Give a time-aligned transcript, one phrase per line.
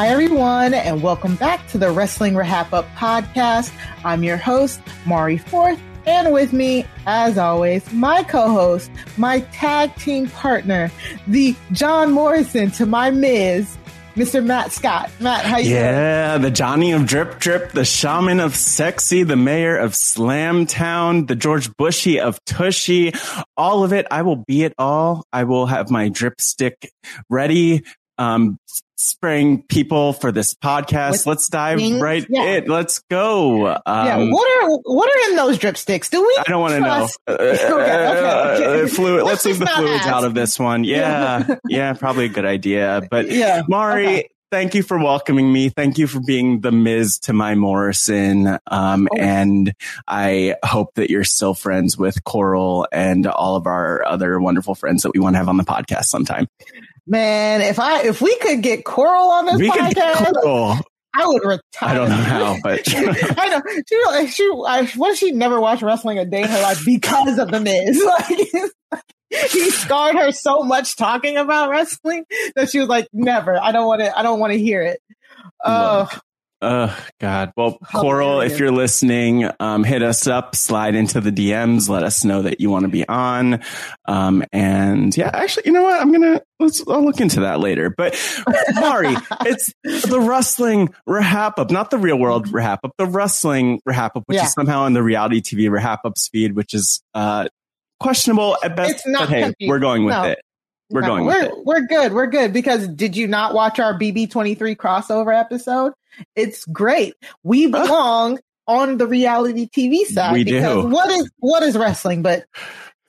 [0.00, 3.70] Hi, everyone, and welcome back to the Wrestling RHAPup podcast.
[4.02, 10.30] I'm your host, Mari Forth, and with me, as always, my co-host, my tag team
[10.30, 10.90] partner,
[11.26, 13.76] the John Morrison to my Miz,
[14.14, 14.42] Mr.
[14.42, 15.10] Matt Scott.
[15.20, 16.42] Matt, how you yeah, doing?
[16.42, 21.76] the Johnny of Drip Drip, the Shaman of Sexy, the Mayor of Slamtown, the George
[21.76, 23.12] Bushy of Tushy,
[23.56, 24.06] all of it.
[24.10, 25.26] I will be it all.
[25.30, 26.90] I will have my drip stick
[27.28, 27.82] ready.
[28.20, 28.58] Um,
[29.00, 31.12] spraying people for this podcast.
[31.12, 32.00] With Let's dive things?
[32.00, 32.42] right yeah.
[32.42, 32.66] in.
[32.66, 33.66] Let's go.
[33.68, 34.30] Um, yeah.
[34.30, 36.10] What are what are in those dripsticks?
[36.10, 36.36] Do we?
[36.38, 37.08] I don't want to know.
[37.26, 38.82] Uh, okay, okay, okay.
[38.84, 39.24] Uh, fluid.
[39.24, 40.08] Let's, let's leave the fluids ask.
[40.08, 40.84] out of this one.
[40.84, 43.06] Yeah, yeah, yeah, probably a good idea.
[43.10, 44.30] But yeah, Mari.
[44.50, 45.68] Thank you for welcoming me.
[45.68, 48.58] Thank you for being the Miz to my Morrison.
[48.66, 49.16] Um, oh.
[49.16, 49.72] and
[50.08, 55.04] I hope that you're still friends with Coral and all of our other wonderful friends
[55.04, 56.48] that we want to have on the podcast sometime.
[57.06, 60.82] Man, if I if we could get Coral on this we podcast,
[61.14, 61.62] I would retire.
[61.82, 66.18] I don't know how, but I know she she I, what she never watched wrestling
[66.18, 68.02] a day in her life because of the Miz.
[68.92, 69.02] Like
[69.50, 72.24] he scarred her so much talking about wrestling
[72.56, 73.60] that she was like, "Never.
[73.60, 74.18] I don't want to.
[74.18, 75.00] I don't want to hear it."
[75.64, 76.08] Oh,
[76.62, 77.52] Oh God.
[77.56, 82.22] Well, Coral, if you're listening, um, hit us up, slide into the DMs, let us
[82.22, 83.62] know that you want to be on.
[84.04, 85.98] Um, and yeah, actually, you know what?
[85.98, 87.88] I'm going to, let's, I'll look into that later.
[87.88, 88.14] But
[88.74, 89.16] Mari,
[89.46, 94.44] it's the wrestling RHAPup, not the real world RHAPup, the wrestling RHAPup, which yeah.
[94.44, 97.48] is somehow in the reality TV Rehap Up speed, which is, uh,
[98.00, 99.02] questionable at best.
[99.06, 100.24] but hey, we're going with no.
[100.24, 100.40] it.
[100.90, 102.12] We're no, going we're, We're good.
[102.12, 105.92] We're good because did you not watch our BB23 crossover episode?
[106.34, 107.14] It's great.
[107.42, 110.32] We belong on the reality TV side.
[110.32, 110.88] We do.
[110.88, 112.44] What is what is wrestling but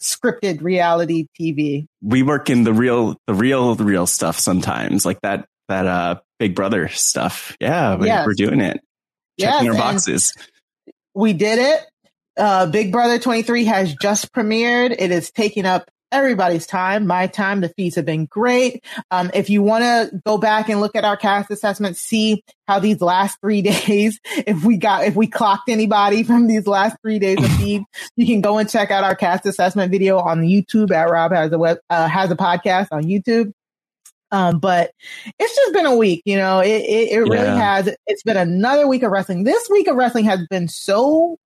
[0.02, 1.86] scripted reality TV?
[2.02, 6.20] We work in the real, the real, the real stuff sometimes, like that that uh
[6.40, 7.56] Big Brother stuff.
[7.60, 8.26] Yeah, we, yes.
[8.26, 8.82] we're doing it.
[9.40, 10.34] Checking yes, our boxes.
[11.14, 11.86] We did it.
[12.38, 14.96] Uh, Big Brother 23 has just premiered.
[14.98, 17.62] It is taking up everybody's time, my time.
[17.62, 18.84] The feeds have been great.
[19.10, 22.80] Um, if you want to go back and look at our cast assessment, see how
[22.80, 27.20] these last three days, if we got, if we clocked anybody from these last three
[27.20, 27.84] days of feed,
[28.16, 31.52] you can go and check out our cast assessment video on YouTube at Rob has
[31.52, 33.54] a web, uh, has a podcast on YouTube.
[34.34, 34.92] Um, but
[35.38, 37.76] it's just been a week, you know, it, it, it really yeah.
[37.76, 39.44] has, it's been another week of wrestling.
[39.44, 41.38] This week of wrestling has been so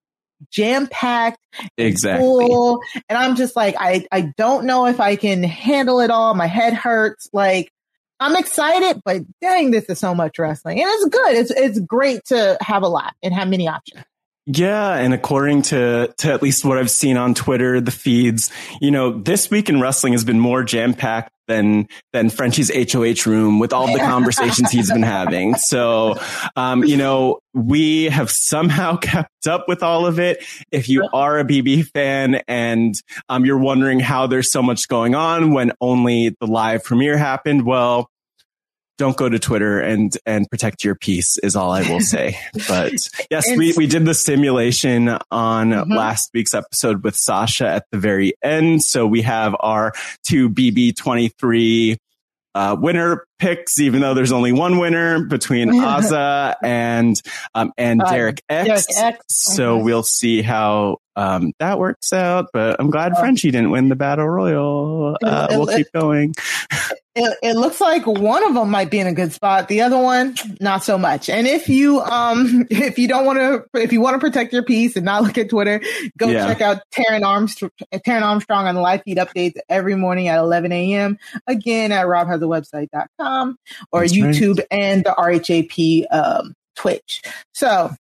[0.52, 1.40] jam packed,
[1.78, 2.26] exactly.
[2.26, 2.80] Full,
[3.10, 6.34] and I'm just like, I, I don't know if I can handle it all.
[6.34, 7.30] My head hurts.
[7.34, 7.72] Like,
[8.20, 11.36] I'm excited, but dang, this is so much wrestling, and it's good.
[11.36, 14.04] It's it's great to have a lot and have many options.
[14.48, 18.92] Yeah, and according to to at least what I've seen on Twitter, the feeds, you
[18.92, 23.60] know, this week in wrestling has been more jam packed than than Frenchie's HOH room
[23.60, 25.56] with all the conversations he's been having.
[25.56, 26.16] So,
[26.56, 30.44] um, you know, we have somehow kept up with all of it.
[30.72, 32.96] If you are a BB fan and
[33.30, 37.66] um, you're wondering how there's so much going on when only the live premiere happened,
[37.66, 38.10] well,
[38.98, 42.38] don't go to Twitter and and protect your peace is all I will say.
[42.68, 42.94] but
[43.30, 45.92] yes, we we did the simulation on mm-hmm.
[45.92, 48.84] last week's episode with Sasha at the very end.
[48.84, 49.94] So we have our
[50.24, 51.98] two BB twenty three
[52.56, 57.22] uh, winner picks, even though there's only one winner between Azah and
[57.54, 58.68] um, and uh, Derek X.
[58.68, 59.26] Derek X.
[59.28, 59.86] So mm-hmm.
[59.86, 62.48] we'll see how um, that works out.
[62.54, 65.18] But I'm glad Frenchie didn't win the battle royal.
[65.24, 66.36] Uh, we'll keep going.
[67.18, 69.70] It, it, looks like one of them might be in a good spot.
[69.70, 71.30] The other one, not so much.
[71.30, 74.64] And if you, um, if you don't want to, if you want to protect your
[74.64, 75.82] peace and not look at Twitter,
[76.18, 76.46] go yeah.
[76.46, 80.74] check out Taryn Armstrong, Taryn Armstrong on the live feed updates every morning at 11
[80.74, 81.18] a.m.
[81.48, 83.58] Again at robhasawebsite.com
[83.94, 84.68] or That's YouTube right.
[84.72, 87.22] and the RHAP, um, Twitch.
[87.54, 87.96] So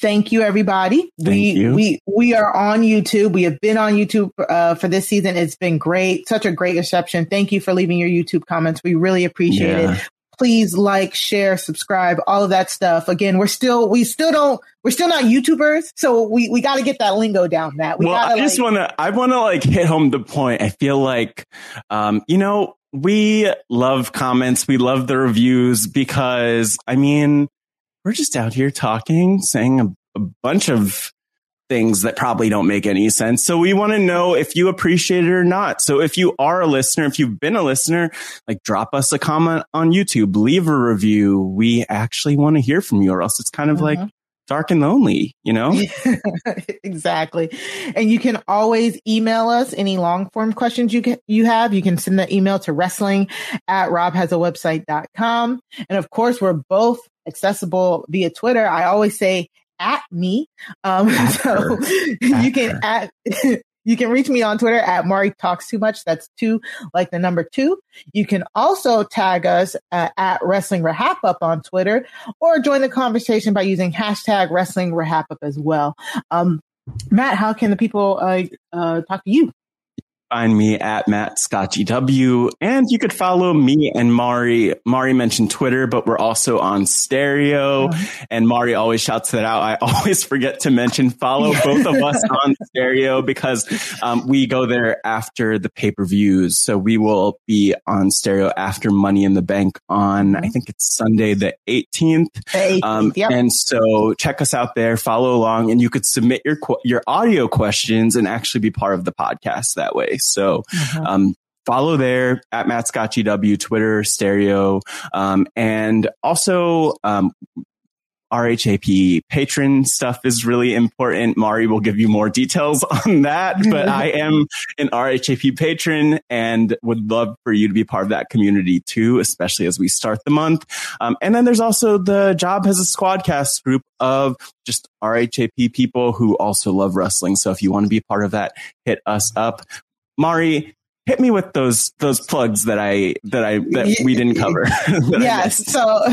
[0.00, 1.12] Thank you, everybody.
[1.18, 1.74] Thank we you.
[1.74, 3.32] we we are on YouTube.
[3.32, 5.36] We have been on YouTube uh, for this season.
[5.36, 7.26] It's been great, such a great reception.
[7.26, 8.80] Thank you for leaving your YouTube comments.
[8.84, 9.94] We really appreciate yeah.
[9.94, 10.08] it.
[10.38, 13.08] Please like, share, subscribe, all of that stuff.
[13.08, 16.84] Again, we're still we still don't we're still not YouTubers, so we we got to
[16.84, 17.78] get that lingo down.
[17.78, 20.10] That we well, gotta, I just like, want to I want to like hit home
[20.10, 20.62] the point.
[20.62, 21.44] I feel like,
[21.90, 27.48] um, you know, we love comments, we love the reviews because I mean
[28.08, 31.12] we're just out here talking, saying a, a bunch of
[31.68, 33.44] things that probably don't make any sense.
[33.44, 35.82] So we want to know if you appreciate it or not.
[35.82, 38.10] So if you are a listener, if you've been a listener,
[38.48, 41.38] like drop us a comment on YouTube, leave a review.
[41.38, 44.08] We actually want to hear from you or else it's kind of like uh-huh.
[44.48, 45.80] Dark and lonely, you know?
[46.82, 47.50] exactly.
[47.94, 51.72] And you can always email us any long form questions you can, you have.
[51.72, 53.28] You can send that email to wrestling
[53.68, 55.60] at robhasawebsite.com.
[55.88, 56.98] And of course, we're both
[57.28, 58.66] accessible via Twitter.
[58.66, 59.48] I always say
[59.78, 60.48] at me.
[60.82, 61.10] Um,
[61.42, 62.80] so at you can her.
[62.82, 63.10] at,
[63.88, 66.04] you can reach me on Twitter at Mari Talks Too Much.
[66.04, 66.60] That's two,
[66.92, 67.78] like the number two.
[68.12, 72.06] You can also tag us uh, at Wrestling RHAPup on Twitter
[72.38, 75.96] or join the conversation by using hashtag Wrestling RHAPup as well.
[76.30, 76.60] Um,
[77.10, 78.42] Matt, how can the people uh,
[78.74, 79.52] uh, talk to you?
[80.30, 82.50] Find me at Matt Scott GW.
[82.60, 84.74] And you could follow me and Mari.
[84.84, 87.90] Mari mentioned Twitter, but we're also on stereo.
[88.30, 89.62] And Mari always shouts that out.
[89.62, 93.66] I always forget to mention follow both of us on stereo because
[94.02, 96.58] um, we go there after the pay per views.
[96.58, 100.96] So we will be on stereo after Money in the Bank on, I think it's
[100.96, 102.26] Sunday the 18th.
[102.52, 103.30] 18th um, yep.
[103.30, 107.48] And so check us out there, follow along, and you could submit your, your audio
[107.48, 110.17] questions and actually be part of the podcast that way.
[110.18, 111.06] So, mm-hmm.
[111.06, 111.34] um,
[111.66, 114.80] follow there at Matt Scott GW, Twitter, Stereo,
[115.12, 117.32] um, and also um,
[118.32, 121.36] RHAP patron stuff is really important.
[121.36, 124.46] Mari will give you more details on that, but I am
[124.78, 129.18] an RHAP patron and would love for you to be part of that community too,
[129.18, 130.66] especially as we start the month.
[131.00, 134.36] Um, and then there's also the Job has a Squadcast group of
[134.66, 137.36] just RHAP people who also love wrestling.
[137.36, 138.52] So if you want to be part of that,
[138.84, 139.62] hit us up.
[140.18, 140.76] Mari,
[141.08, 144.66] hit me with those those plugs that I that I that we didn't cover.
[145.18, 145.64] yes.
[145.72, 146.04] So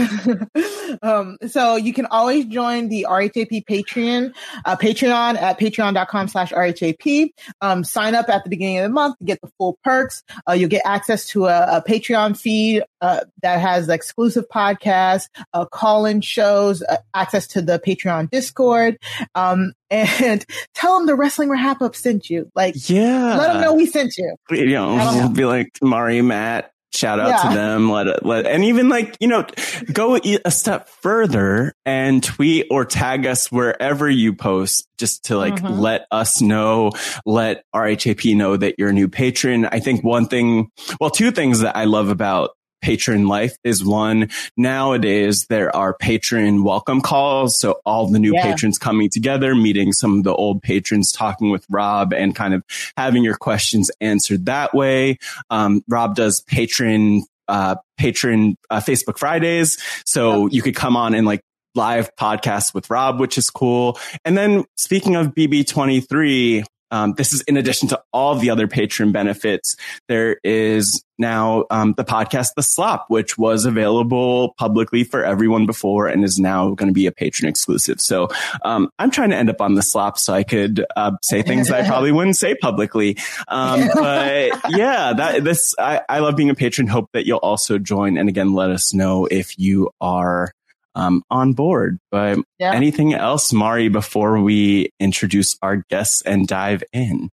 [1.01, 7.33] um so you can always join the RHAP Patreon uh, Patreon at patreon.com slash RHAP.
[7.59, 10.23] Um sign up at the beginning of the month to get the full perks.
[10.47, 15.65] Uh, you'll get access to a, a Patreon feed uh, that has exclusive podcasts, uh,
[15.65, 18.97] call-in shows, uh, access to the Patreon Discord,
[19.35, 22.51] um, and tell them the Wrestling RHAPup sent you.
[22.55, 24.35] Like, yeah, let them know we sent you.
[24.49, 25.29] You know, know.
[25.29, 27.49] be like Mari, Matt, shout out yeah.
[27.49, 27.91] to them.
[27.91, 29.45] Let it, let, and even like, you know,
[29.91, 35.55] go a step further and tweet or tag us wherever you post just to like
[35.55, 35.79] mm-hmm.
[35.79, 36.91] let us know,
[37.25, 39.65] let RHAP know that you're a new patron.
[39.65, 42.51] I think one thing, well, two things that I love about
[42.85, 44.29] patron life is one.
[44.55, 47.59] Nowadays, there are patron welcome calls.
[47.59, 48.43] So all the new yeah.
[48.43, 52.63] patrons coming together, meeting some of the old patrons, talking with Rob and kind of
[52.95, 55.17] having your questions answered that way.
[55.49, 59.81] Um, Rob does patron, uh, patron, uh, Facebook Fridays.
[60.05, 61.41] So you could come on and like
[61.73, 63.97] live podcast with Rob, which is cool.
[64.23, 66.63] And then speaking of BB23,
[66.95, 69.75] um, this is in addition to all the other patron benefits.
[70.07, 76.07] There is now um, the podcast, The Slop, which was available publicly for everyone before
[76.07, 77.99] and is now going to be a patron exclusive.
[77.99, 78.29] So
[78.63, 81.69] um, I'm trying to end up on The Slop so I could uh, say things
[81.69, 83.17] I probably wouldn't say publicly.
[83.49, 86.87] Um, but yeah, that this I, I love being a patron.
[86.87, 88.17] Hope that you'll also join.
[88.17, 90.53] And again, let us know if you are
[90.95, 91.99] um, on board.
[92.11, 92.73] But yeah.
[92.73, 97.29] anything else, Mari, before we introduce our guests and dive in?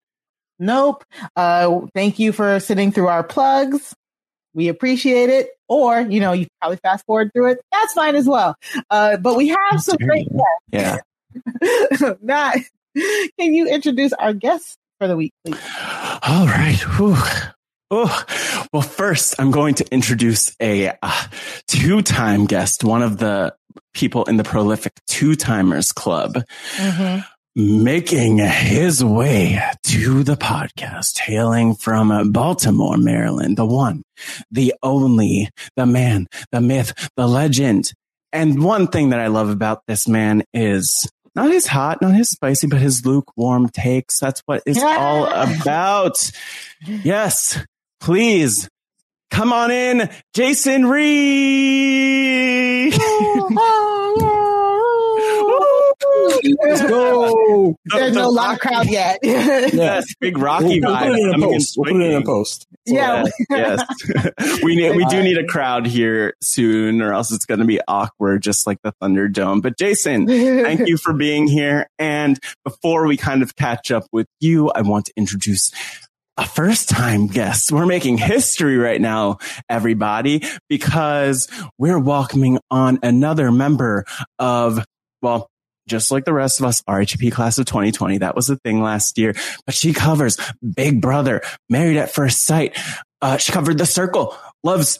[0.57, 1.05] Nope.
[1.35, 3.93] Uh, thank you for sitting through our plugs.
[4.53, 5.49] We appreciate it.
[5.67, 7.61] Or, you know, you probably fast forward through it.
[7.71, 8.55] That's fine as well.
[8.89, 10.27] Uh, but we have some great
[10.71, 11.03] guests.
[11.61, 12.13] Yeah.
[12.21, 12.57] Matt,
[12.95, 15.59] can you introduce our guests for the week, please?
[16.23, 16.79] All right.
[16.97, 17.15] Whew.
[17.91, 18.23] Oh,
[18.71, 21.11] well, first I'm going to introduce a uh,
[21.67, 23.55] two-time guest, one of the
[23.93, 26.35] people in the prolific two-timers club.
[26.75, 27.21] Mm-hmm.
[27.55, 34.03] Making his way to the podcast, hailing from Baltimore, Maryland, the one,
[34.51, 37.91] the only, the man, the myth, the legend.
[38.31, 42.29] And one thing that I love about this man is not his hot, not his
[42.29, 44.19] spicy, but his lukewarm takes.
[44.19, 44.97] That's what it's yeah.
[44.97, 46.31] all about.
[46.85, 47.57] Yes,
[47.99, 48.69] please
[49.29, 52.19] come on in, Jason Reed.
[56.61, 57.75] Let's go.
[57.85, 59.19] There's no live crowd yet.
[59.23, 61.09] yes, big Rocky we'll, vibe.
[61.09, 61.75] We'll put it in a post.
[61.77, 62.67] We'll put it in a post.
[62.85, 63.25] Yeah.
[63.49, 64.63] yes.
[64.63, 67.79] we need, we do need a crowd here soon or else it's going to be
[67.87, 69.61] awkward, just like the Thunderdome.
[69.61, 71.87] But Jason, thank you for being here.
[71.99, 75.71] And before we kind of catch up with you, I want to introduce
[76.39, 77.69] a first time guest.
[77.69, 84.05] We're making history right now, everybody, because we're welcoming on another member
[84.39, 84.85] of,
[85.21, 85.49] well,
[85.85, 88.19] just like the rest of us, RHAP class of 2020.
[88.19, 92.77] That was the thing last year, but she covers Big Brother, Married at First Sight.
[93.21, 94.97] Uh, she covered The Circle, loves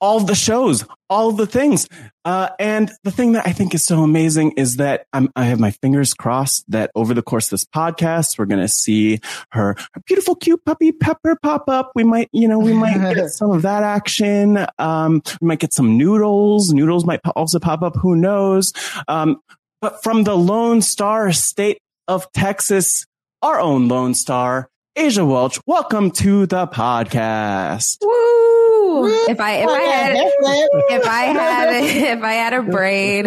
[0.00, 1.86] all the shows, all the things.
[2.24, 5.60] Uh, and the thing that I think is so amazing is that I'm, i have
[5.60, 9.20] my fingers crossed that over the course of this podcast, we're going to see
[9.52, 11.92] her, her, beautiful, cute puppy Pepper pop up.
[11.94, 14.66] We might, you know, we might get some of that action.
[14.78, 16.72] Um, we might get some noodles.
[16.72, 17.96] Noodles might also pop up.
[17.96, 18.72] Who knows?
[19.08, 19.40] Um,
[19.80, 21.78] but from the Lone Star state
[22.08, 23.06] of Texas,
[23.42, 25.60] our own Lone Star, Aysha Welch.
[25.66, 27.98] Welcome to the podcast.
[28.02, 29.06] Woo!
[29.28, 30.16] If I if I had
[30.90, 31.68] if I had
[32.18, 33.26] if I had a braid,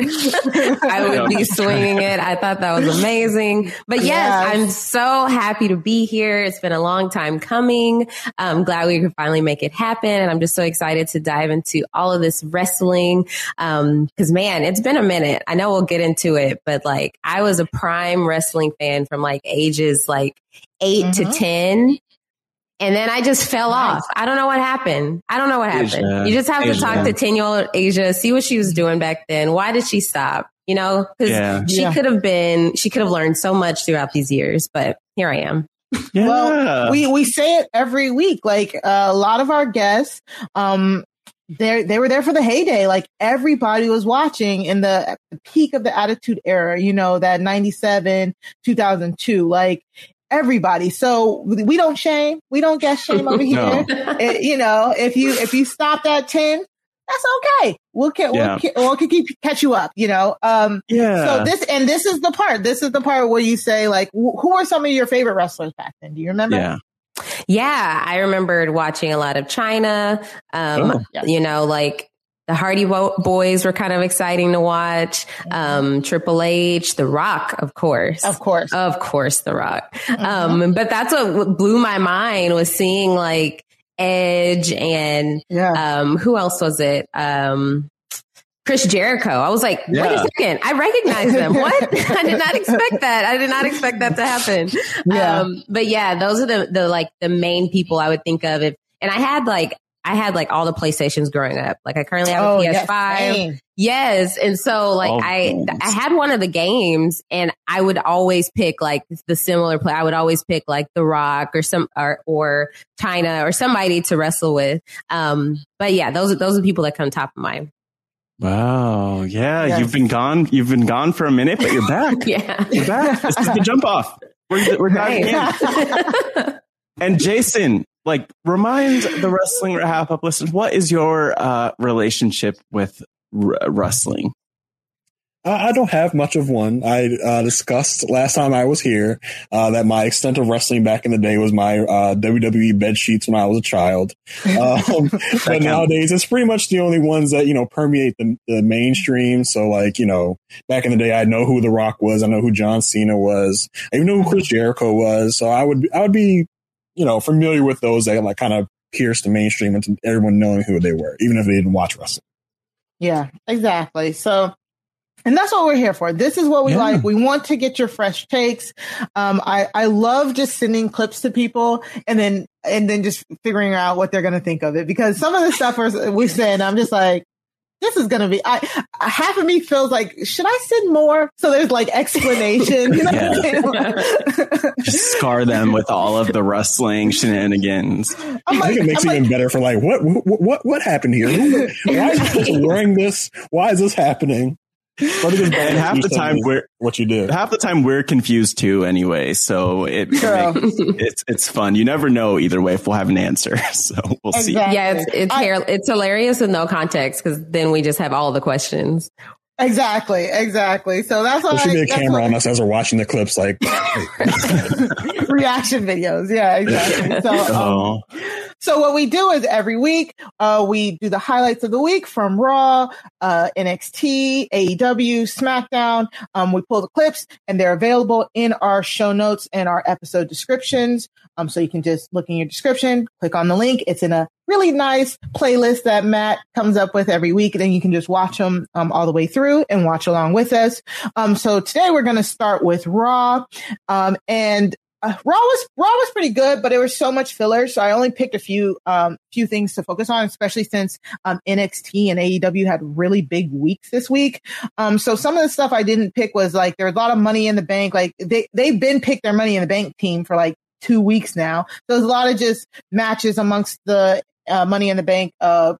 [0.83, 2.19] I would be swinging it.
[2.19, 3.71] I thought that was amazing.
[3.87, 6.43] But yes, yes, I'm so happy to be here.
[6.43, 8.09] It's been a long time coming.
[8.37, 11.49] I'm glad we could finally make it happen, and I'm just so excited to dive
[11.49, 13.25] into all of this wrestling.
[13.57, 15.41] Um, because man, it's been a minute.
[15.47, 19.21] I know we'll get into it, but like I was a prime wrestling fan from
[19.21, 20.35] like ages like
[20.81, 21.11] 8 mm-hmm.
[21.11, 21.97] to ten
[22.83, 24.01] and then I just fell nice.
[24.01, 24.03] off.
[24.13, 25.21] I don't know what happened.
[25.29, 26.05] I don't know what happened.
[26.05, 26.27] Aysha.
[26.27, 26.73] You just have Aysha.
[26.73, 29.53] to talk to 10 year old Aysha, see what she was doing back then.
[29.53, 30.49] Why did she stop?
[30.67, 31.65] You know, because yeah.
[31.65, 31.93] she yeah.
[31.93, 35.37] could have been, she could have learned so much throughout these years, but here I
[35.37, 35.65] am.
[36.11, 36.27] Yeah.
[36.27, 38.41] Well, we, we say it every week.
[38.43, 40.21] Like uh, a lot of our guests,
[40.55, 41.03] um,
[41.49, 42.87] they they were there for the heyday.
[42.87, 46.79] Like everybody was watching in the, the peak of the Attitude Era.
[46.79, 48.33] You know that ninety seven,
[48.63, 49.47] two thousand two.
[49.47, 49.83] Like
[50.33, 50.89] everybody.
[50.89, 52.39] So we don't shame.
[52.49, 53.55] We don't get shame over here.
[53.55, 53.85] no.
[54.19, 56.63] it, you know, if you if you stop at ten,
[57.07, 57.77] that's okay.
[57.93, 58.59] We'll, ca- yeah.
[58.75, 59.91] we'll, we'll keep catch you up.
[59.95, 60.35] You know.
[60.41, 61.25] Um, yeah.
[61.25, 62.63] So this and this is the part.
[62.63, 65.73] This is the part where you say like, who are some of your favorite wrestlers
[65.77, 66.13] back then?
[66.13, 66.55] Do you remember?
[66.55, 66.77] Yeah.
[67.47, 70.23] Yeah, I remembered watching a lot of Chyna.
[70.51, 71.27] Um, oh, yes.
[71.27, 72.09] You know, like
[72.47, 75.25] the Hardy Boys were kind of exciting to watch.
[75.49, 79.93] Um, Triple H, The Rock, of course, of course, of course, The Rock.
[79.93, 80.25] Mm-hmm.
[80.25, 83.63] Um, but that's what blew my mind was seeing like
[83.97, 86.01] Edge and yeah.
[86.01, 87.07] um, who else was it?
[87.13, 87.89] Um,
[88.65, 89.29] Chris Jericho.
[89.29, 91.53] I was like, wait a second, I recognize them.
[91.53, 91.83] what?
[92.11, 93.25] I did not expect that.
[93.25, 94.69] I did not expect that to happen.
[95.05, 95.41] Yeah.
[95.41, 98.61] Um, but yeah, those are the the like the main people I would think of
[98.63, 101.77] if and I had like I had like all the PlayStations growing up.
[101.85, 102.87] Like I currently have a oh, PS5.
[102.87, 104.37] Yes, yes.
[104.37, 108.51] And so like oh, I, I had one of the games and I would always
[108.51, 109.93] pick like the similar play.
[109.93, 114.17] I would always pick like The Rock or some, or, or Chyna or somebody to
[114.17, 114.81] wrestle with.
[115.09, 117.69] Um, but yeah, those are, those are people that come top of mind.
[118.39, 119.21] Wow.
[119.21, 119.65] Yeah.
[119.65, 119.79] Yes.
[119.79, 120.49] You've been gone.
[120.51, 122.17] You've been gone for a minute, but you're back.
[122.25, 122.65] yeah.
[122.71, 123.21] You're back.
[123.21, 124.19] This is the jump off.
[124.49, 126.59] We're, we're diving in.
[126.99, 133.01] and Jason, like remind the wrestling RHAPup listeners what is your uh, relationship with
[133.33, 134.33] r- wrestling
[135.45, 136.83] I don't have much of one.
[136.85, 139.19] I uh, discussed last time I was here
[139.51, 142.97] uh, that my extent of wrestling back in the day was my uh, WWE bed
[142.97, 144.13] sheets when I was a child.
[144.53, 145.09] Um,
[145.45, 149.43] but nowadays, it's pretty much the only ones that you know permeate the, the, mainstream.
[149.43, 152.23] So, like you know, back in the day, I know who The Rock was.
[152.23, 153.67] I know who John Cena was.
[153.91, 155.37] I even know who Chris Jericho was.
[155.37, 156.47] So I would I would be
[156.95, 160.61] you know, familiar with those that like kind of pierced the mainstream and everyone knowing
[160.61, 162.23] who they were, even if they didn't watch wrestling.
[162.99, 164.13] Yeah, exactly.
[164.13, 164.53] So,
[165.25, 166.13] and that's what we're here for.
[166.13, 166.77] This is what we yeah.
[166.77, 167.03] like.
[167.03, 168.73] We want to get your fresh takes.
[169.15, 173.73] Um, I, I love just sending clips to people and then, and then just figuring
[173.73, 175.77] out what they're going to think of it because some of the stuff
[176.13, 177.23] we said, I'm just like,
[177.83, 178.65] this is going to be, I,
[178.99, 181.29] half of me feels like, should I send more?
[181.37, 183.11] So there's like explanation, you know
[184.79, 188.15] Just scar them with all of the wrestling shenanigans.
[188.47, 190.65] i like, think it makes I'm it even like, better for like, what, what, what,
[190.65, 191.29] what happened here?
[191.85, 193.29] Why is this wearing this?
[193.49, 194.57] Why is this happening?
[195.01, 197.27] and half the time we're what you do.
[197.27, 199.33] Half the time we're confused too, anyway.
[199.33, 201.73] So it, makes, it's it's fun.
[201.73, 203.57] You never know either way if we'll have an answer.
[203.73, 204.43] So we'll exactly.
[204.43, 204.53] see.
[204.53, 208.31] Yeah, it's it's, I, it's hilarious in no context because then we just have all
[208.31, 209.09] the questions.
[209.63, 211.03] Exactly, exactly.
[211.03, 213.05] So that's what there should I, be a camera on us as we're watching the
[213.05, 213.59] clips, like
[215.29, 216.29] reaction videos.
[216.29, 217.21] Yeah, exactly.
[217.21, 218.01] So, um, oh.
[218.59, 222.07] so what we do is every week uh, we do the highlights of the week
[222.07, 222.89] from Raw,
[223.21, 226.07] uh, NXT, AEW, SmackDown.
[226.35, 230.27] Um, we pull the clips, and they're available in our show notes and our episode
[230.27, 231.07] descriptions.
[231.37, 233.83] Um, so you can just look in your description, click on the link.
[233.87, 237.55] It's in a really nice playlist that Matt comes up with every week.
[237.55, 240.33] And then you can just watch them um, all the way through and watch along
[240.33, 240.81] with us.
[241.15, 243.45] Um, so today we're going to start with Raw.
[243.87, 247.67] Um, and uh, Raw was Raw was pretty good, but there was so much filler,
[247.67, 251.41] so I only picked a few um few things to focus on, especially since um
[251.45, 254.41] NXT and AEW had really big weeks this week.
[254.77, 257.11] Um, so some of the stuff I didn't pick was like there was a lot
[257.11, 257.93] of money in the bank.
[257.93, 261.35] Like they they've been picked their money in the bank team for like two weeks
[261.35, 261.65] now.
[261.67, 265.75] So there's a lot of just matches amongst the uh, Money in the Bank uh,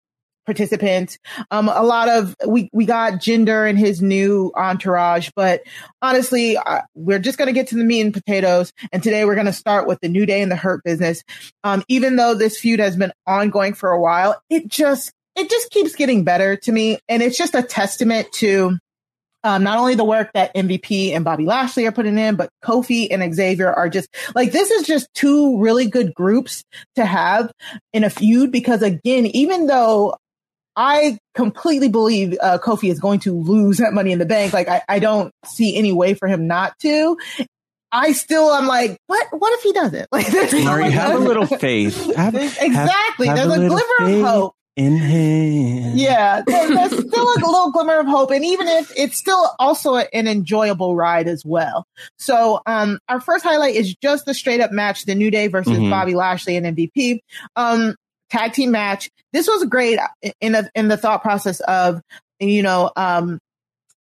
[0.46, 1.18] participants.
[1.52, 5.62] Um, a lot of we we got Jinder and his new entourage, but
[6.02, 8.74] honestly, uh, we're just going to get to the meat and potatoes.
[8.92, 11.24] And today we're going to start with the New Day and the Hurt Business.
[11.64, 15.72] Um, even though this feud has been ongoing for a while, it just it just
[15.72, 18.78] keeps getting better to me, and it's just a testament to
[19.44, 23.08] um, not only the work that MVP and Bobby Lashley are putting in, but Kofi
[23.12, 26.64] and Xavier are just like, this is just two really good groups
[26.96, 27.52] to have
[27.92, 30.16] in a feud because again, even though
[30.76, 34.68] I completely believe uh, Kofi is going to lose that money in the bank, like
[34.68, 37.18] I, I don't see any way for him not to.
[37.92, 39.28] I still I'm like, what?
[39.32, 40.08] What if he doesn't?
[40.12, 40.32] Like,
[40.64, 42.16] Mari, have a little faith.
[42.16, 43.28] Have, exactly.
[43.28, 44.16] Have, have there's a, a glimmer faith.
[44.16, 45.94] of hope in him.
[45.96, 49.96] Yeah, there's, there's still a little glimmer of hope, and even if it's still also
[49.98, 51.86] an enjoyable ride as well.
[52.18, 55.74] So, um, our first highlight is just the straight up match: the New Day versus
[55.74, 55.90] mm-hmm.
[55.90, 57.20] Bobby Lashley and MVP.
[57.56, 57.96] Um,
[58.30, 59.10] tag team match.
[59.32, 60.00] This was great
[60.42, 62.02] in the in the thought process of
[62.40, 63.40] you know um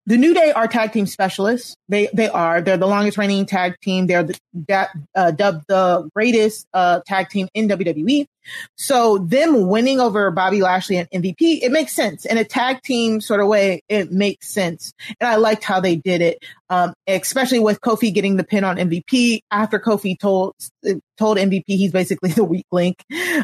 [0.05, 1.75] the New Day are tag team specialists.
[1.88, 2.62] They they are.
[2.62, 4.08] They're the longest reigning tag team.
[4.08, 8.25] They're the, uh, dubbed the greatest uh, tag team in WWE.
[8.75, 13.21] So them winning over Bobby Lashley and MVP, it makes sense in a tag team
[13.21, 13.82] sort of way.
[13.88, 18.36] It makes sense, and I liked how they did it, um, especially with Kofi getting
[18.36, 20.54] the pin on MVP after Kofi told
[21.17, 23.01] told MVP he's basically the weak link.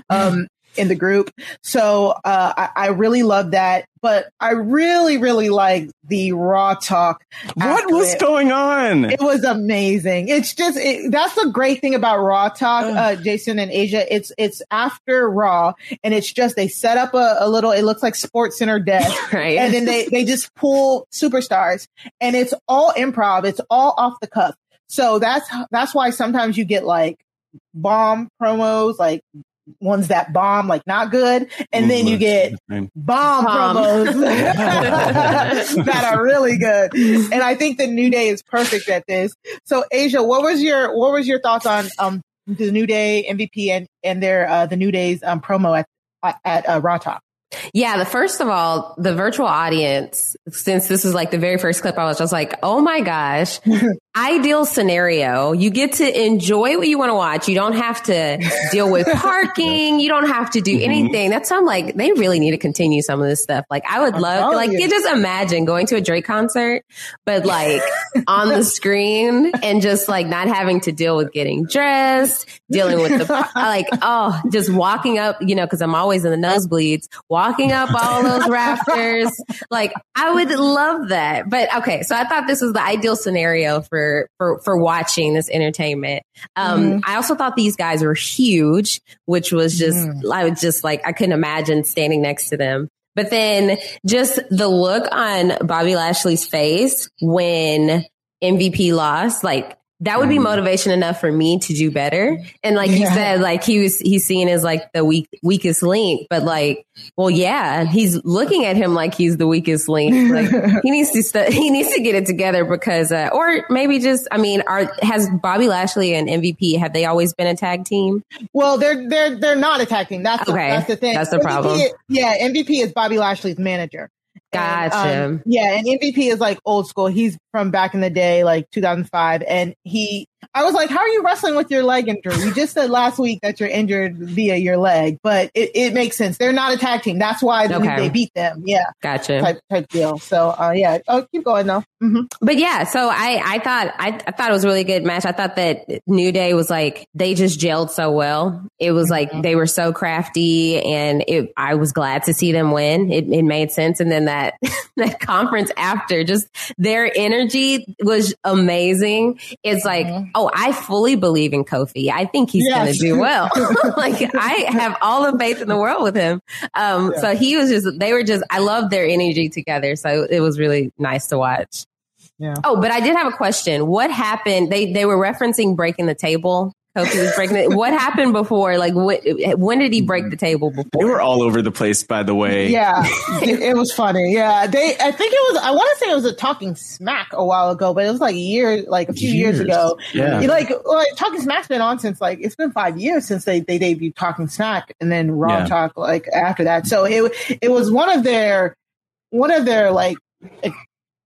[0.10, 1.32] Um, in the group.
[1.62, 3.86] So uh, I, I, really love that.
[4.01, 7.25] But I really, really like the raw talk.
[7.55, 8.21] What was it.
[8.21, 9.05] going on?
[9.05, 10.29] It was amazing.
[10.29, 14.08] It's just it, that's the great thing about raw talk, uh, Jason and Aysha.
[14.10, 17.71] It's it's after raw, and it's just they set up a, a little.
[17.71, 19.58] It looks like Sports Center desk, right?
[19.58, 21.89] And then they they just pull superstars,
[22.21, 23.43] and it's all improv.
[23.43, 24.55] It's all off the cuff.
[24.88, 27.19] So that's that's why sometimes you get like
[27.73, 29.23] bomb promos, like
[29.79, 32.53] ones that bomb like not good, and then you get
[32.95, 33.75] bomb, bomb.
[33.75, 34.13] promos
[35.86, 36.93] that are really good.
[36.93, 39.34] And I think the New Day is perfect at this.
[39.65, 43.69] So Aysha, what was your what was your thoughts on um the New Day MVP
[43.69, 45.86] and and their uh the New Day's um promo at
[46.43, 47.21] at uh, Raw Talk?
[47.73, 51.82] Yeah, the first of all, the virtual audience, since this is like the very first
[51.82, 53.60] clip, I was just like, oh my gosh,
[54.15, 55.52] ideal scenario.
[55.52, 57.48] You get to enjoy what you want to watch.
[57.48, 58.39] You don't have to
[58.72, 60.00] deal with parking.
[60.00, 60.84] You don't have to do mm-hmm.
[60.84, 61.30] anything.
[61.30, 63.65] That's I'm like, they really need to continue some of this stuff.
[63.69, 66.84] Like I would love, like, you just imagine going to a Drake concert,
[67.26, 67.82] but like
[68.28, 73.28] on the screen and just like not having to deal with getting dressed, dealing with
[73.28, 77.72] the, like, oh, just walking up, you know, cause I'm always in the nosebleeds walking
[77.72, 79.32] up all those rafters.
[79.69, 81.50] Like I would love that.
[81.50, 83.98] But okay, so I thought this was the ideal scenario for
[84.38, 86.23] for for watching this entertainment.
[86.55, 87.01] Um mm.
[87.05, 90.31] I also thought these guys were huge, which was just mm.
[90.31, 92.89] I was just like I couldn't imagine standing next to them.
[93.15, 98.05] But then just the look on Bobby Lashley's face when
[98.43, 102.38] MVP lost, like that would be motivation enough for me to do better.
[102.63, 102.97] And like yeah.
[102.97, 106.85] you said, like he was, he's seen as like the weak, weakest link, but like,
[107.17, 110.31] well, yeah, he's looking at him like he's the weakest link.
[110.31, 110.49] Like
[110.83, 114.27] he needs to, st- he needs to get it together because, uh, or maybe just,
[114.31, 118.23] I mean, are, has Bobby Lashley and MVP, have they always been a tag team?
[118.53, 120.23] Well, they're, they're, they're not a tag team.
[120.23, 120.69] That's, okay.
[120.69, 121.13] The, that's the thing.
[121.13, 121.81] That's the problem.
[122.07, 122.47] yeah.
[122.47, 124.09] MVP is Bobby Lashley's manager.
[124.51, 124.95] Gotcha.
[124.95, 127.07] And, um, yeah, and MVP is like old school.
[127.07, 130.27] He's from back in the day, like 2005, and he.
[130.54, 133.19] I was like, "How are you wrestling with your leg injury?" You just said last
[133.19, 136.38] week that you're injured via your leg, but it, it makes sense.
[136.38, 137.19] They're not a tag team.
[137.19, 137.95] That's why okay.
[137.97, 138.63] they beat them.
[138.65, 139.41] Yeah, gotcha.
[139.41, 140.17] Type type deal.
[140.17, 140.99] So, uh, yeah.
[141.08, 141.84] Oh, keep going though.
[142.02, 142.21] Mm-hmm.
[142.41, 145.25] But yeah, so I I thought I, I thought it was a really good match.
[145.25, 148.65] I thought that New Day was like they just gelled so well.
[148.80, 149.41] It was like mm-hmm.
[149.41, 153.12] they were so crafty, and it, I was glad to see them win.
[153.12, 154.56] It, it made sense, and then that
[154.97, 156.47] that conference after, just
[156.78, 159.39] their energy was amazing.
[159.63, 160.28] It's like, mm-hmm.
[160.35, 162.09] Oh, I fully believe in Kofi.
[162.09, 162.77] I think he's yes.
[162.77, 163.49] going to do well.
[163.97, 166.41] like I have all the faith in the world with him.
[166.73, 167.21] Um, yeah.
[167.21, 169.95] so he was just, they were just, I love their energy together.
[169.95, 171.85] So it was really nice to watch.
[172.39, 172.55] Yeah.
[172.63, 173.87] Oh, but I did have a question.
[173.87, 174.71] What happened?
[174.71, 176.73] They they were referencing breaking the table
[177.05, 177.69] Kofi was breaking it.
[177.73, 178.77] What happened before?
[178.77, 179.21] Like, what,
[179.57, 180.89] when did he break the table before?
[180.99, 182.69] They were all over the place, by the way.
[182.69, 183.03] Yeah,
[183.41, 184.33] it, it, was funny.
[184.33, 184.95] Yeah, they.
[184.99, 185.62] I think it was.
[185.63, 188.21] I want to say it was a Talking Smack a while ago, but it was
[188.21, 189.97] like a year, like a few years, years ago.
[190.13, 193.59] Yeah, like like Talking Smack's been on since like it's been five years since they
[193.62, 195.65] they debuted Talking Smack, and then Raw yeah.
[195.65, 196.88] Talk like after that.
[196.88, 198.75] So it it was one of their
[199.29, 200.17] one of their like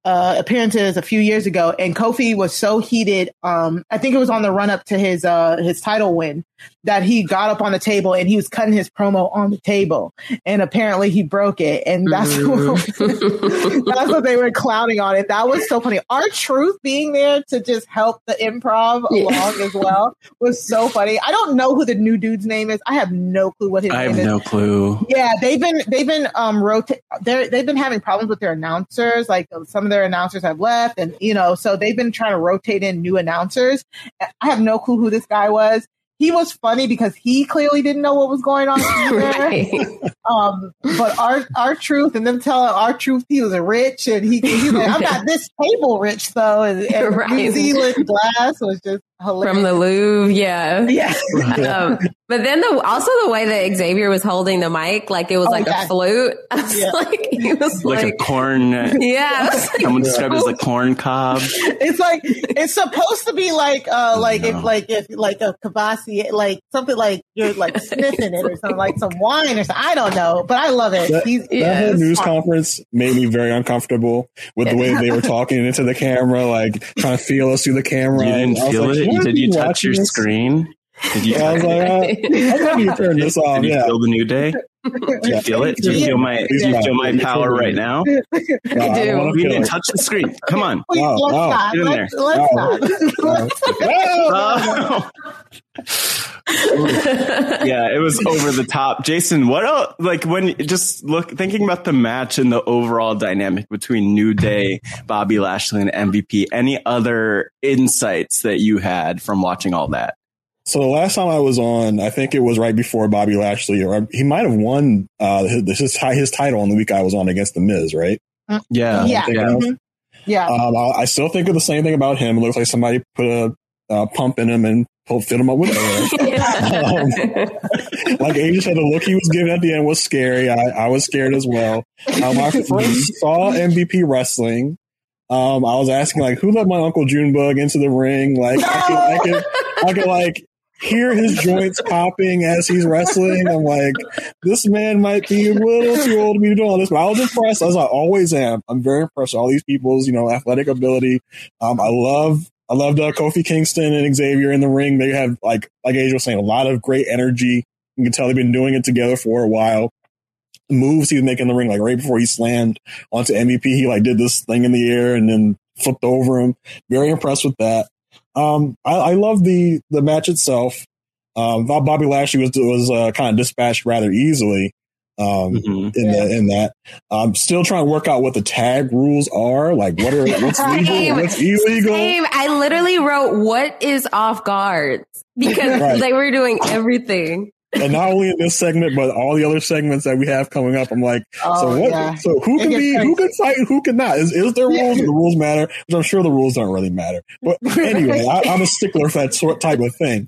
[0.06, 3.32] uh, appearances a few years ago, and Kofi was so heated.
[3.44, 6.44] Um, I think it was on the run up to his uh, his title win
[6.84, 9.58] that he got up on the table and he was cutting his promo on the
[9.58, 10.14] table,
[10.46, 13.84] and apparently he broke it, and that's mm-hmm.
[13.84, 15.28] what, that's what they were clowning on it.
[15.28, 16.00] That was so funny.
[16.10, 19.24] R-Truth being there to just help the improv yeah.
[19.24, 21.20] along as well was so funny.
[21.20, 22.82] I don't know who the new dude's name is.
[22.86, 24.18] I have no clue what his I name is.
[24.18, 25.06] I have no clue.
[25.10, 27.02] Yeah, they've been they've been um rotate.
[27.22, 29.30] They they've been having problems with their announcers.
[29.30, 32.40] Like some of their announcers have left, and you know, so they've been trying to
[32.40, 33.84] rotate in new announcers.
[34.20, 35.88] I have no clue who this guy was
[36.20, 38.80] he was funny because he clearly didn't know what was going on
[39.14, 39.72] right.
[40.30, 44.90] um, but our R-Truth and them telling R-Truth he was rich and he, he like,
[44.90, 46.64] I'm not this table rich though.
[46.64, 47.30] And, and right.
[47.32, 49.56] New Zealand glass was just hilarious.
[49.56, 50.88] From the Louvre, yeah.
[50.88, 51.14] Yeah.
[51.76, 55.38] um, but then the also the way that Xavier was holding the mic, like it
[55.38, 55.84] was oh, like yeah.
[55.84, 56.36] a flute.
[56.74, 56.92] Yeah.
[56.92, 58.72] like he was like, like a corn.
[59.02, 59.50] Yeah.
[59.50, 61.42] Someone described it as a corn cob.
[61.44, 66.32] It's like it's supposed to be like uh like if like if like a kibasi
[66.32, 69.86] like something like you're like sniffing it or something like some wine or something.
[69.86, 71.12] I don't know, but I love it.
[71.12, 72.26] That, He's, that yeah, whole news fun.
[72.26, 76.82] conference made me very uncomfortable with the way they were talking into the camera, like
[76.96, 78.26] trying to feel us through the camera.
[78.26, 79.13] You didn't feel like, it?
[79.22, 80.10] Did you touch your this?
[80.10, 80.74] screen?
[81.14, 81.36] Did you?
[81.36, 81.94] Yeah, I was like, uh,
[82.70, 83.62] I need turn this off.
[83.62, 83.86] Did you yeah.
[83.86, 84.54] feel the new day?
[84.84, 85.78] Do you feel it?
[85.78, 86.46] Do you feel my?
[86.46, 88.04] Do you feel my power right now?
[88.06, 89.32] No, I do.
[89.34, 90.36] We need to touch the screen.
[90.48, 90.84] Come on.
[90.90, 91.74] Please, oh, let's not.
[91.74, 92.08] Get in there.
[92.12, 93.62] Let's,
[94.36, 95.10] oh.
[97.66, 99.06] yeah, it was over the top.
[99.06, 103.70] Jason, what else, like when just look thinking about the match and the overall dynamic
[103.70, 106.48] between New Day, Bobby Lashley, and MVP.
[106.52, 110.16] Any other insights that you had from watching all that?
[110.66, 113.84] So the last time I was on, I think it was right before Bobby Lashley,
[113.84, 117.14] or he might have won uh, his, his, his title on the week I was
[117.14, 118.18] on against The Miz, right?
[118.48, 119.06] Uh, yeah.
[119.06, 119.26] Yeah.
[119.26, 119.74] Mm-hmm.
[120.26, 120.48] Yeah.
[120.48, 122.38] Um, I, I, still think of the same thing about him.
[122.38, 123.56] It looks like somebody put a
[123.90, 125.76] uh, pump in him and pulled, fit him up with air.
[126.84, 127.10] um,
[128.20, 130.50] like Aysha said, the look he was giving at the end was scary.
[130.50, 131.84] I, I was scared as well.
[132.08, 134.78] Um, I first saw MVP wrestling.
[135.30, 138.40] Um, I was asking like, who let my uncle Junebug into the ring?
[138.40, 139.44] Like, I could, I could,
[139.88, 140.46] I could like
[140.82, 143.48] hear his joints popping as he's wrestling.
[143.48, 143.96] I'm like,
[144.44, 146.90] this man might be a little too old to be doing all this.
[146.90, 148.62] But I was impressed, as I always am.
[148.68, 151.22] I'm very impressed with all these people's, you know, athletic ability.
[151.62, 154.98] Um, I love, I loved uh, Kofi Kingston and Xavier in the ring.
[154.98, 157.64] They have, like, like Age was saying, a lot of great energy.
[157.96, 159.92] You can tell they've been doing it together for a while.
[160.70, 162.80] The moves he was making in the ring, like right before he slammed
[163.12, 166.56] onto MVP, he like did this thing in the air and then flipped over him.
[166.90, 167.88] Very impressed with that.
[168.36, 170.86] Um, I, I love the the match itself.
[171.36, 174.72] Um, Bobby Lashley was was uh, kind of dispatched rather easily
[175.18, 175.90] um, mm-hmm.
[176.00, 176.26] in yeah.
[176.26, 176.74] the, in that.
[177.12, 179.74] I'm still trying to work out what the tag rules are.
[179.74, 181.94] Like, what are what's legal, what's illegal?
[181.94, 182.26] Same.
[182.30, 185.06] I literally wrote what is off guard
[185.38, 186.00] because right.
[186.00, 190.06] they were doing everything and not only in this segment, but all the other segments
[190.06, 190.92] that we have coming up.
[190.92, 191.90] I'm like, oh, so what?
[191.90, 192.16] Yeah.
[192.16, 192.98] So who can be, crazy.
[192.98, 194.18] who can fight, who can not?
[194.18, 194.98] Is, is there rules?
[194.98, 197.22] the rules matter, which I'm sure the rules don't really matter.
[197.42, 200.28] But anyway, I, am a stickler for that sort type of thing.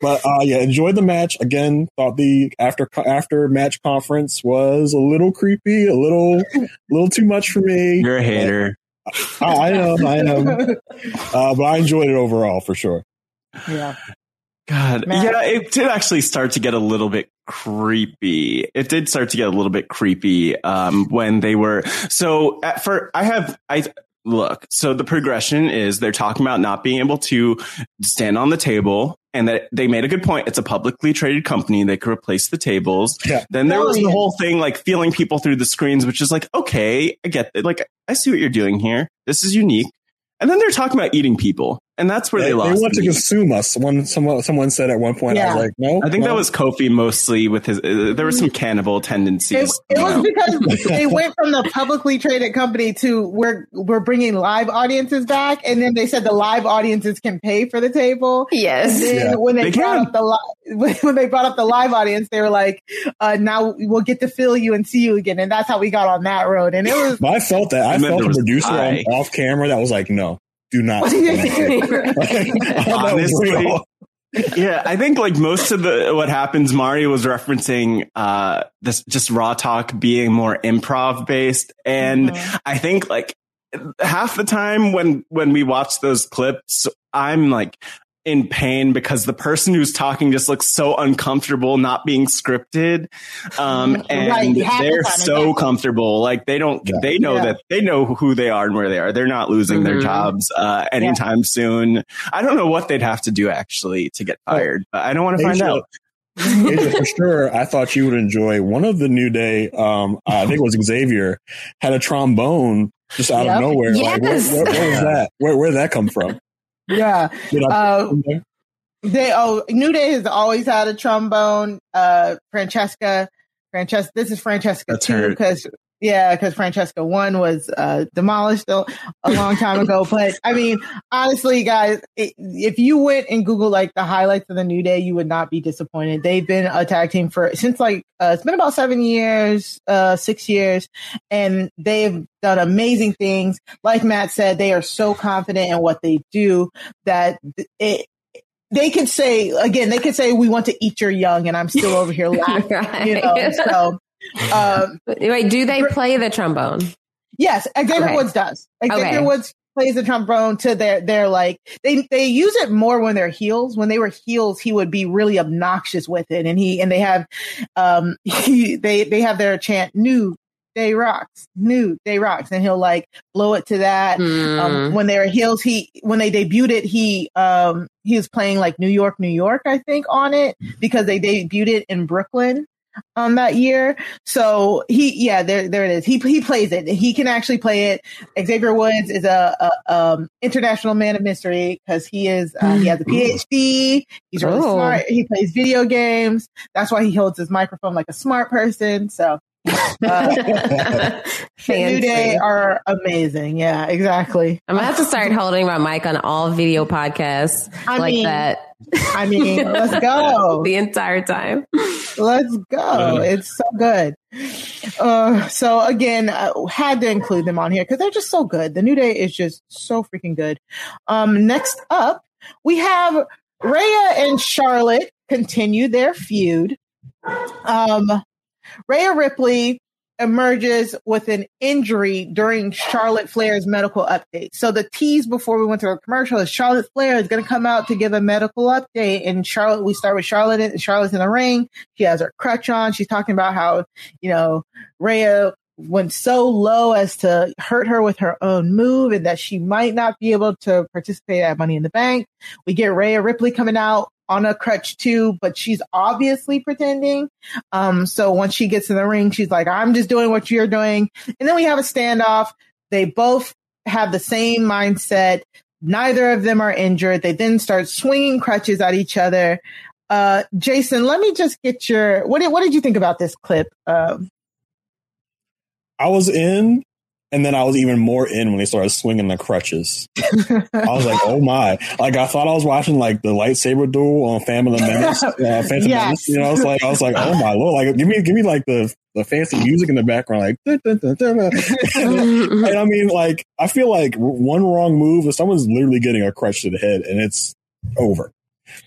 [0.00, 1.36] But uh, yeah, enjoyed the match.
[1.40, 7.08] Again, thought the after after match conference was a little creepy, a little, a little
[7.08, 8.00] too much for me.
[8.00, 8.76] You're a hater.
[9.40, 10.76] I, I am, I am.
[11.34, 13.02] Uh, but I enjoyed it overall for sure.
[13.68, 13.96] Yeah.
[14.68, 15.24] God, Matt.
[15.24, 18.68] yeah, it did actually start to get a little bit creepy.
[18.74, 21.82] It did start to get a little bit creepy um, when they were.
[22.08, 23.84] So at first, I have I
[24.24, 24.66] look.
[24.70, 27.58] So the progression is they're talking about not being able to
[28.02, 29.16] stand on the table.
[29.34, 30.46] And that they made a good point.
[30.46, 31.82] It's a publicly traded company.
[31.84, 33.18] They could replace the tables.
[33.24, 33.46] Yeah.
[33.48, 36.46] Then there was the whole thing like feeling people through the screens, which is like,
[36.54, 37.64] okay, I get it.
[37.64, 39.08] Like, I see what you're doing here.
[39.26, 39.86] This is unique.
[40.38, 41.78] And then they're talking about eating people.
[41.98, 42.74] And that's where they, they lost.
[42.74, 43.76] They want to consume us.
[43.76, 45.52] One someone someone said at one point, yeah.
[45.52, 46.00] I was like, no.
[46.02, 46.30] I think no.
[46.30, 47.78] that was Kofi mostly with his.
[47.80, 49.78] Uh, there were some cannibal tendencies.
[49.90, 50.22] It, it was know?
[50.22, 55.60] because they went from the publicly traded company to we're we're bringing live audiences back,
[55.66, 58.48] and then they said the live audiences can pay for the table.
[58.50, 58.94] Yes.
[58.94, 59.34] And then yeah.
[59.34, 60.06] when they, they brought can.
[60.06, 62.82] up the li- when they brought up the live audience, they were like,
[63.20, 65.90] uh, "Now we'll get to feel you and see you again," and that's how we
[65.90, 66.74] got on that road.
[66.74, 67.18] And it was.
[67.18, 67.84] But I felt that.
[67.84, 70.38] I, I felt the producer on, off camera that was like, "No,
[70.72, 71.04] do not.
[72.88, 73.80] Honestly,
[74.56, 79.30] yeah, I think like most of the what happens, Mario was referencing uh this just
[79.30, 82.56] raw talk being more improv based, and mm-hmm.
[82.64, 83.36] I think like
[84.00, 87.76] half the time when when we watch those clips, I'm like
[88.24, 93.08] in pain because the person who's talking just looks so uncomfortable not being scripted
[93.58, 95.54] um and right, they're so exactly.
[95.60, 96.98] comfortable like they don't yeah.
[97.02, 97.44] they know yeah.
[97.46, 99.86] that they know who they are and where they are they're not losing mm-hmm.
[99.86, 101.44] their jobs uh anytime yeah.
[101.44, 105.12] soon i don't know what they'd have to do actually to get fired but i
[105.12, 105.84] don't want to find out
[106.34, 109.68] for sure, I thought you would enjoy one of the New Day.
[109.68, 111.38] Um, I think it was Xavier
[111.82, 113.56] had a trombone just out yep.
[113.56, 113.94] of nowhere.
[113.94, 114.02] Yes.
[114.02, 115.30] Like, where, where, where was that?
[115.38, 116.38] Where where did that come from?
[116.88, 117.28] Yeah.
[117.52, 118.12] Uh,
[119.02, 121.78] they oh New Day has always had a trombone.
[121.92, 123.28] Uh, Francesca,
[123.70, 124.12] Francesca.
[124.14, 125.66] This is Francesca That's too because
[126.02, 128.84] yeah, because Francesca one was uh, demolished a,
[129.22, 130.04] a long time ago.
[130.12, 130.78] But I mean,
[131.12, 134.98] honestly, guys, it, if you went and Google like the highlights of the New Day,
[134.98, 136.24] you would not be disappointed.
[136.24, 140.16] They've been a tag team for since like uh, it's been about seven years, uh,
[140.16, 140.88] six years,
[141.30, 143.60] and they've done amazing things.
[143.84, 146.70] Like Matt said, they are so confident in what they do
[147.04, 147.38] that
[147.78, 148.06] it,
[148.72, 151.68] they could say again, they could say we want to eat your young, and I'm
[151.68, 152.70] still over here laughing.
[152.70, 153.06] right.
[153.06, 153.98] You know, so
[154.52, 156.80] um, Wait, do they play the trombone?
[157.38, 158.14] Yes, Xavier okay.
[158.14, 158.68] Woods does.
[158.84, 159.22] Xavier okay.
[159.24, 163.28] Woods plays the trombone to their their like they they use it more when they're
[163.28, 163.76] heels.
[163.76, 167.00] When they were heels, he would be really obnoxious with it, and he and they
[167.00, 167.26] have
[167.76, 170.36] um he they they have their chant new
[170.74, 174.58] day rocks new day rocks and he'll like blow it to that mm.
[174.58, 174.94] um, hmm.
[174.94, 178.78] when they were heels he when they debuted it he um he was playing like
[178.78, 182.66] new york new york i think on it because they debuted it in brooklyn
[183.16, 183.96] um that year.
[184.26, 186.04] So he yeah, there there it is.
[186.04, 186.88] He he plays it.
[186.88, 188.00] He can actually play it.
[188.44, 189.56] Xavier Woods is a,
[189.88, 194.04] a um international man of mystery because he is uh, he has a PhD.
[194.30, 194.74] He's really oh.
[194.74, 195.02] smart.
[195.08, 196.48] He plays video games.
[196.74, 199.08] That's why he holds his microphone like a smart person.
[199.08, 200.34] So uh,
[201.68, 203.58] New Day are amazing.
[203.58, 204.60] Yeah, exactly.
[204.68, 208.24] I'm gonna have to start holding my mic on all video podcasts I like mean,
[208.24, 208.71] that.
[208.94, 211.66] I mean, let's go the entire time.
[212.18, 213.20] Let's go.
[213.22, 214.14] It's so good.
[214.98, 218.74] Uh, so again, uh, had to include them on here because they're just so good.
[218.74, 220.58] The New Day is just so freaking good.
[221.08, 222.22] Um, next up,
[222.64, 223.26] we have
[223.62, 226.76] Rhea and Charlotte continue their feud.
[227.64, 228.10] Um,
[228.88, 229.81] Rhea Ripley
[230.22, 234.50] emerges with an injury during Charlotte Flair's medical update.
[234.52, 237.48] So the tease before we went to a commercial is Charlotte Flair is going to
[237.48, 239.26] come out to give a medical update.
[239.26, 241.68] And Charlotte, we start with Charlotte and Charlotte's in the ring.
[241.94, 242.92] She has her crutch on.
[242.92, 243.84] She's talking about how,
[244.20, 244.62] you know,
[244.98, 249.58] Rhea went so low as to hurt her with her own move and that she
[249.58, 252.26] might not be able to participate at Money in the Bank.
[252.66, 257.28] We get Rhea Ripley coming out on a crutch too, but she's obviously pretending.
[257.70, 260.66] Um, so once she gets in the ring, she's like, I'm just doing what you're
[260.66, 261.10] doing.
[261.38, 262.52] And then we have a standoff.
[262.90, 263.54] They both
[263.86, 265.42] have the same mindset.
[265.80, 267.22] Neither of them are injured.
[267.22, 269.60] They then start swinging crutches at each other.
[270.08, 273.34] Uh, Jason, let me just get your, what did, what did you think about this
[273.34, 273.68] clip?
[273.86, 274.28] Um,
[275.98, 276.82] I was in
[277.32, 280.06] and then I was even more in when they started swinging the crutches.
[280.18, 281.78] I was like, oh my.
[281.98, 285.88] Like, I thought I was watching like the lightsaber duel on Family Menace, uh, Phantom
[285.88, 286.04] yes.
[286.04, 286.28] Menace.
[286.28, 287.86] You know, I was like, I was like, oh my lord.
[287.86, 290.42] Like, give me, give me like the, the fancy music in the background.
[290.42, 291.38] Like, dun, dun, dun,
[291.94, 296.32] and I mean, like, I feel like one wrong move and someone's literally getting a
[296.32, 297.54] crutch to the head and it's
[297.96, 298.30] over.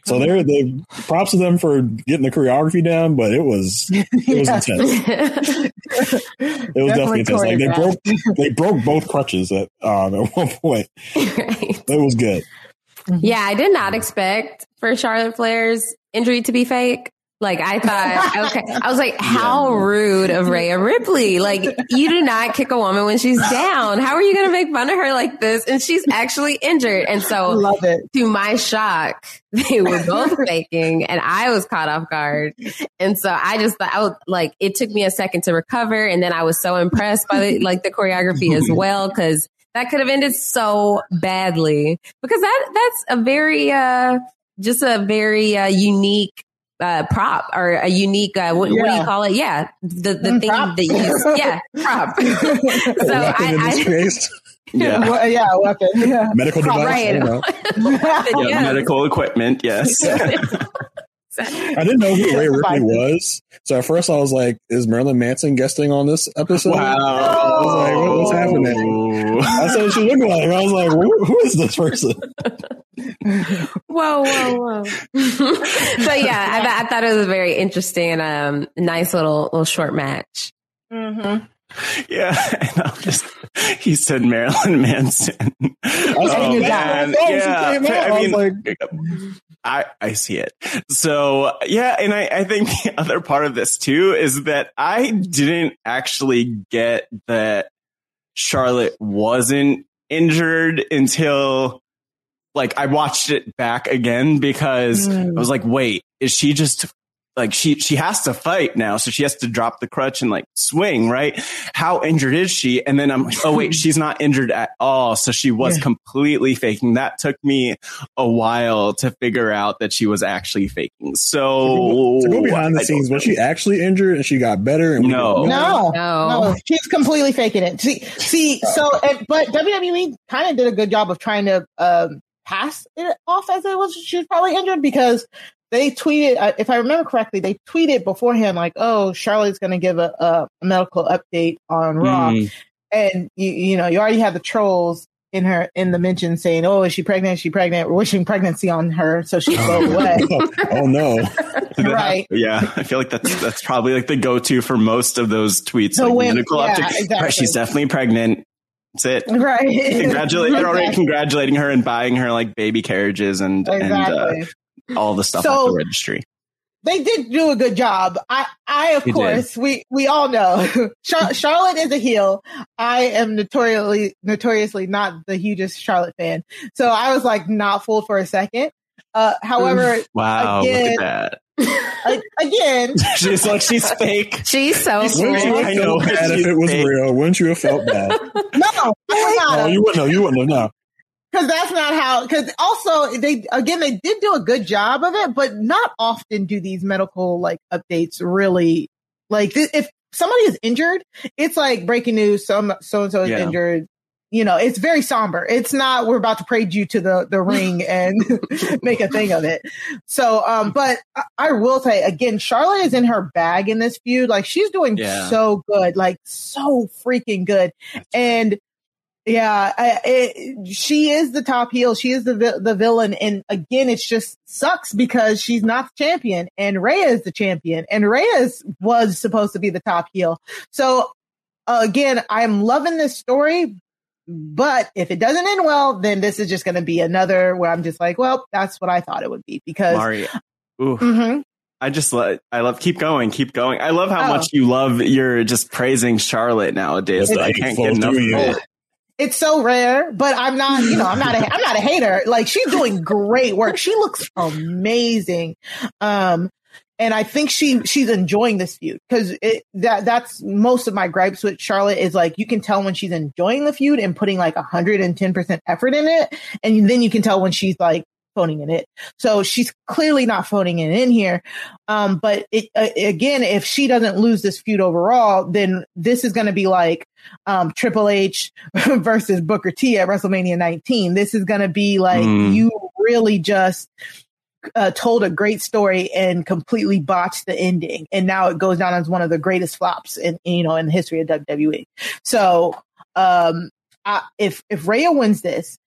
[0.05, 4.39] So they're the props to them for getting the choreography down, but it was it
[4.39, 4.69] was intense.
[6.39, 7.41] it was definitely, definitely intense.
[7.41, 8.03] Like they broke
[8.37, 10.87] they broke both crutches at um at one point.
[11.15, 11.83] Right.
[11.87, 12.43] It was good.
[13.19, 17.11] Yeah, I did not expect for Charlotte Flair's injury to be fake.
[17.41, 18.63] Like I thought, okay.
[18.81, 21.39] I was like, how rude of Rhea Ripley.
[21.39, 23.99] Like you do not kick a woman when she's down.
[23.99, 25.65] How are you going to make fun of her like this?
[25.65, 27.05] And she's actually injured.
[27.07, 28.09] And so love it.
[28.13, 32.53] to my shock, they were both faking and I was caught off guard.
[32.99, 36.07] And so I just thought I was like, it took me a second to recover.
[36.07, 39.11] And then I was so impressed by the, like the choreography as well.
[39.11, 44.19] Cause that could have ended so badly because that, that's a very, uh,
[44.57, 46.45] just a very uh, unique
[46.79, 48.81] uh, prop or a unique uh, what, yeah.
[48.81, 49.33] what, do you call it?
[49.33, 50.75] Yeah, the the mm, thing prop.
[50.75, 52.19] that you yeah prop.
[53.05, 54.09] so I, I
[54.73, 56.31] yeah, well, yeah, weapon, yeah.
[56.33, 57.15] medical device, right.
[57.15, 57.41] yeah,
[58.35, 58.63] yes.
[58.63, 60.03] medical equipment, yes.
[61.37, 63.41] I didn't know who Rhea Ripley was.
[63.65, 66.71] So at first I was like, is Marilyn Manson guesting on this episode?
[66.71, 67.44] Wow.
[67.55, 69.41] I was like, what, what's happening?
[69.41, 70.43] I said she looked like.
[70.43, 72.13] I was like, who, who is this person?
[73.87, 74.83] whoa, whoa, whoa.
[74.83, 79.93] so yeah, I, I, thought it was a very interesting, um, nice little, little short
[79.93, 80.51] match.
[80.91, 81.45] Mm-hmm.
[82.07, 83.25] Yeah, and I'm just
[83.79, 85.35] he said Marilyn Manson.
[85.63, 87.13] Oh, man.
[87.13, 88.53] Yeah, I mean, like,
[89.65, 90.53] I, I see it.
[90.89, 95.09] So yeah, and I, I think the other part of this too is that I
[95.09, 97.69] didn't actually get that
[98.35, 101.81] Charlotte wasn't injured until
[102.53, 105.35] like I watched it back again because mm.
[105.35, 106.85] I was like, wait, is she just
[107.35, 110.31] like she she has to fight now, so she has to drop the crutch and
[110.31, 111.37] like swing, right?
[111.73, 112.85] How injured is she?
[112.85, 115.83] And then I'm like, oh wait, she's not injured at all, so she was yeah.
[115.83, 116.93] completely faking.
[116.93, 117.75] That took me
[118.15, 121.15] a while to figure out that she was actually faking.
[121.15, 124.95] So to go behind the I scenes, was she actually injured and she got better?
[124.95, 125.43] And no.
[125.45, 127.81] no, no, no, she's completely faking it.
[127.81, 128.89] See, see, so
[129.27, 133.49] but WWE kind of did a good job of trying to um, pass it off
[133.49, 135.25] as it was she was probably injured because
[135.71, 139.77] they tweeted, uh, if I remember correctly, they tweeted beforehand like, "Oh, Charlotte's going to
[139.77, 142.51] give a, a, medical update on Raw," mm.
[142.91, 146.65] and you, you know, you already have the trolls in her in the mention saying,
[146.65, 147.33] "Oh, is she pregnant?
[147.33, 150.17] Is she pregnant?" wishing pregnancy on her so she go away.
[150.71, 151.17] oh no!
[151.77, 152.25] right?
[152.29, 155.61] Yeah, I feel like that's that's probably like the go to for most of those
[155.61, 155.95] tweets.
[155.95, 156.99] So like, when, medical yeah, update.
[156.99, 157.31] Exactly.
[157.31, 158.43] She's definitely pregnant.
[158.93, 159.23] That's it.
[159.27, 160.01] Right.
[160.01, 160.51] Congratulate.
[160.53, 163.91] They're already congratulating her and buying her like baby carriages and exactly.
[163.91, 164.45] and uh,
[164.95, 166.23] all the stuff so, off the registry.
[166.83, 168.19] They did do a good job.
[168.29, 169.63] I, I of course, did.
[169.63, 170.67] we we all know
[171.03, 172.43] Char- Charlotte is a heel.
[172.77, 176.43] I am notoriously notoriously not the hugest Charlotte fan,
[176.75, 178.71] so I was like not fooled for a second.
[179.15, 182.21] Uh, however, wow, again, look at that.
[182.41, 184.41] again, she's like she's fake.
[184.45, 185.03] She's so.
[185.03, 186.85] She's wouldn't you have felt bad if it was fake.
[186.85, 187.13] real?
[187.15, 188.11] Wouldn't you have felt bad?
[188.55, 189.97] no, no, you wouldn't.
[189.97, 190.49] No, you wouldn't.
[190.49, 190.69] No,
[191.35, 192.21] because that's not how.
[192.23, 196.45] Because also they again they did do a good job of it, but not often
[196.45, 198.89] do these medical like updates really
[199.29, 201.03] like if somebody is injured,
[201.37, 202.45] it's like breaking news.
[202.45, 203.39] Some so and so is yeah.
[203.39, 203.87] injured.
[204.31, 205.45] You know, it's very somber.
[205.45, 208.15] It's not we're about to parade you to the the ring and
[208.81, 209.61] make a thing of it.
[210.07, 213.97] So, um, but I, I, will say again, Charlotte is in her bag in this
[213.99, 214.29] feud.
[214.29, 215.29] Like she's doing yeah.
[215.29, 217.71] so good, like so freaking good,
[218.13, 218.57] and
[219.25, 221.95] yeah, I, it, she is the top heel.
[221.95, 226.47] She is the the villain, and again, it just sucks because she's not the champion,
[226.57, 230.39] and Rhea is the champion, and Rhea was supposed to be the top heel.
[230.71, 231.11] So
[231.65, 233.75] uh, again, I'm loving this story,
[234.27, 237.71] but if it doesn't end well, then this is just going to be another where
[237.71, 239.97] I'm just like, well, that's what I thought it would be because.
[239.97, 240.29] Maria.
[240.81, 240.97] Ooh.
[240.97, 241.41] Mm-hmm.
[241.81, 243.81] I just love, I love, keep going, keep going.
[243.81, 244.37] I love how oh.
[244.37, 247.35] much you love, you're just praising Charlotte nowadays.
[247.35, 248.65] I can't get enough of it
[249.17, 252.21] it's so rare, but I'm not, you know, I'm not a, I'm not a hater.
[252.25, 253.77] Like she's doing great work.
[253.77, 255.55] She looks amazing.
[256.01, 256.49] Um,
[256.97, 259.37] and I think she she's enjoying this feud because
[259.73, 263.11] that that's most of my gripes with Charlotte is like you can tell when she's
[263.11, 267.01] enjoying the feud and putting like hundred and ten percent effort in it, and then
[267.01, 268.83] you can tell when she's like phoning it in.
[269.17, 271.41] So she's clearly not phoning it in here.
[271.87, 276.33] Um, but it, uh, again, if she doesn't lose this feud overall, then this is
[276.33, 277.07] going to be like
[277.47, 281.13] um, Triple H versus Booker T at WrestleMania 19.
[281.13, 282.53] This is going to be like mm.
[282.53, 283.89] you really just
[284.73, 288.93] uh, told a great story and completely botched the ending, and now it goes down
[288.93, 291.85] as one of the greatest flops in you know in the history of WWE.
[292.23, 292.73] So
[293.15, 293.69] um,
[294.05, 295.77] I, if if Rhea wins this,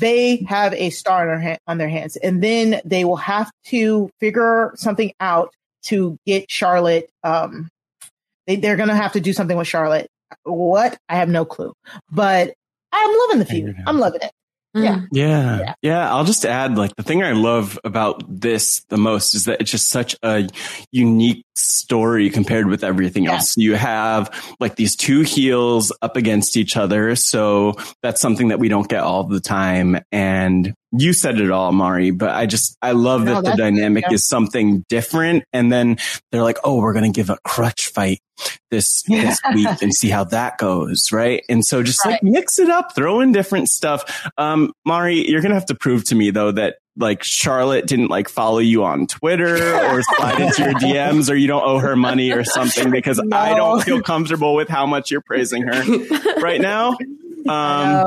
[0.00, 4.10] they have a star on their, on their hands, and then they will have to
[4.20, 5.52] figure something out
[5.84, 7.10] to get Charlotte.
[7.22, 7.68] Um,
[8.46, 10.08] they, they're going to have to do something with Charlotte.
[10.42, 10.98] What?
[11.08, 11.72] I have no clue,
[12.10, 12.54] but
[12.92, 13.76] I'm loving the feud.
[13.86, 14.32] I'm loving it.
[14.74, 14.96] Yeah.
[14.96, 15.04] Mm-hmm.
[15.12, 15.58] yeah.
[15.58, 15.74] Yeah.
[15.82, 16.14] Yeah.
[16.14, 19.70] I'll just add like the thing I love about this the most is that it's
[19.70, 20.48] just such a
[20.90, 23.34] unique story compared with everything yeah.
[23.34, 23.56] else.
[23.56, 27.14] You have like these two heels up against each other.
[27.16, 29.98] So that's something that we don't get all the time.
[30.10, 34.04] And you said it all, Mari, but I just, I love no, that the dynamic
[34.08, 34.14] yeah.
[34.14, 35.44] is something different.
[35.52, 35.98] And then
[36.30, 38.20] they're like, oh, we're going to give a crutch fight
[38.70, 41.10] this, this week and see how that goes.
[41.12, 41.44] Right.
[41.48, 42.12] And so just right.
[42.12, 44.28] like mix it up, throw in different stuff.
[44.38, 48.08] Um, Mari, you're going to have to prove to me though that like Charlotte didn't
[48.08, 51.96] like follow you on Twitter or slide into your DMs or you don't owe her
[51.96, 53.36] money or something because no.
[53.36, 56.96] I don't feel comfortable with how much you're praising her right now.
[57.46, 57.52] Um,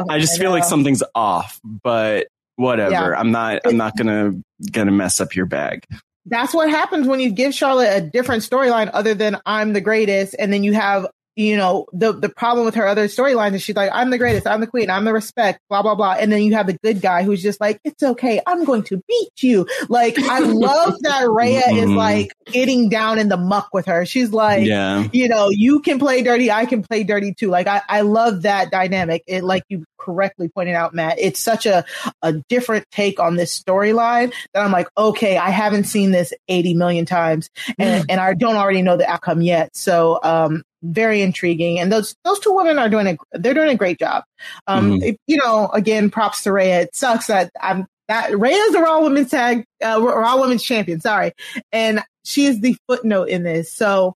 [0.09, 2.25] I, I just I feel like something's off, but
[2.57, 2.91] whatever.
[2.91, 3.15] Yeah.
[3.17, 4.33] I'm not, I'm not gonna,
[4.71, 5.85] gonna mess up your bag.
[6.25, 10.35] That's what happens when you give Charlotte a different storyline other than I'm the greatest.
[10.37, 13.75] And then you have you know, the the problem with her other storylines is she's
[13.75, 16.13] like, I'm the greatest, I'm the queen, I'm the respect, blah blah blah.
[16.19, 19.03] And then you have the good guy who's just like, it's okay, I'm going to
[19.07, 19.67] beat you.
[19.87, 21.77] Like I love that Rhea mm-hmm.
[21.77, 24.03] is like getting down in the muck with her.
[24.03, 25.07] She's like, yeah.
[25.13, 27.49] you know, you can play dirty, I can play dirty too.
[27.49, 29.23] Like I, I love that dynamic.
[29.27, 31.19] It like you correctly pointed out, Matt.
[31.19, 31.85] It's such a
[32.23, 36.73] a different take on this storyline that I'm like, okay, I haven't seen this 80
[36.73, 39.75] million times and, and I don't already know the outcome yet.
[39.75, 40.63] So um
[40.93, 41.79] very intriguing.
[41.79, 44.23] And those those two women are doing a they're doing a great job.
[44.67, 45.15] Um, mm-hmm.
[45.27, 46.81] you know, again, props to Rhea.
[46.81, 51.01] It sucks that I'm that Rhea's a Raw Women's Tag uh, Raw Women's Champion.
[51.01, 51.33] Sorry,
[51.71, 53.71] and she is the footnote in this.
[53.71, 54.15] So,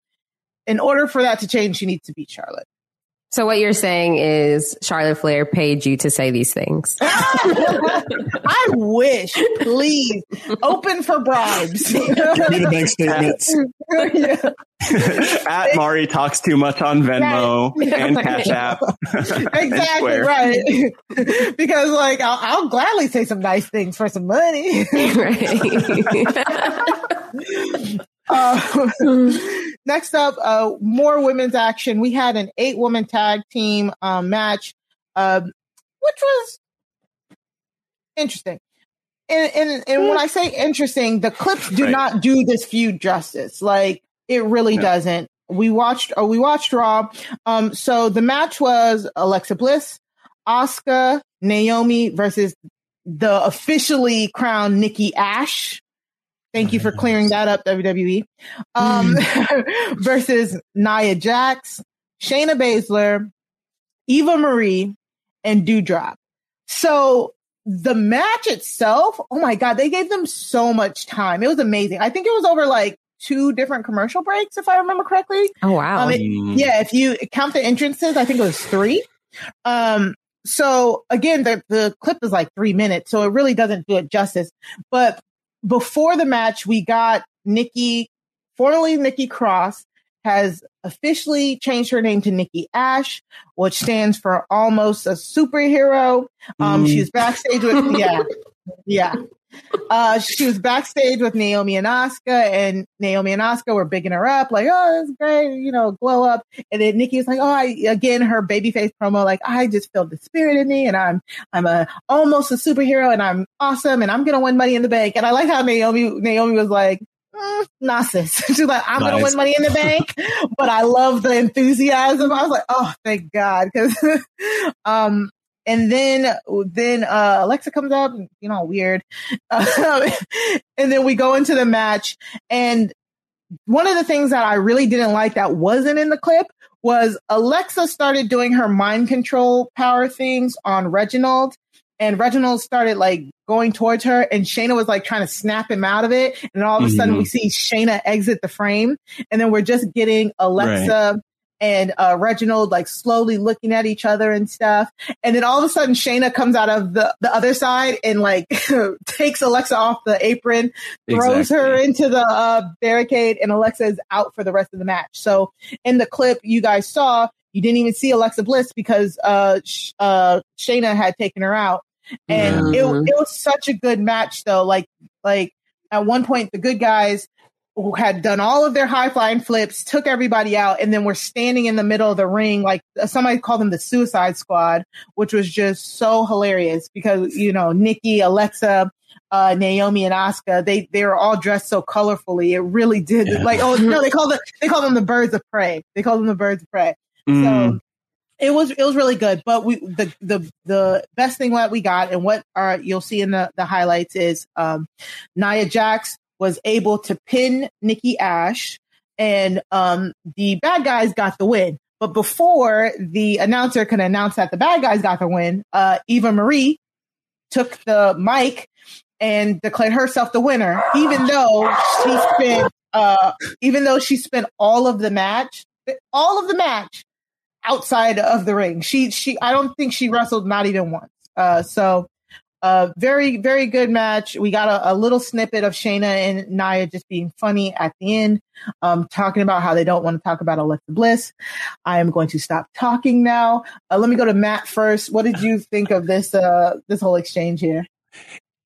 [0.65, 2.67] in order for that to change, she needs to beat Charlotte.
[3.31, 6.97] So what you're saying is Charlotte Flair paid you to say these things.
[7.01, 10.23] I wish, please,
[10.61, 11.93] open for bribes.
[11.93, 13.55] Give me the bank statements.
[15.47, 18.81] At Mari talks too much on Venmo and Cash App.
[19.53, 20.91] exactly right.
[21.55, 24.85] because like I'll, I'll, gladly say some nice things for some money.
[28.31, 28.89] Uh,
[29.85, 31.99] next up, uh, more women's action.
[31.99, 34.73] We had an eight woman tag team um, match,
[35.15, 36.59] uh, which was
[38.15, 38.59] interesting.
[39.29, 41.91] And, and, and when I say interesting, the clips do right.
[41.91, 43.61] not do this feud justice.
[43.61, 44.81] Like it really no.
[44.81, 45.27] doesn't.
[45.49, 47.09] We watched, uh, we watched Raw.
[47.45, 49.99] Um, so the match was Alexa Bliss,
[50.47, 52.53] Asuka, Naomi versus
[53.05, 55.81] the officially crowned Nikki Ash.
[56.53, 58.25] Thank you for clearing that up, WWE.
[58.75, 59.95] Um, mm.
[60.03, 61.81] versus Nia Jax,
[62.21, 63.31] Shayna Baszler,
[64.07, 64.95] Eva Marie,
[65.43, 66.15] and Doudrop.
[66.67, 67.33] So
[67.65, 71.43] the match itself, oh my God, they gave them so much time.
[71.43, 71.99] It was amazing.
[71.99, 75.49] I think it was over like two different commercial breaks, if I remember correctly.
[75.61, 76.05] Oh, wow.
[76.05, 76.57] Um, it, mm.
[76.57, 79.03] yeah, if you count the entrances, I think it was three.
[79.63, 83.97] Um, so again, the, the clip is like three minutes, so it really doesn't do
[83.97, 84.49] it justice.
[84.89, 85.19] But
[85.65, 88.09] before the match, we got Nikki,
[88.57, 89.85] formerly Nikki Cross,
[90.23, 93.23] has officially changed her name to Nikki Ash,
[93.55, 96.27] which stands for almost a superhero.
[96.59, 96.87] Um, mm.
[96.87, 98.21] She was backstage with, yeah,
[98.85, 99.15] yeah.
[99.89, 104.25] Uh, she was backstage with Naomi and Asuka, and Naomi and Asuka were bigging her
[104.25, 107.51] up, like, "Oh, that's great, you know, glow up." And then Nikki was like, "Oh,
[107.51, 111.21] I, again, her babyface promo, like, I just feel the spirit in me, and I'm,
[111.51, 114.89] I'm a almost a superhero, and I'm awesome, and I'm gonna win Money in the
[114.89, 117.01] Bank." And I like how Naomi, Naomi was like,
[117.35, 118.43] mm, Nasis.
[118.47, 119.11] She's like, I'm nice.
[119.11, 120.13] gonna win money in the bank,
[120.57, 122.31] but I love the enthusiasm.
[122.31, 123.69] I was like, oh, thank God.
[123.75, 123.95] Cause,
[124.85, 125.29] um,
[125.65, 126.35] and then
[126.65, 129.03] then uh, Alexa comes up, you know, weird.
[129.49, 130.09] Uh,
[130.77, 132.17] and then we go into the match,
[132.49, 132.91] and
[133.65, 136.47] one of the things that I really didn't like that wasn't in the clip
[136.83, 141.55] was Alexa started doing her mind control power things on Reginald.
[141.99, 145.83] And Reginald started like going towards her, and Shayna was like trying to snap him
[145.83, 146.35] out of it.
[146.55, 146.95] And all of a mm-hmm.
[146.95, 148.97] sudden, we see Shayna exit the frame,
[149.29, 151.21] and then we're just getting Alexa right
[151.61, 154.91] and uh, Reginald like slowly looking at each other and stuff.
[155.23, 158.19] And then all of a sudden, Shayna comes out of the, the other side and
[158.19, 158.47] like
[159.05, 160.73] takes Alexa off the apron,
[161.09, 161.69] throws exactly.
[161.69, 165.09] her into the uh, barricade, and Alexa is out for the rest of the match.
[165.13, 165.53] So
[165.85, 169.91] in the clip you guys saw, you didn't even see Alexa Bliss because uh, sh-
[169.99, 171.85] uh, Shayna had taken her out.
[172.27, 172.73] And mm-hmm.
[172.73, 174.63] it, it was such a good match though.
[174.63, 174.87] Like,
[175.23, 175.53] like
[175.91, 177.27] at one point, the good guys
[177.75, 181.15] who had done all of their high flying flips, took everybody out, and then were
[181.15, 182.61] standing in the middle of the ring.
[182.61, 184.83] Like somebody called them the Suicide Squad,
[185.15, 188.91] which was just so hilarious because, you know, Nikki, Alexa,
[189.31, 192.51] uh, Naomi and Asuka, they, they were all dressed so colorfully.
[192.51, 193.43] It really did yeah.
[193.43, 195.83] like, oh no, they call them, they call them the birds of prey.
[195.95, 196.95] They call them the birds of prey.
[197.27, 197.43] Mm.
[197.43, 197.79] So
[198.41, 199.43] it was it was really good.
[199.45, 203.21] But we the the the best thing that we got and what are you'll see
[203.21, 204.87] in the the highlights is um,
[205.35, 208.79] Nia Jax was able to pin Nikki Ash,
[209.19, 211.77] and um, the bad guys got the win.
[211.99, 216.31] But before the announcer could announce that the bad guys got the win, uh, Eva
[216.31, 216.79] Marie
[217.51, 218.67] took the mic
[219.19, 221.71] and declared herself the winner, even though
[222.03, 225.63] she spent uh, even though she spent all of the match,
[226.11, 227.03] all of the match
[227.63, 228.81] outside of the ring.
[228.81, 231.11] She she I don't think she wrestled not even once.
[231.37, 232.07] Uh, so
[232.61, 234.35] uh, very, very good match.
[234.35, 238.17] We got a, a, little snippet of Shayna and Nia just being funny at the
[238.17, 238.41] end,
[238.81, 241.33] um, talking about how they don't want to talk about Alexa Bliss.
[241.85, 243.63] I am going to stop talking now.
[243.89, 245.11] Uh, let me go to Matt first.
[245.11, 247.85] What did you think of this, uh, this whole exchange here?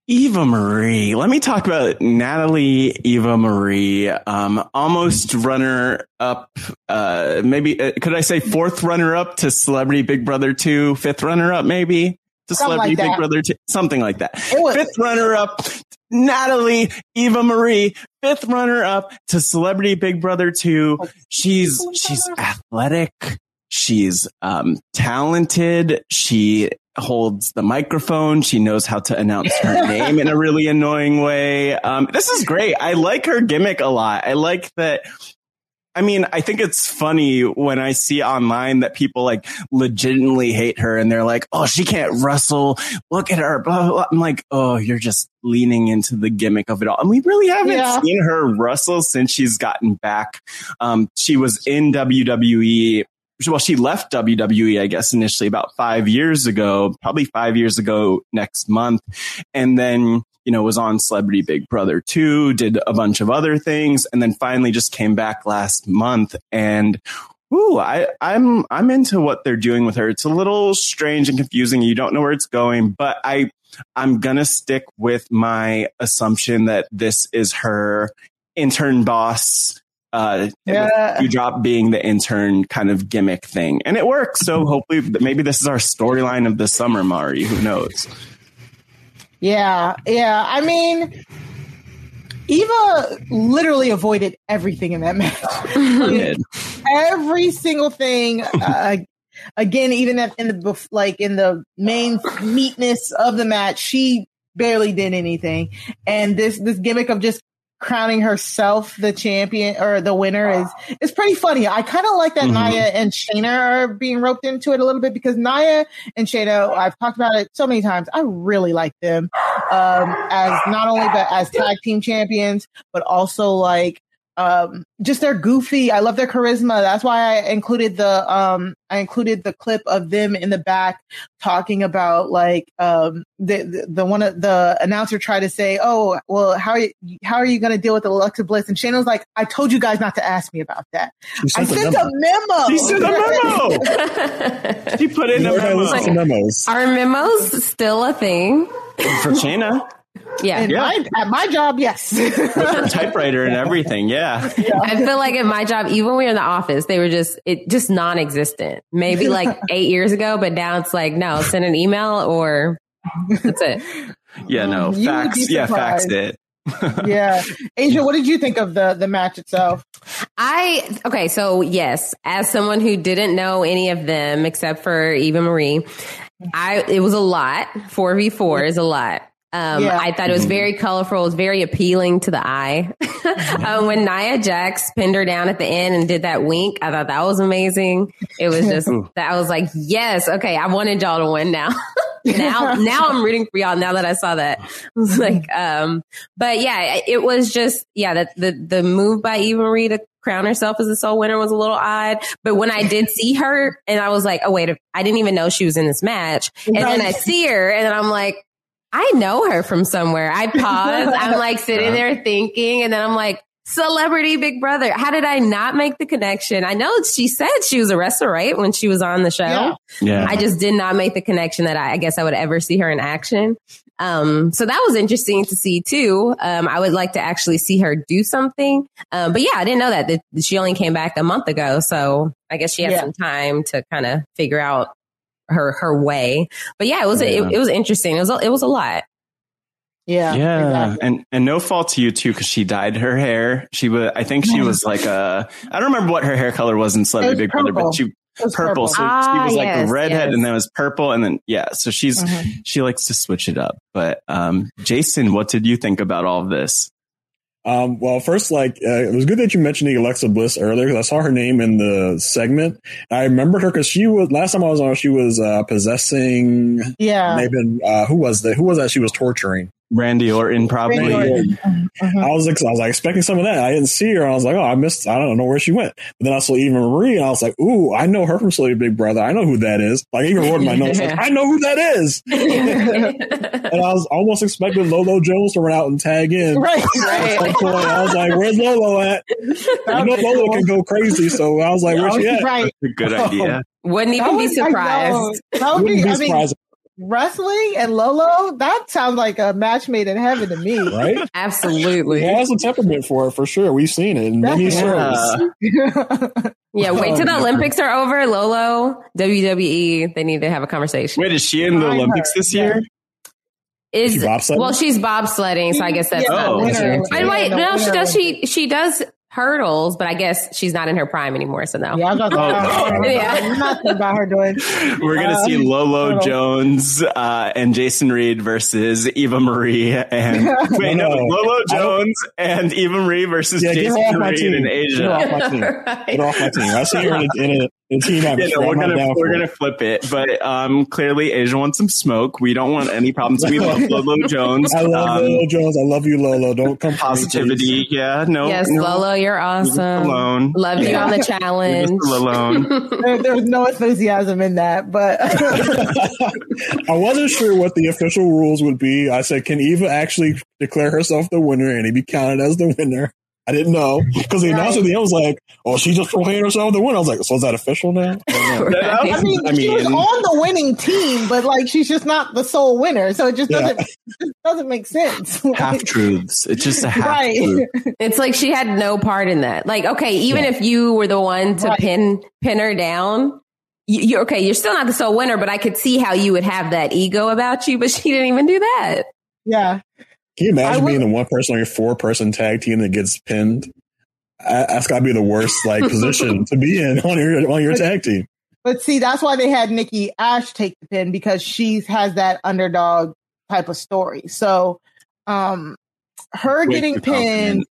[0.07, 1.15] Eva Marie.
[1.15, 4.07] Let me talk about Natalie Eva Marie.
[4.07, 6.51] Um, almost runner up,
[6.87, 11.23] uh, maybe, uh, could I say fourth runner up to Celebrity Big Brother 2, fifth
[11.23, 12.19] runner up, maybe?
[12.47, 14.31] To Celebrity like Big Brother, t- something like that.
[14.53, 15.61] Was- Fifth runner up,
[16.11, 17.95] Natalie Eva Marie.
[18.21, 20.99] Fifth runner up to Celebrity Big Brother 2.
[21.29, 23.11] She's, she's athletic.
[23.69, 26.03] She's, um, talented.
[26.11, 28.41] She holds the microphone.
[28.41, 31.73] She knows how to announce her name in a really annoying way.
[31.73, 32.75] Um, this is great.
[32.79, 34.25] I like her gimmick a lot.
[34.25, 35.01] I like that
[35.95, 40.79] I mean, I think it's funny when I see online that people like legitimately hate
[40.79, 42.77] her and they're like, oh, she can't wrestle.
[43.09, 43.59] Look at her.
[43.59, 44.05] Blah, blah, blah.
[44.11, 46.99] I'm like, oh, you're just leaning into the gimmick of it all.
[46.99, 48.01] And we really haven't yeah.
[48.01, 50.41] seen her wrestle since she's gotten back.
[50.81, 53.05] Um, she was in WWE.
[53.47, 58.21] Well, she left WWE, I guess, initially about five years ago, probably five years ago
[58.33, 59.01] next month.
[59.53, 63.57] And then you know, was on Celebrity Big Brother 2, did a bunch of other
[63.57, 66.35] things, and then finally just came back last month.
[66.51, 67.01] And
[67.53, 70.09] Ooh, I, I'm I'm into what they're doing with her.
[70.09, 71.81] It's a little strange and confusing.
[71.81, 73.51] You don't know where it's going, but I
[73.95, 78.09] I'm gonna stick with my assumption that this is her
[78.55, 79.81] intern boss.
[80.11, 81.21] Uh, yeah.
[81.21, 84.39] you drop being the intern kind of gimmick thing, and it works.
[84.41, 87.43] So hopefully, maybe this is our storyline of the summer, Mari.
[87.43, 88.07] Who knows?
[89.39, 90.43] Yeah, yeah.
[90.47, 91.23] I mean,
[92.47, 95.41] Eva literally avoided everything in that match.
[96.91, 98.43] Every single thing.
[98.43, 98.97] Uh,
[99.57, 105.13] again, even in the like in the main neatness of the match, she barely did
[105.13, 105.69] anything.
[106.05, 107.41] And this this gimmick of just
[107.80, 110.67] crowning herself the champion or the winner is
[111.01, 111.67] is pretty funny.
[111.67, 112.71] I kind of like that mm-hmm.
[112.71, 116.76] Nia and Shayna are being roped into it a little bit because Nia and Shayna,
[116.76, 118.07] I've talked about it so many times.
[118.13, 119.30] I really like them
[119.71, 124.01] um, as not only but as tag team champions, but also like
[124.38, 125.91] um, just they're goofy.
[125.91, 126.81] I love their charisma.
[126.81, 131.01] That's why I included the um, I included the clip of them in the back
[131.41, 136.19] talking about like um, the, the, the one of the announcer tried to say, "Oh,
[136.27, 136.91] well, how are you,
[137.23, 139.45] how are you going to deal with the Alexa Bliss?" And Shayna was like, "I
[139.45, 141.13] told you guys not to ask me about that.
[141.55, 142.67] I sent a memo.
[142.69, 144.97] She sent a memo.
[144.97, 145.83] she put in a memo.
[145.83, 146.67] Like, memos.
[146.67, 148.67] Are memos still a thing
[149.21, 149.89] for Shayna?"
[150.43, 150.61] Yeah.
[150.61, 150.80] yeah.
[150.80, 152.09] My, at my job, yes.
[152.91, 154.09] typewriter and everything.
[154.09, 154.51] Yeah.
[154.57, 154.80] yeah.
[154.82, 157.09] I feel like at my job, even when we were in the office, they were
[157.09, 158.84] just, it just non-existent.
[158.91, 162.78] Maybe like eight years ago, but now it's like, no, send an email or
[163.30, 163.82] that's it.
[164.47, 165.49] Yeah, no, you fax.
[165.49, 166.36] Yeah, fax it.
[167.05, 167.43] yeah.
[167.78, 169.84] Aysha, what did you think of the the match itself?
[170.38, 175.41] I okay, so yes, as someone who didn't know any of them except for Eva
[175.41, 175.86] Marie,
[176.53, 177.68] I it was a lot.
[177.68, 179.22] 4v4 is a lot.
[179.55, 179.97] Um, yeah.
[179.97, 181.19] I thought it was very colorful.
[181.19, 182.91] It was very appealing to the eye.
[183.65, 186.91] um, when Nia Jax pinned her down at the end and did that wink, I
[186.91, 188.13] thought that was amazing.
[188.37, 191.69] It was just that I was like, yes, okay, I wanted y'all to win now.
[192.25, 193.77] now, now I'm rooting for y'all.
[193.77, 196.03] Now that I saw that, I was like, um,
[196.35, 200.45] but yeah, it was just yeah, that the the move by Eva Marie to crown
[200.45, 202.17] herself as the sole winner was a little odd.
[202.43, 205.35] But when I did see her, and I was like, oh wait, I didn't even
[205.35, 208.44] know she was in this match, and then I see her, and then I'm like
[208.95, 210.31] I know her from somewhere.
[210.31, 211.13] I pause.
[211.17, 214.93] I'm like sitting there thinking, and then I'm like, celebrity Big Brother.
[214.93, 216.63] How did I not make the connection?
[216.63, 218.57] I know she said she was a wrestler, right?
[218.57, 219.43] When she was on the show.
[219.43, 219.75] Yeah.
[220.01, 220.25] yeah.
[220.29, 222.77] I just did not make the connection that I, I, guess I would ever see
[222.77, 223.57] her in action.
[223.99, 226.35] Um, so that was interesting to see too.
[226.39, 228.87] Um, I would like to actually see her do something.
[229.11, 231.79] Um, but yeah, I didn't know that, that she only came back a month ago.
[231.79, 233.01] So I guess she had yeah.
[233.01, 234.89] some time to kind of figure out
[235.49, 236.47] her her way.
[236.77, 237.27] But yeah, it was yeah.
[237.27, 238.15] It, it, was interesting.
[238.15, 239.03] It was a, it was a lot.
[240.07, 241.07] Yeah, yeah, exactly.
[241.07, 243.67] and and no fault to you too because she dyed her hair.
[243.71, 246.77] She was, I think she was like a, I don't remember what her hair color
[246.77, 248.51] was in Celebrity Big Brother, but she purple.
[248.55, 248.87] purple.
[248.87, 250.33] So ah, she was like yes, redhead, yes.
[250.33, 251.69] and then it was purple, and then yeah.
[251.73, 252.49] So she's mm-hmm.
[252.63, 253.77] she likes to switch it up.
[253.93, 256.91] But um, Jason, what did you think about all of this?
[257.66, 260.86] Um, well, first, like, uh, it was good that you mentioned the Alexa Bliss earlier
[260.86, 262.80] because I saw her name in the segment.
[263.09, 266.80] I remembered her because she was, last time I was on, she was, uh, possessing.
[266.99, 267.36] Yeah.
[267.36, 268.55] Maybe, uh, who was that?
[268.55, 269.72] Who was that she was torturing?
[269.91, 271.13] Randy Orton, probably.
[271.13, 271.89] Randy Orton.
[272.01, 272.19] Uh-huh.
[272.19, 273.63] I was like, I was like expecting some of that.
[273.63, 274.25] I didn't see her.
[274.25, 275.07] I was like, oh, I missed.
[275.07, 275.93] I don't know where she went.
[275.95, 278.51] But then I saw Eva Marie, and I was like, ooh, I know her from
[278.51, 279.21] Celebrity Big Brother.
[279.21, 280.05] I know who that is.
[280.11, 282.21] Like even wrote in my notes, like, I know who that is.
[282.31, 286.59] and I was almost expecting Lolo Jones to run out and tag in.
[286.59, 286.83] Right.
[286.97, 287.39] right.
[287.39, 289.23] I was like, where's Lolo at?
[289.29, 289.55] You
[289.88, 291.29] know, Lolo can go crazy.
[291.29, 292.43] So I was like, where's she at?
[292.43, 292.73] Right.
[292.95, 293.63] good idea.
[293.83, 295.41] Wouldn't even be surprised.
[295.51, 296.47] That would be, I mean,
[296.97, 300.75] wrestling and Lolo, that sounds like a match made in heaven to me.
[300.95, 301.17] Right?
[301.33, 302.21] Absolutely.
[302.21, 303.73] He has a temperament for it for sure.
[303.73, 305.17] We've seen it in many shows.
[306.73, 308.25] yeah, wait till the Olympics are over.
[308.27, 311.21] Lolo, WWE, they need to have a conversation.
[311.21, 312.81] Wait, is she in the Olympics this year?
[313.91, 316.57] Is she well, she's bobsledding, so I guess that's yeah, not.
[316.57, 318.11] Winner, wait, no, she does.
[318.11, 319.01] She she does
[319.36, 321.65] hurdles, but I guess she's not in her prime anymore.
[321.65, 321.97] So no.
[321.97, 323.05] Yeah, I'm not, oh.
[323.05, 323.55] yeah.
[323.57, 324.55] nothing about her doing.
[325.01, 330.95] We're gonna um, see Lolo Jones uh, and Jason Reed versus Eva Marie and wait
[330.95, 334.97] no, Lolo Jones and Eva Marie versus yeah, Jason Reed in Aysha.
[334.99, 335.61] Get off my team.
[335.61, 336.07] right.
[336.07, 336.75] Get off my team.
[336.75, 340.09] I see her in a, in a yeah, no, we're gonna we're gonna flip it,
[340.09, 342.39] but um, clearly Aysha wants some smoke.
[342.39, 343.45] We don't want any problems.
[343.47, 344.73] We love Lolo Jones.
[344.73, 345.77] I love um, Lolo Jones.
[345.77, 346.55] I love you, Lolo.
[346.55, 347.81] Don't come positivity.
[347.81, 348.47] Me, yeah, no.
[348.47, 348.81] Yes, no.
[348.81, 350.03] Lolo, you're awesome.
[350.03, 350.53] Alone.
[350.55, 351.91] Love you on the challenge.
[352.07, 352.63] alone.
[353.03, 358.63] there, there, was no enthusiasm in that, but I wasn't sure what the official rules
[358.63, 359.11] would be.
[359.11, 362.73] I said, can Eva actually declare herself the winner and he be counted as the
[362.79, 363.13] winner?
[363.47, 366.43] I didn't know because the announcer at the end was like, "Oh, she just proclaimed
[366.43, 368.83] herself the winner." I was like, "So is that official now?" right.
[368.83, 372.43] I mean, I she was on the winning team, but like she's just not the
[372.43, 375.43] sole winner, so it just doesn't it just doesn't make sense.
[375.55, 376.47] half truths.
[376.47, 377.05] It's just a half.
[377.05, 377.37] Right.
[377.37, 377.95] Truth.
[377.99, 379.65] It's like she had no part in that.
[379.65, 380.49] Like, okay, even yeah.
[380.49, 381.79] if you were the one to right.
[381.79, 383.39] pin pin her down,
[383.85, 384.43] you're okay.
[384.43, 386.93] You're still not the sole winner, but I could see how you would have that
[386.93, 387.77] ego about you.
[387.77, 389.03] But she didn't even do that.
[389.45, 389.81] Yeah.
[390.38, 392.89] Can you imagine would, being the one person on your four person tag team that
[392.89, 393.71] gets pinned?
[394.39, 397.61] I, That's got to be the worst like position to be in on your on
[397.61, 398.27] your but, tag team.
[398.63, 402.41] But see, that's why they had Nikki Ash take the pin because she has that
[402.43, 403.13] underdog
[403.49, 404.23] type of story.
[404.27, 404.81] So,
[405.27, 405.75] um,
[406.33, 407.65] her getting pinned.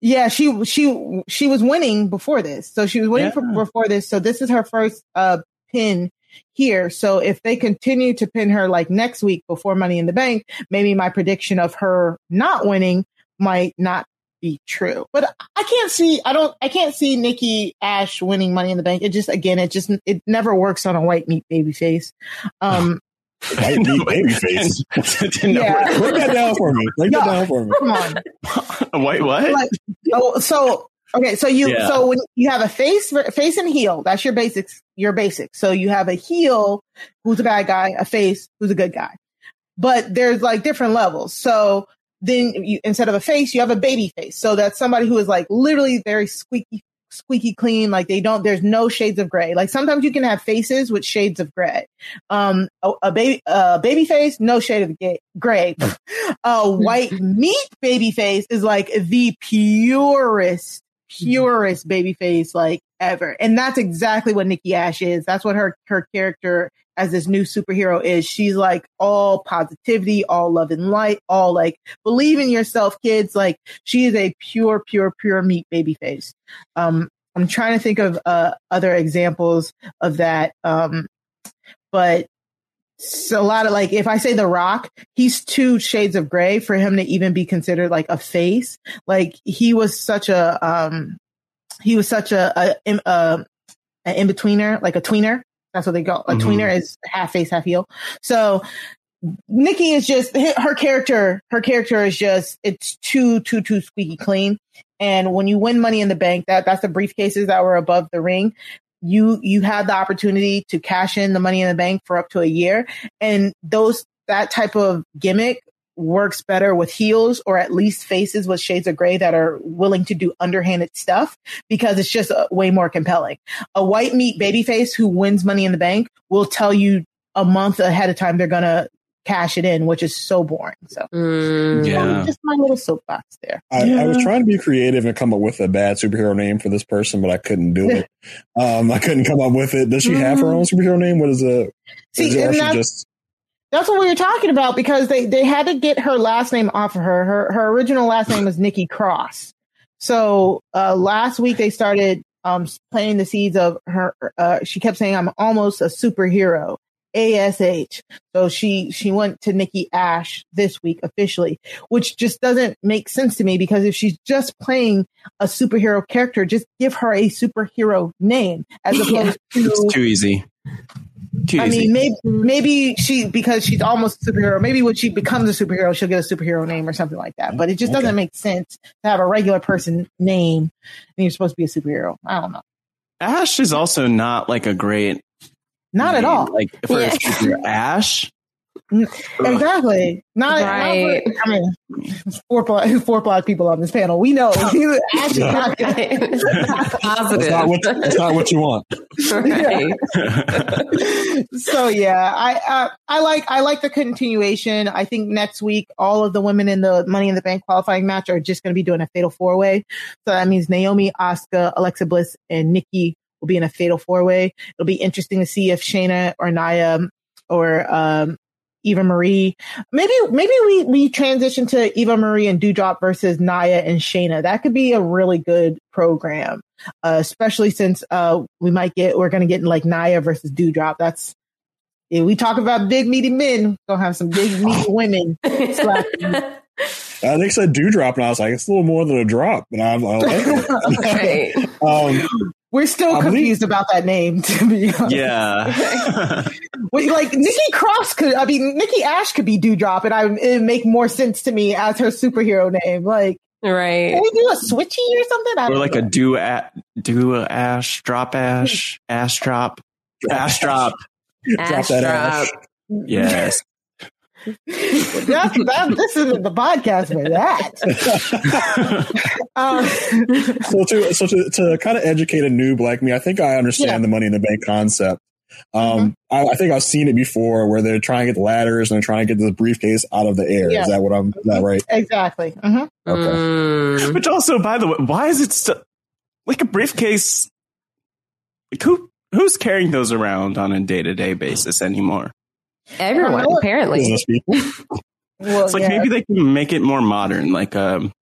[0.00, 3.32] Yeah, she she she was winning before this, so she was winning yeah.
[3.32, 4.08] for, before this.
[4.08, 5.38] So this is her first uh
[5.72, 6.10] pin
[6.52, 6.90] here.
[6.90, 10.44] So if they continue to pin her like next week before Money in the Bank,
[10.70, 13.04] maybe my prediction of her not winning
[13.38, 14.06] might not
[14.40, 15.06] be true.
[15.12, 18.82] But I can't see I don't I can't see Nikki Ash winning Money in the
[18.82, 19.02] Bank.
[19.02, 22.12] It just again it just it never works on a white meat baby face.
[22.60, 23.00] Um
[23.56, 24.82] White meat baby face.
[25.42, 25.98] yeah.
[25.98, 26.86] Break that down for me.
[26.96, 27.72] Break no, that down for me.
[27.78, 29.02] Come on.
[29.02, 29.50] White what?
[29.52, 29.70] Like,
[30.10, 31.88] so, so Okay, so you yeah.
[31.88, 34.82] so when you have a face face and heel, that's your basics.
[34.96, 35.58] Your basics.
[35.58, 36.82] So you have a heel
[37.24, 39.16] who's a bad guy, a face who's a good guy.
[39.78, 41.32] But there's like different levels.
[41.32, 41.86] So
[42.20, 44.36] then you, instead of a face, you have a baby face.
[44.36, 47.90] So that's somebody who is like literally very squeaky squeaky clean.
[47.90, 49.54] Like they don't, there's no shades of gray.
[49.54, 51.86] Like sometimes you can have faces with shades of gray.
[52.30, 55.76] Um, a, a baby, a baby face, no shade of gay, gray.
[56.44, 63.36] a white meat baby face is like the purest purest baby face like ever.
[63.40, 65.24] And that's exactly what Nikki Ash is.
[65.24, 68.26] That's what her her character as this new superhero is.
[68.26, 73.34] She's like all positivity, all love and light, all like believe in yourself, kids.
[73.34, 76.34] Like she is a pure, pure, pure meat baby face.
[76.76, 80.52] Um, I'm trying to think of uh, other examples of that.
[80.64, 81.06] Um,
[81.92, 82.26] but
[82.98, 86.58] so a lot of like if I say The Rock, he's two shades of gray
[86.58, 88.78] for him to even be considered like a face.
[89.06, 91.16] Like he was such a um
[91.80, 93.44] he was such a a, a,
[94.04, 95.42] a in betweener, like a tweener.
[95.72, 96.48] That's what they call a mm-hmm.
[96.48, 97.86] tweener is half face, half heel.
[98.22, 98.62] So
[99.48, 101.40] Nikki is just her character.
[101.50, 104.58] Her character is just it's too too too squeaky clean.
[104.98, 108.08] And when you win Money in the Bank, that that's the briefcases that were above
[108.10, 108.54] the ring
[109.00, 112.28] you you have the opportunity to cash in the money in the bank for up
[112.30, 112.86] to a year
[113.20, 115.62] and those that type of gimmick
[115.98, 120.04] works better with heels or at least faces with shades of gray that are willing
[120.04, 121.36] to do underhanded stuff
[121.68, 123.36] because it's just uh, way more compelling.
[123.74, 127.44] A white meat baby face who wins money in the bank will tell you a
[127.44, 128.88] month ahead of time they're going to
[129.28, 130.74] cash it in, which is so boring.
[130.88, 131.86] So Mm.
[131.86, 132.24] Yeah.
[132.26, 133.62] just my little soapbox there.
[133.70, 136.58] I, I was trying to be creative and come up with a bad superhero name
[136.58, 138.08] for this person, but I couldn't do it.
[138.58, 139.88] Um, I couldn't come up with it.
[139.90, 141.20] Does she have her own superhero name?
[141.20, 141.72] What is it?
[142.16, 143.06] See, Is it that's, just
[143.70, 146.68] that's what we were talking about because they, they had to get her last name
[146.74, 147.24] off of her.
[147.24, 149.52] Her her original last name was Nikki Cross.
[150.00, 154.14] So uh, last week they started um, planting the seeds of her.
[154.36, 156.76] Uh, she kept saying, "I'm almost a superhero."
[157.14, 158.02] ASH.
[158.34, 163.36] So she she went to Nikki Ash this week officially, which just doesn't make sense
[163.36, 165.06] to me because if she's just playing
[165.40, 170.44] a superhero character, just give her a superhero name as opposed It's to too easy.
[171.46, 171.78] Too I easy.
[171.80, 174.60] mean, maybe maybe she because she's almost a superhero.
[174.60, 177.56] Maybe when she becomes a superhero, she'll get a superhero name or something like that.
[177.56, 180.70] But it just doesn't make sense to have a regular person name and
[181.24, 182.16] you're supposed to be a superhero.
[182.24, 182.62] I don't know.
[183.20, 185.20] Ash is also not like a great
[185.92, 186.48] Not at all.
[186.52, 187.06] Like for Yeah.
[187.12, 188.30] a superhero, Ash.
[189.40, 190.24] Exactly.
[190.34, 191.22] Not, Right.
[191.26, 191.74] not for- I mean,
[192.48, 194.18] four black, four black people on this panel.
[194.18, 194.50] We know
[195.14, 195.94] Ash is not good.
[195.98, 198.86] It's not that's not what that's not what you want?
[199.30, 199.92] right.
[201.56, 204.88] so yeah, I uh, I like I like the continuation.
[204.88, 208.06] I think next week all of the women in the Money in the Bank qualifying
[208.06, 209.84] match are just going to be doing a fatal four way.
[210.26, 214.24] So that means Naomi, Asuka, Alexa Bliss, and Nikki will be in a fatal four
[214.24, 214.54] way.
[214.78, 217.08] It'll be interesting to see if Shayna or Nia
[217.48, 218.36] or um,
[218.84, 219.56] Eva Marie.
[219.92, 224.42] Maybe maybe we we transition to Eva Marie and Doudrop versus Nia and Shayna.
[224.42, 226.60] That could be a really good program,
[227.02, 230.96] uh, especially since uh, we might get we're going to get like Nia versus Doudrop.
[230.98, 231.34] That's
[232.10, 233.76] if we talk about big meaty men.
[233.88, 235.38] Gonna have some big meaty women.
[237.20, 237.34] slapping.
[237.34, 239.66] Uh, they said Doudrop, and I was like, it's a little more than a drop,
[239.72, 240.24] and I'm like,
[240.98, 241.52] okay.
[241.56, 241.68] right.
[241.82, 244.42] um, We're still I believe- confused about that name.
[244.42, 245.14] To be honest.
[245.14, 246.48] yeah.
[246.92, 250.62] Wait, like Nikki Cross could, I mean, Nikki Ash could be Doudrop, and I it
[250.62, 253.04] make more sense to me as her superhero name.
[253.04, 254.12] Like, Right.
[254.14, 255.54] can we do a switchy or something?
[255.58, 255.98] I or like know.
[255.98, 259.80] a do a do a ash drop ash ash drop
[260.30, 260.92] ash drop.
[261.44, 262.14] drop Ash that drop.
[262.14, 262.48] ash.
[262.88, 263.62] Yes.
[264.46, 267.72] That's, that, this isn't the podcast for that.
[269.56, 269.84] Um,
[270.62, 273.56] so to so to, to kind of educate a noob like me, I think I
[273.56, 273.98] understand Yeah.
[273.98, 275.20] the money in the bank concept.
[275.74, 278.90] Um, I, I think I've seen it before where they're trying to get the ladders
[278.90, 280.70] and they're trying to get the briefcase out of the air.
[280.70, 280.82] Yeah.
[280.82, 281.28] Is that what I'm?
[281.36, 281.82] Is that right?
[281.88, 282.50] exactly.
[282.50, 283.20] hmm Okay.
[283.36, 284.14] Mm.
[284.14, 285.82] Which also, by the way, why is it so,
[286.46, 287.50] like a briefcase?
[288.70, 292.30] Like who who's carrying those around on a day to day basis anymore?
[292.98, 294.00] Everyone, apparently.
[294.00, 294.54] Business people.
[295.40, 295.88] Well, It's like yeah.
[295.88, 298.12] maybe they can make it more modern, like um,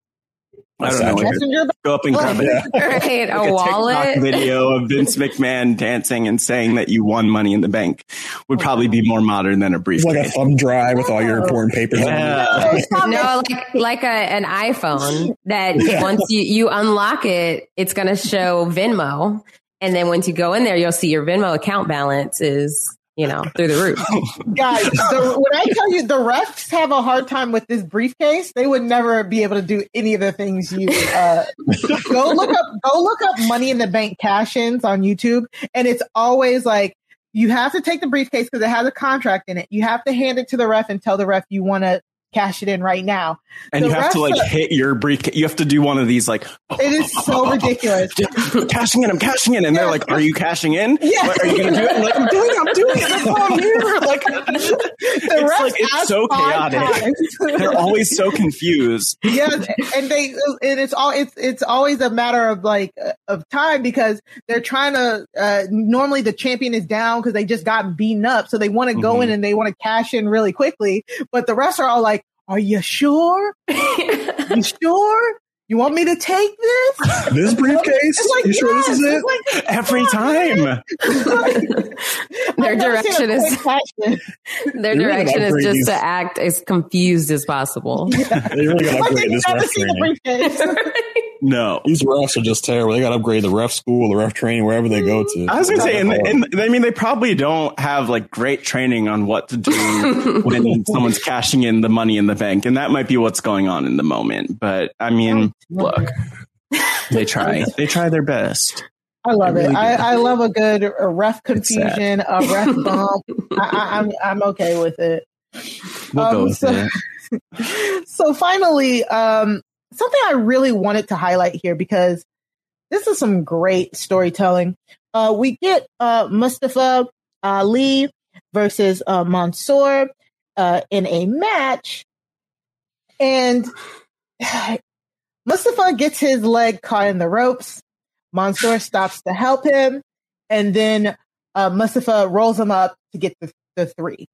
[0.79, 2.47] I don't know, like Messenger go up and grab it.
[2.75, 2.93] Right.
[2.93, 4.19] Like A TikTok wallet.
[4.21, 8.05] video of Vince McMahon dancing and saying that you won Money in the Bank
[8.51, 10.15] would probably be more modern than a It's briefcase.
[10.15, 12.01] like a thumb drive with all your important papers.
[12.03, 12.11] on it.
[12.11, 13.07] Yeah.
[13.07, 18.17] No, like like a, an iPhone that once you, you unlock it, it's going to
[18.17, 19.43] show Venmo.
[19.81, 23.27] And then once you go in there, you'll see your Venmo account balance is, you
[23.27, 23.99] know, through the roof.
[24.55, 28.53] guys, the, when I tell you the refs have a hard time with this briefcase,
[28.55, 31.45] they would never be able to do any of the things you uh,
[32.11, 32.67] go look up.
[32.83, 36.95] Go look up money in the bank cash-ins on YouTube, and it's always like
[37.33, 39.67] you have to take the briefcase because it has a contract in it.
[39.71, 42.03] You have to hand it to the ref and tell the ref you want to
[42.35, 43.39] cash it in right now.
[43.73, 45.35] and the you have to like of- hit your briefcase.
[45.35, 46.47] You have to do one of these like
[46.79, 48.13] It is so ridiculous.
[48.69, 49.11] cashing in.
[49.11, 50.99] I'm cashing in, and they're like, "Are you cashing in?
[51.07, 51.27] Yeah.
[51.27, 52.59] What, are you going to do it?" I'm like, "I'm doing it.
[52.59, 53.09] I'm doing it.
[53.09, 54.25] That's I'm here." Like,
[55.27, 57.15] The it's like it's so chaotic.
[57.59, 59.19] They're always so confused.
[59.23, 59.67] yes,
[59.97, 60.31] and they
[60.63, 62.93] and it's all it's it's always a matter of like
[63.29, 65.27] of time because they're trying to.
[65.39, 68.91] Uh, normally, the champion is down because they just got beaten up, so they want
[68.91, 69.25] to go Mhm.
[69.25, 71.05] in and they want to cash in really quickly.
[71.33, 73.55] But the rest are all like, "Are you sure?
[74.55, 75.39] You sure?
[75.69, 76.97] You want me to take this?"
[77.33, 77.93] This briefcase?
[78.03, 79.25] It's like, you sure this is it?
[79.25, 80.83] like, Every time.
[82.57, 84.21] Their I've never seen direction is quick cash in.
[84.83, 85.87] their You're direction is just these.
[85.87, 88.07] to act as confused as possible.
[88.09, 88.19] They
[88.67, 90.61] really got to Like, upgrade this never seen the briefcase.
[91.49, 91.81] No.
[91.85, 92.93] These refs are just terrible.
[92.93, 95.47] They got to upgrade the ref school, the ref training, wherever they go to.
[95.49, 99.07] I was gonna say, and, and I mean, they probably don't have like great training
[99.09, 102.91] on what to do when someone's cashing in the money in the bank, and that
[102.91, 104.59] might be what's going on in the moment.
[104.59, 106.09] But I mean, look,
[107.13, 108.83] they try, they try their best.
[109.25, 109.63] I love I it.
[109.63, 109.77] really do.
[109.77, 113.25] I, I love a good a ref confusion, a ref bump.
[113.53, 115.25] I, I, I'm I'm okay with it.
[116.13, 116.89] We'll Um, go with so-
[117.53, 118.09] it.
[118.09, 119.63] so finally, um,
[119.93, 122.25] something I really wanted to highlight here because
[122.91, 124.77] this is some great storytelling.
[125.15, 127.09] Uh, we get uh, Mustafa
[127.43, 128.11] Ali
[128.53, 130.09] versus uh, Mansoor.
[130.57, 132.05] uh, in a match,
[133.21, 133.67] and
[135.47, 137.83] Mustafa gets his leg caught in the ropes.
[138.33, 140.03] Mansoor stops to help him,
[140.51, 141.17] and then
[141.55, 144.27] uh, Mustafa rolls him up to get the, the three.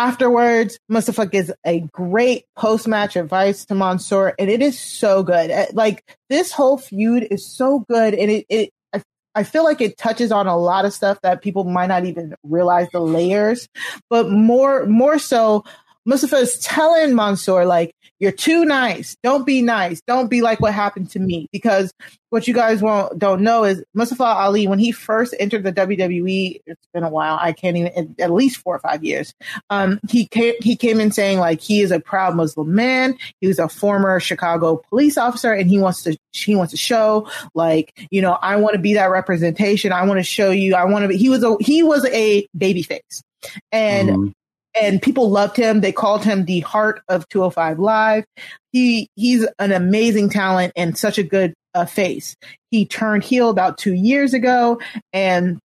[0.00, 5.50] Afterwards, Mustafa gives a great post match advice to Mansoor, and it is so good.
[5.50, 9.02] Uh, like this whole feud is so good, and it, it I,
[9.34, 12.34] I feel like it touches on a lot of stuff that people might not even
[12.42, 13.68] realize the layers,
[14.08, 15.64] but more more so
[16.10, 19.16] Mustafa is telling Mansoor, like, you're too nice.
[19.22, 20.02] Don't be nice.
[20.08, 21.46] Don't be like what happened to me.
[21.52, 21.92] Because
[22.30, 26.60] what you guys won't don't know is Mustafa Ali, when he first entered the WWE,
[26.66, 27.38] it's been a while.
[27.40, 29.32] I can't even at least four or five years.
[29.70, 33.16] Um, he came he came in saying like he is a proud Muslim man.
[33.40, 37.30] He was a former Chicago police officer, and he wants to he wants to show
[37.54, 39.92] like you know I want to be that representation.
[39.92, 40.74] I want to show you.
[40.74, 41.08] I want to.
[41.08, 43.22] be He was a he was a baby face,
[43.70, 44.30] and mm-hmm
[44.80, 45.80] and people loved him.
[45.80, 48.24] They called him the heart of 205 Live.
[48.72, 52.36] He he's an amazing talent and such a good uh, face.
[52.70, 54.80] He turned heel about two years ago,
[55.12, 55.58] and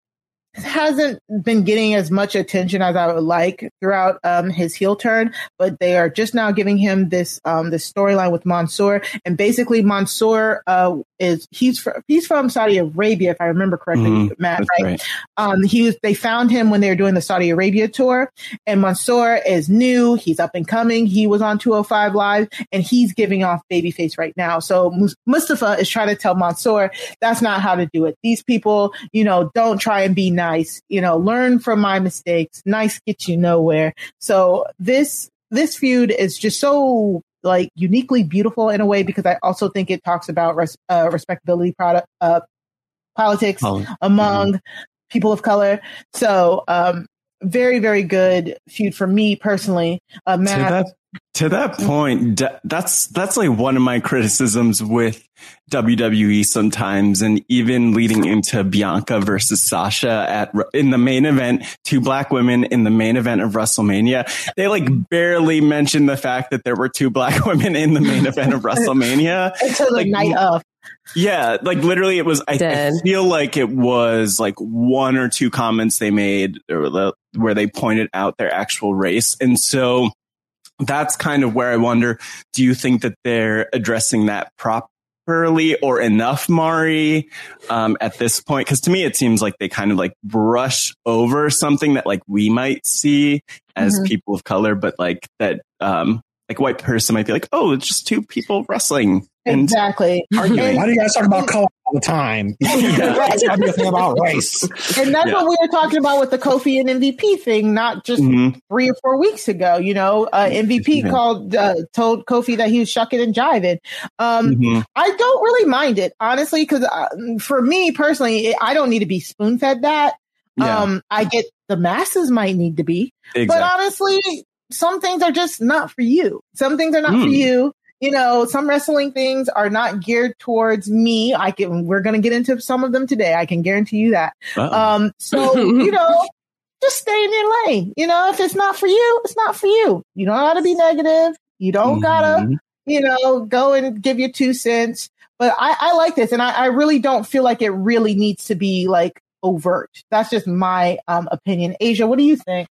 [0.56, 5.34] hasn't been getting as much attention as I would like throughout um, his heel turn,
[5.58, 9.82] but they are just now giving him this um, this storyline with Mansoor, and basically
[9.82, 14.60] Mansoor uh, is he's from, he's from Saudi Arabia if I remember correctly, mm, Matt.
[14.78, 14.84] Right?
[14.84, 15.02] right.
[15.36, 18.32] Um, he was they found him when they were doing the Saudi Arabia tour,
[18.66, 20.14] and Mansoor is new.
[20.14, 21.06] He's up and coming.
[21.06, 24.58] He was on 205 Live, and he's giving off babyface right now.
[24.58, 24.92] So
[25.26, 26.90] Mustafa is trying to tell Mansoor
[27.20, 28.16] that's not how to do it.
[28.22, 31.98] These people, you know, don't try and be nice nice, you know, learn from my
[31.98, 32.62] mistakes.
[32.64, 33.92] Nice gets you nowhere.
[34.18, 39.38] So this, this feud is just so like uniquely beautiful in a way because I
[39.42, 42.40] also think it talks about res- uh, respectability product, uh,
[43.16, 43.84] politics oh.
[44.00, 44.82] among mm-hmm.
[45.10, 45.80] people of color.
[46.12, 47.06] So, um,
[47.42, 50.00] very, very good feud for me personally.
[50.26, 50.86] Uh, Matt, to that,
[51.34, 55.26] to that point, that's that's like one of my criticisms with
[55.70, 62.00] WWE sometimes, and even leading into Bianca versus Sasha at in the main event, two
[62.00, 64.26] black women in the main event of WrestleMania.
[64.56, 68.26] They like barely mentioned the fact that there were two black women in the main
[68.26, 70.62] event of WrestleMania until the like, night of.
[71.14, 72.42] Yeah, like literally, it was.
[72.48, 77.66] I, I, feel like it was like one or two comments they made where they
[77.66, 80.10] pointed out their actual race, and so
[80.80, 82.18] that's kind of where I wonder.
[82.52, 87.28] Do you think that they're addressing that properly or enough, Mari,
[87.70, 88.66] um, at this point?
[88.66, 92.22] Because to me, it seems like they kind of like brush over something that like
[92.26, 93.42] we might see
[93.74, 94.04] as mm-hmm.
[94.04, 97.86] people of color, but like that, um, like white person might be like, oh, it's
[97.86, 99.28] just two people wrestling.
[99.46, 100.26] Exactly.
[100.36, 100.76] Arguing.
[100.76, 102.56] Why do you guys talk about color all the time?
[102.60, 104.64] That's everything about race.
[104.98, 105.34] And that's yeah.
[105.34, 108.58] what we were talking about with the Kofi and MVP thing, not just mm-hmm.
[108.68, 109.76] three or four weeks ago.
[109.76, 111.10] You know, uh, MVP mm-hmm.
[111.10, 113.78] called uh, told Kofi that he was shucking and jiving.
[114.18, 114.80] Um, mm-hmm.
[114.96, 119.06] I don't really mind it honestly because uh, for me personally, I don't need to
[119.06, 120.14] be spoon fed that.
[120.56, 120.78] Yeah.
[120.78, 123.46] Um, I get the masses might need to be, exactly.
[123.46, 126.40] but honestly, some things are just not for you.
[126.54, 127.24] Some things are not mm.
[127.24, 131.34] for you you know, some wrestling things are not geared towards me.
[131.34, 133.34] I can, we're going to get into some of them today.
[133.34, 134.34] I can guarantee you that.
[134.56, 134.78] Uh-oh.
[134.78, 136.28] Um, so, you know,
[136.82, 137.92] just stay in your lane.
[137.96, 140.02] You know, if it's not for you, it's not for you.
[140.14, 141.36] You don't gotta be negative.
[141.58, 142.02] You don't mm-hmm.
[142.02, 145.08] gotta, you know, go and give your two cents.
[145.38, 148.46] But I, I like this and I, I really don't feel like it really needs
[148.46, 149.90] to be like overt.
[150.10, 151.76] That's just my um, opinion.
[151.80, 152.68] Aysha, what do you think?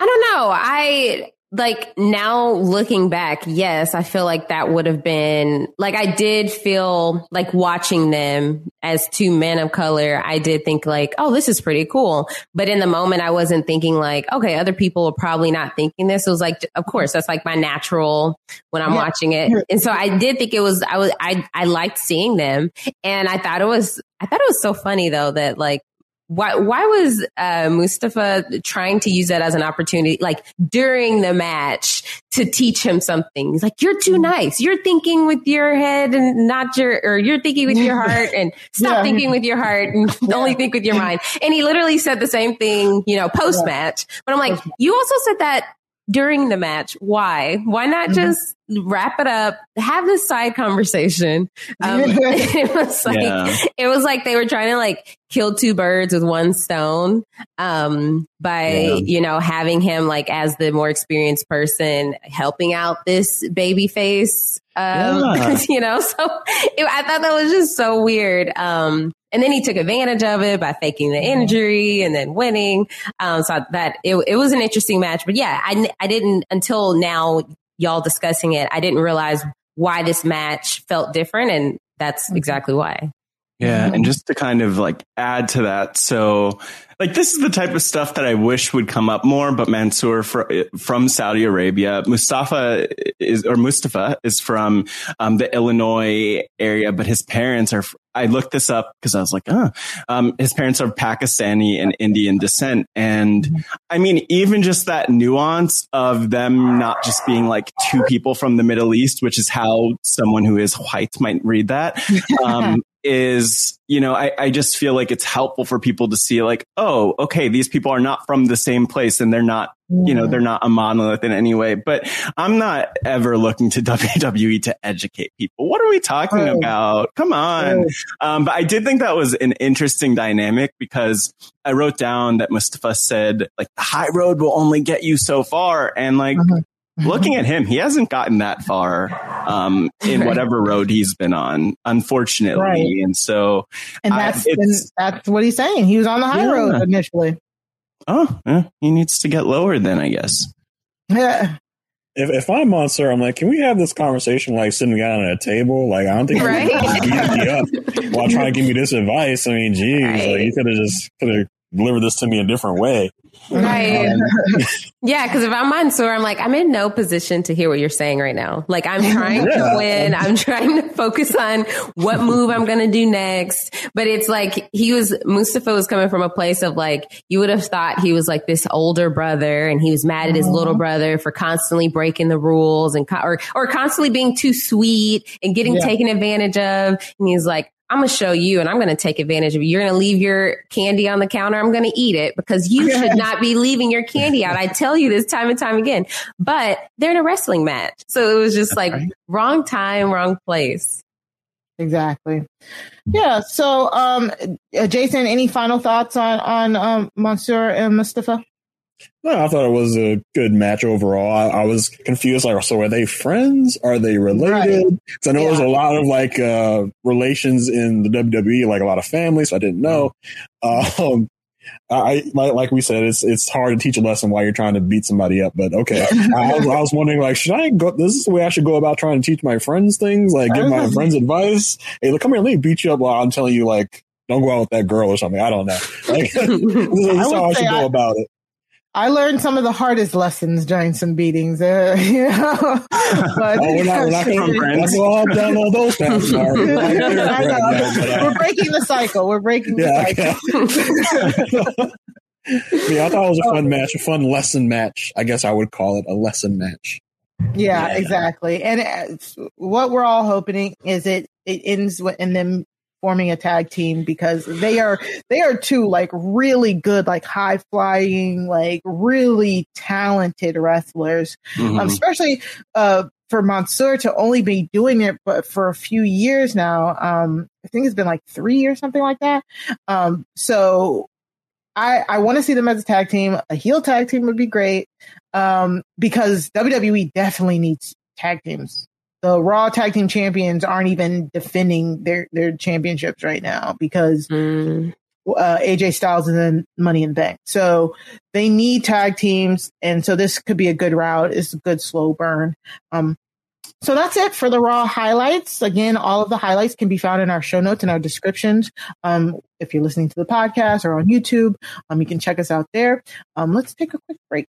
[0.00, 0.50] I don't know.
[0.50, 6.06] I like now looking back, yes, I feel like that would have been like I
[6.06, 10.20] did feel like watching them as two men of color.
[10.24, 12.28] I did think like, oh, this is pretty cool.
[12.54, 16.06] But in the moment, I wasn't thinking like, okay, other people are probably not thinking
[16.06, 16.26] this.
[16.26, 18.96] It was like, of course, that's like my natural when I'm yeah.
[18.96, 19.52] watching it.
[19.68, 22.70] And so I did think it was, I was, I, I liked seeing them.
[23.04, 25.82] And I thought it was, I thought it was so funny though that like
[26.34, 31.34] why why was uh, Mustafa trying to use that as an opportunity, like during the
[31.34, 33.52] match, to teach him something?
[33.52, 34.22] He's like, "You're too mm-hmm.
[34.22, 34.60] nice.
[34.60, 38.52] You're thinking with your head and not your, or you're thinking with your heart, and
[38.72, 39.02] stop yeah.
[39.02, 42.26] thinking with your heart and only think with your mind." And he literally said the
[42.26, 44.06] same thing, you know, post match.
[44.24, 45.66] But I'm like, you also said that
[46.10, 46.96] during the match.
[47.00, 47.56] Why?
[47.64, 48.14] Why not mm-hmm.
[48.14, 51.48] just wrap it up, have this side conversation?
[51.82, 53.56] Um, it was like yeah.
[53.76, 57.24] it was like they were trying to like kill two birds with one stone
[57.58, 58.94] um, by yeah.
[58.94, 64.60] you know having him like as the more experienced person helping out this baby face
[64.76, 65.58] Um, yeah.
[65.68, 66.16] you know, so
[66.54, 68.50] it, I thought that was just so weird.
[68.56, 72.88] Um, and then he took advantage of it by faking the injury and then winning.
[73.18, 76.94] Um, so that it, it was an interesting match, but yeah, I, I didn't until
[76.94, 77.42] now
[77.78, 78.68] y'all discussing it.
[78.70, 79.42] I didn't realize
[79.74, 81.50] why this match felt different.
[81.50, 82.36] And that's mm-hmm.
[82.36, 83.10] exactly why.
[83.58, 83.92] Yeah.
[83.92, 85.96] And just to kind of like add to that.
[85.96, 86.58] So
[86.98, 89.68] like this is the type of stuff that I wish would come up more, but
[89.68, 92.88] Mansoor from Saudi Arabia, Mustafa
[93.20, 94.86] is, or Mustafa is from
[95.20, 99.32] um, the Illinois area, but his parents are, I looked this up because I was
[99.32, 99.70] like, oh,
[100.08, 102.86] um, his parents are Pakistani and Indian descent.
[102.94, 108.34] And I mean, even just that nuance of them not just being like two people
[108.34, 112.02] from the Middle East, which is how someone who is white might read that,
[112.44, 116.42] um, is, you know, I, I just feel like it's helpful for people to see
[116.42, 120.14] like, oh, okay, these people are not from the same place and they're not, you
[120.14, 121.74] know, they're not a monolith in any way.
[121.74, 125.68] But I'm not ever looking to WWE to educate people.
[125.68, 126.56] What are we talking oh.
[126.56, 127.14] about?
[127.14, 127.84] Come on.
[128.20, 128.26] Oh.
[128.26, 131.32] Um, but I did think that was an interesting dynamic because
[131.64, 135.42] I wrote down that Mustafa said like the high road will only get you so
[135.42, 135.92] far.
[135.96, 136.62] And like, uh-huh
[136.98, 139.10] looking at him, he hasn't gotten that far
[139.48, 142.62] um, in whatever road he's been on, unfortunately.
[142.62, 143.02] Right.
[143.02, 143.66] And so,
[144.04, 145.86] and that's I, and that's what he's saying.
[145.86, 146.52] He was on the high yeah.
[146.52, 147.38] road initially.
[148.06, 150.32] Oh, yeah, he needs to get lower then, I guess.
[151.08, 151.58] Yeah.
[152.14, 155.32] If, if I'm Mansoor, I'm like, can we have this conversation like sitting down at
[155.32, 155.88] a table?
[155.88, 156.68] Like, I don't think right?
[156.68, 159.46] beat me up while trying to give me this advice.
[159.46, 160.28] I mean, geez, right.
[160.28, 163.10] like you could have just could have delivered this to me a different way.
[163.50, 164.08] Right.
[164.08, 164.20] Um,
[165.02, 167.88] yeah, because if I'm Mansoor, I'm like, I'm in no position to hear what you're
[167.88, 168.64] saying right now.
[168.68, 169.70] Like, I'm trying yeah.
[169.70, 170.14] to win.
[170.14, 171.64] I'm trying to focus on
[171.94, 173.74] what move I'm going to do next.
[173.94, 177.50] But it's like he was, Mustafa was coming from a place of like, you would
[177.50, 180.74] have thought he was like this older brother and he was mad at his little
[180.74, 185.74] brother for constantly breaking the rules and, or, or constantly being too sweet and getting
[185.76, 185.84] yeah.
[185.84, 186.94] taken advantage of.
[187.18, 189.62] And he's like, I'm going to show you and I'm going to take advantage of
[189.62, 189.68] you.
[189.68, 191.58] You're going to leave your candy on the counter.
[191.58, 194.56] I'm going to eat it because you should not be leaving your candy out.
[194.56, 196.06] I tell you this time and time again,
[196.38, 198.02] but they're in a wrestling match.
[198.08, 198.94] So it was just like
[199.28, 201.02] wrong time, wrong place.
[201.78, 202.46] Exactly.
[203.04, 203.40] Yeah.
[203.40, 204.32] So, um,
[204.88, 208.42] Jason, any final thoughts on, on, um, Mansoor and Mustafa?
[209.24, 211.30] No, I thought it was a good match overall.
[211.30, 213.78] I, I was confused, like, so are they friends?
[213.84, 214.98] Are they related?
[215.06, 215.30] Because right.
[215.30, 215.48] I know yeah.
[215.48, 219.50] there's a lot of like uh, relations in the WWE, like a lot of families.
[219.50, 220.12] So I didn't know.
[220.62, 221.28] Um,
[221.90, 224.74] I like, like we said, it's it's hard to teach a lesson while you're trying
[224.74, 225.52] to beat somebody up.
[225.54, 226.02] But okay,
[226.36, 227.90] I, was, I was wondering, like, should I go?
[227.90, 230.52] This is the way I should go about trying to teach my friends things, like
[230.54, 231.78] give my friends advice.
[232.00, 234.42] Hey, look, come here, let me beat you up while I'm telling you, like, don't
[234.42, 235.40] go out with that girl or something.
[235.40, 235.78] I don't know.
[236.08, 238.28] Like, this is how I should go about it.
[238.94, 241.62] I learned some of the hardest lessons during some beatings.
[241.62, 242.58] Uh, you know,
[242.90, 246.30] but oh, we're not, we're not going to go down all those paths.
[246.32, 249.28] we're breaking the cycle.
[249.28, 250.34] We're breaking the cycle.
[252.90, 255.12] yeah, I thought it was a fun match, a fun lesson match.
[255.16, 257.00] I guess I would call it a lesson match.
[257.54, 257.96] Yeah, yeah.
[257.96, 258.62] exactly.
[258.62, 259.20] And
[259.56, 262.66] what we're all hoping is it it ends and them
[263.02, 264.98] forming a tag team because they are
[265.28, 271.36] they are two like really good like high flying like really talented wrestlers.
[271.56, 271.80] Mm-hmm.
[271.80, 272.40] um, especially
[272.74, 277.48] uh for Mansoor to only be doing it but for a few years now um
[277.64, 279.44] I think it's been like 3 or something like that.
[279.88, 281.08] Um so
[281.74, 283.38] I I want to see them as a tag team.
[283.50, 284.88] A heel tag team would be great
[285.34, 288.86] um because WWE definitely needs tag teams
[289.22, 294.92] the Raw Tag Team Champions aren't even defending their their championships right now because mm.
[295.26, 297.38] uh, AJ Styles is in Money in the Bank.
[297.46, 297.94] So
[298.34, 301.32] they need tag teams, and so this could be a good route.
[301.32, 302.54] It's a good slow burn.
[302.90, 303.16] Um,
[303.80, 305.60] so that's it for the Raw highlights.
[305.60, 308.70] Again, all of the highlights can be found in our show notes and our descriptions.
[309.02, 311.54] Um, if you're listening to the podcast or on YouTube,
[311.90, 313.02] um, you can check us out there.
[313.34, 314.48] Um, let's take a quick break.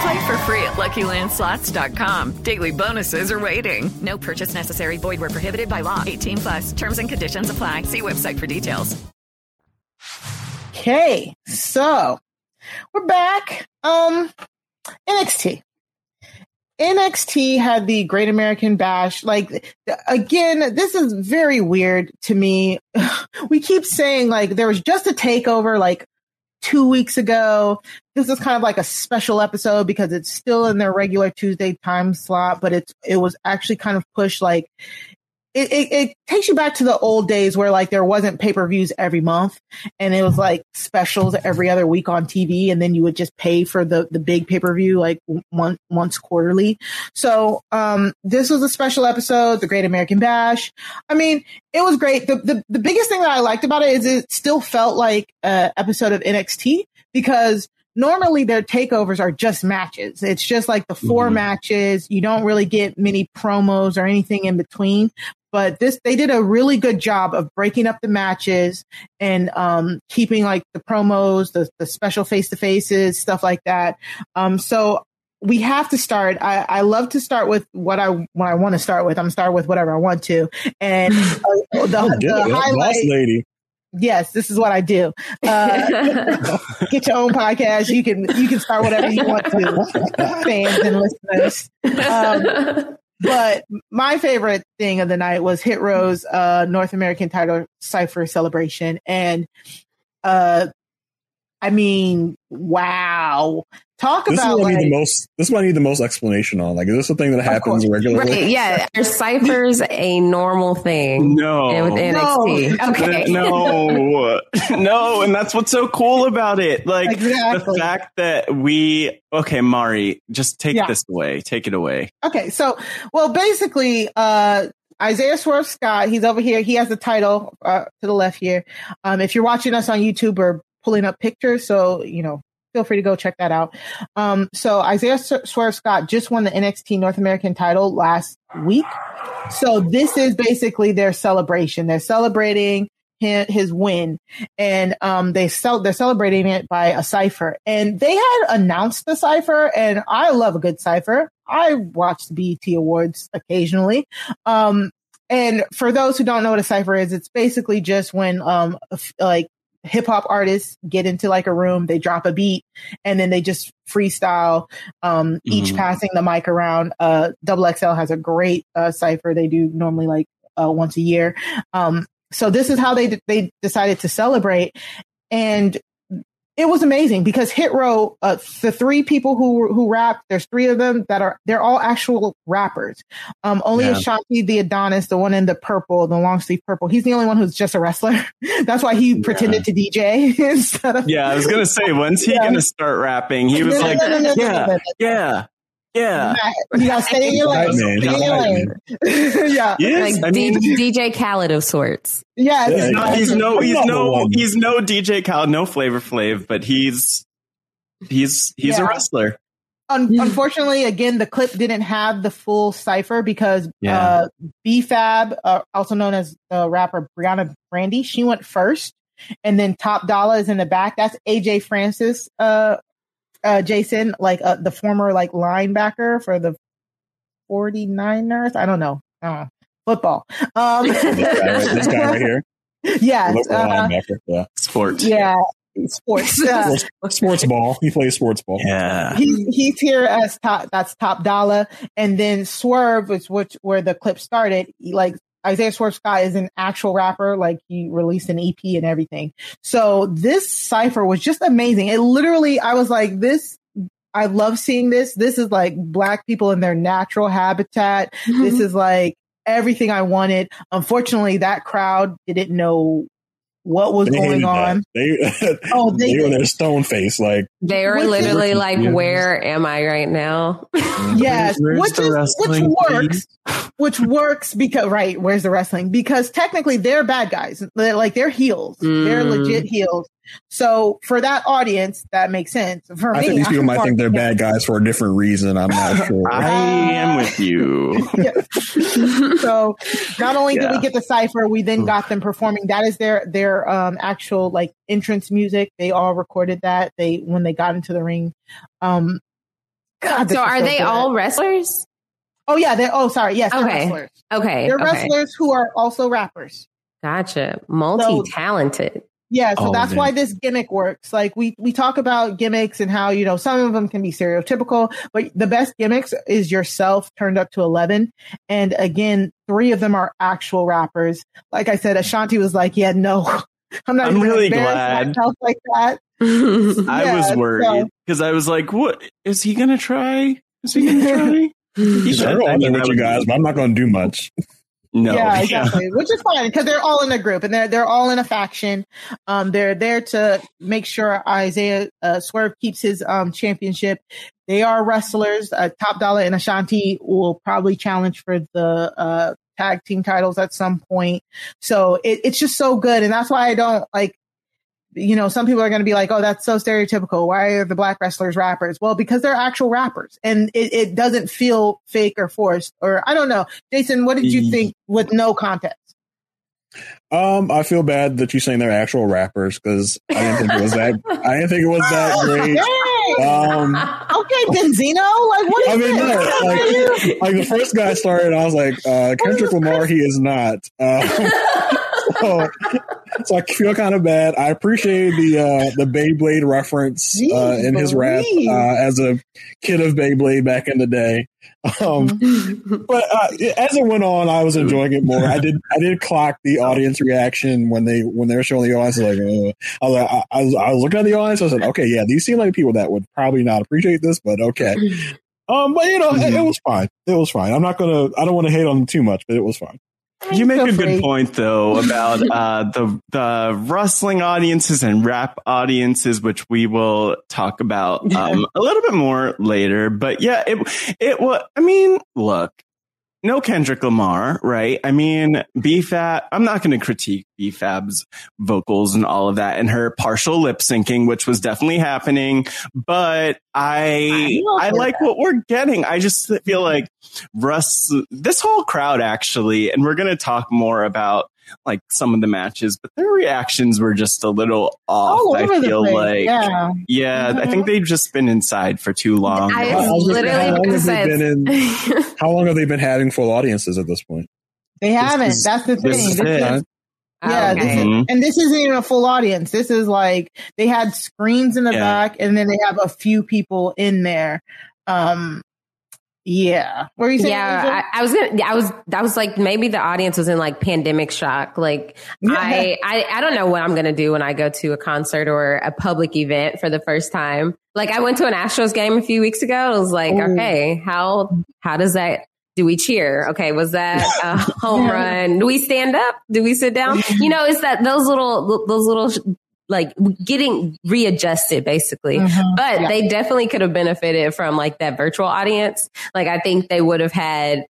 [0.00, 2.42] Play for free at LuckyLandSlots.com.
[2.42, 3.90] Daily bonuses are waiting.
[4.00, 4.96] No purchase necessary.
[4.96, 6.04] Void where prohibited by law.
[6.06, 6.72] 18 plus.
[6.72, 7.82] Terms and conditions apply.
[7.82, 8.96] See website for details.
[10.70, 12.18] Okay, so
[12.94, 13.68] we're back.
[13.82, 14.30] Um,
[15.06, 15.60] NXT.
[16.80, 19.22] NXT had the Great American Bash.
[19.22, 19.76] Like,
[20.08, 22.78] again, this is very weird to me.
[23.48, 26.04] We keep saying like there was just a takeover like
[26.60, 27.80] two weeks ago.
[28.14, 31.78] This is kind of like a special episode because it's still in their regular Tuesday
[31.82, 34.70] time slot, but it's it was actually kind of pushed like
[35.54, 38.52] it, it, it, takes you back to the old days where like there wasn't pay
[38.52, 39.60] per views every month
[39.98, 43.36] and it was like specials every other week on TV and then you would just
[43.36, 45.18] pay for the the big pay per view like
[45.50, 46.78] one, once quarterly.
[47.16, 50.72] So um this was a special episode, the Great American Bash.
[51.08, 52.28] I mean, it was great.
[52.28, 55.32] The the, the biggest thing that I liked about it is it still felt like
[55.42, 60.22] an episode of NXT because normally their takeovers are just matches.
[60.22, 61.34] It's just like the 4 mm-hmm.
[61.34, 62.06] matches.
[62.08, 65.10] You don't really get many promos or anything in between
[65.52, 68.84] but this they did a really good job of breaking up the matches
[69.18, 73.96] and um, keeping like the promos, the, the special face to faces, stuff like that.
[74.34, 75.02] Um, so
[75.42, 76.38] we have to start.
[76.40, 79.18] I, I love to start with what I what I want to start with.
[79.18, 80.48] I'm start with whatever I want to,
[80.80, 81.18] and uh,
[81.72, 83.06] the, the highlight.
[83.06, 83.44] lady.
[83.92, 85.12] Yes, this is what I do.
[85.44, 86.58] Uh,
[86.90, 87.88] get your own podcast.
[87.88, 91.70] You can you can start whatever you want to, fans and listeners.
[91.84, 97.66] Um, but my favorite thing of the night was Hit Row's uh, North American title
[97.80, 98.98] cipher celebration.
[99.06, 99.46] And
[100.24, 100.68] uh,
[101.60, 103.64] I mean, wow.
[104.00, 105.28] Talk this about is like, the most.
[105.36, 106.74] This is what I need the most explanation on.
[106.74, 108.30] Like, is this a thing that happens regularly?
[108.30, 111.34] Right, yeah, are ciphers a normal thing?
[111.34, 112.78] No, with NXT.
[112.78, 112.90] No.
[112.90, 114.40] Okay, no,
[114.70, 116.86] no, and that's what's so cool about it.
[116.86, 117.74] Like exactly.
[117.74, 119.20] the fact that we.
[119.32, 120.86] Okay, Mari, just take yeah.
[120.86, 121.42] this away.
[121.42, 122.10] Take it away.
[122.24, 122.78] Okay, so
[123.12, 124.68] well, basically, uh,
[125.02, 126.62] Isaiah Swerve Scott, he's over here.
[126.62, 128.64] He has the title uh, to the left here.
[129.04, 132.42] Um, if you're watching us on YouTube or pulling up pictures, so you know
[132.72, 133.76] feel free to go check that out.
[134.16, 138.86] Um, so Isaiah Swerve Scott just won the NXT North American title last week.
[139.50, 141.86] So this is basically their celebration.
[141.86, 144.18] They're celebrating his, his win
[144.56, 149.14] and, um, they sell, they're celebrating it by a cipher and they had announced the
[149.14, 151.28] cipher and I love a good cipher.
[151.46, 154.06] I watch the BET awards occasionally.
[154.46, 154.90] Um,
[155.28, 158.78] and for those who don't know what a cipher is, it's basically just when, um,
[159.18, 159.48] like
[159.82, 162.64] hip hop artists get into like a room, they drop a beat,
[163.04, 164.70] and then they just freestyle,
[165.02, 165.52] um, mm-hmm.
[165.52, 166.92] each passing the mic around.
[167.00, 169.34] Uh, Double XL has a great uh, cipher.
[169.34, 170.26] They do normally like
[170.60, 171.36] uh, once a year.
[171.72, 174.76] Um, so this is how they they decided to celebrate,
[175.30, 175.76] and
[176.60, 180.66] it was amazing because Hit Row, uh, the three people who who rap, there's three
[180.66, 183.02] of them that are they're all actual rappers.
[183.42, 183.94] Um, only yeah.
[183.94, 187.26] Ashante the Adonis, the one in the purple, the long sleeve purple, he's the only
[187.26, 188.12] one who's just a wrestler.
[188.64, 189.22] That's why he yeah.
[189.24, 191.08] pretended to DJ instead of.
[191.08, 192.44] Yeah, I was gonna say, when's he yeah.
[192.44, 193.48] gonna start rapping?
[193.48, 193.98] He was like,
[194.36, 195.46] yeah, yeah,
[195.94, 196.34] yeah.
[196.74, 197.72] You gotta stay in your lane.
[197.72, 198.72] Stay in your lane.
[199.54, 199.76] yeah.
[199.78, 202.22] Yes, like I mean, DJ Khaled of sorts.
[202.36, 202.68] Yeah.
[202.68, 207.24] He's, not, he's no, he's no, he's no DJ Khaled, no Flavor Flav, but he's,
[208.08, 208.84] he's, he's yeah.
[208.84, 209.38] a wrestler.
[209.90, 213.98] Un- unfortunately, again, the clip didn't have the full cipher because yeah.
[213.98, 214.28] uh,
[214.62, 218.94] B-Fab, uh, also known as the rapper Briana Brandy, she went first.
[219.42, 220.96] And then Top Dollar is in the back.
[220.96, 222.76] That's AJ Francis, uh,
[223.44, 226.56] uh, Jason, like uh, the former like linebacker for the
[227.50, 228.56] 49ers.
[228.56, 229.00] I don't know.
[229.22, 229.48] I don't know.
[229.86, 230.26] Football.
[230.54, 232.42] Um, this, guy right, here.
[233.00, 233.34] Yeah.
[233.50, 233.88] Uh,
[234.26, 234.44] yeah.
[234.56, 235.04] Sports.
[235.04, 235.36] Yeah.
[235.86, 236.42] Sports.
[236.48, 237.76] Uh, sports, sports ball.
[237.80, 238.58] He plays sports ball.
[238.64, 239.14] Yeah.
[239.16, 240.68] He, he's here as top.
[240.72, 241.66] That's top dollar,
[241.96, 244.72] and then Swerve, which which where the clip started.
[244.78, 245.16] he, Like
[245.46, 247.36] Isaiah Swerve Scott is an actual rapper.
[247.36, 249.32] Like he released an EP and everything.
[249.62, 251.88] So this cipher was just amazing.
[251.88, 253.56] It literally, I was like, this,
[254.12, 255.14] I love seeing this.
[255.14, 258.12] This is like black people in their natural habitat.
[258.24, 258.42] Mm-hmm.
[258.42, 259.14] This is like
[259.46, 260.48] everything I wanted.
[260.72, 263.06] Unfortunately, that crowd didn't know
[263.62, 264.82] what was They going on.
[264.94, 265.38] that.
[265.42, 267.20] They, Oh, they, they- were their stone face.
[267.20, 268.90] Like They were Which is- literally like, Yeah.
[268.90, 270.68] "Where am I right now?"
[271.16, 273.26] Yes, which is which wrestling, works,
[273.78, 275.20] which works because right.
[275.20, 275.90] Where's the wrestling?
[275.90, 277.62] Because technically they're bad guys.
[277.74, 278.76] They're, like they're heels.
[278.80, 279.30] They're Mm.
[279.38, 280.08] legit heels.
[280.48, 282.86] So for that audience, that makes sense.
[282.98, 285.16] For I me, think these people I'm might think they're bad guys for a different
[285.16, 285.56] reason.
[285.56, 286.30] I'm not sure.
[286.32, 287.94] I am with you.
[289.38, 289.76] so
[290.18, 292.66] not only did we get the cipher, we then got them performing.
[292.66, 295.70] That is their their um actual like entrance music.
[295.78, 296.92] They all recorded that.
[296.98, 298.32] They when they got into the ring.
[298.80, 299.20] Um
[300.00, 300.86] God, so is are they good.
[300.86, 301.86] all wrestlers?
[302.48, 303.78] Oh yeah, they're oh sorry, yes, they're Okay.
[303.80, 304.10] wrestlers.
[304.32, 304.84] Okay, They're okay.
[304.84, 306.66] wrestlers who are also rappers.
[307.02, 307.60] Gotcha.
[307.68, 309.02] Multi-talented.
[309.30, 309.98] Yeah, so Oh, that's man.
[309.98, 311.12] why this gimmick works.
[311.12, 314.10] Like we we talk about gimmicks and how you know some of them can be
[314.10, 318.12] stereotypical, but the best gimmicks is yourself turned up to eleven.
[318.48, 321.22] And again, three of them are actual rappers.
[321.52, 323.24] Like I said, Ashante was like, "Yeah, no,
[323.86, 325.08] I'm not." I'm even really glad.
[325.08, 325.98] myself like that.
[326.20, 330.40] I was worried because I was like, "What is he gonna try?
[330.64, 333.34] Is he gonna try?" He's I'll I on there mean, with I you guys, but
[333.34, 334.32] I'm not going to do much.
[334.92, 335.90] No, yeah, exactly.
[335.90, 338.24] Which is fine because they're all in a group and they're they're all in a
[338.24, 338.84] faction.
[339.26, 344.00] Um, they're there to make sure Isaiah uh, Swerve keeps his um championship.
[344.48, 345.52] They are wrestlers.
[345.52, 350.52] Uh, Top Dollar and Ashante will probably challenge for the uh tag team titles at
[350.52, 351.22] some point.
[351.60, 354.16] So it, it's just so good, and that's why I don't like.
[354.94, 357.26] You know, some people are going to be like, "Oh, that's so stereotypical.
[357.26, 361.30] Why are the black wrestlers rappers?" Well, because they're actual rappers, and it, it doesn't
[361.30, 362.74] feel fake or forced.
[362.80, 364.04] Or I don't know, Jason.
[364.04, 365.76] What did you think with no context?
[367.12, 370.62] Um, I feel bad that you're saying they're actual rappers because I didn't think it
[370.62, 370.94] was that.
[371.24, 372.58] I didn't think it was that great.
[373.26, 375.28] Um, okay, Benzino.
[375.28, 376.06] Like, what is I mean, no,
[376.44, 380.60] like, like the first guy started, I was like, uh, Kendrick Lamar, he is not.
[380.78, 381.00] Uh,
[382.20, 382.48] so,
[383.24, 384.34] so I feel kind of bad.
[384.36, 389.20] I appreciate the uh, the Beyblade reference uh, in his rap uh, as a
[389.62, 391.26] kid of Beyblade back in the day.
[391.80, 392.06] Um,
[392.88, 395.24] but uh, as it went on, I was enjoying it more.
[395.24, 398.76] I did I did clock the audience reaction when they when they were showing the
[398.76, 398.98] audience.
[398.98, 399.52] Like, uh,
[399.84, 401.42] I, was, like- I, I was I was looking at the audience.
[401.42, 404.40] I said, okay, yeah, these seem like people that would probably not appreciate this, but
[404.40, 404.74] okay.
[405.50, 406.88] Um, but you know, it, it was fine.
[407.08, 407.52] It was fine.
[407.52, 408.10] I'm not gonna.
[408.16, 409.80] I don't want to hate on them too much, but it was fine.
[410.32, 415.38] You make a Feel good point though about uh, the the wrestling audiences and rap
[415.46, 419.88] audiences, which we will talk about um, a little bit more later.
[419.90, 421.42] But yeah, it it was.
[421.56, 422.52] I mean, look,
[423.22, 424.80] no Kendrick Lamar, right?
[424.82, 426.22] I mean, BFAB.
[426.32, 428.06] I'm not going to critique BFAB's
[428.38, 432.46] vocals and all of that, and her partial lip syncing, which was definitely happening.
[432.74, 435.04] But I I I like that.
[435.04, 435.84] what we're getting.
[435.84, 436.88] I just feel like
[437.34, 441.30] Russ, this whole crowd actually, and we're going to talk more about
[441.66, 445.18] like some of the matches, but their reactions were just a little off.
[445.20, 446.70] All I over the feel place, like, yeah.
[446.88, 447.50] yeah, I Mhm.
[447.50, 449.52] think they've just been inside for too long.
[449.52, 452.04] I I was was how long literally have they been in?
[452.18, 454.26] How long have they been having full audiences at this point?
[454.80, 455.28] They haven't.
[455.28, 455.90] is- That's the thing.
[455.90, 456.64] this is This is- it.
[457.22, 459.50] yeah, this is, and this isn't even a full audience.
[459.50, 461.80] This is like they had screens in the Yeah.
[461.80, 464.40] back, and then they have a few people in there.
[464.86, 465.42] Um,
[466.24, 466.88] yeah.
[466.96, 467.32] What were you saying?
[467.32, 468.42] Yeah, I, I was gonna.
[468.42, 468.70] I was.
[468.88, 471.56] That was like maybe the audience was in like pandemic shock.
[471.56, 471.96] Like
[472.28, 475.28] I, I, I don't know what I'm gonna do when I go to a concert
[475.28, 477.54] or a public event for the first time.
[477.74, 479.54] Like I went to an Astros game a few weeks ago.
[479.54, 480.32] I was like, Ooh.
[480.32, 482.26] okay, how how does that?
[482.56, 483.28] Do we cheer?
[483.30, 484.92] Okay, was that a home Yeah.
[485.22, 485.38] run?
[485.38, 486.16] Do we stand up?
[486.30, 487.02] Do we sit down?
[487.10, 489.36] You know, it's that those little those little
[489.70, 492.18] like getting readjusted basically.
[492.18, 492.56] Mhm.
[492.56, 492.88] But Yeah.
[492.88, 495.88] they definitely could have benefited from like that virtual audience.
[496.14, 497.64] Like I think they would have had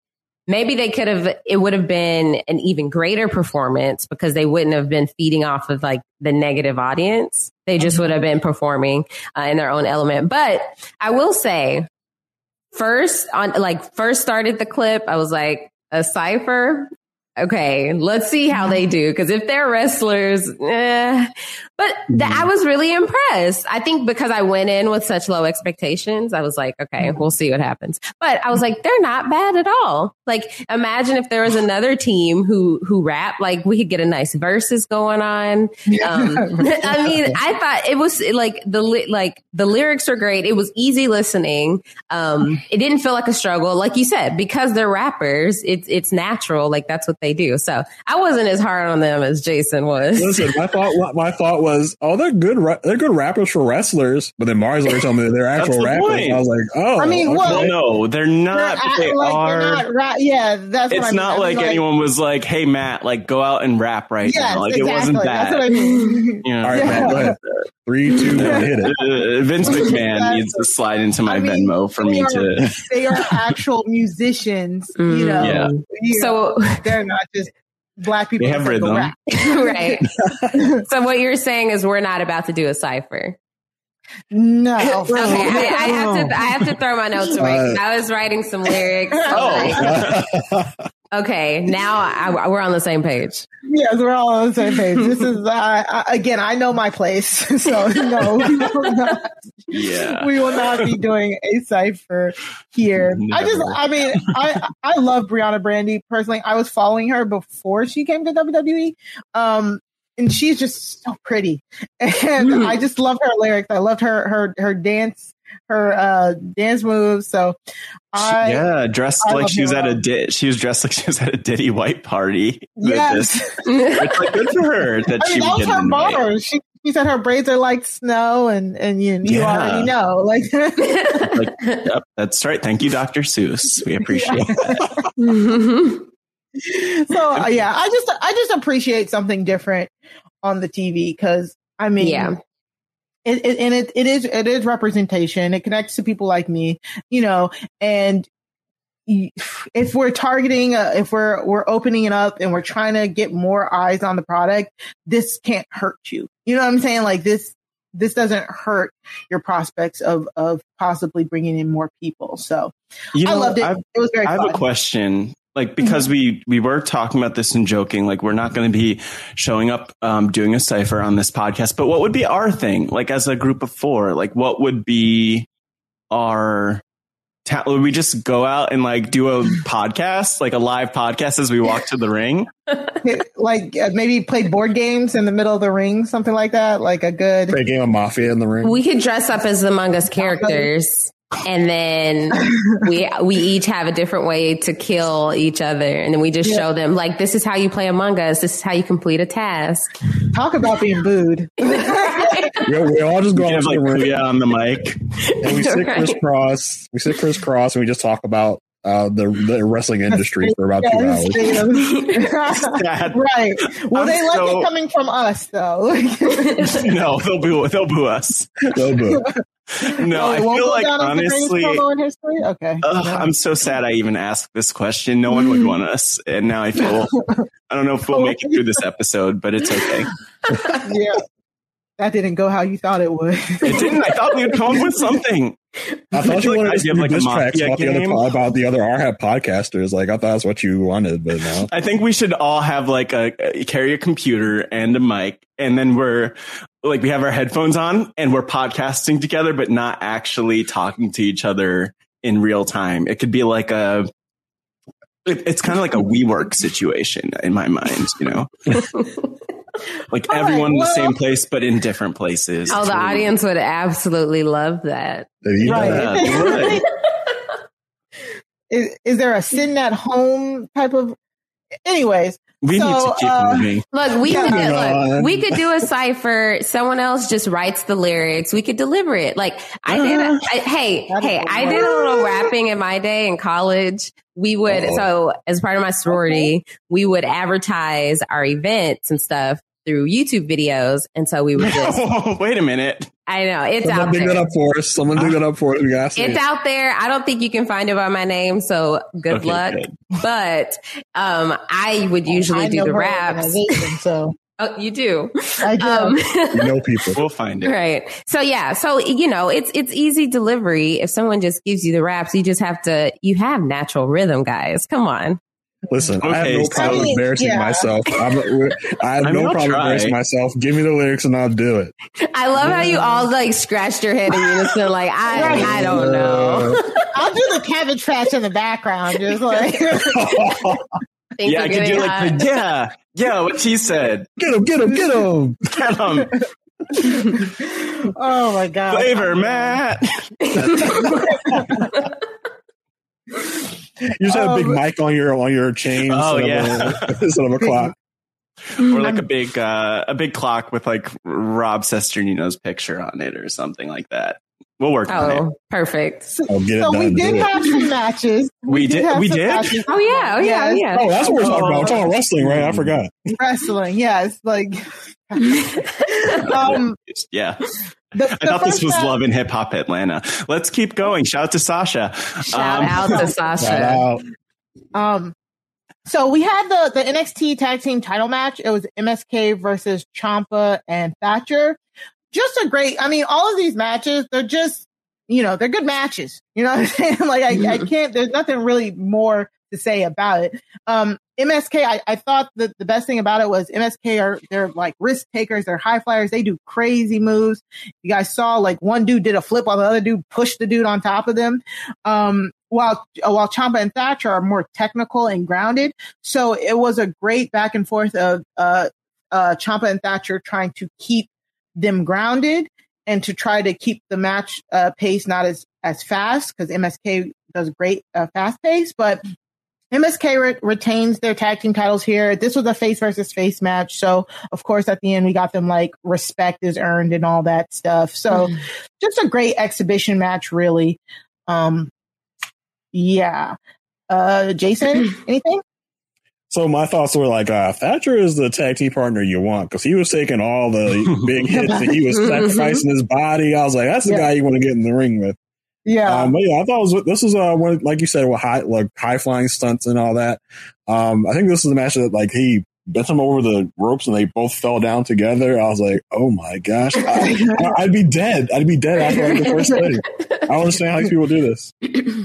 [0.48, 4.74] maybe they could have it would have been an even greater performance because they wouldn't
[4.74, 7.52] have been feeding off of like the negative audience.
[7.66, 9.05] They just would have been performing
[9.39, 10.28] uh, in their own element.
[10.28, 10.60] But
[11.01, 11.86] I will say
[12.72, 16.89] first on like first started the clip, I was like a cipher.
[17.39, 19.15] Okay, let's see how they do.
[19.15, 21.27] Cause if they're wrestlers, eh.
[21.78, 23.66] but th- I was really impressed.
[23.70, 27.31] I think because I went in with such low expectations, I was like, okay, we'll
[27.31, 28.01] see what happens.
[28.19, 30.16] But I was like, they're not bad at all.
[30.27, 34.07] Like, imagine if there was another team who, who rap, like we could get a
[34.07, 35.69] nice verses going on.
[36.05, 36.36] Um,
[36.85, 40.47] I mean, I thought it was like the, li- like the lyrics are great.
[40.47, 41.85] It was easy listening.
[42.11, 43.77] Um, it didn't feel like a struggle.
[43.77, 46.69] Like you said, because they're rappers, it's, it's natural.
[46.69, 47.59] Like that's what they do.
[47.59, 50.21] So I wasn't as hard on them as Jason was.
[50.21, 52.59] Listen, my thought my thought was, oh, they're good.
[52.83, 54.33] They're good rappers for wrestlers.
[54.39, 56.09] But then Mari's like told me they're actual the rappers.
[56.09, 56.33] Point.
[56.33, 57.37] I was like, oh, I mean, okay.
[57.37, 58.79] well, no, they're not.
[58.97, 59.61] They're they like, are.
[59.61, 60.93] Not ra- yeah, that's.
[60.93, 61.17] It's I mean.
[61.17, 64.43] not like, like, anyone was like, "Hey, Matt, like go out and rap right yes,
[64.43, 64.91] now." Like exactly.
[64.91, 65.51] it wasn't that.
[65.51, 66.43] That's what I mean.
[66.51, 66.85] You know, All right, yeah.
[66.85, 67.37] Matt, go ahead.
[67.91, 68.95] Three, two, one, hit it.
[69.01, 72.73] Uh, Vince McMahon needs to slide into my I mean, Venmo for me are, to.
[72.89, 75.43] They are actual musicians, you know.
[75.43, 75.71] Yeah.
[76.01, 77.51] You so know, they're not just
[77.97, 78.47] black people.
[78.47, 78.95] They have rhythm.
[79.35, 79.99] right.
[80.89, 83.37] so what you're saying is we're not about to do a cipher.
[84.31, 84.77] No.
[84.77, 86.39] okay, I, I, have to.
[86.39, 87.59] I have to throw my notes away.
[87.59, 89.17] Uh, I was writing some lyrics.
[89.17, 90.75] Oh.
[91.12, 93.47] Okay, now I, we're on the same page.
[93.65, 94.97] Yes, we're all on the same page.
[94.97, 96.39] This is uh, again.
[96.39, 97.27] I know my place,
[97.62, 99.31] so no, we will not.
[99.66, 102.32] Yeah, we will not be doing a cipher
[102.73, 103.15] here.
[103.16, 103.43] Never.
[103.43, 106.43] I just, I mean, I I love Briana Brandy personally.
[106.45, 108.95] I was following her before she came to WWE.
[109.35, 109.81] Um,
[110.16, 111.62] and she's just so pretty.
[111.99, 112.66] And mm.
[112.66, 113.69] I just love her lyrics.
[113.70, 115.35] I loved her her her dance
[115.68, 117.27] her uh dance moves.
[117.28, 117.55] So
[118.12, 121.06] I yeah, dressed I like she was at a di- she was dressed like she
[121.06, 122.60] was at a Diddy White party.
[122.77, 126.39] Yes, it's like good for her that I she mean, that was her bar.
[126.40, 129.59] She she said her braids are like snow, and and you you yeah.
[129.59, 130.44] already know like.
[130.52, 132.62] like yep, that's right.
[132.62, 133.20] Thank you, Dr.
[133.20, 133.85] Seuss.
[133.85, 134.55] We appreciate yeah.
[134.55, 136.06] that.
[137.09, 139.90] so uh, yeah, I just I just appreciate something different
[140.43, 142.36] on the TV because I mean, yeah.
[143.25, 145.53] It, it, and it, it is it is representation.
[145.53, 146.79] It connects to people like me,
[147.11, 147.51] you know.
[147.81, 148.27] And
[149.07, 153.33] if we're targeting, uh, if we're we're opening it up and we're trying to get
[153.33, 154.71] more eyes on the product,
[155.07, 156.29] this can't hurt you.
[156.47, 157.03] You know what I'm saying?
[157.03, 157.55] Like this
[157.93, 158.93] this doesn't hurt
[159.31, 162.37] your prospects of of possibly bringing in more people.
[162.37, 162.73] So
[163.15, 163.65] you know, I loved it.
[163.65, 164.27] I've, it was very.
[164.27, 164.51] I have fun.
[164.51, 166.12] a question like because mm-hmm.
[166.12, 169.01] we we were talking about this and joking like we're not going to be
[169.35, 172.86] showing up um, doing a cipher on this podcast but what would be our thing?
[172.89, 175.47] Like as a group of four like what would be
[176.10, 176.81] our
[177.44, 181.39] ta- would we just go out and like do a podcast like a live podcast
[181.39, 182.47] as we walk to the ring?
[183.36, 186.82] Like uh, maybe play board games in the middle of the ring something like that
[186.82, 188.68] like a good play a game of mafia in the ring.
[188.68, 191.10] We could dress up as among us characters
[191.47, 192.31] and then
[192.89, 196.51] we we each have a different way to kill each other and then we just
[196.51, 196.57] yeah.
[196.57, 199.20] show them like this is how you play among us this is how you complete
[199.20, 200.01] a task
[200.35, 204.97] talk about being booed yeah, we all just go on, like, yeah, on the mic
[205.44, 209.62] and we sit crisscross we sit crisscross and we just talk about uh, the, the
[209.62, 211.28] wrestling industry for about two hours.
[213.15, 213.55] right.
[213.90, 214.59] Well, I'm they like so...
[214.59, 215.93] it coming from us, though.
[216.85, 217.69] no, they'll boo.
[217.69, 218.48] They'll boo us.
[218.74, 219.23] They'll boo.
[220.01, 221.65] No, oh, I feel like honestly,
[222.45, 222.81] okay.
[222.83, 225.21] Uh, I'm so sad I even asked this question.
[225.21, 227.07] No one would want us, and now I feel
[227.71, 230.05] I don't know if we'll make it through this episode, but it's okay.
[230.91, 231.19] yeah,
[232.01, 233.35] that didn't go how you thought it would.
[233.48, 234.02] it didn't.
[234.02, 235.55] I thought we would come up with something.
[236.12, 238.78] I thought you wanted to do like diss tracks about the, other, about the other
[238.78, 239.93] RHAP podcasters.
[239.93, 241.68] Like I thought that's what you wanted, but no.
[241.70, 245.47] I think we should all have like a, a carry a computer and a mic,
[245.59, 246.35] and then we're
[246.82, 251.22] like we have our headphones on and we're podcasting together, but not actually talking to
[251.22, 253.06] each other in real time.
[253.09, 254.09] It could be like a
[255.27, 258.47] it, it's kind of like a WeWork situation in my mind, you know.
[260.11, 262.70] like All everyone in the same place, but in different places.
[262.73, 265.28] Oh, the audience would absolutely love that.
[265.44, 266.82] Yeah, right.
[268.70, 271.15] is, is there a sitting at home type of?
[271.85, 273.82] Anyways, we so, need to keep uh, moving.
[273.93, 276.59] Look, we could look, we could do a cipher.
[276.61, 278.52] Someone else just writes the lyrics.
[278.52, 279.36] We could deliver it.
[279.36, 280.20] Like I did.
[280.20, 284.12] Uh, I, hey, hey, I did a little rapping in my day in college.
[284.35, 284.97] We would oh.
[284.97, 286.77] so as part of my sorority, okay.
[286.90, 291.02] we would advertise our events and stuff through YouTube videos.
[291.15, 291.98] And so we were just
[292.40, 293.09] wait a minute.
[293.27, 294.35] I know it's Someone out dig there.
[294.35, 294.90] that up for us.
[294.90, 295.82] Someone dig that up for us.
[295.82, 296.93] We got it's out there.
[296.93, 299.74] I don't think you can find it by my name, so good okay, luck.
[299.74, 299.97] Good.
[300.23, 300.77] But
[301.15, 303.57] um, I would usually I do the raps.
[304.01, 304.35] So.
[304.59, 305.31] Oh, you do.
[305.61, 305.86] I do.
[305.86, 307.15] Um, you know people.
[307.16, 307.70] We'll find it.
[307.70, 308.02] Right.
[308.27, 308.73] So yeah.
[308.73, 311.01] So you know, it's it's easy delivery.
[311.01, 313.12] If someone just gives you the raps, you just have to.
[313.23, 314.86] You have natural rhythm, guys.
[314.86, 315.40] Come on.
[315.90, 317.59] Listen, okay, I have no problem so, embarrassing yeah.
[317.59, 318.05] myself.
[318.09, 318.39] I'm,
[319.02, 320.52] I have I no problem embarrassing myself.
[320.59, 321.94] Give me the lyrics and I'll do it.
[322.35, 322.77] I love yeah.
[322.77, 324.90] how you all like scratched your head in unison.
[324.90, 325.65] Like I, right.
[325.65, 326.78] I don't know.
[327.15, 329.81] I'll do the cabbage patch in the background, just like.
[331.39, 333.40] yeah, I could do like the, yeah, yeah.
[333.40, 334.27] What she said.
[334.39, 334.65] Get him!
[334.65, 334.94] Get him!
[334.94, 335.57] Get him!
[335.65, 336.28] Get him!
[338.16, 338.97] oh my god!
[338.97, 340.02] Flavor, Matt.
[344.01, 346.10] You just have um, a big um, mic on your on your chain.
[346.12, 347.94] Oh yeah, of a, instead of a clock.
[348.78, 353.36] or like a big uh, a big clock with like Rob Cesternino's picture on it
[353.36, 354.40] or something like that.
[354.78, 355.35] We'll work on it.
[355.39, 356.22] Oh, perfect.
[356.22, 356.64] So we
[357.14, 358.51] did have some matches.
[358.62, 359.47] We did- have we did?
[359.47, 359.85] matches.
[359.86, 360.36] Oh, yeah.
[360.36, 360.70] Oh, yeah.
[360.70, 360.78] Yes.
[360.81, 360.97] Yeah.
[360.98, 361.81] Oh, that's what we're talking about.
[361.82, 362.62] We're talking wrestling, right?
[362.62, 363.10] I forgot.
[363.39, 364.40] Wrestling, yes.
[364.43, 364.72] Like,
[365.31, 366.97] um,
[367.31, 367.59] Yeah.
[368.12, 370.23] The, I thought this was match- Love and Hip Hop Atlanta.
[370.49, 371.24] Let's keep going.
[371.24, 372.12] Shout out to Sasha.
[372.43, 373.85] Shout Um, out to Sasha.
[373.85, 374.23] Out.
[374.95, 375.35] Um,
[376.07, 378.61] so we had the the NXT Tag Team Title match.
[378.65, 381.77] It was MSK versus Ciampa and Thatcher.
[382.32, 382.97] Just a great.
[383.01, 384.87] I mean, all of these matches, they're just
[385.28, 386.41] you know they're good matches.
[386.55, 387.16] You know what I'm saying?
[387.20, 388.12] Like I, I can't.
[388.12, 390.61] There's nothing really more to say about it.
[390.87, 394.69] Um, MSK, I, I thought that the best thing about it was MSK are they're
[394.69, 397.63] like risk takers, they're high flyers, they do crazy moves.
[398.03, 400.67] You guys saw like one dude did a flip while the other dude pushed the
[400.67, 401.63] dude on top of them.
[402.05, 405.93] Um, while while Ciampa and Thatcher are more technical and grounded,
[406.23, 408.91] so it was a great back and forth of uh,
[409.33, 411.29] uh, Ciampa and Thatcher trying to keep
[411.75, 412.69] them grounded
[413.07, 417.33] and to try to keep the match uh, pace not as as fast because MSK
[417.53, 419.21] does great uh, fast pace, but
[419.93, 422.37] MSK re- retains their tag team titles here.
[422.37, 423.99] This was a face versus face match.
[423.99, 427.43] So, of course, at the end, we got them like respect is earned and all
[427.45, 428.12] that stuff.
[428.15, 428.49] So,
[429.01, 430.99] just a great exhibition match, really.
[431.49, 431.89] Um,
[432.93, 433.57] yeah.
[434.09, 435.61] Uh, Jason, anything?
[436.51, 439.85] So my thoughts were like, uh, Thatcher is the tag team partner you want because
[439.85, 443.55] he was taking all the big hits and he was sacrificing his body.
[443.55, 444.19] I was like, that's the Yeah.
[444.19, 445.37] guy you want to get in the ring with.
[445.85, 446.23] Yeah.
[446.23, 448.40] Um, but yeah, I thought it was, this was uh, one, like you said, with
[448.40, 450.40] high like high flying stunts and all that.
[450.86, 454.07] Um, I think this is the match that like he bent him over the ropes
[454.07, 455.61] and they both fell down together.
[455.61, 457.36] I was like, oh my gosh, I,
[457.77, 458.48] I'd be dead.
[458.55, 460.01] I'd be dead after like, the first thing.
[460.43, 461.73] I don't understand how these people do this.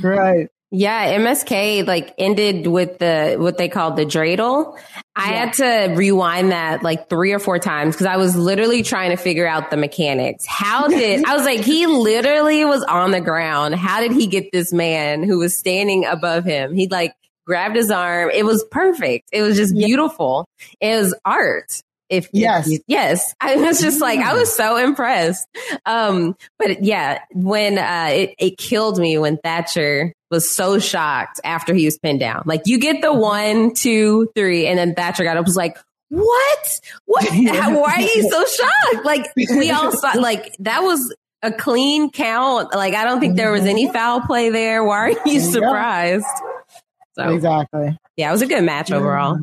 [0.04, 0.50] right.
[0.72, 4.78] Yeah, MSK like ended with the what they called the dreidel.
[5.16, 9.12] I had to rewind that like three or four times because I was literally trying
[9.12, 10.46] to figure out the mechanics.
[10.46, 13.76] How did I was like, he literally was on the ground.
[13.76, 16.74] How did he get this man who was standing above him?
[16.76, 17.14] He like
[17.46, 18.32] grabbed his arm.
[18.32, 19.30] It was perfect.
[19.32, 20.46] It was just beautiful.
[20.82, 21.82] It was art.
[22.10, 22.70] If Yes.
[22.70, 25.46] if- yes, I was just like I was so impressed.
[25.86, 31.74] Um, but yeah, when uh, it it killed me when Thatcher was so shocked after
[31.74, 32.44] he was pinned down.
[32.46, 35.78] Like you get the one, two, three, and then Thatcher got up was like,
[36.10, 36.80] "What?
[37.06, 37.28] What?
[37.30, 40.12] How- Why are you so shocked?" Like we all saw.
[40.20, 42.74] Like that was a clean count.
[42.74, 44.84] Like I don't think there was any foul play there.
[44.84, 46.26] Why are you surprised?
[47.18, 47.98] So Exactly.
[48.18, 49.38] yeah, it was a good match overall.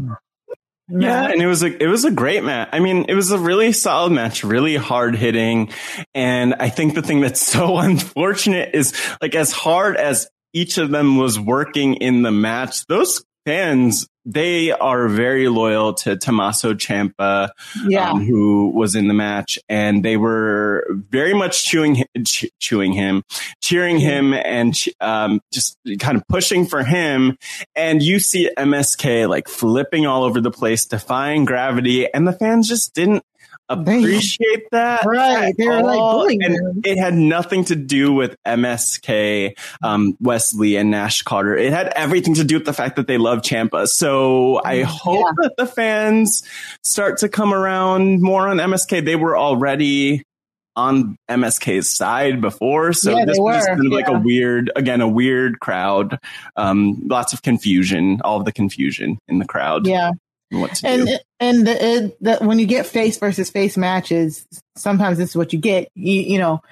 [0.94, 2.68] Yeah, and it was a it was a great match.
[2.72, 5.70] I mean, it was a really solid match, really hard hitting,
[6.14, 10.90] and I think the thing that's so unfortunate is like as hard as each of
[10.90, 17.50] them was working in the match, those fans they are very loyal to Tommaso Ciampa,
[17.88, 18.12] Yeah.
[18.12, 22.92] um, who was in the match, and they were very much chewing hi- ch- chewing
[22.92, 23.24] him,
[23.60, 27.36] cheering him, and um, just kind of pushing for him.
[27.74, 32.68] And you see MSK like flipping all over the place, defying gravity, and the fans
[32.68, 33.24] just didn't
[33.72, 35.04] appreciate that.
[35.04, 35.54] Right.
[35.56, 36.28] They were, like, all.
[36.28, 41.56] and it had nothing to do with MSK, um, Wes Lee and Nash Carter.
[41.56, 43.86] It had everything to do with the fact that they love Ciampa.
[43.88, 46.42] So I hope that the fans
[46.82, 49.04] start to come around more on MSK.
[49.04, 50.22] They were already
[50.74, 52.92] on MSK's side before.
[52.92, 56.18] So Yeah, this was kind of like a weird, again, a weird crowd.
[56.56, 59.86] Um, lots of confusion, all of the confusion in the crowd.
[59.86, 60.12] Yeah.
[60.52, 61.16] And What to and do.
[61.40, 64.46] and the, it, the, when you get face versus face matches,
[64.76, 65.88] sometimes this is what you get.
[65.94, 66.62] You, you know,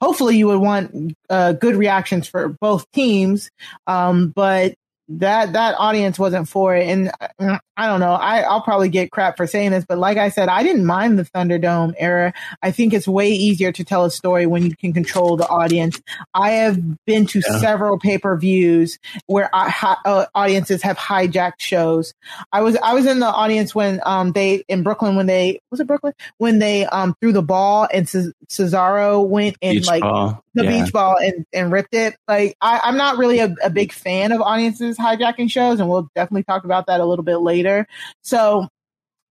[0.00, 3.50] hopefully you would want uh, good reactions for both teams,
[3.86, 4.74] um, but
[5.10, 6.86] that that audience wasn't for it.
[6.88, 8.12] And uh, I don't know.
[8.12, 11.18] I, I'll probably get crap for saying this, but like I said, I didn't mind
[11.18, 12.34] the Thunderdome era.
[12.62, 16.00] I think it's way easier to tell a story when you can control the audience.
[16.34, 17.58] I have been to Yeah.
[17.58, 22.12] several pay per views where I, hi, uh, audiences have hijacked shows.
[22.52, 25.80] I was I was in the audience when um they in Brooklyn when they was
[25.80, 30.02] it Brooklyn when they um threw the ball and Ce- Cesaro went and Beach like
[30.02, 30.44] ball.
[30.58, 30.84] The Yeah.
[30.84, 32.16] beach ball and, and ripped it.
[32.28, 36.10] Like I, I'm not really a, a big fan of audiences hijacking shows, and we'll
[36.14, 37.86] definitely talk about that a little bit later.
[38.22, 38.68] So.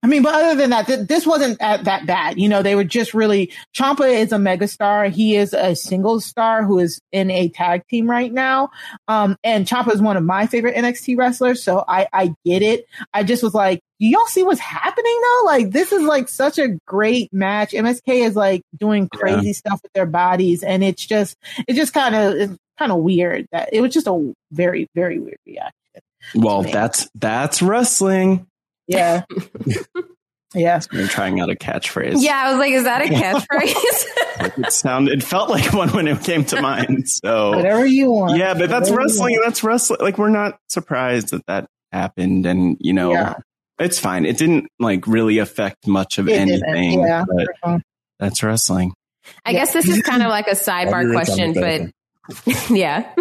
[0.03, 2.39] I mean, but other than that, th- this wasn't at, that bad.
[2.39, 3.51] You know, they were just really.
[3.75, 5.11] Ciampa is a megastar.
[5.11, 8.69] He is a single star who is in a tag team right now.
[9.07, 12.85] Um, and Ciampa is one of my favorite NXT wrestlers, so I I get it.
[13.13, 15.45] I just was like, do y'all see what's happening though?
[15.45, 17.71] Like, this is like such a great match.
[17.71, 21.35] MSK is like doing crazy stuff with their bodies, and it's just
[21.67, 25.17] it's just kind of it's kind of weird that it was just a very very
[25.17, 25.73] weird reaction.
[26.35, 28.45] Well, that's that's wrestling.
[28.87, 29.23] Yeah.
[30.53, 30.79] Yeah.
[30.93, 32.15] I'm trying out a catchphrase.
[32.23, 34.57] Yeah, I was like, is that a catchphrase?
[34.65, 37.07] it sounded it felt like one when it came to mind.
[37.09, 38.37] So whatever you want.
[38.37, 39.39] Yeah, but that's wrestling.
[39.43, 39.99] That's wrestling.
[40.01, 43.35] Like we're not surprised that that happened, and you know, Yeah.
[43.77, 44.25] it's fine.
[44.25, 47.01] It didn't like really affect much of It anything.
[47.01, 47.25] yeah.
[47.61, 47.81] but
[48.17, 48.93] that's wrestling.
[49.45, 51.91] I guess this is kind of like a I'll sidebar be rich on question, but
[52.69, 53.13] yeah.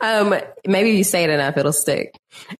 [0.00, 0.34] um,
[0.66, 2.14] maybe if you say it enough, it'll stick.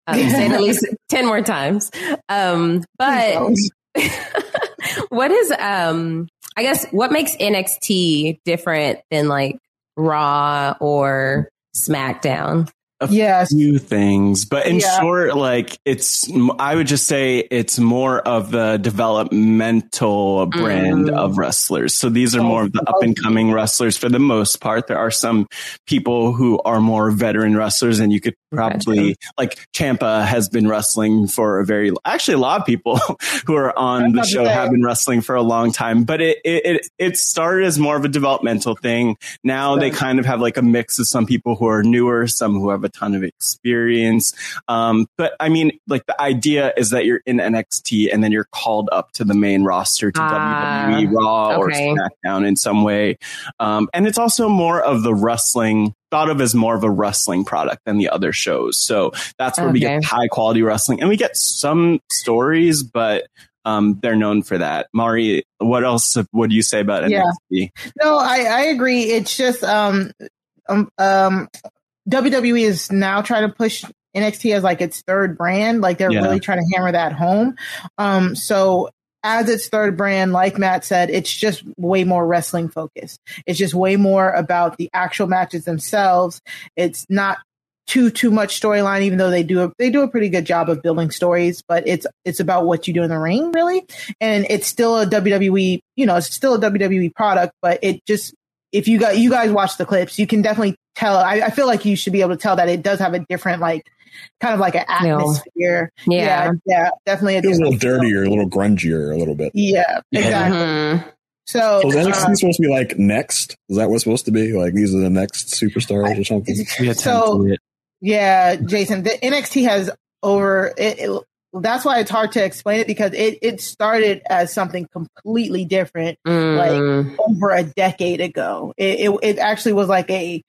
[0.06, 1.90] Um, say it at least 10 more times.
[2.28, 3.52] Um, but
[5.08, 9.56] what is, um, I guess what makes NXT different than like
[9.96, 12.70] Raw or SmackDown?
[13.00, 13.52] A yes.
[13.52, 15.00] few things, but in Yeah.
[15.00, 21.16] short, like it's, I would just say it's more of the developmental brand Mm.
[21.16, 21.94] of wrestlers.
[21.94, 24.86] So these are more of the up and coming wrestlers for the most part.
[24.86, 25.46] There are some
[25.86, 31.26] people who are more veteran wrestlers and you could probably, like Ciampa has been wrestling
[31.26, 32.98] for a very, actually a lot of people
[33.46, 36.86] who are on the show have been wrestling for a long time, but it, it,
[36.98, 39.16] it, started as more of a developmental thing.
[39.42, 42.60] Now they kind of have like a mix of some people who are newer, some
[42.60, 44.34] who have a ton of experience.
[44.68, 48.48] Um, but I mean, like the idea is that you're in NXT and then you're
[48.52, 51.56] called up to the main roster to Ah, WWE Raw okay.
[51.56, 53.18] or SmackDown in some way.
[53.60, 57.44] Um, and it's also more of the wrestling thought of as more of a wrestling
[57.44, 58.80] product than the other shows.
[58.80, 63.26] So that's where we get high quality wrestling and we get some stories, but
[63.64, 64.86] um, they're known for that.
[64.94, 67.24] Mari, what else would you say about Yeah.
[67.52, 67.70] NXT?
[68.02, 69.02] No, I, I agree.
[69.02, 70.12] It's just um,
[70.68, 71.48] um um
[72.08, 73.84] WWE is now trying to push
[74.16, 75.80] NXT as like its third brand.
[75.80, 76.22] Like they're Yeah.
[76.22, 77.56] really trying to hammer that home.
[77.98, 78.90] Um, so
[79.26, 83.20] as its third brand, like Matt said, it's just way more wrestling focused.
[83.44, 86.40] It's just way more about the actual matches themselves.
[86.76, 87.38] It's not
[87.88, 90.70] too too much storyline, even though they do a, they do a pretty good job
[90.70, 91.60] of building stories.
[91.66, 93.84] But it's it's about what you do in the ring, really,
[94.20, 95.80] and it's still a WWE.
[95.96, 98.32] You know, it's still a WWE product, but it just
[98.70, 101.16] if you got you guys watch the clips, you can definitely tell.
[101.16, 103.26] I, I feel like you should be able to tell that it does have a
[103.28, 103.90] different like
[104.40, 105.18] kind of like an Feel.
[105.18, 105.92] atmosphere.
[106.06, 106.20] Yeah.
[106.24, 107.36] yeah, yeah, definitely.
[107.36, 109.52] A It a little dirtier, a little grungier, a little bit.
[109.54, 110.58] Yeah, exactly.
[110.58, 111.12] Mhm.
[111.48, 113.56] So, So is NXT uh, supposed to be like next?
[113.68, 114.52] Is that what's supposed to be?
[114.52, 116.54] Like these are the next superstars or something?
[116.94, 117.46] So-
[118.00, 119.90] Yeah, Jason, the NXT has
[120.22, 121.22] over it, it-
[121.58, 126.18] that's why it's hard to explain it because it it started as something completely different
[126.26, 126.58] Mm.
[127.08, 128.74] like over a decade ago.
[128.76, 130.42] It it, it actually was like a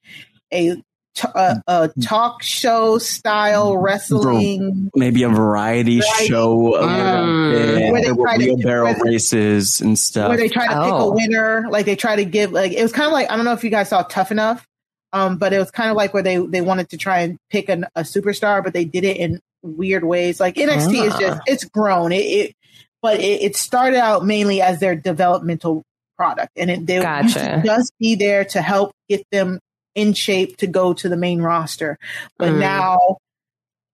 [0.54, 0.76] a
[1.18, 6.26] t- a, a talk show style wrestling maybe a variety Variety.
[6.28, 7.92] show a Mm.
[7.92, 10.30] Where they There were try to- wheelbarrow where races and stuff.
[10.30, 11.12] where they try to pick a Oh.
[11.14, 11.66] winner.
[11.70, 13.64] Like they try to give like it was kind of like I don't know if
[13.64, 14.66] you guys saw Tough Enough,
[15.14, 17.70] um, but it was kind of like where they they wanted to try and pick
[17.70, 20.40] an, a superstar, but they did it in weird ways.
[20.40, 21.44] Like NXT is just Ah.
[21.48, 22.12] it's grown.
[22.12, 22.54] It, it
[23.02, 25.84] but it, it started out mainly as their developmental
[26.18, 27.40] product, and it, they used Gotcha.
[27.40, 29.60] to just be there to help get them
[29.98, 31.98] in shape to go to the main roster.
[32.38, 32.60] But Mm.
[32.60, 33.18] now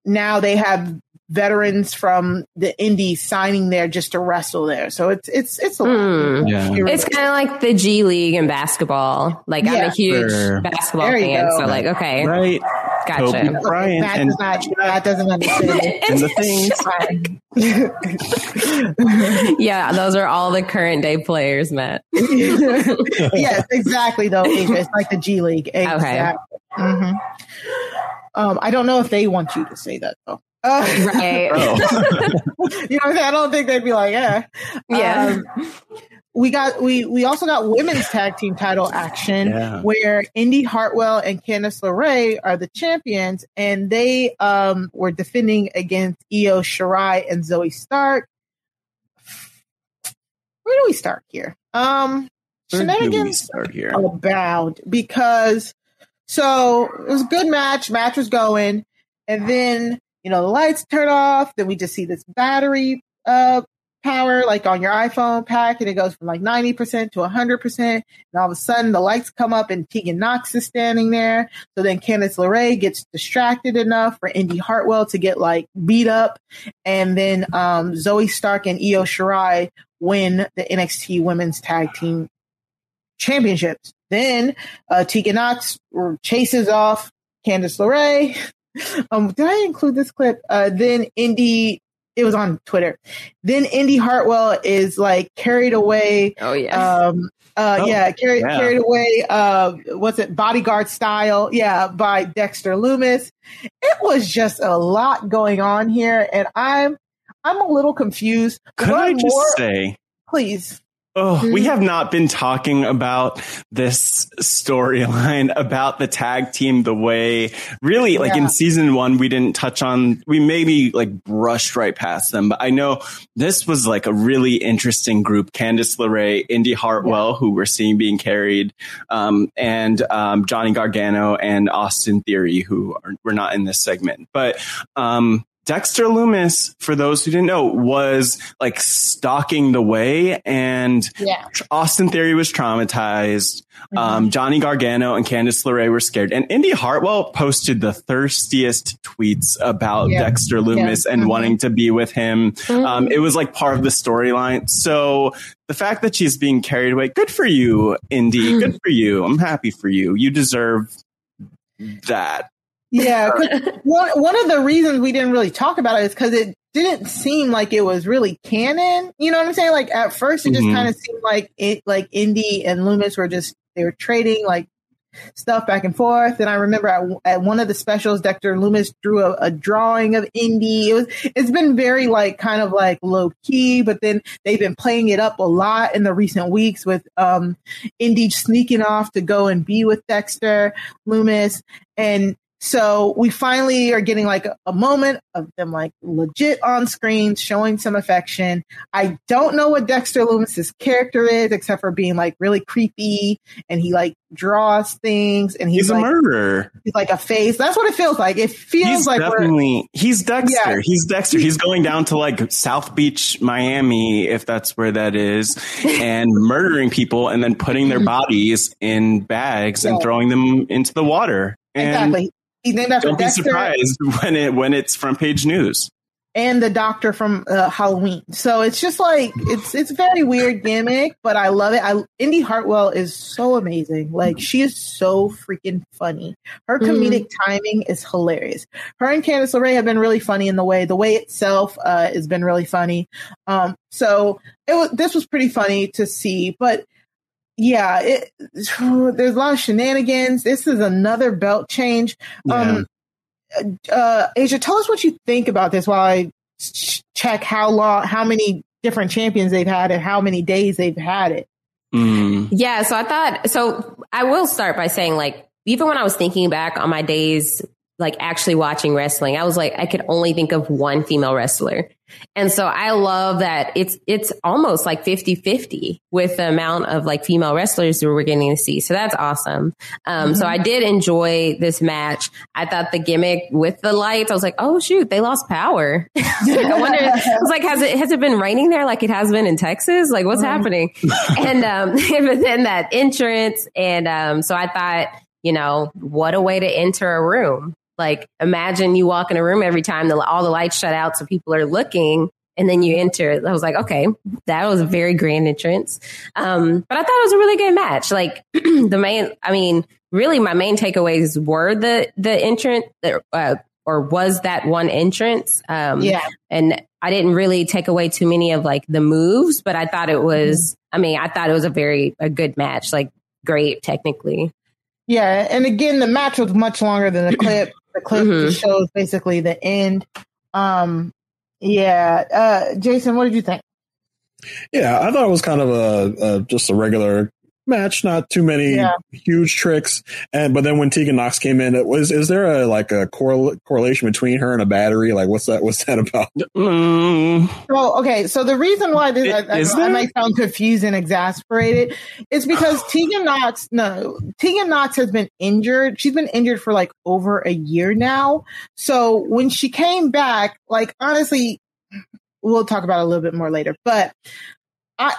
[0.05, 0.95] now they have
[1.30, 4.89] veterans from the indies signing there just to wrestle there.
[4.89, 5.91] So it's it's it's a lot.
[5.97, 6.49] Mm.
[6.49, 6.69] Yeah.
[6.93, 9.41] It's kind of like the G League in basketball.
[9.47, 10.61] Like I'm a huge Sure.
[10.61, 11.57] basketball There fan, go.
[11.59, 12.61] so like okay, right?
[13.07, 13.59] Kobe gotcha.
[13.61, 15.69] Bryant Matt, and does not, Matt doesn't understand
[16.09, 16.30] and the
[17.55, 19.55] things.
[19.59, 22.03] yeah, those are all the current day players, Matt.
[22.13, 24.27] yes, exactly.
[24.30, 25.69] Though it's like the G League.
[25.73, 26.57] Exactly.
[26.77, 27.17] Mhm.
[28.35, 30.41] Um, I don't know if they want you to say that though.
[30.63, 30.81] Uh,
[31.13, 31.51] Right.
[32.89, 33.17] You know I'm?
[33.17, 34.45] I don't think they'd be like, yeah.
[34.89, 35.38] Yeah.
[36.35, 39.81] We got we we also got women's tag team title action Yeah.
[39.81, 46.18] where Indi Hartwell and Candice LeRae are the champions, and they um were defending against
[46.34, 48.27] Io Shirai and Zoey Stark.
[50.64, 51.55] Where do we start here?
[51.73, 52.27] Um,
[52.72, 53.89] Where shenanigans start here?
[53.89, 55.73] abound because
[56.27, 57.91] so it was a good match.
[57.91, 58.85] Match was going,
[59.27, 61.53] and then you know the lights turn off.
[61.55, 63.61] Then we just see this battery uh
[64.03, 67.59] power like on your iPhone pack, and it goes from like ninety percent to hundred
[67.59, 68.05] percent.
[68.34, 71.49] And all of a sudden, the lights come up, and Tegan Nox is standing there.
[71.77, 76.39] So then Candice LeRae gets distracted enough for Indi Hartwell to get like beat up,
[76.85, 79.69] and then um Zoey Stark and Io Shirai
[79.99, 82.27] win the NXT Women's Tag Team
[83.17, 83.93] championships.
[84.09, 84.55] Then
[84.89, 85.80] uh, Tegan Nox
[86.21, 87.11] chases off
[87.45, 88.38] Candice LeRae.
[89.11, 90.41] Um, did I include this clip?
[90.49, 91.80] Uh, then Indy,
[92.15, 92.98] it was on Twitter.
[93.44, 96.35] Then Indi Hartwell is like carried away.
[96.40, 96.76] Oh yeah.
[96.77, 98.57] Um, uh, Oh, yeah, carried yeah.
[98.57, 99.26] carried away.
[99.30, 100.35] Uh, what's it?
[100.35, 101.49] Bodyguard style.
[101.52, 103.31] Yeah, by Dexter Lumis.
[103.64, 106.98] It was just a lot going on here, and I'm
[107.44, 108.60] I'm a little confused.
[108.77, 109.98] Could I just more, say,
[110.30, 110.81] please?
[111.15, 111.65] Oh, we mm-hmm.
[111.65, 113.40] have not been talking about
[113.72, 117.52] this storyline about the tag team the way
[117.84, 118.44] really like yeah.
[118.44, 122.64] in season one, we didn't touch on, we maybe like brushed right past them, but
[122.64, 123.02] I know
[123.35, 125.52] this was like a really interesting group.
[125.52, 127.35] Candice LeRae, Indi Hartwell, yeah.
[127.35, 128.73] who we're seeing being carried,
[129.11, 134.30] um, and, um, Johnny Gargano and Austin Theory, who are, were not in this segment,
[134.34, 134.57] but,
[134.95, 141.48] um, Dexter Lumis, for those who didn't know, was like stalking the way and yeah.
[141.72, 143.64] Austin Theory was traumatized.
[143.64, 143.98] Mm-hmm.
[143.98, 146.34] Um, Johnny Gargano and Candice LeRae were scared.
[146.34, 150.19] And Indi Hartwell posted the thirstiest tweets about yeah.
[150.23, 151.14] Dexter Lumis yeah.
[151.14, 151.30] and mm-hmm.
[151.30, 152.52] wanting to be with him.
[152.53, 152.85] Mm-hmm.
[152.85, 154.69] Um, it was like part of the storyline.
[154.69, 155.34] So
[155.68, 158.60] the fact that she's being carried away, good for you, Indi.
[158.60, 159.23] Good for you.
[159.23, 160.15] I'm happy for you.
[160.15, 160.95] You deserve
[162.07, 162.49] that.
[162.94, 163.32] Yeah,
[163.84, 167.07] one one of the reasons we didn't really talk about it is because it didn't
[167.07, 169.11] seem like it was really canon.
[169.18, 169.72] You know what I'm saying?
[169.72, 170.76] Like at first, it just mm-hmm.
[170.76, 174.68] kind of seemed like it, like Indi and Lumis were just they were trading like
[175.36, 176.40] stuff back and forth.
[176.40, 180.15] And I remember at, at one of the specials, Dexter Lumis drew a, a, drawing
[180.15, 180.90] of Indi.
[180.90, 184.76] It was, it's been very like kind of like low key, but then they've been
[184.76, 187.57] playing it up a lot in the recent weeks with, um,
[187.99, 190.74] Indi sneaking off to go and be with Dexter
[191.07, 191.61] Lumis.
[191.95, 196.88] And so we finally are getting like a, a, moment of them like legit on
[196.88, 198.64] screen showing some affection.
[198.94, 203.81] I don't know what Dexter Lumis's character is except for being like really creepy and
[203.81, 206.72] he like draws things and he's, he's like, a murderer.
[206.85, 207.57] He's like a face.
[207.57, 208.38] That's what it feels like.
[208.38, 210.76] It feels he's like definitely he's Dexter.
[210.76, 210.81] Yeah.
[210.81, 211.40] He's Dexter.
[211.40, 216.90] He's going down to like South Beach, Miami, if that's where that is, and murdering
[216.90, 219.91] people and then putting their bodies in bags yeah.
[219.91, 221.57] and throwing them into the water.
[221.76, 222.31] And exactly.
[222.64, 223.44] He's named after Don't Dexter.
[223.44, 225.90] be surprised when it when it's front page news.
[226.35, 228.23] And the doctor from uh, Halloween.
[228.31, 231.84] So it's just like it's it's very weird gimmick, but I love it.
[231.84, 234.11] I Indi Hartwell is so amazing.
[234.11, 236.34] Like she is so freaking funny.
[236.68, 236.90] Her mm-hmm.
[236.90, 237.45] comedic mm.
[237.45, 238.65] timing is hilarious.
[238.98, 240.85] Her and Candice LeRae have been really funny in the way.
[240.85, 243.07] The way itself uh, has been really funny.
[243.45, 246.85] Um, so it was this was pretty funny to see, but
[247.57, 250.43] yeah, it, there's a lot of shenanigans.
[250.43, 252.17] This is another belt change.
[252.45, 252.61] Yeah.
[252.61, 252.88] Um,
[253.91, 256.31] uh, Aysha, tell us what you think about this while I
[257.13, 261.31] check how long, how many different champions they've had and how many days they've had
[261.31, 261.47] it.
[261.93, 262.49] Mm.
[262.51, 266.15] Yeah, so I thought, so I will start by saying, like, even when I was
[266.15, 267.61] thinking back on my days,
[268.03, 271.89] like actually watching wrestling, I was like, I could only think of one female wrestler.
[272.35, 277.25] And so I love that it's it's almost like 50-50 with the amount of like
[277.25, 278.80] female wrestlers who we're getting to see.
[278.80, 279.73] So that's awesome.
[280.05, 280.34] Um, mm-hmm.
[280.35, 282.30] so I did enjoy this match.
[282.55, 286.07] I thought the gimmick with the lights, I was like, oh shoot, they lost power.
[286.17, 289.31] I wonder I was like, has it has it been raining there like it has
[289.31, 290.09] been in Texas?
[290.09, 290.51] Like what's mm-hmm.
[290.51, 290.93] happening?
[291.38, 291.91] and um
[292.27, 295.07] but then that entrance and um so I thought,
[295.43, 297.75] you know, what a way to enter a room.
[297.98, 301.18] Like imagine you walk in a room every time the, all the lights shut out,
[301.18, 303.41] so people are looking, and then you enter.
[303.45, 304.07] I was like, okay,
[304.48, 305.99] that was a very grand entrance.
[306.36, 308.11] Um, but I thought it was a really good match.
[308.11, 312.86] Like the main, I mean, really, my main takeaways were the the entrance,
[313.32, 313.56] uh,
[313.86, 315.61] or was that one entrance.
[315.68, 319.76] Um, yeah, and I didn't really take away too many of like the moves, but
[319.76, 320.76] I thought it was.
[320.91, 322.94] I mean, I thought it was a very a good match.
[322.94, 323.10] Like
[323.45, 324.52] great technically.
[325.07, 327.74] Yeah, and again, the match was much longer than the clip.
[327.94, 328.52] The clip mm-hmm.
[328.52, 330.06] shows basically the end.
[330.53, 331.11] Um,
[331.60, 333.61] yeah, uh, Jason, what did you think?
[334.72, 337.32] Yeah, I thought it was kind of a, a just a regular
[337.65, 338.94] match, not too many yeah.
[339.11, 340.03] huge tricks.
[340.31, 343.07] And but then when Tegan Nox came in, it was is there a like a
[343.07, 345.14] correl- correlation between her and a battery?
[345.14, 345.64] Like what's that?
[345.64, 346.30] What's that about?
[346.56, 347.49] Mm.
[347.69, 348.27] Well, okay.
[348.27, 351.95] So the reason why this I, I, I, might sound confused and exasperated
[352.30, 355.99] is because Tegan Nox, no, Tegan Nox has been injured.
[355.99, 358.45] She's been injured for like over a year now.
[358.76, 361.60] So when she came back, like honestly,
[362.41, 363.76] we'll talk about it a little bit more later.
[363.85, 364.14] But
[364.98, 365.15] I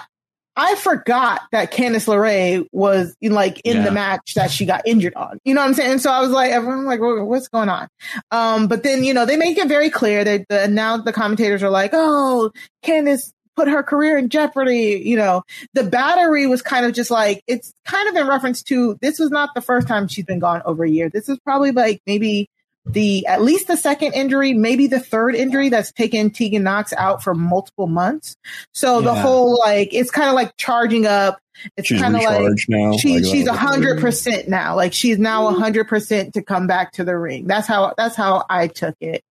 [0.55, 3.83] I forgot that Candice LeRae was in, like in yeah.
[3.83, 5.39] the match that she got injured on.
[5.43, 5.99] You know what I'm saying?
[5.99, 7.87] So I was like, everyone like, what's going on?
[8.31, 11.61] Um, but then, you know, they make it very clear that the, now the commentators
[11.61, 12.51] are like, oh,
[12.83, 15.01] Candice put her career in jeopardy.
[15.03, 18.97] You know, the battery was kind of just like, it's kind of in reference to
[19.01, 21.09] this was not the first time she's been gone over a year.
[21.09, 22.49] This is probably like maybe
[22.85, 27.23] the at least the second injury, maybe the third injury that's taken Tegan Nox out
[27.23, 28.35] for multiple months.
[28.73, 29.05] So yeah.
[29.05, 31.39] the whole like it's kind of like charging up.
[31.77, 34.75] It's kind of like now, she, like she's a hundred percent now.
[34.75, 37.47] Like she's now a hundred percent to come back to the ring.
[37.47, 39.23] That's how that's how I took it.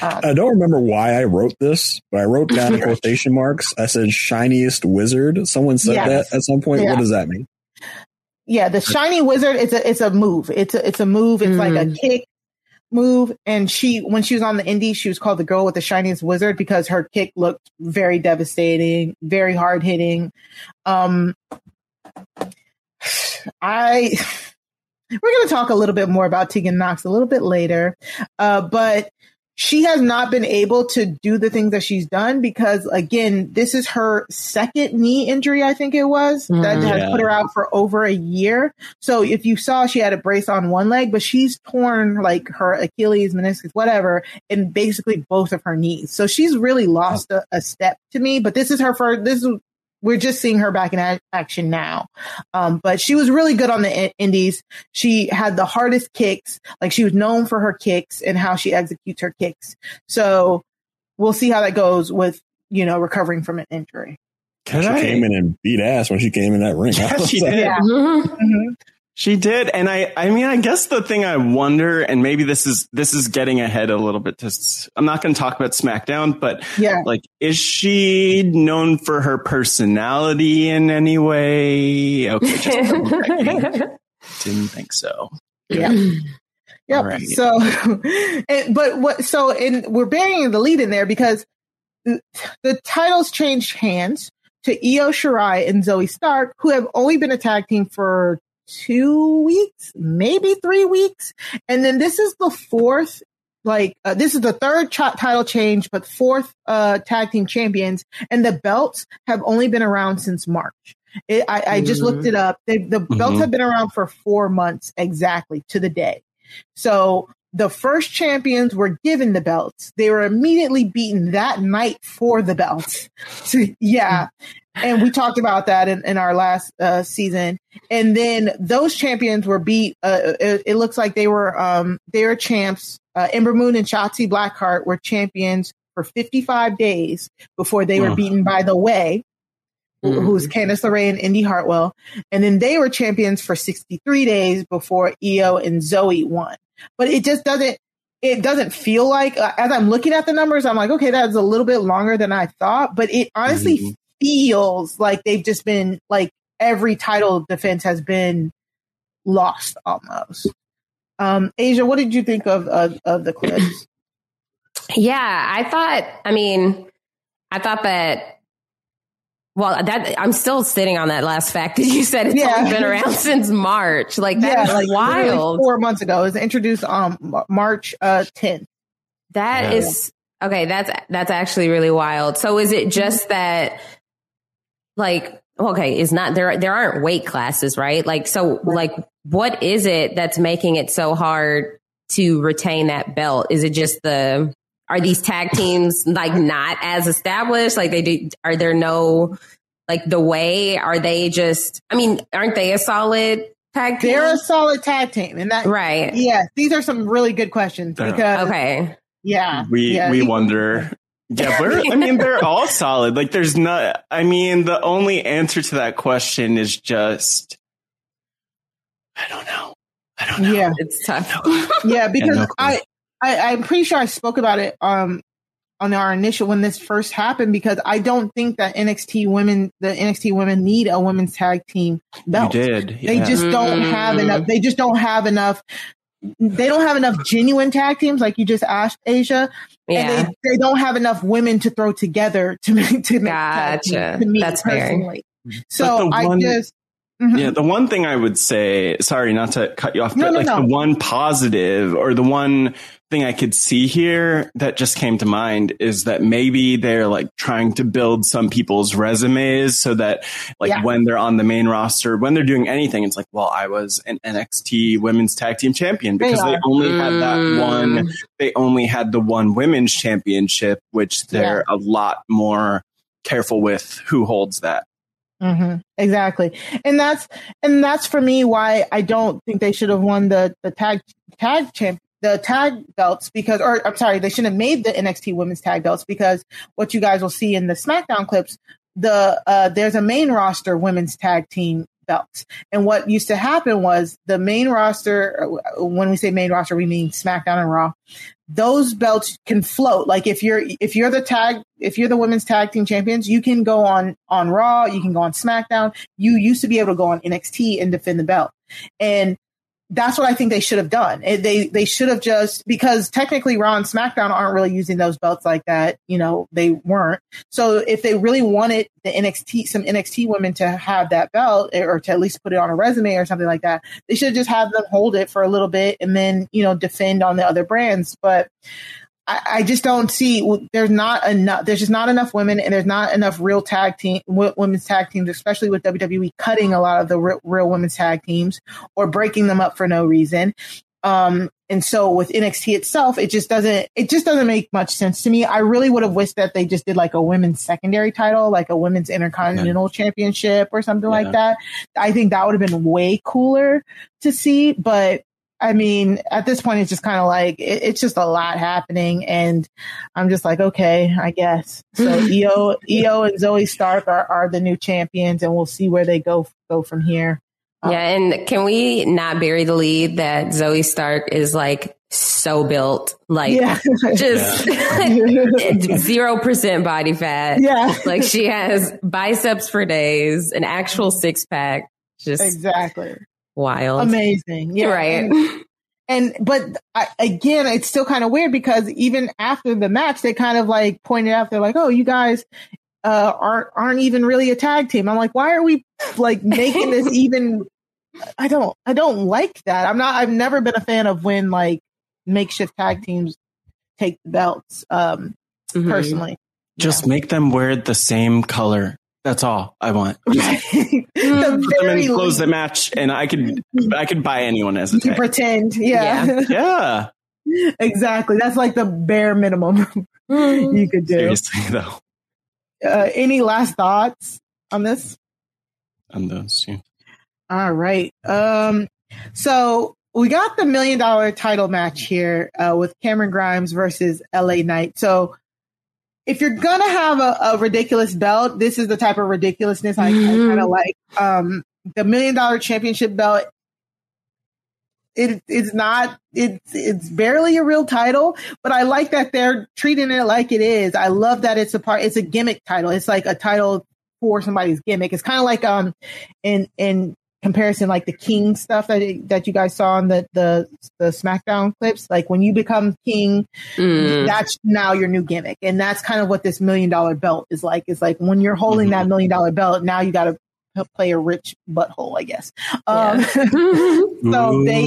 [0.00, 3.74] Um, I don't remember why I wrote this, but I wrote down quotation marks.
[3.76, 5.46] I said shiniest wizard.
[5.48, 6.30] Someone said Yes.
[6.30, 6.82] that at some point.
[6.82, 6.90] Yeah.
[6.90, 7.46] What does that mean?
[8.46, 9.56] Yeah, the shiny wizard.
[9.56, 10.50] It's a it's a move.
[10.50, 11.42] It's a it's a move.
[11.42, 12.24] It's like a kick
[12.92, 13.32] move.
[13.46, 15.80] And she when she was on the indie, she was called the girl with the
[15.80, 20.32] shiniest wizard because her kick looked very devastating, very hard hitting.
[20.86, 21.34] Um,
[23.60, 24.12] I
[25.10, 27.96] we're going to talk a little bit more about Tegan Nox a little bit later,
[28.38, 29.10] uh, but
[29.54, 33.74] she has not been able to do the things that she's done because again this
[33.74, 36.82] is her second knee injury i think it was that Mm.
[36.82, 37.10] has Yeah.
[37.10, 40.48] put her out for over a year so if you saw she had a brace
[40.48, 45.62] on one leg but she's torn like her achilles meniscus whatever in basically both of
[45.64, 48.94] her knees so she's really lost a, a step to me but this is her
[48.94, 49.58] first this is
[50.02, 52.06] we're just seeing her back in action now.
[52.52, 54.62] Um, but she was really good on the indies.
[54.92, 56.58] She had the hardest kicks.
[56.80, 59.76] Like she was known for her kicks and how she executes her kicks.
[60.08, 60.62] So
[61.18, 64.18] we'll see how that goes with, you know, recovering from an injury.
[64.66, 66.92] she came in and beat ass when she came in that ring.
[66.96, 67.58] Yeah, she did.
[67.58, 67.78] Yeah.
[67.78, 68.74] Mhm.
[69.14, 72.66] She did, and I, I mean, I guess the thing I wonder, and maybe this
[72.66, 74.38] is this is getting ahead a little bit.
[74.38, 77.02] To, s- I'm not going to talk about SmackDown, but Yeah.
[77.04, 82.30] like, is she known for her personality in any way?
[82.30, 82.64] Okay, just
[84.44, 85.28] didn't think so.
[85.68, 85.92] Yeah.
[86.88, 87.04] Yep.
[87.04, 87.22] Right.
[87.22, 87.60] So,
[88.48, 89.24] and, but what?
[89.24, 91.46] So, and we're burying the lead in there because
[92.04, 92.20] the,
[92.64, 94.30] the titles changed hands
[94.64, 98.40] to Io Shirai and Zoey Stark, who have only been a tag team for
[98.84, 101.32] two weeks, maybe three weeks,
[101.68, 103.22] and then this is the fourth.
[103.64, 108.04] Like uh, this is the third ch- title change, but fourth uh, tag team champions,
[108.30, 110.96] and the belts have only been around since March.
[111.28, 112.58] It, I, I just looked it up.
[112.66, 113.40] They, the belts Mhm.
[113.40, 116.22] have been around for four months exactly to the day.
[116.74, 119.92] So the first champions were given the belts.
[119.96, 123.08] They were immediately beaten that night for the belts.
[123.44, 124.28] So, yeah.
[124.74, 127.58] And we talked about that in, in our last uh, season.
[127.90, 129.96] And then those champions were beat.
[130.02, 132.98] Uh, it, it looks like they were um, they were champs.
[133.14, 137.28] Uh, Ember Moon and Shotzi Blackheart were champions for 55 days
[137.58, 138.14] before they were Wow.
[138.14, 139.22] beaten by the Way,
[140.02, 140.24] Mhm.
[140.24, 141.92] who's Candice LeRae and Indi Hartwell.
[142.30, 146.56] And then they were champions for 63 days before Io and Zoey won.
[146.96, 147.76] But it just doesn't,
[148.22, 151.34] it doesn't feel like, uh, as I'm looking at the numbers, I'm like, okay, that's
[151.36, 152.96] a little bit longer than I thought.
[152.96, 156.30] But it honestly feels like they've just been, like,
[156.60, 158.50] every title defense has been
[159.24, 160.48] lost almost.
[161.18, 163.86] Um, Aysha, what did you think of, of, of the clips?
[164.96, 166.86] Yeah, I thought, I mean,
[167.50, 168.40] I thought that,
[169.54, 172.54] well, that I'm still sitting on that last fact that you said it's Yeah.
[172.58, 174.18] only been around since March.
[174.18, 175.60] Like, that's like wild.
[175.60, 178.66] Four months ago, it was introduced um M- March uh 10th.
[179.32, 179.78] That Yeah.
[179.78, 180.12] is
[180.42, 180.64] okay.
[180.66, 182.36] That's that's actually really wild.
[182.36, 183.80] So is it just that,
[184.96, 186.56] like, okay, is not there?
[186.58, 188.04] There aren't weight classes, right?
[188.04, 188.92] Like, so, like,
[189.24, 191.78] what is it that's making it so hard
[192.12, 193.46] to retain that belt?
[193.50, 194.52] Is it just the
[194.88, 197.76] are these tag teams like not as established?
[197.76, 198.28] Like, they do?
[198.44, 199.38] Are there no
[199.88, 200.78] like the way?
[200.78, 201.80] Are they just?
[201.90, 204.12] I mean, aren't they a solid tag team?
[204.12, 206.14] They're a solid tag team, and that right.
[206.14, 210.92] Yeah, these are some really good questions because okay, yeah, we yeah, we wonder.
[211.34, 213.16] Yeah, we're, I mean, they're all solid.
[213.16, 214.04] Like, there's not.
[214.10, 217.58] I mean, the only answer to that question is just.
[219.16, 219.74] I don't know.
[220.18, 220.52] I don't know.
[220.52, 221.30] Yeah, it's tough.
[221.84, 222.46] yeah, because no.
[222.58, 222.80] I,
[223.22, 225.20] I I'm pretty sure I spoke about it um
[225.80, 229.88] on our initial when this first happened because I don't think that NXT women the
[229.88, 232.54] NXT women need a women's tag team belt.
[232.54, 232.98] You did.
[233.02, 233.24] They yeah.
[233.24, 234.46] just don't have enough.
[234.46, 235.60] They just don't have enough.
[236.38, 239.48] They don't have enough genuine tag teams, like you just asked, Aysha.
[239.88, 240.10] Yeah.
[240.10, 244.18] And they, they don't have enough women to throw together to make to make Gotcha.
[244.20, 244.80] to me That's fair.
[244.88, 245.24] personally.
[245.44, 246.72] But So the I one- just
[247.22, 247.38] mhm.
[247.38, 250.30] Yeah, the one thing I would say, sorry not to cut you off, No, but
[250.32, 250.56] no, like no.
[250.62, 252.74] the one positive or the one
[253.10, 257.28] thing I could see here that just came to mind is that maybe they're like
[257.36, 260.24] trying to build some people's resumes so that
[260.58, 260.82] like Yeah.
[260.82, 264.00] when they're on the main roster, when they're doing anything, it's like, well, I was
[264.06, 266.60] an NXT women's tag team champion because they, are.
[266.64, 267.60] only had that Mm.
[267.60, 268.08] one,
[268.38, 272.82] they only had the one women's championship, which they're a lot more
[273.24, 274.84] careful with who holds that.
[275.42, 277.28] Hmm Exactly, and that's
[277.62, 281.00] and that's for me why I don't think they should have won the the tag
[281.38, 285.34] tag champ the tag belts because or I'm sorry they shouldn't have made the NXT
[285.34, 286.44] women's tag belts because
[286.76, 288.56] what you guys will see in the SmackDown clips
[288.94, 292.44] the uh there's a main roster women's tag team belts.
[292.70, 296.86] And what used to happen was the main roster, when we say main roster, we
[296.86, 297.92] mean SmackDown and Raw.
[298.48, 300.06] Those belts can float.
[300.06, 303.40] Like if you're if you're the tag if you're the women's tag team champions, you
[303.40, 305.94] can go on on Raw, you can go on SmackDown.
[306.18, 308.50] You used to be able to go on NXT and defend the belt.
[309.00, 309.38] And
[309.92, 311.20] that's what I think they should have done.
[311.20, 315.44] They they should have just because technically Raw and SmackDown aren't really using those belts
[315.44, 315.98] like that.
[316.08, 317.20] You know, they weren't.
[317.50, 321.84] So if they really wanted the NXT some NXT women to have that belt eh,
[321.84, 324.34] or to at least put it on a resume or something like that, they should
[324.34, 327.36] just have them hold it for a little bit and then you know defend on
[327.36, 328.16] the other brands.
[328.22, 328.48] But
[329.32, 332.84] I, I, just don't see there's not enough there's just not enough women and there's
[332.84, 337.08] not enough real tag team women's tag teams especially with WWE cutting a lot of
[337.08, 338.60] the real, real women's tag teams
[338.94, 340.52] or breaking them up for no reason
[341.02, 345.22] um, and so with NXT itself it just doesn't it just doesn't make much sense
[345.22, 348.12] to me I really would have wished that they just did like a women's secondary
[348.12, 350.04] title like a women's intercontinental yeah.
[350.04, 351.22] championship or something yeah.
[351.22, 351.56] like that
[351.96, 353.82] I think that would have been way cooler
[354.20, 355.22] to see but
[355.62, 358.58] I mean, at this point, it's just kind of like it, it's just a lot
[358.58, 359.68] happening, and
[360.14, 361.82] I'm just like, okay, I guess.
[361.94, 366.04] So Io, Io, and Zoey Stark are, are the new champions, and we'll see where
[366.04, 367.40] they go go from here.
[367.80, 372.64] Um, yeah, and can we not bury the lead that Zoey Stark is like so
[372.64, 373.78] built, like yeah.
[374.16, 374.68] just
[376.00, 377.60] zero percent body fat.
[377.60, 381.88] Yeah, like she has biceps for days, an actual six pack.
[382.18, 383.16] Just exactly
[383.54, 384.02] wild.
[384.02, 384.76] Amazing.
[384.76, 384.86] Yeah.
[384.86, 385.24] Right.
[385.24, 385.64] And,
[386.08, 386.62] and but
[386.94, 390.66] I, again, it's still kind of weird because even after the match, they kind of
[390.66, 392.44] like pointed out, they're like, oh, you guys
[393.04, 395.08] uh, aren't, aren't even really a tag team.
[395.08, 395.84] I'm like, why are we
[396.16, 397.66] like making this even?
[398.36, 399.88] I don't, I don't like that.
[399.88, 401.80] I'm not, I've never been a fan of when like
[402.26, 403.36] makeshift tag teams
[403.98, 405.34] take the belts, um,
[405.72, 405.90] mm-hmm.
[405.90, 406.36] personally.
[406.78, 407.08] Just yeah.
[407.08, 410.18] make them wear the same color that's all I want.
[410.26, 410.36] Put
[411.14, 411.62] them
[411.98, 413.62] in close the match, and I could
[413.94, 415.16] I could buy anyone as a tag.
[415.16, 417.08] pretend, yeah, yeah,
[417.44, 417.70] yeah.
[417.78, 418.38] exactly.
[418.38, 419.86] That's like the bare minimum
[420.28, 421.14] you could do.
[421.14, 421.98] Seriously, though.
[422.84, 424.40] Uh, any last thoughts
[424.72, 425.16] on this?
[426.10, 426.78] On those, yeah.
[427.48, 428.12] All right.
[428.24, 428.88] Um.
[429.34, 434.56] So we got the million dollar title match here uh, with Cameron Grimes versus LA
[434.56, 434.98] Knight.
[434.98, 435.36] So
[436.26, 440.12] if you're gonna have a, a, ridiculous belt, this is the type of ridiculousness I,
[440.12, 440.44] mm-hmm.
[440.44, 440.96] I kind of like.
[441.16, 443.44] Um, the million dollar championship belt.
[445.14, 450.10] It, it's not it's it's barely a real title, but I like that they're treating
[450.10, 450.94] it like it is.
[450.94, 452.02] I love that it's a part.
[452.02, 452.90] It's a gimmick title.
[452.90, 453.84] It's like a title
[454.20, 455.12] for somebody's gimmick.
[455.12, 455.94] It's kind of like um
[456.42, 460.68] in in comparison like the king stuff that that you guys saw in the the
[460.98, 462.08] the SmackDown clips.
[462.08, 463.46] Like when you become king,
[463.76, 464.26] mm.
[464.26, 467.62] that's now your new gimmick, and that's kind of what this million dollar belt is
[467.62, 467.84] like.
[467.86, 468.92] Is like when you're holding mm-hmm.
[468.92, 470.36] that million dollar belt, now you got to
[470.96, 472.52] play a rich butthole, I guess.
[472.86, 473.26] Um, yeah.
[474.32, 474.86] so they,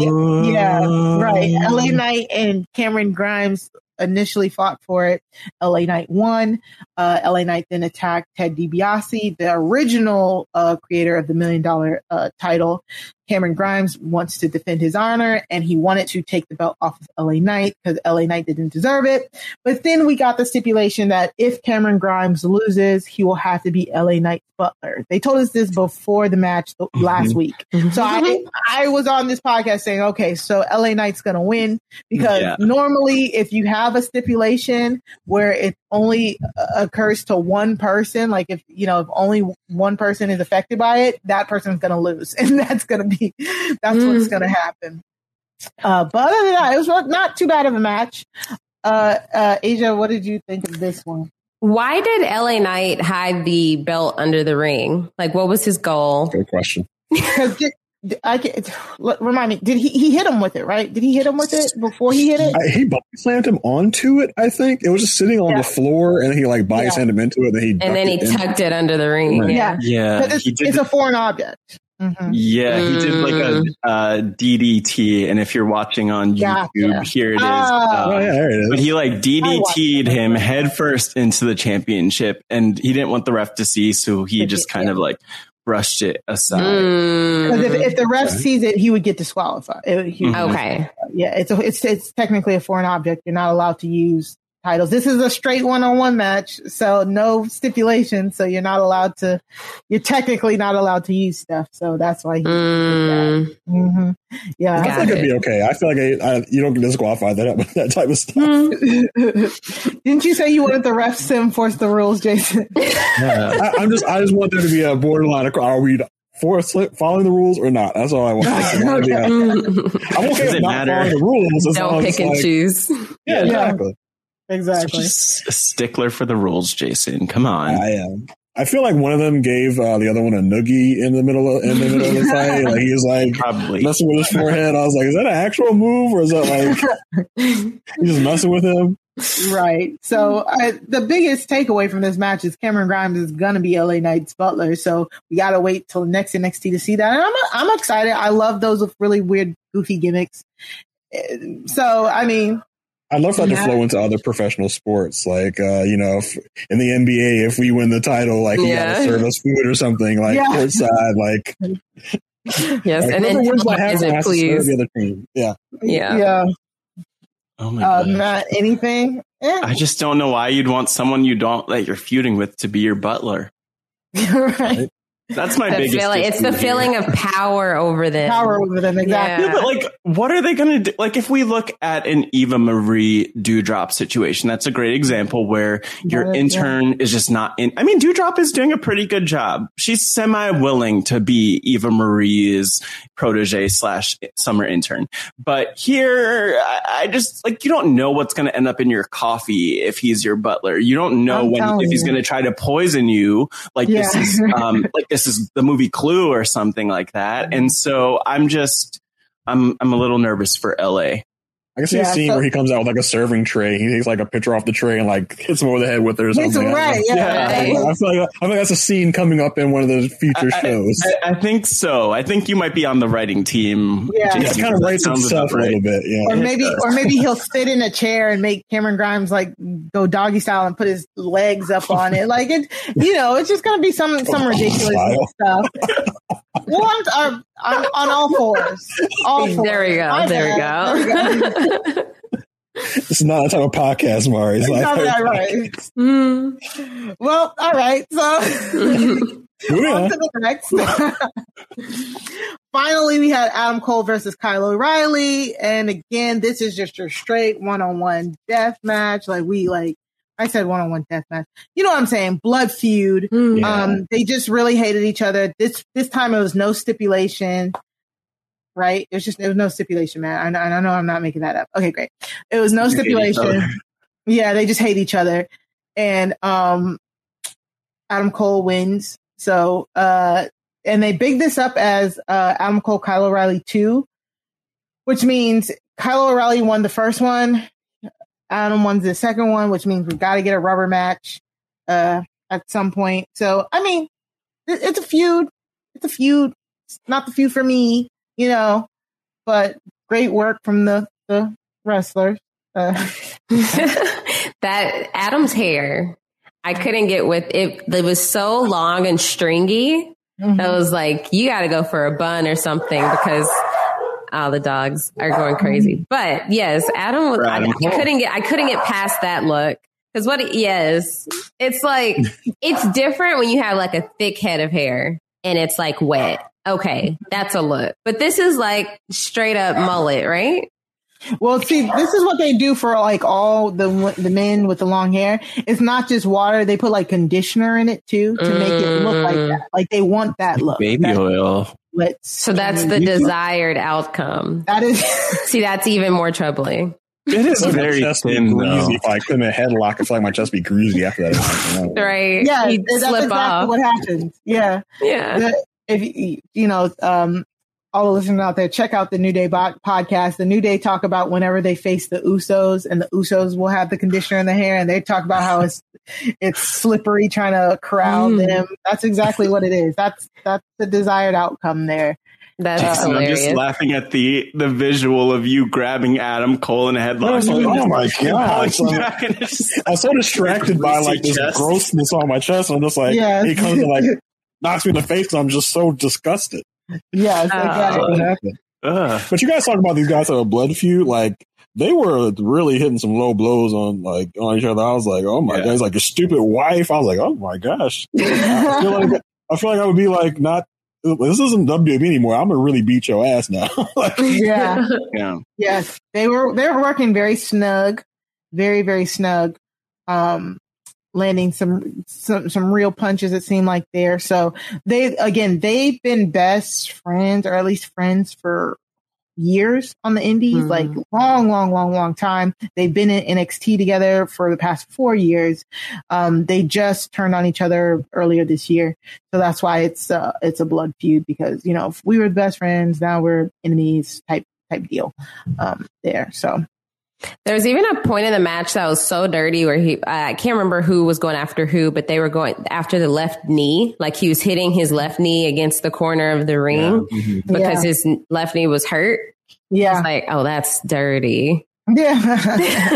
[0.52, 0.86] yeah,
[1.20, 1.52] right.
[1.70, 3.70] LA Knight and Cameron Grimes
[4.00, 5.22] initially fought for it.
[5.62, 6.60] LA Knight won.
[6.98, 12.02] Uh, LA Knight then attacked Ted DiBiase, the original uh, creator of the million dollar
[12.10, 12.84] uh, title.
[13.28, 17.00] Cameron Grimes wants to defend his honor and he wanted to take the belt off
[17.02, 19.36] of LA Knight because LA Knight didn't deserve it.
[19.64, 23.72] But then we got the stipulation that if Cameron Grimes loses, he will have to
[23.72, 25.06] be LA Knight's butler.
[25.10, 27.04] They told us this before the match mm-hmm.
[27.04, 27.66] last week.
[27.74, 27.90] Mm-hmm.
[27.90, 31.80] So I, I was on this podcast saying, okay, so LA Knight's going to win
[32.10, 32.56] because yeah.
[32.60, 36.38] normally if you have a stipulation where it only
[36.76, 41.00] occurs to one person, like if, you know, if only one person is affected by
[41.00, 43.34] it, that person's going to lose and that's going to be be
[43.82, 44.14] that's mm.
[44.14, 45.02] what's going to happen.
[45.84, 48.26] Uh, but other than that, it was not too bad of a match.
[48.84, 51.30] Uh, uh, Aysha, what did you think of this one?
[51.60, 55.10] Why did LA Knight hide the belt under the ring?
[55.18, 56.28] Like, what was his goal?
[56.28, 56.86] Good question.
[58.24, 58.64] I can,
[59.20, 59.60] remind me.
[59.64, 60.66] Did he he hit him with it?
[60.66, 60.92] Right?
[60.92, 62.56] Did he hit him with it before he hit it?
[62.56, 64.32] I, he body slammed him onto it.
[64.38, 65.58] I think it was just sitting on yeah.
[65.58, 66.90] the floor, and he like body yeah.
[66.92, 67.54] slammed him into it.
[67.54, 69.40] And he and then he it tucked it under the ring.
[69.40, 69.52] Right.
[69.52, 70.28] Yeah, yeah.
[70.30, 71.80] It's, it's a foreign object.
[72.02, 72.32] Mm-hmm.
[72.34, 73.66] Yeah, he did like a mm.
[73.82, 77.10] uh, DDT, and if you're watching on YouTube, gotcha.
[77.10, 77.42] here it is.
[77.42, 78.70] Uh, oh, yeah, there it is.
[78.70, 83.56] But he like DDT'd him headfirst into the championship, and he didn't want the ref
[83.56, 85.22] to see, so he just kind of like
[85.66, 86.60] brushed it aside.
[86.60, 87.64] Because mm.
[87.66, 89.82] if, if, the ref sees it, he would get disqualified.
[89.86, 90.52] It, he, mm-hmm.
[90.52, 90.90] Okay.
[91.14, 93.24] Yeah, it's a, it's it's technically a foreign object.
[93.26, 94.90] You're not allowed to use titles.
[94.90, 98.32] This is a straight one-on-one match, so no stipulation.
[98.32, 99.40] So you're not allowed to.
[99.90, 101.68] You're technically not allowed to use stuff.
[101.72, 102.40] So that's why.
[102.40, 103.58] He mm.
[103.70, 104.12] mm-hmm.
[104.58, 105.66] Yeah, I think it'd be okay.
[105.66, 108.36] I feel like I, I, you don't disqualify that that type of stuff.
[108.36, 110.02] Mm.
[110.04, 112.68] Didn't you say you wanted the refs to enforce the rules, Jason?
[112.76, 113.72] yeah.
[113.78, 115.46] I, am just I just want there to be a borderline.
[115.46, 116.00] Are we
[116.42, 117.94] for following the rules or not.
[117.94, 118.48] That's all I want.
[118.50, 120.92] I'm okay with not matter?
[120.92, 121.64] following the rules.
[121.76, 122.92] Don't pick and like, choose.
[123.26, 123.96] Yeah, exactly.
[124.50, 125.02] Exactly.
[125.02, 127.28] a stickler for the rules, Jason.
[127.28, 127.76] Come on.
[127.76, 128.28] I am.
[128.58, 131.24] I feel like one of them gave uh, the other one a noogie in the
[131.24, 132.64] middle of, in the middle of the fight.
[132.64, 133.84] Like he was like Probably.
[133.84, 134.76] messing with his forehead.
[134.76, 137.74] I was like, is that an actual move or is that like he's
[138.04, 138.98] just messing with him?
[139.52, 139.98] Right.
[140.04, 144.00] So uh, the biggest takeaway from this match is Cameron Grimes is gonna be LA
[144.00, 144.76] Knight's butler.
[144.76, 147.14] So we gotta wait till the next NXT to see that.
[147.14, 147.34] And I'm
[147.70, 148.12] I'm excited.
[148.12, 150.44] I love those with really weird, goofy gimmicks.
[151.68, 152.62] So I mean,
[153.12, 153.66] I'd love for that yeah.
[153.66, 156.38] to flow into other professional sports, like uh, you know, if,
[156.70, 158.94] in the NBA, if we win the title, like you yeah.
[158.94, 160.48] gotta serve us food or something, like yeah.
[160.48, 161.56] courtside, like.
[162.86, 164.68] Yes, like, and then it, please.
[164.68, 165.28] The other team.
[165.34, 165.56] Yeah.
[165.82, 166.16] Yeah.
[166.16, 166.46] Yeah.
[167.58, 168.08] Oh my uh, god!
[168.10, 169.24] Not anything.
[169.42, 169.62] Eh.
[169.64, 172.68] I just don't know why you'd want someone you don't that you're feuding with to
[172.68, 173.52] be your butler.
[174.32, 174.90] right.
[175.28, 175.98] That's my the biggest.
[175.98, 178.30] Feeling, it's the feeling of power over them.
[178.30, 179.46] Power over them, exactly.
[179.46, 179.54] Yeah.
[179.54, 179.54] yeah.
[179.54, 180.96] but like, what are they going to do?
[181.00, 185.82] Like, if we look at an Eva Marie Doudrop situation, that's a great example where
[186.04, 186.96] your intern yeah.
[187.00, 187.74] is just not in.
[187.76, 189.68] I mean, Doudrop is doing a pretty good job.
[189.78, 192.84] She's semi willing to be Eva Marie's
[193.16, 195.10] protege slash summer intern.
[195.44, 198.92] But here, I, I, just like you don't know what's going to end up in
[198.92, 200.78] your coffee if he's your butler.
[200.78, 203.50] You don't know I'm when if he's going to try to poison you.
[203.74, 204.02] Like yeah.
[204.02, 207.54] this is um like this is the movie Clue or something like that.
[207.54, 209.00] And so I'm just
[209.48, 211.20] I'm I'm a little nervous for LA.
[211.78, 213.44] I can see yeah, a scene so, where he comes out with like a serving
[213.44, 213.78] tray.
[213.78, 216.02] He takes like a picture off the tray and like hits him over the head
[216.02, 216.72] with it or something.
[216.72, 217.16] Right, yeah.
[217.16, 217.84] yeah.
[217.84, 220.50] I, feel like, I think that's a scene coming up in one of the future
[220.54, 221.02] I, shows.
[221.22, 222.12] I, I, think so.
[222.12, 224.10] I think you might be on the writing team.
[224.14, 225.64] Yeah, it kind of writes itself right.
[225.64, 226.04] a little bit.
[226.06, 229.54] Yeah, or maybe, or maybe he'll sit in a chair and make Cameron Grimes like
[229.92, 232.28] go doggy style and put his legs up on it.
[232.28, 235.68] Like it, you know, it's just gonna be some some oh, ridiculous stuff.
[236.68, 238.88] well, I'm, I'm, on all fours.
[239.26, 239.66] All fours.
[239.66, 240.28] There we go.
[240.28, 241.04] There we go.
[241.04, 242.12] There we go.
[242.78, 244.60] It's not a type of podcast, Mari.
[244.60, 245.72] It's not that right.
[245.98, 247.16] Mm.
[247.20, 248.06] Well, all right.
[248.12, 248.20] So
[249.72, 250.74] on to the next.
[252.74, 257.62] Finally, we had Adam Cole versus Kyle O'Reilly, and again, this is just your straight
[257.62, 259.28] one-on-one death match.
[259.30, 259.96] Like we like
[260.38, 261.46] I said one on one death match.
[261.76, 262.38] You know what I'm saying?
[262.44, 263.30] Blood feud.
[263.32, 263.84] Mm, yeah.
[263.84, 265.54] Um, they just really hated each other.
[265.58, 267.74] This this time it was no stipulation,
[268.76, 269.08] right?
[269.10, 270.56] It was just it was no stipulation, man.
[270.56, 271.70] I, I know I'm not making that up.
[271.76, 272.10] Okay, great.
[272.52, 273.64] It was no you stipulation.
[274.26, 275.48] Yeah, they just hate each other,
[275.96, 276.98] and um,
[278.10, 279.18] Adam Cole wins.
[279.38, 280.48] So uh,
[280.84, 284.06] and they big this up as uh Adam Cole Kyle O'Reilly two,
[285.06, 287.68] which means Kyle O'Reilly won the first one
[288.50, 291.40] Adam won the second one, which means we've got to get a rubber match
[291.88, 293.28] uh, at some point.
[293.36, 294.08] So, I mean,
[294.68, 295.48] it, it's a feud.
[295.96, 296.54] It's a feud.
[296.88, 298.88] It's not the feud for me, you know,
[299.46, 299.78] but
[300.08, 302.38] great work from the, the wrestlers.
[302.76, 302.94] Uh.
[303.50, 306.18] that Adam's hair,
[306.64, 307.84] I couldn't get with it.
[307.88, 310.14] It was so long and stringy.
[310.42, 310.60] Mm-hmm.
[310.60, 313.50] I was like, you got to go for a bun or something because
[314.36, 316.06] all the dogs are going crazy.
[316.10, 317.40] But yes, Adam was.
[317.40, 318.32] I, I, couldn't get.
[318.32, 319.80] I couldn't get past that look
[320.14, 320.54] because what?
[320.54, 321.28] Yes,
[321.60, 322.18] it's like
[322.62, 326.46] it's different when you have like a thick head of hair and it's like wet.
[326.68, 327.96] Okay, that's a look.
[328.04, 330.70] But this is like straight up mullet, right?
[331.40, 334.86] Well, see, this is what they do for like all the the men with the
[334.86, 335.40] long hair.
[335.68, 339.24] It's not just water; they put like conditioner in it too to make it look
[339.24, 339.48] like mm.
[339.50, 339.68] that.
[339.74, 340.80] Like they want that look.
[340.80, 341.74] Baby that, oil.
[341.96, 342.30] Let's.
[342.30, 344.64] So that's the desired outcome.
[344.68, 345.00] That is.
[345.46, 346.94] See, that's even more troubling.
[347.28, 348.94] It is very thin, greasy.
[348.94, 351.94] If I couldn't headlock, I feel like my chest would be greasy after that.
[351.96, 352.46] right?
[352.46, 353.68] Yeah, You'd that's slip exactly off.
[353.68, 354.40] what happens.
[354.46, 355.52] Yeah, yeah.
[355.88, 357.46] if you know, um,
[357.96, 360.36] all the listeners out there, check out the New Day bo- podcast.
[360.36, 363.90] The New Day talk about whenever they face the Usos, and the Usos will have
[363.90, 365.82] the conditioner in the hair, and they talk about how it's
[366.42, 368.46] it's slippery trying to corral mm.
[368.46, 368.68] them.
[368.84, 369.96] That's exactly what it is.
[369.96, 372.18] That's that's the desired outcome there.
[372.60, 376.98] That's uh, I'm just laughing at the the visual of you grabbing Adam Cole in
[376.98, 377.48] a headlock.
[377.48, 379.86] Like, oh my god!
[379.88, 381.58] I'm so distracted by like this chest.
[381.58, 382.72] grossness on my chest.
[382.72, 383.46] I'm just like, yes.
[383.46, 384.04] he comes and like
[384.62, 385.34] knocks me in the face.
[385.34, 386.64] I'm just so disgusted.
[387.12, 388.60] Yes, uh, exactly what happened.
[388.84, 389.22] Uh.
[389.30, 391.36] But you guys talk about these guys have a blood feud, like
[391.76, 394.82] they were really hitting some low blows on like on each other.
[394.82, 395.66] I was like, oh my yeah.
[395.66, 396.90] god, it's like a stupid wife.
[396.90, 398.08] I was like, oh my gosh.
[398.18, 399.22] I feel like
[399.52, 400.66] I feel like I would be like not
[401.04, 402.36] this isn't WWE anymore.
[402.36, 403.68] I'm gonna really beat your ass now.
[403.96, 404.88] like, yeah.
[405.14, 405.38] Yeah.
[405.58, 406.00] Yes.
[406.14, 408.04] They were they were working very snug,
[408.54, 409.58] very, very snug.
[410.08, 410.58] Um
[411.16, 413.34] landing some some some real punches.
[413.34, 414.20] It seemed like there.
[414.20, 414.54] So
[414.86, 418.78] they again they've been best friends or at least friends for
[419.38, 420.68] years on the indies, mm-hmm.
[420.68, 422.54] like long, long, long, long time.
[422.76, 425.66] They've been in NXT together for the past four years.
[426.10, 428.96] Um, they just turned on each other earlier this year,
[429.34, 432.30] so that's why it's uh, it's a blood feud because you know if we were
[432.30, 435.14] the best friends, now we're enemies type type deal
[435.60, 436.30] um, there.
[436.32, 436.66] So
[437.46, 440.34] there was even a point in the match that was so dirty where he, I
[440.34, 443.96] can't remember who was going after who, but they were going after the left knee.
[444.00, 447.20] Like he was hitting his left knee against the corner of the ring yeah.
[447.20, 447.54] mm-hmm.
[447.54, 447.90] because yeah.
[447.90, 449.20] his left knee was hurt.
[449.70, 449.94] Yeah.
[449.94, 451.66] Was like, oh, that's dirty.
[451.88, 452.20] Yeah.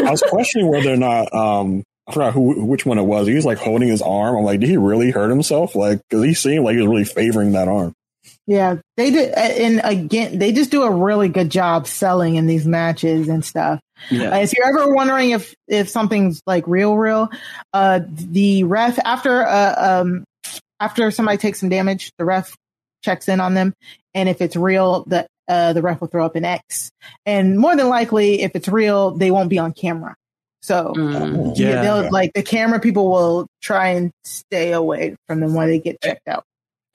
[0.06, 3.28] I was questioning whether or not, um, I forgot who, which one it was.
[3.28, 4.36] He was like holding his arm.
[4.36, 5.76] I'm like, did he really hurt himself?
[5.76, 7.94] Like, cause he seemed like he was really favoring that arm.
[8.48, 12.66] Yeah, they did, and again, they just do a really good job selling in these
[12.66, 13.80] matches and stuff.
[14.10, 14.36] Yeah.
[14.36, 17.30] Uh, if you're ever wondering if if something's like real, real,
[17.74, 20.24] uh, the ref after uh, um
[20.80, 22.56] after somebody takes some damage, the ref
[23.04, 23.74] checks in on them,
[24.14, 26.92] and if it's real, the uh, the ref will throw up an X.
[27.26, 30.16] And more than likely, if it's real, they won't be on camera.
[30.62, 35.68] So mm, yeah, like the camera people will try and stay away from them while
[35.68, 36.44] they get checked out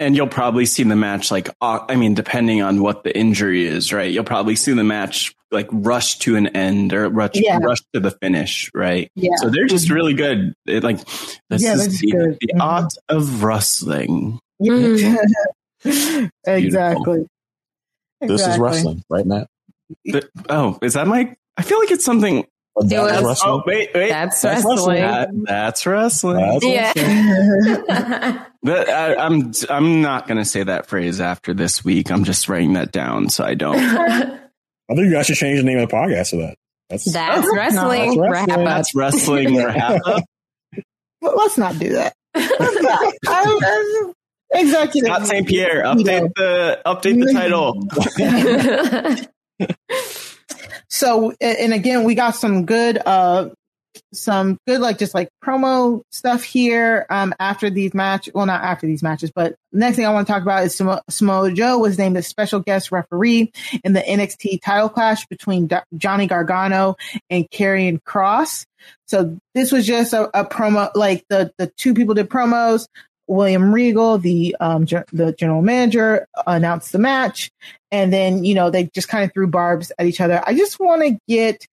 [0.01, 3.67] and you'll probably see the match like uh, I mean, depending on what the injury
[3.67, 4.11] is, right?
[4.11, 7.59] You'll probably see the match like rush to an end or rush yeah.
[7.59, 9.11] rush to the finish, right?
[9.15, 9.31] Yeah.
[9.37, 10.53] So they're just really good.
[10.67, 10.99] It, like
[11.49, 12.39] this yeah, is the, good.
[12.41, 12.61] the mm-hmm.
[12.61, 14.41] art of wrestling.
[14.61, 16.27] Mm-hmm.
[16.47, 17.27] exactly.
[18.21, 19.49] This is wrestling, right, Matt?
[20.05, 21.35] The, oh, is that my?
[21.57, 23.53] I feel like it's something that's wrestling.
[23.53, 24.09] Oh, wait, wait.
[24.09, 25.03] That's, that's wrestling.
[25.03, 26.61] That, that's wrestling.
[26.61, 28.45] That's yeah.
[28.63, 32.11] but I, I'm I'm not going to say that phrase after this week.
[32.11, 33.79] I'm just writing that down so I don't.
[34.91, 36.57] I think you guys should change the name of the podcast to that.
[36.91, 38.17] That's, that's, oh, wrestling.
[38.17, 38.31] No,
[38.65, 39.55] that's wrestling.
[39.55, 40.25] That's wrestling.
[41.21, 42.15] well, let's not do that.
[44.53, 45.09] Executive.
[45.09, 45.49] Scott St.
[45.49, 47.89] Pierre, update the update the title.
[50.95, 53.49] So, and again, we got some good, uh,
[54.13, 58.29] some good, like just like promo stuff here, um, after these match.
[58.33, 61.51] Well, not after these matches, but next thing I want to talk about is Samoa
[61.51, 63.51] Joe was named a special guest referee
[63.83, 66.95] in the NXT title clash between Johnny Gargano
[67.29, 68.65] and Karrion Kross.
[69.09, 72.87] So this was just a, a promo, like the, the two people did promos.
[73.27, 77.51] William Regal, the um, ge- the general manager, announced the match,
[77.91, 80.43] and then you know they just kind of threw barbs at each other.
[80.47, 81.67] I just want to get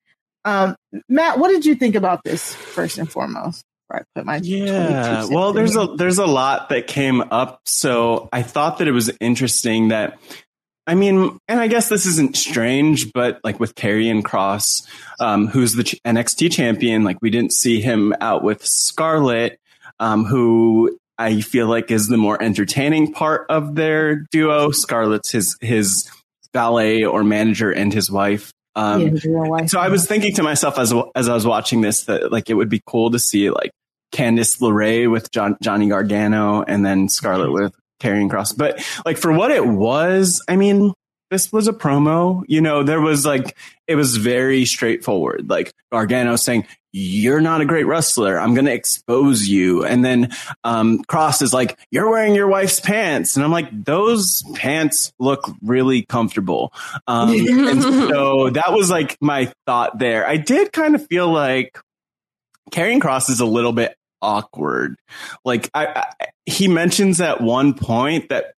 [0.46, 0.76] um,
[1.08, 1.40] Matt.
[1.40, 3.64] What did you think about this first and foremost?
[3.92, 5.26] I put my yeah.
[5.30, 9.12] Well, there's a there's a lot that came up, so I thought that it was
[9.20, 10.18] interesting that.
[10.88, 14.88] I mean, and I guess this isn't strange, but like with Karrion Kross,
[15.20, 19.60] um, who's the NXT champion, like we didn't see him out with Scarlett,
[20.00, 24.72] um, who I feel like is the more entertaining part of their duo.
[24.72, 26.10] Scarlett's his his
[26.54, 28.52] valet or manager and his wife.
[28.76, 32.32] Um, yeah, so I was thinking to myself as as I was watching this that
[32.32, 33.72] like it would be cool to see like
[34.12, 38.56] Candice LeRae with John, Johnny Gargano and then Scarlett with Karrion Kross.
[38.56, 40.94] But like for what it was, I mean,
[41.30, 42.44] this was a promo.
[42.48, 43.58] You know, there was like,
[43.88, 45.50] it was very straightforward.
[45.50, 48.40] Like Gargano saying, you're not a great wrestler.
[48.40, 49.86] I'm going to expose you.
[49.86, 50.32] And then,
[50.64, 53.36] um, Kross is like, you're wearing your wife's pants.
[53.36, 56.74] And I'm like, those pants look really comfortable.
[57.08, 60.28] Um, and so that was like my thought there.
[60.28, 61.78] I did kind of feel like
[62.72, 64.98] Karrion Kross is a little bit awkward.
[65.44, 68.54] Like I, I, he mentions at one point that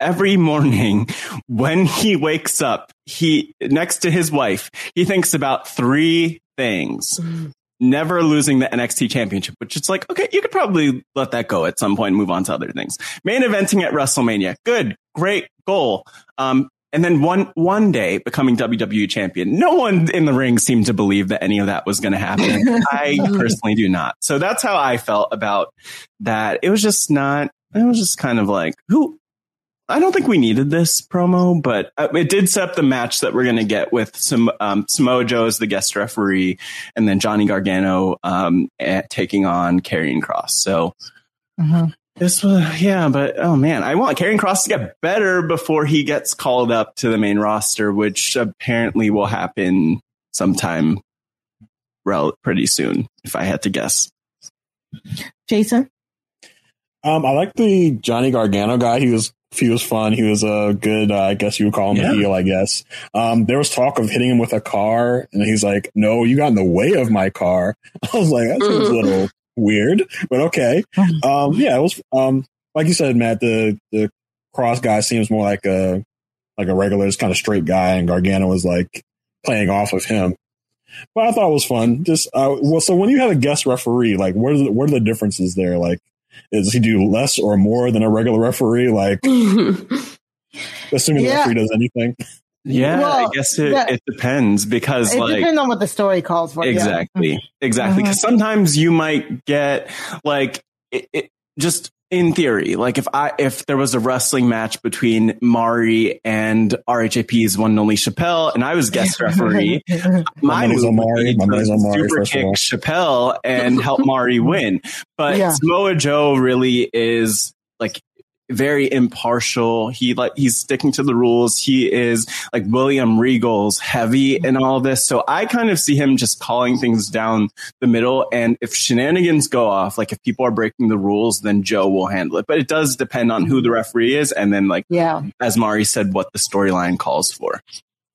[0.00, 1.08] every morning
[1.46, 7.20] when he wakes up, he next to his wife, he thinks about three things.
[7.80, 11.64] Never losing the NXT championship, which is like, okay, you could probably let that go
[11.64, 12.96] at some point and move on to other things.
[13.24, 14.54] Main eventing at WrestleMania.
[14.64, 14.96] Good.
[15.14, 16.04] Great goal.
[16.38, 19.58] Um, and then one one day becoming WWE champion.
[19.58, 22.18] No one in the ring seemed to believe that any of that was going to
[22.18, 22.84] happen.
[22.92, 24.14] I personally do not.
[24.20, 25.74] So that's how I felt about
[26.20, 26.60] that.
[26.62, 27.50] It was just not.
[27.74, 29.18] It was just kind of like who.
[29.88, 33.20] I don't think we needed this promo, but uh, it did set up the match
[33.20, 36.58] that we're going to get with some um, Samoa Joe as the guest referee,
[36.96, 38.68] and then Johnny Gargano um,
[39.10, 40.50] taking on Karrion Kross.
[40.50, 40.94] So.
[41.60, 41.90] Mm-hmm.
[42.16, 46.04] This was, yeah, but oh man, I want Karrion Kross to get better before he
[46.04, 50.00] gets called up to the main roster, which apparently will happen
[50.32, 51.00] sometime
[52.04, 54.10] rel- pretty soon, if I had to guess.
[55.48, 55.90] Jason?
[57.02, 59.00] Um, I like the Johnny Gargano guy.
[59.00, 60.12] He was he was fun.
[60.12, 62.12] He was a good, uh, I guess you would call him yeah.
[62.12, 62.84] a heel, I guess.
[63.12, 66.36] Um, there was talk of hitting him with a car, and he's like, "No, you
[66.36, 67.76] got in the way of my car."
[68.12, 70.84] I was like, "That seems a little weird, but okay.
[71.22, 72.44] Um, yeah, it was um,
[72.74, 73.40] like you said, Matt.
[73.40, 74.10] The the
[74.54, 76.02] Kross guy seems more like a
[76.58, 79.02] like a regular, just kind of straight guy, and Gargano was like
[79.44, 80.36] playing off of him.
[81.14, 82.04] But I thought it was fun.
[82.04, 84.88] Just uh, well, so when you have a guest referee, like what are the, what
[84.88, 85.78] are the differences there?
[85.78, 85.98] Like,
[86.52, 88.88] does he do less or more than a regular referee?
[88.90, 89.20] Like,
[90.92, 91.30] assuming Yeah.
[91.30, 92.16] the referee does anything.
[92.66, 93.86] Yeah, Well, I guess it, yeah.
[93.90, 96.64] it depends because It like depends on what the story calls for.
[96.64, 96.70] yeah.
[96.72, 97.90] exactly, exactly.
[97.90, 98.00] Uh-huh.
[98.02, 99.90] Because sometimes you might get
[100.24, 104.80] like it, it just in theory, like if I if there was a wrestling match
[104.82, 110.82] between Mari and RHAP's one and only Chappelle, and I was guest referee, my money's
[110.82, 111.24] move on would Mari.
[111.32, 112.46] be My to money's on Mari, super kick.
[112.56, 114.80] Chappelle and help Mari win.
[115.18, 115.50] But Yeah.
[115.50, 118.00] Samoa Joe really is like
[118.50, 119.88] very impartial.
[119.88, 121.56] He like he's sticking to the rules.
[121.56, 125.06] He is like William Regal's heavy in all this.
[125.06, 127.48] So I kind of see him just calling things down
[127.80, 128.28] the middle.
[128.32, 132.06] And if shenanigans go off, like if people are breaking the rules, then Joe will
[132.06, 132.46] handle it.
[132.46, 133.74] But it does depend on who the mm-hmm.
[133.74, 135.22] referee is, and then like Yeah.
[135.40, 137.60] as Mari said, what the storyline calls for.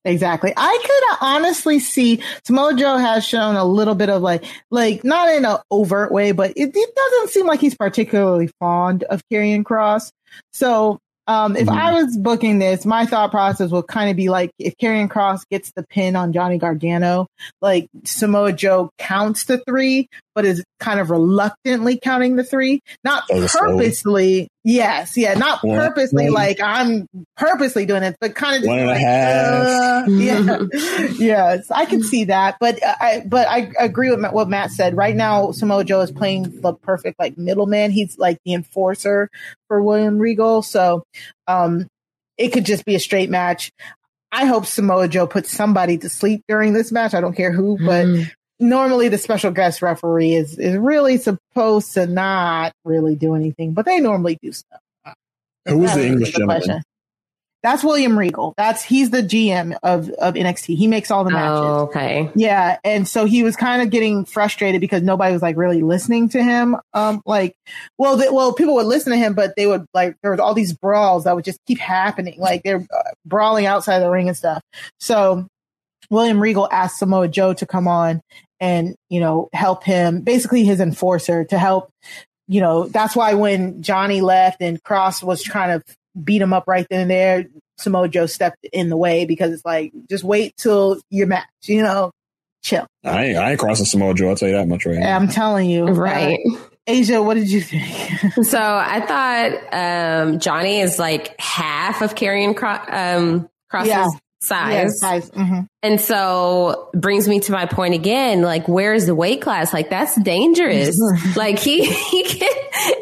[0.04, 0.52] Exactly.
[0.56, 5.28] I could honestly see Samoa Joe has shown a little bit of like, like not
[5.28, 9.62] in an overt way, but it, it doesn't seem like he's particularly fond of Karrion
[9.62, 10.10] Kross.
[10.52, 14.50] So, um, if I was booking this, my thought process would kind of be like,
[14.58, 17.28] if Karrion Kross gets the pin on Johnny Gargano,
[17.62, 23.22] like Samoa Joe counts the three, but is kind of reluctantly counting the three, not
[23.30, 24.48] Oh, purposely.
[24.62, 25.16] Yes.
[25.16, 25.34] Yeah.
[25.34, 27.06] Not One- purposely one- like I'm
[27.36, 30.08] purposely doing it, but kind of just One and a half.
[30.08, 30.58] uh, yeah,
[31.18, 34.96] yes, I can see that, but uh, I but I agree with what Matt said.
[34.96, 37.90] Right now, Samoa Joe is playing the perfect like middleman.
[37.90, 39.30] He's like the enforcer
[39.68, 41.04] for William Regal, so
[41.46, 41.86] um,
[42.36, 43.70] it could just be a straight match.
[44.32, 47.14] I hope Samoa Joe puts somebody to sleep during this match.
[47.14, 48.06] I don't care who, but
[48.60, 53.86] normally the special guest referee is is really supposed to not really do anything, but
[53.86, 54.80] they normally do stuff.
[55.66, 56.58] Who was the English gentleman?
[56.58, 56.82] question.
[57.62, 58.54] That's William Regal.
[58.56, 60.76] That's he's the GM of of NXT.
[60.76, 61.60] He makes all the matches.
[61.60, 62.30] Oh, okay.
[62.34, 66.30] Yeah, and so he was kind of getting frustrated because nobody was like really listening
[66.30, 66.76] to him.
[66.94, 67.54] Um, like,
[67.98, 70.54] well, the, well, people would listen to him, but they would like there was all
[70.54, 72.40] these brawls that would just keep happening.
[72.40, 74.62] Like they're uh, brawling outside the ring and stuff.
[74.98, 75.46] So
[76.10, 78.20] William Regal asked Samoa Joe to come on
[78.58, 81.90] and you know help him, basically his enforcer to help.
[82.48, 85.84] You know, that's why when Johnny left and Kross was trying to
[86.22, 87.46] beat him up right then and there,
[87.78, 91.46] Samoa Joe stepped in the way because it's like just wait till your match.
[91.62, 92.10] You know,
[92.62, 92.86] chill.
[93.04, 94.30] I ain't, I ain't crossing Samoa Joe.
[94.30, 95.16] I'll tell you that much right now.
[95.16, 96.40] I'm telling you, Right.
[96.44, 96.56] Uh,
[96.88, 97.86] Aysha, what did you think?
[98.44, 104.08] So I thought um, Johnny is like half of Karrion Cro- um, Kross's Yeah.
[104.42, 104.72] Size.
[104.72, 105.30] Yeah, size.
[105.32, 105.66] mhm.
[105.82, 109.72] And so brings me to my point again, like where's the weight class?
[109.72, 110.98] Like that's dangerous.
[111.36, 112.52] like he he can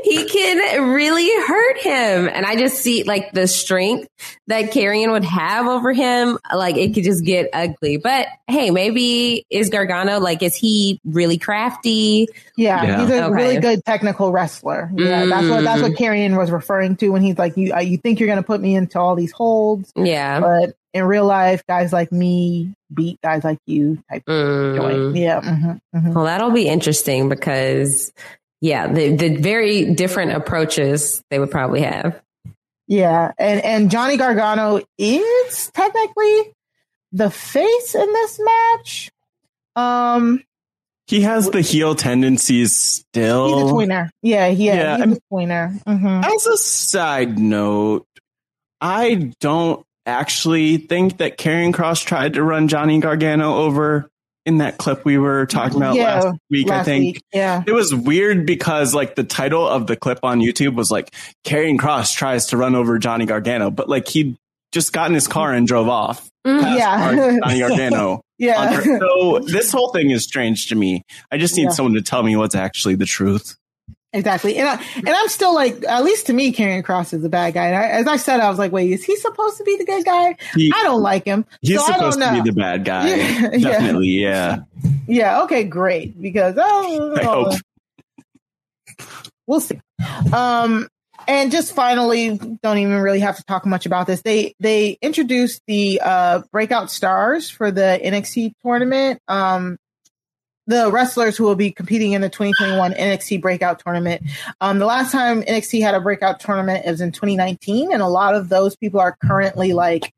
[0.03, 2.29] he can really hurt him.
[2.33, 4.09] And I just see like the strength
[4.49, 7.99] that Karrion would have over him, like it could just get ugly.
[7.99, 12.27] But hey, maybe is Gargano like is he really crafty?
[12.57, 13.01] Yeah, Yeah.
[13.01, 13.35] he's a Okay.
[13.35, 14.91] really good technical wrestler.
[14.95, 17.97] Yeah, that's what that's what Karrion was referring to when he's like, "You uh, you
[17.97, 20.41] think you're gonna put me into all these holds, Yeah.
[20.41, 24.77] but in real life, guys like me beat guys like you." Type Mm.
[24.77, 25.17] joint.
[25.17, 25.41] Yeah.
[25.41, 26.15] mhm, mhm.
[26.15, 28.13] Well, that'll be interesting because
[28.61, 32.21] yeah, the the very different approaches they would probably have.
[32.87, 36.53] Yeah, and and Johnny Gargano is technically
[37.13, 39.11] the face in this match.
[39.77, 40.43] Um,
[41.07, 43.47] He has the heel tendencies still.
[43.63, 44.09] he's a tweener.
[44.23, 45.83] Yeah, yeah, Yeah, he's I'm- a tweener.
[45.85, 46.25] Mhm.
[46.25, 48.07] As a side note,
[48.81, 54.09] I don't actually think that Karrion Kross tried to run Johnny Gargano over
[54.47, 56.71] in that clip we were talking about Yeah, last week.
[56.71, 57.63] I think week, yeah.
[57.67, 61.15] it was weird because like the title of the clip on YouTube was like
[61.45, 64.39] Karrion Kross tries to run over Johnny Gargano, but like he
[64.73, 66.29] just got in his car and drove off.
[66.47, 66.63] Mm-hmm.
[66.63, 67.39] past Yeah.
[67.41, 68.21] Johnny Gargano.
[68.41, 68.81] Yeah.
[69.01, 71.03] So this whole thing is strange to me.
[71.33, 71.69] I just need Yeah.
[71.71, 73.57] someone to tell me what's actually the truth.
[74.19, 74.57] Exactly.
[74.57, 77.55] And I, and I'm still like, at least to me, Karrion Kross is the bad
[77.55, 77.69] guy.
[77.69, 79.85] And I, as I said, I was like, wait, is he supposed to be the
[79.85, 80.37] good guy?
[80.55, 81.47] He- I don't like him.
[81.63, 83.09] He's so I don't supposed to be the bad guy.
[83.09, 83.17] Yeah,
[83.53, 83.71] yeah.
[83.71, 84.59] Definitely, yeah.
[85.07, 85.43] Yeah.
[85.43, 85.65] Okay.
[85.65, 86.21] Great.
[86.21, 87.55] Because oh, I hope.
[89.47, 89.81] we'll see.
[90.33, 90.89] Um,
[91.29, 94.23] and just finally, don't even really have to talk much about this.
[94.23, 99.21] They they introduced the uh, breakout stars for the NXT tournament.
[99.29, 99.79] Um,
[100.69, 104.23] the wrestlers who will be competing in the 2021 NXT breakout tournament.
[104.61, 108.35] Um, the last time NXT had a breakout tournament is in 2019, and a lot
[108.35, 110.13] of those people are currently like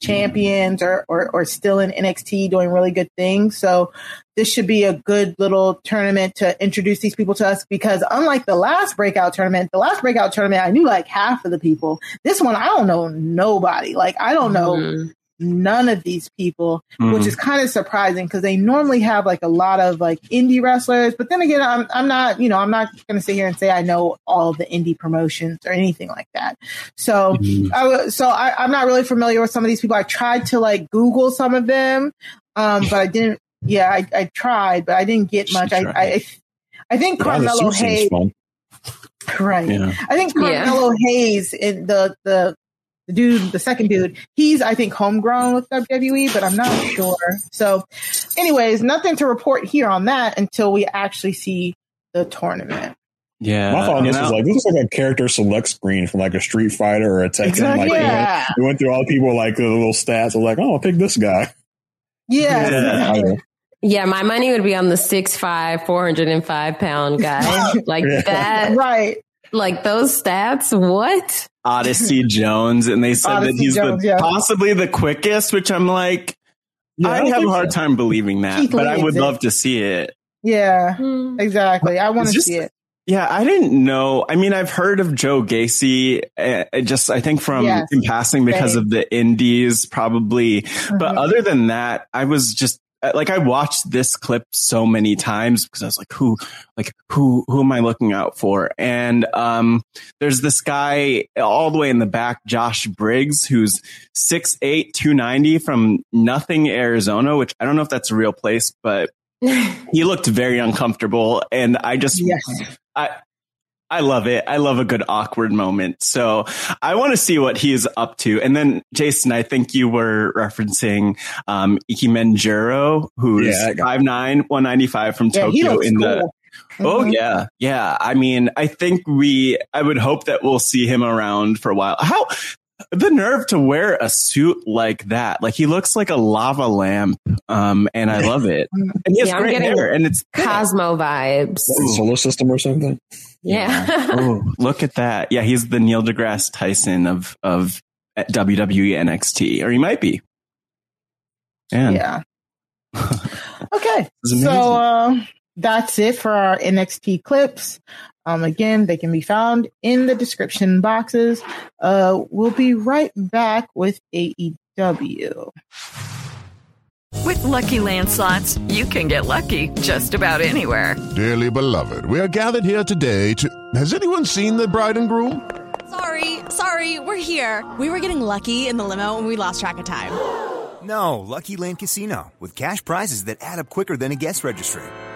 [0.00, 3.58] champions or, or, or still in NXT doing really good things.
[3.58, 3.92] So
[4.36, 8.46] this should be a good little tournament to introduce these people to us because unlike
[8.46, 12.00] the last breakout tournament, the last breakout tournament, I knew like half of the people.
[12.22, 13.94] This one, I don't know nobody.
[13.94, 17.12] Like I don't know mm none of these people, mm-hmm.
[17.12, 20.62] which is kind of surprising because they normally have like a lot of like indie
[20.62, 21.14] wrestlers.
[21.16, 23.58] But then again, I'm I'm not you know I'm not going to sit here and
[23.58, 26.56] say I know all the indie promotions or anything like that.
[26.96, 27.72] So mm-hmm.
[27.74, 29.96] I so I, I'm not really familiar with some of these people.
[29.96, 32.12] I tried to like Google some of them,
[32.56, 33.38] um, but I didn't.
[33.62, 35.72] Yeah, I, I tried, but I didn't get much.
[35.72, 36.24] I, I
[36.90, 38.10] I think Carmelo Hayes.
[39.38, 39.68] Right.
[39.68, 39.92] Yeah.
[40.08, 41.08] I think Carmelo yeah.
[41.08, 42.56] Hayes in the the
[43.10, 47.16] the dude, the second dude, he's I think homegrown with WWE, but I'm not sure.
[47.52, 47.84] So,
[48.38, 51.74] anyways, nothing to report here on that until we actually see
[52.14, 52.96] the tournament.
[53.40, 56.20] Yeah, my thought on this was like this is like a character select screen from
[56.20, 57.48] like a Street Fighter or a Tekken.
[57.48, 57.88] Exactly.
[57.88, 58.46] Like yeah.
[58.56, 60.36] we, went, through all the people like the little stats.
[60.36, 61.52] I was like, oh, I'll pick this guy.
[62.28, 63.14] Yeah.
[63.16, 63.32] yeah.
[63.82, 67.72] Yeah, my money would be on the six five, four hundred and five pound guy
[67.86, 68.20] like yeah.
[68.20, 68.76] that.
[68.76, 69.18] Right.
[69.52, 70.78] Like those stats.
[70.78, 71.48] What?
[71.64, 74.18] Odyssey Jones, and they said Odyssey that he's Jones, the, yeah.
[74.18, 76.36] possibly the quickest, which I'm like,
[76.96, 77.80] yeah, I, I have a hard so.
[77.80, 79.20] time believing that, Keith but I would it.
[79.20, 80.14] love to see it.
[80.42, 81.38] Yeah, hmm.
[81.38, 81.98] exactly.
[81.98, 82.72] I want to see it.
[83.06, 84.24] Yeah, I didn't know.
[84.28, 87.88] I mean, I've heard of Joe Gacy, uh, just I think from yes.
[87.90, 88.82] in passing because Same.
[88.82, 90.62] of the indies, probably.
[90.62, 90.98] Mm-hmm.
[90.98, 92.80] But other than that, I was just uh,
[93.14, 96.36] like I watched this clip so many times because I was like, who,
[96.76, 98.70] like who, who am I looking out for?
[98.78, 99.82] And um,
[100.20, 103.80] there's this guy all the way in the back, Josh Briggs, who's
[104.16, 109.10] 6'8", 290 from Nothing, Arizona, which I don't know if that's a real place, but
[109.40, 112.42] he looked very uncomfortable, and I just, yes.
[112.94, 113.10] I,
[113.90, 114.44] I love it.
[114.46, 116.02] I love a good awkward moment.
[116.02, 116.44] So
[116.80, 118.40] I want to see what he is up to.
[118.40, 121.18] And then Jason, I think you were referencing
[121.48, 126.06] um Ikemen Jiro, who's yeah, 5'9, 195 from yeah, Tokyo in cool.
[126.06, 126.30] the
[126.78, 127.10] Oh mm-hmm.
[127.10, 127.46] yeah.
[127.58, 127.96] Yeah.
[128.00, 131.74] I mean, I think we I would hope that we'll see him around for a
[131.74, 131.96] while.
[131.98, 132.26] How
[132.90, 135.42] the nerve to wear a suit like that.
[135.42, 137.18] Like he looks like a lava lamp.
[137.48, 138.68] Um, and I love it.
[139.02, 141.60] And he has yeah, great hair and it's Cosmo vibes.
[141.96, 142.98] Solar system or something.
[143.42, 143.86] Yeah.
[144.12, 145.32] oh, look at that.
[145.32, 147.80] Yeah, he's the Neil deGrasse Tyson of of
[148.18, 150.20] WWE NXT, or he might be.
[151.72, 151.94] Man.
[151.94, 152.22] Yeah.
[153.74, 154.08] okay.
[154.24, 155.24] So uh,
[155.56, 157.80] that's it for our NXT clips.
[158.26, 161.42] Um, again, they can be found in the description boxes.
[161.80, 165.50] Uh, we'll be right back with AEW.
[167.24, 170.96] With LuckyLand Slots, you can get lucky just about anywhere.
[171.16, 173.48] Dearly beloved, we are gathered here today to.
[173.74, 175.50] Has anyone seen the bride and groom?
[175.90, 177.64] Sorry, sorry, we're here.
[177.78, 180.12] We were getting lucky in the limo and we lost track of time.
[180.82, 184.82] No, Lucky Land Casino, with cash prizes that add up quicker than a guest registry.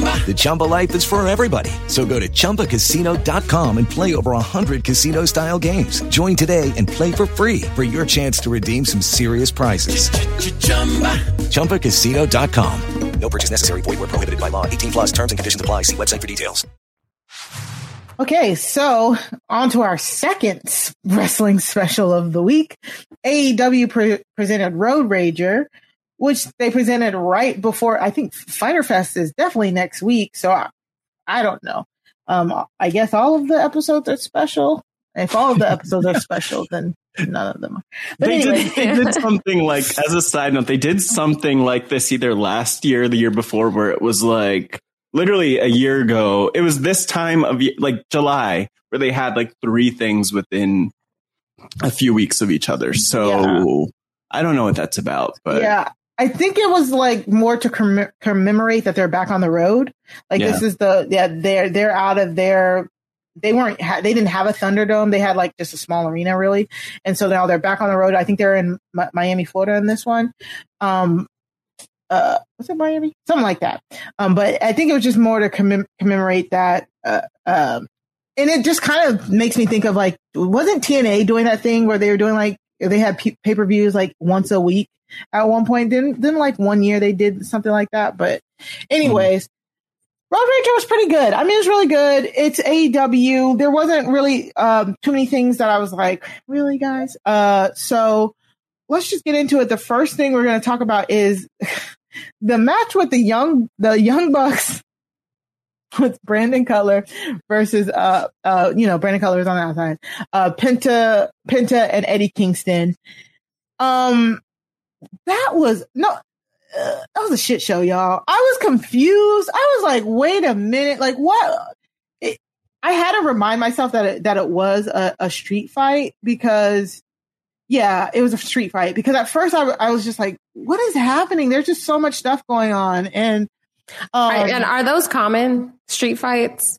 [0.00, 0.26] Chumba.
[0.26, 1.70] The Chumba life is for everybody.
[1.88, 6.02] So go to ChumbaCasino.com and play over 100 casino style games.
[6.02, 10.08] Join today and play for free for your chance to redeem some serious prizes.
[10.10, 11.16] Ch-ch-chumba.
[11.50, 13.10] ChumbaCasino.com.
[13.18, 13.82] No purchase necessary.
[13.82, 14.64] Void where prohibited by law.
[14.66, 15.82] 18 plus terms and conditions apply.
[15.82, 16.66] See website for details.
[18.18, 19.16] Okay, so
[19.48, 22.76] on to our second wrestling special of the week.
[23.24, 25.66] AEW pre- presented Road Rager
[26.20, 27.98] which they presented right before.
[27.98, 30.36] I think Fyter Fest is definitely next week.
[30.36, 30.68] So I,
[31.26, 31.86] I don't know.
[32.28, 34.82] Um, I guess all of the episodes are special.
[35.14, 37.82] If all of the episodes are special, then none of them are.
[38.18, 38.64] But they, anyway.
[38.64, 42.34] did, they did something like, as a side note, they did something like this either
[42.34, 44.78] last year or the year before where it was like
[45.14, 46.50] literally a year ago.
[46.54, 50.90] It was this time of like July where they had like three things within
[51.82, 52.92] a few weeks of each other.
[52.92, 53.86] So yeah.
[54.30, 57.70] I don't know what that's about, but yeah, I think it was like more to
[57.70, 59.90] comm- commemorate that they're back on the road.
[60.30, 60.50] Like yeah.
[60.50, 62.90] this is the yeah they're they're out of their
[63.36, 65.12] they weren't ha- they didn't have a Thunderdome.
[65.12, 66.68] They had like just a small arena really,
[67.06, 68.12] and so now they're back on the road.
[68.12, 70.32] I think they're in M- Miami, Florida in this one.
[70.82, 71.26] Um,
[72.10, 73.14] uh, was it Miami?
[73.26, 73.80] Something like that.
[74.18, 76.86] Um, but I think it was just more to commem- commemorate that.
[77.02, 77.80] Uh, uh,
[78.36, 81.86] and it just kind of makes me think of like, wasn't TNA doing that thing
[81.86, 84.88] where they were doing like they had pay per views like once a week
[85.32, 85.90] at one point.
[85.90, 88.16] Then then like one year they did something like that.
[88.16, 88.40] But
[88.90, 89.46] anyways.
[89.46, 89.50] Mm.
[90.32, 91.32] Road Rager was pretty good.
[91.32, 92.30] I mean, it was really good.
[92.36, 93.58] It's AEW.
[93.58, 97.16] There wasn't really um, too many things that I was like, really, guys.
[97.26, 98.36] Uh, so
[98.88, 99.68] let's just get into it.
[99.68, 101.48] The first thing we're going to talk about is
[102.40, 104.82] the match with the young the young bucks
[105.98, 107.04] with Brandon Cutler
[107.48, 109.98] versus uh uh you know Brandon Cutler is on the outside.
[110.32, 112.96] Uh Penta Penta and Eddie Kingston.
[113.78, 114.40] Um
[115.26, 118.22] that was no uh, that was a shit show, y'all.
[118.28, 119.50] I was confused.
[119.52, 121.74] I was like, wait a minute, like what?
[122.20, 122.38] It,
[122.82, 127.02] I had to remind myself that it, that it was a, a, street fight because,
[127.66, 128.94] yeah, it was a street fight.
[128.94, 131.48] Because at first I, I was just like, what is happening?
[131.48, 133.48] There's just so much stuff going on, and
[134.12, 136.78] um, right, and are those common street fights?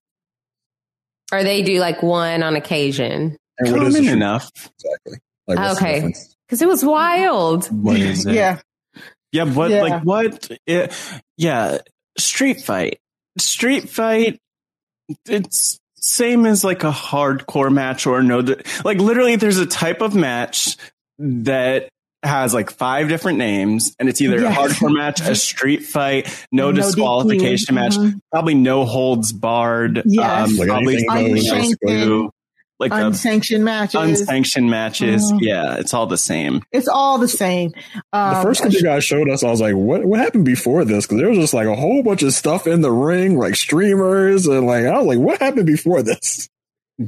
[1.32, 3.38] Or they do like one on occasion?
[3.64, 4.52] Common enough.
[4.56, 5.20] Exactly.
[5.48, 6.14] Like, okay.
[6.46, 7.68] Because it was wild.
[7.68, 8.36] What is it?
[8.36, 8.60] Yeah.
[9.32, 9.82] Yeah, what yeah.
[9.84, 10.94] like what it,
[11.38, 11.78] yeah,
[12.18, 13.00] street fight.
[13.38, 14.42] Street fight
[15.28, 18.40] it's same as like a hardcore match or no
[18.84, 20.76] like literally there's a type of match
[21.20, 21.90] that
[22.24, 24.56] has like five different names and it's either yes.
[24.56, 28.18] a hardcore match, a street fight, no, no disqualification match, mm-hmm.
[28.32, 30.50] probably no holds barred, yes.
[30.50, 31.04] um, like probably
[32.82, 35.32] like unsanctioned matches, unsanctioned matches.
[35.32, 35.38] Mm.
[35.42, 36.64] Yeah, it's all the same.
[36.72, 37.74] It's all the same.
[38.12, 40.04] Um, the first time you guys showed us, I was like, "What?
[40.04, 42.82] What happened before this?" Because there was just like a whole bunch of stuff in
[42.82, 46.50] the ring, like streamers, and like I was like, "What happened before this?"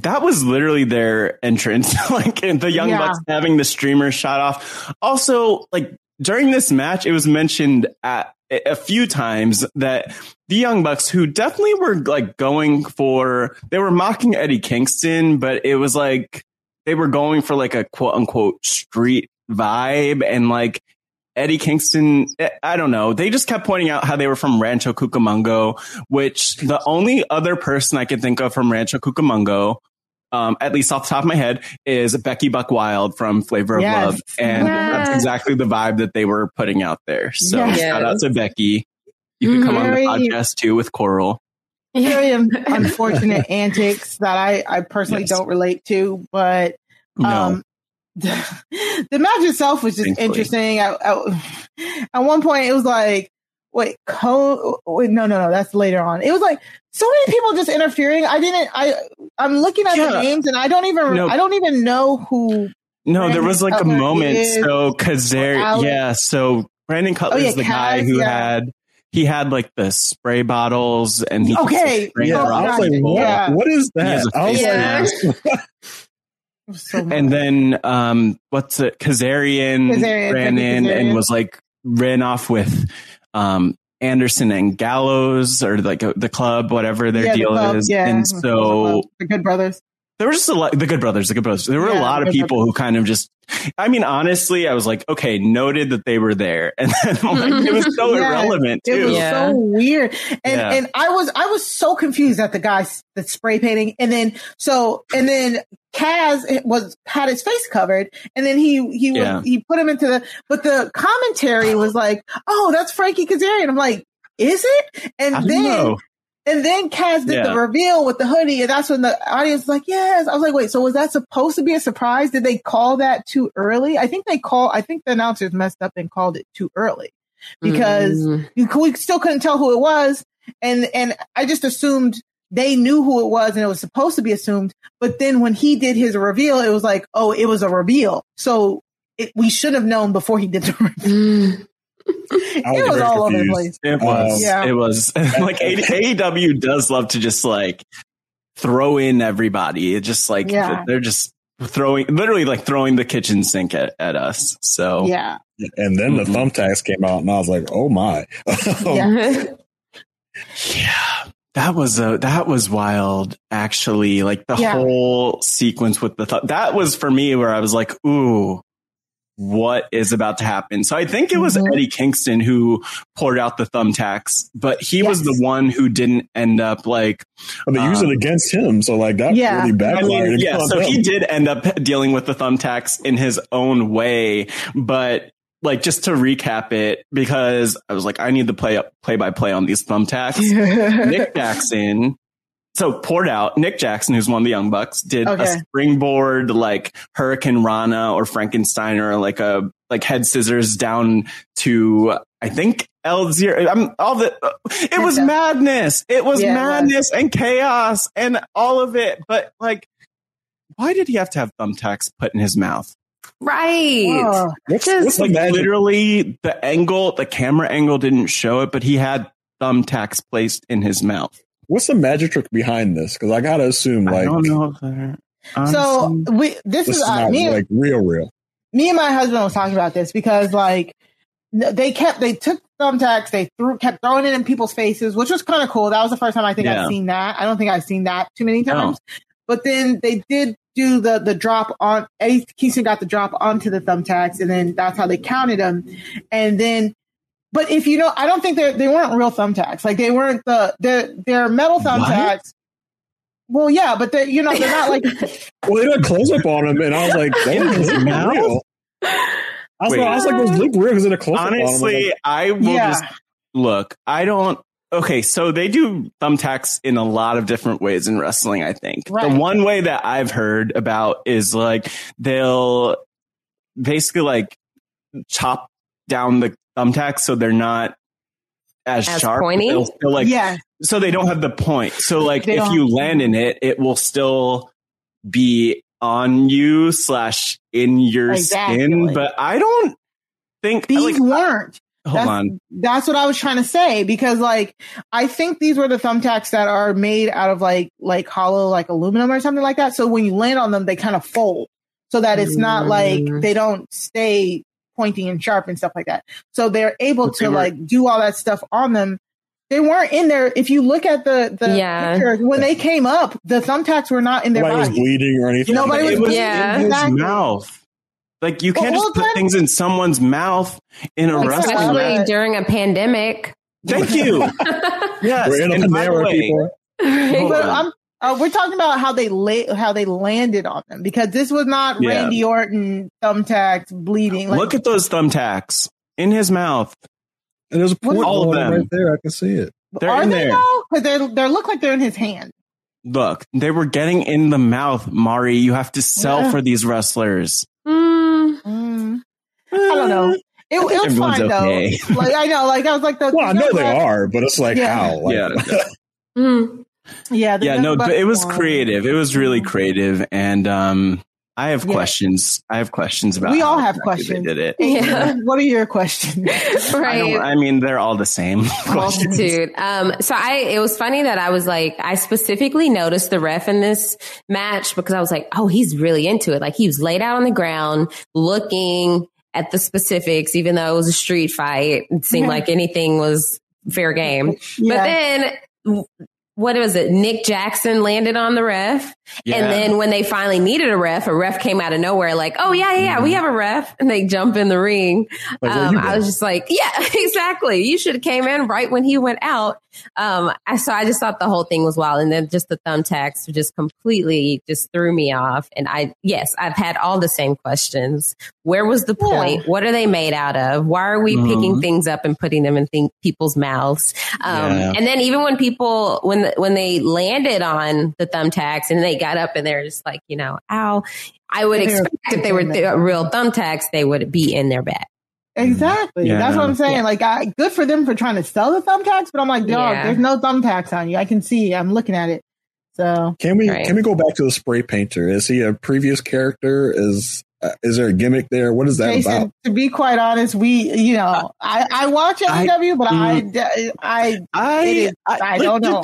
[0.02, 2.98] That was literally their entrance, like the Young yeah.
[2.98, 4.94] Bucks having the streamer shot off.
[5.02, 10.16] Also, like during this match, it was mentioned at a few times that
[10.48, 15.66] the Young Bucks, who definitely were like going for, they were mocking Eddie Kingston, but
[15.66, 16.44] it was like
[16.86, 20.82] they were going for like a quote unquote street vibe and like
[21.36, 23.14] Eddie Kingston, eh, I don't know.
[23.14, 27.56] They just kept pointing out how they were from Rancho Cucamonga, which the only other
[27.56, 29.78] person I can think of from Rancho Cucamonga,
[30.32, 33.96] um, at least off the top of my head, is Becky Buckwild from Flavor yes.
[33.96, 34.22] of Love.
[34.40, 34.92] And yes.
[35.08, 37.32] that's exactly the vibe that they were putting out there.
[37.34, 37.80] So yes.
[37.80, 38.86] shout out to Becky.
[39.40, 41.40] You can come Very, on the podcast too with Coral.
[41.96, 42.32] Very
[42.68, 45.30] unfortunate antics that I, I personally yes.
[45.30, 46.76] don't relate to, but
[47.18, 47.62] um, no
[48.16, 50.26] the, match itself was just Thankfully.
[50.26, 50.80] interesting.
[50.80, 51.18] At, at,
[52.14, 53.32] at, one point, it was like,
[53.72, 56.22] wait, co- wait, no, no, no, that's later on.
[56.22, 56.60] It was like
[56.92, 58.26] so many people just interfering.
[58.26, 58.70] I didn't.
[58.74, 58.94] I
[59.38, 60.12] I'm looking at yeah.
[60.12, 61.16] the names and I don't even.
[61.16, 61.28] No.
[61.28, 62.70] I don't even know who.
[63.06, 64.38] No, Brandon there was like Cutler a moment.
[64.38, 66.14] Is, so Kazarian, yeah.
[66.14, 68.30] So Brandon Cutler oh, yeah, is the Kaz, guy who yeah.
[68.30, 68.72] had
[69.12, 72.12] he had like the spray bottles and he okay.
[72.18, 73.50] Yeah, I was like, what, yeah.
[73.52, 74.24] what is that?
[74.34, 75.60] I was like,
[76.72, 79.00] so and then um, what's it?
[79.00, 81.00] Kazarian, Kazarian ran in Kazarian.
[81.00, 82.90] and was like ran off with
[83.34, 87.90] um, Anderson and Gallows or like uh, the club, whatever their yeah, deal the is.
[87.90, 88.08] Yeah.
[88.08, 89.82] And so the Good Brothers
[90.20, 91.66] there were just a lot, the Good Brothers, the Good Brothers.
[91.66, 92.70] There were yeah, a lot of people brothers.
[92.70, 93.30] who kind of just,
[93.78, 96.74] I mean, honestly, I was like, okay, noted that they were there.
[96.84, 98.94] And then like, it was so yeah, irrelevant too.
[98.94, 99.50] It was yeah.
[99.50, 100.16] so weird.
[100.44, 102.86] And, and I was, I was so confused at the guy
[103.16, 103.96] that spray painting.
[104.00, 105.60] And then, so, and then
[105.94, 110.08] Kaz was, had his face covered and then he, he, was, he put him into
[110.08, 113.68] the, but the commentary was like, oh, that's Frankie Kazarian.
[113.68, 114.06] I'm like,
[114.38, 115.12] is it?
[115.18, 115.98] And then, know.
[116.46, 117.48] And then Kaz did yeah.
[117.48, 120.42] the reveal with the hoodie, and that's when the audience was like, "Yes." I was
[120.42, 122.32] like, "Wait, so was that supposed to be a surprise?
[122.32, 124.70] Did they call that too early?" I think they call.
[124.70, 127.14] I think the announcers messed up and called it too early
[127.62, 128.76] because mm.
[128.76, 130.26] we still couldn't tell who it was,
[130.62, 132.22] and and I just assumed
[132.52, 134.74] they knew who it was, and it was supposed to be assumed.
[135.00, 138.26] But then when he did his reveal, it was like, "Oh, it was a reveal."
[138.36, 138.82] So
[139.18, 141.58] it, we should have known before he did the reveal.
[141.58, 141.68] Mm
[142.06, 143.36] it was all confused.
[143.36, 143.80] over the place.
[143.84, 144.34] It was.
[144.34, 144.66] Um, yeah.
[144.66, 145.12] It was.
[145.16, 147.84] like AEW does love to just like
[148.56, 149.96] throw in everybody.
[149.96, 150.84] It just like yeah.
[150.86, 154.58] they're just throwing literally like throwing the kitchen sink at, at us.
[154.62, 155.38] So yeah.
[155.78, 156.36] And then the mm-hmm.
[156.36, 158.26] thumbtacks came out and I was like, oh my.
[158.86, 159.46] yeah.
[160.76, 161.26] yeah.
[161.54, 164.72] That was a that was wild actually like the yeah.
[164.74, 168.64] whole sequence with the th- that was for me where I was like ooh
[169.36, 170.84] what is about to happen.
[170.84, 171.74] So I think it was mm-hmm.
[171.74, 172.84] Eddie Kingston who
[173.16, 175.08] poured out the thumbtacks, but he yes.
[175.08, 177.24] was the one who didn't end up like.
[177.66, 179.62] But they um, used it against him, so like that yeah.
[179.62, 180.04] really backfired.
[180.04, 180.92] I mean, yeah, so him.
[180.92, 185.32] he did end up dealing with the thumbtacks in his own way, but
[185.64, 189.32] like just to recap it because I was like, I need the play play by
[189.32, 190.40] play on these thumbtacks.
[191.10, 192.18] Nick Jackson
[192.76, 193.58] so poured out.
[193.58, 195.44] Nick Jackson, who's one of the Young Bucks, did Okay.
[195.44, 201.26] a springboard like hurricanrana or Frankenstein or like a like head scissors down
[201.58, 203.68] to I think El Zero.
[203.68, 204.36] I'm all the.
[204.72, 206.06] It was madness.
[206.10, 206.58] It was Yeah, it was.
[206.82, 209.20] madness and chaos and all of it.
[209.28, 209.88] But like,
[210.76, 212.94] why did he have to have thumbtacks put in his mouth?
[213.40, 214.50] Right.
[214.68, 215.54] What's, Just- Like magic?
[215.56, 219.30] literally, the angle, the camera angle didn't show it, but he had
[219.62, 221.38] thumbtacks placed in his mouth.
[221.68, 223.14] What's the magic trick behind this?
[223.14, 225.70] Because I gotta assume I like don't know if.
[225.72, 227.50] So we this, this is is uh, me.
[227.50, 228.30] like real, real.
[228.72, 230.94] me and my husband was talking about this because like
[231.52, 235.42] they kept they took thumbtacks they threw kept throwing it in people's faces which was
[235.44, 236.82] kind of cool that was the first time i think Yeah.
[236.84, 238.74] i've seen that i don't think i've seen that too many No.
[238.74, 238.98] times
[239.48, 243.70] but then they did do the the drop on Eddie Kingston got the drop onto
[243.70, 245.86] the thumbtacks and then that's how they counted them
[246.32, 246.94] and then
[247.54, 250.42] but if you know i don't think they they weren't real thumbtacks like they weren't
[250.46, 252.54] the they're, they're metal thumbtacks
[253.48, 255.04] well yeah but they you know they're not like
[255.68, 258.04] Well, they did a close up on him, and I was like, that In doesn't
[258.04, 258.62] real.
[259.02, 260.00] I was, Wait.
[260.00, 261.60] like, I was like, those look real because they did a close up on him.
[261.62, 262.90] I was Honestly, like, I will Yeah.
[262.92, 263.04] just
[263.54, 263.96] look.
[264.06, 264.60] I don't.
[264.92, 268.62] Okay, so they do thumbtacks in a lot of different ways in wrestling.
[268.64, 269.32] I think Right.
[269.32, 271.88] the one way that I've heard about is like
[272.20, 272.98] they'll
[273.82, 274.56] basically like
[275.30, 275.68] chop
[276.10, 277.96] down the thumbtacks so they're not
[278.86, 279.42] as, As sharp.
[279.42, 279.70] pointy?
[279.70, 281.94] they'll still like yeah so they don't have the point.
[281.94, 284.70] So like They if don't- you land in it, it will still
[285.30, 288.76] be on you slash in your Exactly.
[288.84, 289.14] skin.
[289.14, 289.96] But I don't
[290.62, 292.60] think these like, weren't hold that's, on.
[292.72, 294.76] That's what I was trying to say because like
[295.14, 298.90] I think these were the thumbtacks that are made out of like like hollow like
[298.90, 299.96] aluminum or something like that.
[299.96, 301.70] So when you land on them, they kind of fold
[302.12, 303.42] so that it's not like Mm.
[303.42, 304.64] they don't stay
[304.96, 306.24] pointy and sharp and stuff like that.
[306.54, 309.20] So they're able But they to were- like do all that stuff on them.
[309.70, 310.52] They weren't in there.
[310.56, 312.14] If you look at the the Yeah.
[312.14, 315.50] picture, when they came up, the thumbtacks were not in their nobody was bleeding or
[315.50, 315.74] anything.
[315.74, 316.76] Nobody it was was Yeah.
[316.80, 317.80] in his mouth.
[318.42, 320.78] Like you can't Well, just put then- things in someone's mouth
[321.16, 321.94] in a wrestling Exactly.
[321.96, 322.12] match.
[322.12, 323.54] Especially during a pandemic.
[323.88, 324.40] Thank you.
[325.24, 325.50] yes.
[325.50, 326.70] We're in a and by the way, people.
[327.50, 327.86] But on.
[327.88, 327.92] I'm
[328.24, 331.66] uh, we're talking about how they la- how they landed on them because this was
[331.68, 332.10] not Yeah.
[332.22, 334.50] Randy Orton thumbtacks bleeding.
[334.50, 335.88] Like, look at those thumbtacks
[336.18, 336.96] in his mouth.
[337.70, 338.72] And there's a point All of them.
[338.74, 339.14] right there.
[339.14, 339.72] I can see it.
[340.00, 340.58] They're are in they there.
[340.92, 342.52] Because they they look like they're in his hand.
[343.06, 345.58] Look, they were getting in the mouth, Mari.
[345.58, 346.52] You have to sell Yeah.
[346.52, 347.66] for these wrestlers.
[347.88, 349.22] Mm, Mm.
[349.74, 350.32] I don't know.
[350.32, 351.98] It, it was Everyone's fine okay.
[352.08, 352.14] though.
[352.16, 353.32] Like I know, like I was like the.
[353.34, 354.96] Well, I the know they Bucks- are, but it's like Yeah.
[354.96, 355.20] how?
[355.20, 355.84] Like, Yeah.
[356.38, 356.86] mm.
[357.30, 358.56] Yeah, the yeah, no, but it was won.
[358.56, 359.06] creative.
[359.06, 361.22] It was really creative, and um,
[361.58, 361.94] I have Yeah.
[361.94, 362.62] questions.
[362.70, 363.52] I have questions about.
[363.52, 364.48] We all have exactly questions.
[364.48, 364.76] Did it.
[364.80, 365.34] Yeah.
[365.44, 366.48] What are your questions?
[366.94, 367.18] I, Right.
[367.20, 368.64] don't, I mean, they're all the same.
[368.88, 369.72] multitude.
[369.78, 373.68] Um, so I, it was funny that I was like, I specifically noticed the ref
[373.68, 374.18] in this
[374.50, 376.62] match because I was like, oh, he's really into it.
[376.62, 380.96] Like he was laid out on the ground looking at the specifics, even though it
[380.96, 382.08] was a street fight.
[382.10, 382.50] It seemed Yeah.
[382.50, 383.60] like anything was
[383.90, 384.54] fair game.
[384.80, 385.54] But then
[385.86, 386.06] w-
[386.56, 387.12] what was it?
[387.12, 389.14] Nick Jackson landed on the ref.
[389.46, 389.56] Yeah.
[389.58, 392.56] And then when they finally needed a ref, a ref came out of nowhere like,
[392.60, 393.96] oh yeah, yeah, yeah, we have a ref.
[394.00, 395.28] And they jump in the ring.
[395.62, 397.84] Like, Um, I was just like, yeah, exactly.
[397.84, 399.78] You should have came in right when he went out.
[400.18, 402.22] Um, I, so I just thought the whole thing was wild.
[402.22, 405.70] And then just the thumbtacks just completely just threw me off.
[405.76, 408.36] And I, yes, I've had all the same questions.
[408.64, 409.68] Where was the point?
[409.68, 410.86] What are they made out of?
[410.86, 411.82] Why are we picking Mhm.
[411.82, 414.14] things up and putting them in think- people's mouths?
[414.42, 414.94] Um, Yeah.
[414.98, 419.38] and then even when people, when, when they landed on the thumbtacks and they got
[419.38, 421.04] up and they're just like, you know, ow,
[421.50, 425.06] I would expect if they were th- real thumbtacks, they would be in their bag.
[425.56, 426.28] Exactly.
[426.28, 426.40] Yeah.
[426.40, 426.98] That's what I'm saying.
[426.98, 427.04] Yeah.
[427.04, 429.94] Like, I, good for them for trying to sell the thumbtacks, but I'm like, dog,
[429.94, 430.04] Yeah.
[430.06, 431.18] there's no thumbtacks on you.
[431.18, 431.76] I can see.
[431.76, 432.42] I'm looking at it.
[432.96, 433.86] So Can we Right.
[433.86, 435.28] can we go back to the spray painter?
[435.28, 436.92] Is he a previous character?
[436.96, 438.74] Is uh, is there a gimmick there?
[438.74, 439.52] What is that Jason, about?
[439.64, 443.88] to be quite honest, we, you know, I, I watch I- AEW, but I.
[444.02, 446.04] I, I is- I don't know.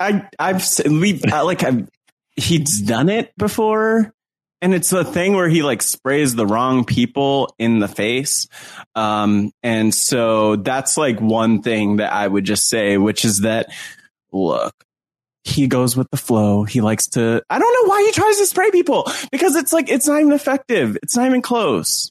[0.00, 1.88] I I've s- we've I, like I've
[2.36, 4.12] he's done it before,
[4.62, 8.48] and it's a thing where he like sprays the wrong people in the face,
[8.94, 13.70] um, and so that's like one thing that I would just say, which is that
[14.32, 14.74] look.
[15.44, 16.64] He goes with the flow.
[16.64, 17.42] He likes to.
[17.48, 20.32] I don't know why he tries to spray people because it's like it's not even
[20.32, 20.98] effective.
[21.02, 22.10] It's not even close.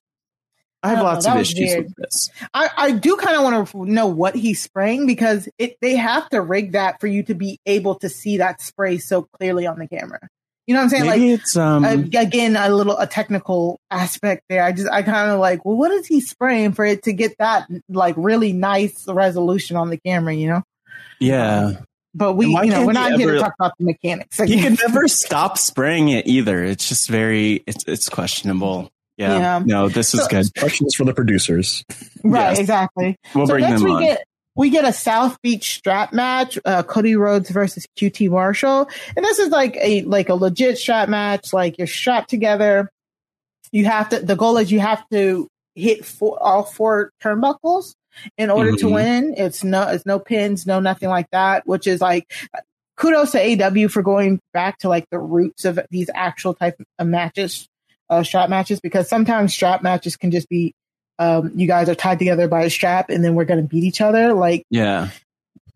[0.82, 1.86] I have know, lots of issues weird.
[1.86, 2.30] with this.
[2.54, 6.30] I, I do kind of want to know what he's spraying because it, they have
[6.30, 9.78] to rig that for you to be able to see that spray so clearly on
[9.78, 10.20] the camera.
[10.68, 11.06] You know what I'm saying?
[11.08, 11.84] Maybe like, it's um.
[11.84, 14.64] uh, again, a little a technical aspect there.
[14.64, 17.36] I just I kind of like, well, what is he spraying for it to get
[17.40, 20.34] that like really nice resolution on the camera?
[20.34, 20.64] You know?
[21.20, 21.82] yeah.
[22.20, 24.38] But we, you know, we're not here to talk about the mechanics.
[24.38, 26.64] He could never stop spraying it either.
[26.64, 28.92] It's just very, it's it's questionable.
[29.18, 29.38] Yeah.
[29.38, 29.62] yeah.
[29.66, 30.54] No, this is so, good.
[30.58, 31.84] Questions for the producers.
[32.24, 32.50] Right.
[32.50, 32.60] Yes.
[32.60, 33.18] Exactly.
[33.34, 34.02] We'll so bring them we on.
[34.04, 34.24] Get,
[34.56, 38.90] we get a South Beach strap match, uh, Cody Rhodes versus QT Marshall.
[39.16, 41.54] And this is like a, like a legit strap match.
[41.54, 42.90] Like you're strapped together.
[43.72, 47.94] You have to, the goal is you have to hit four, all four turnbuckles
[48.38, 48.88] in order mm-hmm.
[48.88, 49.34] to win.
[49.38, 52.32] It's no, it's no pins, no nothing like that, which is like,
[53.00, 57.08] kudos to AEW for going back to like the roots of these actual type of
[57.08, 57.68] matches,
[58.10, 60.74] uh, strap matches, because sometimes strap matches can just be,
[61.18, 63.84] um, you guys are tied together by a strap and then we're going to beat
[63.84, 64.34] each other.
[64.34, 65.10] Like, yeah.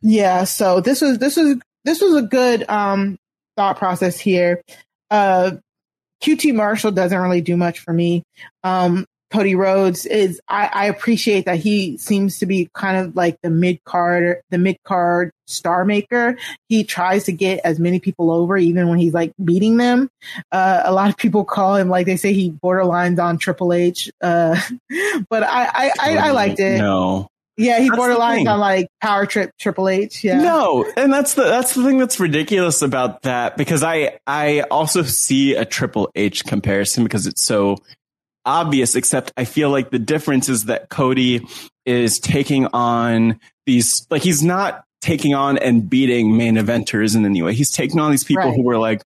[0.01, 0.43] Yeah.
[0.43, 3.17] So this was, this was, this was a good, um,
[3.55, 4.61] thought process here.
[5.09, 5.51] Uh,
[6.21, 8.23] QT Marshall doesn't really do much for me.
[8.63, 13.41] Um, Cody Rhodes is I, I, appreciate that he seems to be kind of like
[13.41, 16.37] the mid card the mid card star maker.
[16.69, 20.07] He tries to get as many people over even when he's like beating them.
[20.51, 24.11] Uh, a lot of people call him like they say he borderlines on Triple H.
[24.21, 24.55] Uh,
[25.29, 26.77] but I I, I I, liked it.
[26.77, 27.27] No.
[27.57, 30.23] Yeah, he borderlines on like power trip Triple H.
[30.23, 30.41] Yeah.
[30.43, 35.01] No, and that's the that's the thing that's ridiculous about that because I I also
[35.01, 37.77] see a Triple H comparison because it's so
[38.45, 41.45] obvious, except I feel like the difference is that Cody
[41.85, 47.41] is taking on these, like he's not taking on and beating main eventers in any
[47.41, 47.53] way.
[47.53, 48.55] He's taking on these people right.
[48.55, 49.01] who were like,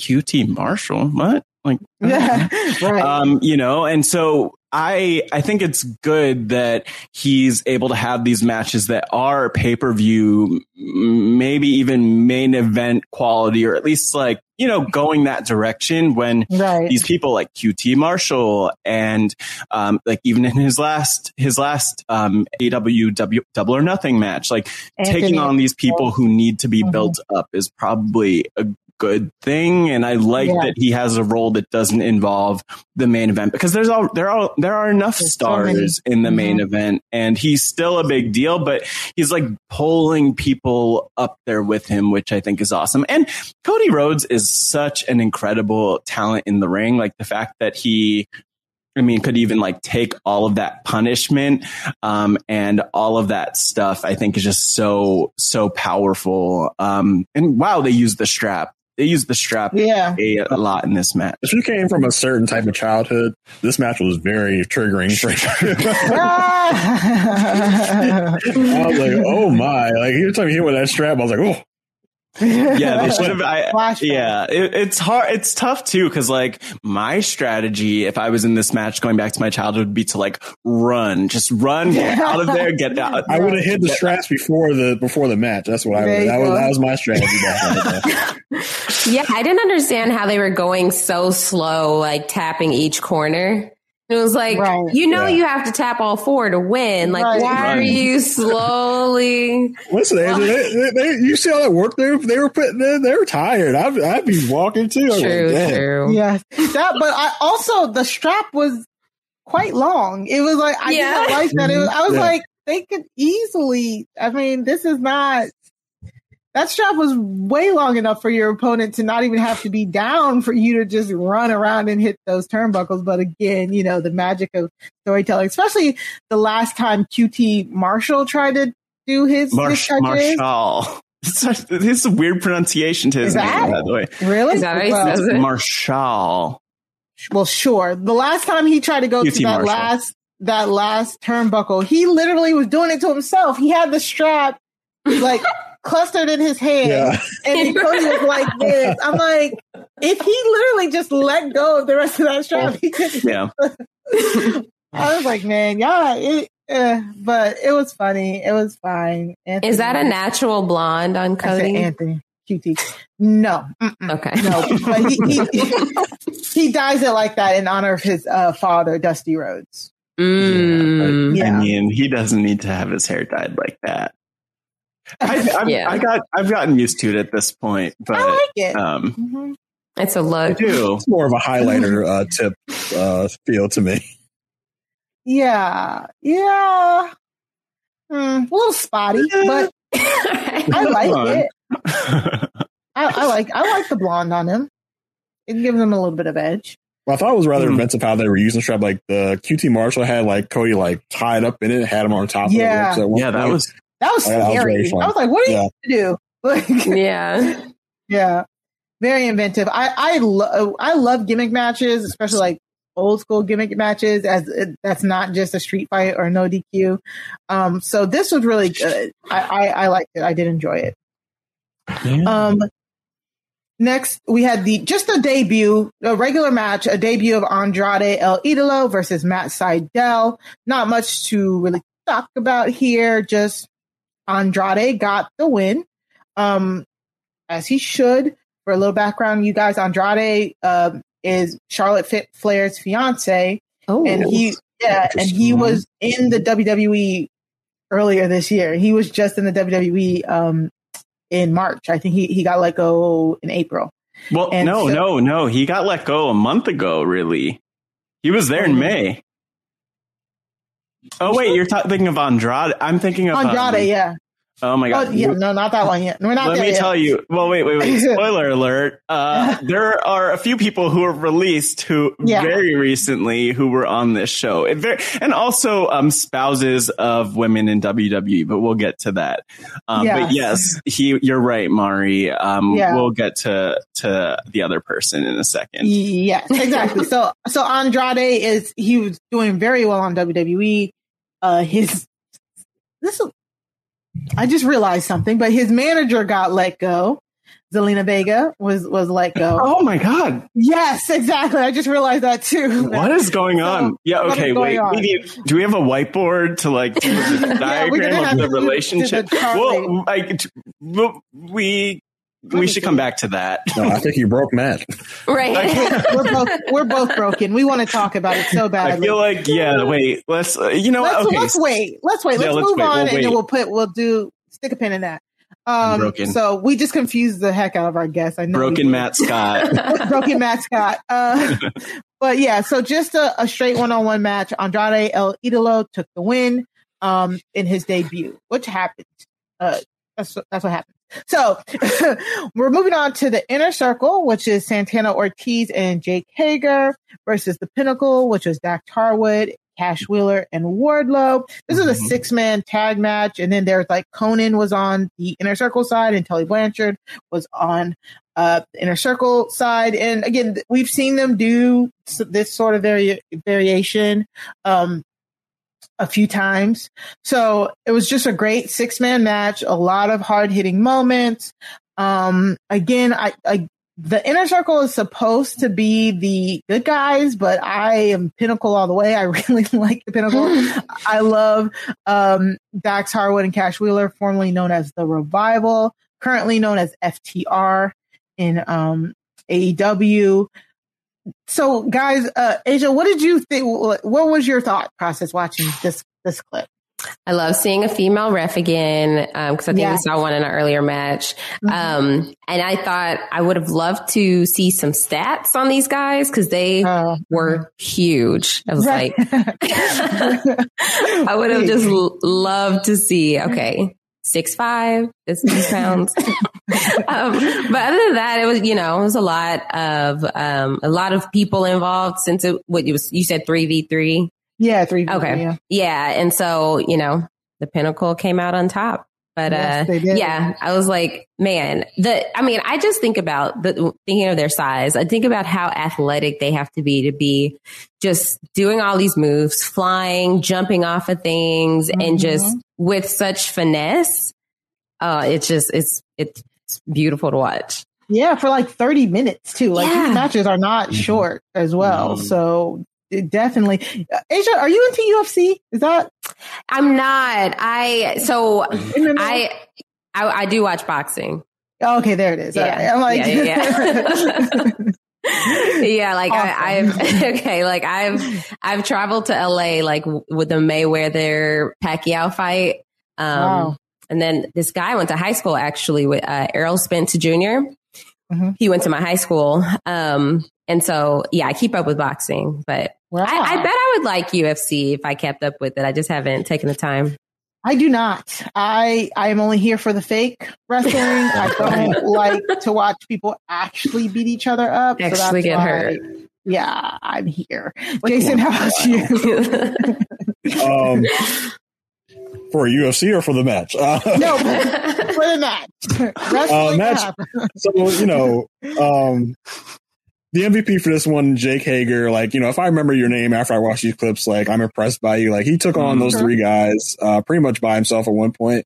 [0.00, 1.42] QT Marshall, what?
[1.64, 2.48] Like, yeah,
[2.82, 3.02] right.
[3.02, 8.24] um, you know, and so I I think it's good that he's able to have
[8.24, 14.14] these matches that are pay per view, maybe even main event quality, or at least
[14.14, 16.14] like you know going that direction.
[16.14, 16.90] When right.
[16.90, 19.34] these people like QT Marshall and
[19.70, 24.68] um, like even in his last his last um, AEW Double or Nothing match, like
[24.98, 25.20] Anthony.
[25.22, 26.90] taking on these people who need to be mm-hmm.
[26.90, 28.66] built up is probably a
[28.98, 29.90] good thing.
[29.90, 30.60] And I like yeah.
[30.62, 32.62] that he has a role that doesn't involve
[32.94, 36.22] the main event because there's all, there are, there are enough there's stars so in
[36.22, 36.66] the main mm-hmm.
[36.66, 38.84] event and he's still a big deal, but
[39.16, 43.04] he's like pulling people up there with him, which I think is awesome.
[43.08, 43.28] And
[43.64, 46.96] Cody Rhodes is such an incredible talent in the ring.
[46.96, 48.28] Like the fact that he,
[48.96, 51.66] I mean, could even like take all of that punishment,
[52.02, 54.06] um, and all of that stuff.
[54.06, 56.70] I think is just so, so powerful.
[56.78, 60.14] Um, and wow, they use the strap they used the strap yeah.
[60.18, 61.36] a, a, lot in this match.
[61.42, 65.30] If you came from a certain type of childhood, this match was very triggering for
[65.30, 65.74] you.
[66.12, 66.66] Ah!
[68.46, 69.90] I was like, oh my.
[69.90, 71.62] Like, every time you hit with that strap, I was like, oh
[72.40, 73.40] yeah, they should have.
[73.40, 75.30] I, yeah, it, it's hard.
[75.32, 79.32] It's tough too because like my strategy, if I was in this match, going back
[79.32, 82.98] to my childhood, would be to like run, just run, get out of there, get
[82.98, 83.24] out.
[83.28, 85.66] I would have hit the straps before the before the match.
[85.66, 86.28] That's what I would.
[86.28, 87.26] That was that was my strategy.
[89.10, 93.72] yeah, I didn't understand how they were going so slow, like tapping each corner.
[94.08, 94.86] It was like, right.
[94.92, 95.36] you know, yeah.
[95.36, 97.10] you have to tap all four to win.
[97.10, 97.42] Like, right.
[97.42, 97.78] why right.
[97.78, 99.74] are you slowly?
[99.92, 103.02] Listen, they, they, they, you see all that work they, they were putting in?
[103.02, 103.74] They were tired.
[103.74, 105.08] I'd, I'd be walking too.
[105.08, 106.12] True, like, true.
[106.12, 106.38] Yeah.
[106.50, 108.86] That, but I also, the strap was
[109.44, 110.28] quite long.
[110.28, 111.14] It was like, I yeah.
[111.14, 111.70] didn't like that.
[111.70, 112.20] It was, I was yeah.
[112.20, 115.48] like, they could easily, I mean, this is not,
[116.56, 119.84] that strap was way long enough for your opponent to not even have to be
[119.84, 123.04] down for you to just run around and hit those turnbuckles.
[123.04, 124.70] But again, you know, the magic of
[125.04, 125.98] storytelling, especially
[126.30, 128.72] the last time QT Marshall tried to
[129.06, 131.00] do his, Marsh- his Marshall.
[131.28, 134.06] It's a weird pronunciation to his name, by the way.
[134.22, 134.54] Really?
[134.54, 135.38] Is that how he says it?
[135.38, 136.62] Marshall.
[137.32, 137.96] Well, sure.
[137.96, 139.66] The last time he tried to go QT to that Marshall.
[139.66, 143.58] last that last turnbuckle, he literally was doing it to himself.
[143.58, 144.58] He had the strap
[145.04, 145.42] like
[145.86, 146.88] clustered in his hand.
[146.88, 147.20] Yeah.
[147.46, 148.96] And Cody was like this.
[149.02, 149.54] I'm like,
[150.02, 153.12] if he literally just let go of the rest of that strap, he could.
[153.24, 153.48] Yeah.
[154.92, 158.42] I was like, man, y'all, it, uh, but it was funny.
[158.42, 159.34] It was fine.
[159.44, 161.76] Anthony, Is that a natural blonde on Cody?
[161.76, 162.22] Anthony.
[162.48, 162.78] QT.
[163.18, 163.66] No.
[163.82, 164.10] Mm-mm.
[164.10, 164.40] Okay.
[164.42, 164.62] No.
[164.86, 169.36] But he, he, he, dyes it like that in honor of his uh, father, Dusty
[169.36, 169.92] Rhodes.
[170.18, 171.36] Mm.
[171.36, 171.56] Yeah, yeah.
[171.56, 174.14] I mean, he doesn't need to have his hair dyed like that.
[175.20, 175.90] I, yeah.
[175.90, 178.76] I got I've gotten used to it at this point, but I like it.
[178.76, 179.52] Um, mm-hmm.
[179.98, 180.50] It's a look.
[180.50, 180.96] I do.
[180.96, 182.54] It's more of a highlighter uh, tip
[182.94, 184.04] uh, feel to me.
[185.24, 187.12] Yeah, yeah,
[188.12, 191.48] mm, a little spotty, but I like it.
[192.94, 194.68] I, I, like I like the blonde on him.
[195.48, 196.76] It gives him a little bit of edge.
[197.06, 197.72] Well, I thought it was rather mm.
[197.72, 198.80] inventive how they were using strap.
[198.80, 202.28] Like the QT Marshall had like Cody like tied up in it, had him on
[202.28, 202.92] top yeah.
[202.92, 203.00] of it.
[203.00, 204.76] So yeah, that was that was scary.
[204.76, 205.62] I was, I was like, what are yeah.
[205.62, 206.16] you going to do?
[206.46, 207.66] Like, yeah,
[208.08, 208.44] yeah,
[209.00, 209.68] very inventive.
[209.68, 212.58] I I love I love gimmick matches, especially like
[212.94, 214.24] old school gimmick matches.
[214.24, 214.48] As
[214.84, 216.98] that's not just a street fight or no DQ.
[217.48, 219.10] Um, so this was really good.
[219.28, 220.22] I I, I liked it.
[220.22, 220.94] I did enjoy it.
[222.04, 222.22] Yeah.
[222.26, 222.60] Um,
[223.78, 228.40] Next, we had the just a debut, a regular match, a debut of Andrade El
[228.40, 230.38] Idolo versus Matt Sydal.
[230.66, 233.20] Not much to really talk about here.
[233.20, 233.68] Just
[234.28, 235.84] Andrade got the win,
[236.36, 236.84] um,
[237.48, 238.36] as he should.
[238.64, 244.54] For a little background, you guys, Andrade uh, is Charlotte Flair's fiance, oh, and he
[244.82, 247.28] yeah, and he was in the WWE
[247.90, 248.74] earlier this year.
[248.74, 250.70] He was just in the WWE um,
[251.30, 251.88] in March.
[251.88, 253.90] I think he, he got let go in April.
[254.32, 255.46] Well, and no, so, no, no.
[255.46, 257.60] He got let go a month ago, really.
[258.22, 258.74] He was there in oh.
[258.74, 259.22] May.
[261.20, 262.74] Oh, wait, you're thinking of Andrade.
[262.80, 264.14] I'm thinking of Andrade, um, yeah.
[264.62, 265.08] Oh my god!
[265.08, 266.18] Oh, yeah, no, not that one yet.
[266.18, 266.48] We're not.
[266.48, 266.78] Let me yet.
[266.78, 267.26] tell you.
[267.28, 267.98] Well, wait, wait, wait.
[268.12, 269.02] Spoiler alert!
[269.06, 272.40] Uh, there are a few people who were released who yeah.
[272.40, 277.82] very recently who were on this show, very, and also um, spouses of women in
[277.82, 278.48] WWE.
[278.48, 279.44] But we'll get to that.
[279.88, 280.20] Um, yes.
[280.22, 281.18] But yes, he.
[281.20, 282.30] You're right, Mari.
[282.30, 282.94] Um, yeah.
[282.94, 285.86] We'll get to to the other person in a second.
[285.86, 287.04] Yes, exactly.
[287.04, 290.92] so so Andrade is he was doing very well on WWE.
[291.42, 292.06] Uh, his
[293.02, 293.20] this
[294.36, 297.20] I just realized something, but his manager got let go.
[297.74, 299.58] Zelina Vega was was let go.
[299.60, 300.48] Oh my god!
[300.54, 301.60] Yes, exactly.
[301.60, 302.88] I just realized that too.
[302.88, 303.90] What is going on?
[303.90, 304.20] So, yeah.
[304.20, 304.52] Okay.
[304.52, 304.80] Wait.
[304.92, 309.28] We need, do we have a whiteboard to like diagram yeah, of the relationship?
[309.32, 310.46] well, like
[311.32, 312.02] we
[312.52, 313.60] we should come back to that.
[313.76, 314.84] No, I think you broke Matt.
[315.26, 316.04] Right.
[316.14, 317.52] we're both we're both broken.
[317.52, 318.92] We want to talk about it so bad.
[318.92, 319.82] I feel like yeah.
[319.84, 320.22] Wait.
[320.28, 320.58] Let's.
[320.58, 321.02] Uh, you know.
[321.02, 321.38] Let's, okay.
[321.38, 321.98] let's wait.
[322.02, 322.38] Let's wait.
[322.38, 322.84] Let's, let's move wait.
[322.84, 325.22] on, we'll and then we'll put we'll do stick a pin in that.
[325.66, 326.28] Um, broken.
[326.28, 328.38] So we just confused the heck out of our guests.
[328.38, 330.08] I know broken Matt Scott.
[330.08, 330.98] broken Matt Scott.
[331.08, 331.56] Uh,
[332.20, 334.52] but yeah, so just a, a straight one-on-one match.
[334.58, 336.66] Andrade El Idolo took the win
[337.02, 339.06] um, in his debut, which happened.
[339.58, 339.78] Uh,
[340.16, 340.95] that's that's what happened.
[341.26, 341.58] So
[342.54, 346.94] we're moving on to the inner circle, which is Santana Ortiz and Jake Hager
[347.26, 351.48] versus the Pinnacle, which is Dax Harwood Cash Wheeler and Wardlow.
[351.68, 352.06] This is a mm-hmm.
[352.06, 353.38] six man tag match.
[353.38, 356.96] And then there's like Konnan was on the inner circle side and Tully Blanchard
[357.30, 357.94] was on
[358.36, 359.94] uh, the inner circle side.
[359.94, 364.26] And again, we've seen them do this sort of vari- variation.
[364.64, 365.02] Um,
[365.98, 366.90] a few times.
[367.24, 371.52] So it was just a great six man match, a lot of hard hitting moments.
[371.96, 373.68] Um, again, I, I
[373.98, 378.86] the inner circle is supposed to be the good guys, but I am pinnacle all
[378.86, 379.14] the way.
[379.14, 380.46] I really like the pinnacle.
[381.06, 381.70] I love
[382.04, 387.92] um, Dax Harwood and Cash Wheeler, formerly known as the Revival, currently known as FTR
[388.36, 389.14] in um,
[389.50, 390.48] AEW.
[391.46, 393.64] So, guys, uh, Aysha, what did you think?
[393.66, 396.66] What was your thought process watching this this clip?
[397.26, 400.00] I love seeing a female ref again because um, I think yes.
[400.00, 401.34] we saw one in an earlier match.
[401.64, 401.68] Mm-hmm.
[401.68, 406.30] Um, and I thought I would have loved to see some stats on these guys
[406.30, 408.62] because they uh, were huge.
[408.68, 413.40] I was like, I would have just l- loved to see.
[413.40, 413.94] Okay,
[414.26, 416.12] six five, this pounds.
[416.18, 416.24] um,
[416.68, 420.88] but other than that, it was you know it was a lot of um, a
[420.88, 423.12] lot of people involved since it what it was.
[423.12, 424.30] You said three v three.
[424.58, 425.06] Yeah, three.
[425.08, 425.40] Okay.
[425.40, 425.56] Yeah.
[425.68, 426.12] yeah.
[426.16, 427.26] And so, you know,
[427.60, 429.06] the pinnacle came out on top.
[429.36, 433.62] But yes, uh, yeah, I was like, man, the I mean, I just think about
[433.62, 434.96] the thinking of their size.
[434.96, 437.58] I think about how athletic they have to be to be
[438.00, 442.00] just doing all these moves, flying, jumping off of things, mm-hmm.
[442.00, 444.32] and just with such finesse.
[445.00, 446.42] Uh, it's just it's it's
[446.90, 447.84] beautiful to watch.
[448.08, 449.74] Yeah, for like 30 minutes too.
[449.74, 450.06] Like yeah.
[450.06, 451.00] these matches are not mm-hmm.
[451.00, 452.16] short as well.
[452.16, 452.24] Mm-hmm.
[452.24, 453.78] So definitely.
[454.32, 455.56] Aysha, are you into UFC?
[455.72, 456.10] Is that?
[456.68, 457.54] I'm not.
[457.58, 459.50] I so I,
[460.14, 461.42] I, I do watch boxing.
[461.80, 462.56] Oh, okay, there it is.
[462.56, 464.72] Yeah, I'm like, yeah, yeah.
[465.82, 466.54] yeah like awesome.
[466.58, 472.76] I, have okay, like I've I've traveled to LA like with the Mayweather Pacquiao fight.
[473.18, 473.76] Um, wow.
[474.10, 477.60] and then this guy I went to high school actually with uh, Errol Spence Jr.
[478.32, 478.50] Mm-hmm.
[478.58, 479.64] He went to my high school.
[479.84, 483.24] Um, and so, yeah, I keep up with boxing, but wow.
[483.26, 485.84] I, I bet I would like UFC if I kept up with it.
[485.84, 487.16] I just haven't taken the time.
[487.66, 488.42] I do not.
[488.54, 490.94] I I am only here for the fake wrestling.
[490.94, 495.00] I don't like to watch people actually beat each other up.
[495.00, 495.98] Actually so get hurt.
[496.44, 497.72] Yeah, I'm here.
[498.06, 499.02] Jason, how about you?
[500.62, 501.04] um,
[502.52, 503.74] for a UFC or for the match?
[503.74, 504.36] Uh, no,
[505.16, 506.50] for the match.
[506.50, 507.14] Uh, match.
[507.56, 509.34] So you know, um,
[510.32, 512.10] the MVP for this one, Jake Hager.
[512.10, 514.60] Like you know, if I remember your name after I watched these clips, like I'm
[514.60, 515.30] impressed by you.
[515.30, 516.24] Like he took on those Mm-hmm.
[516.24, 518.64] three guys uh, pretty much by himself at one point.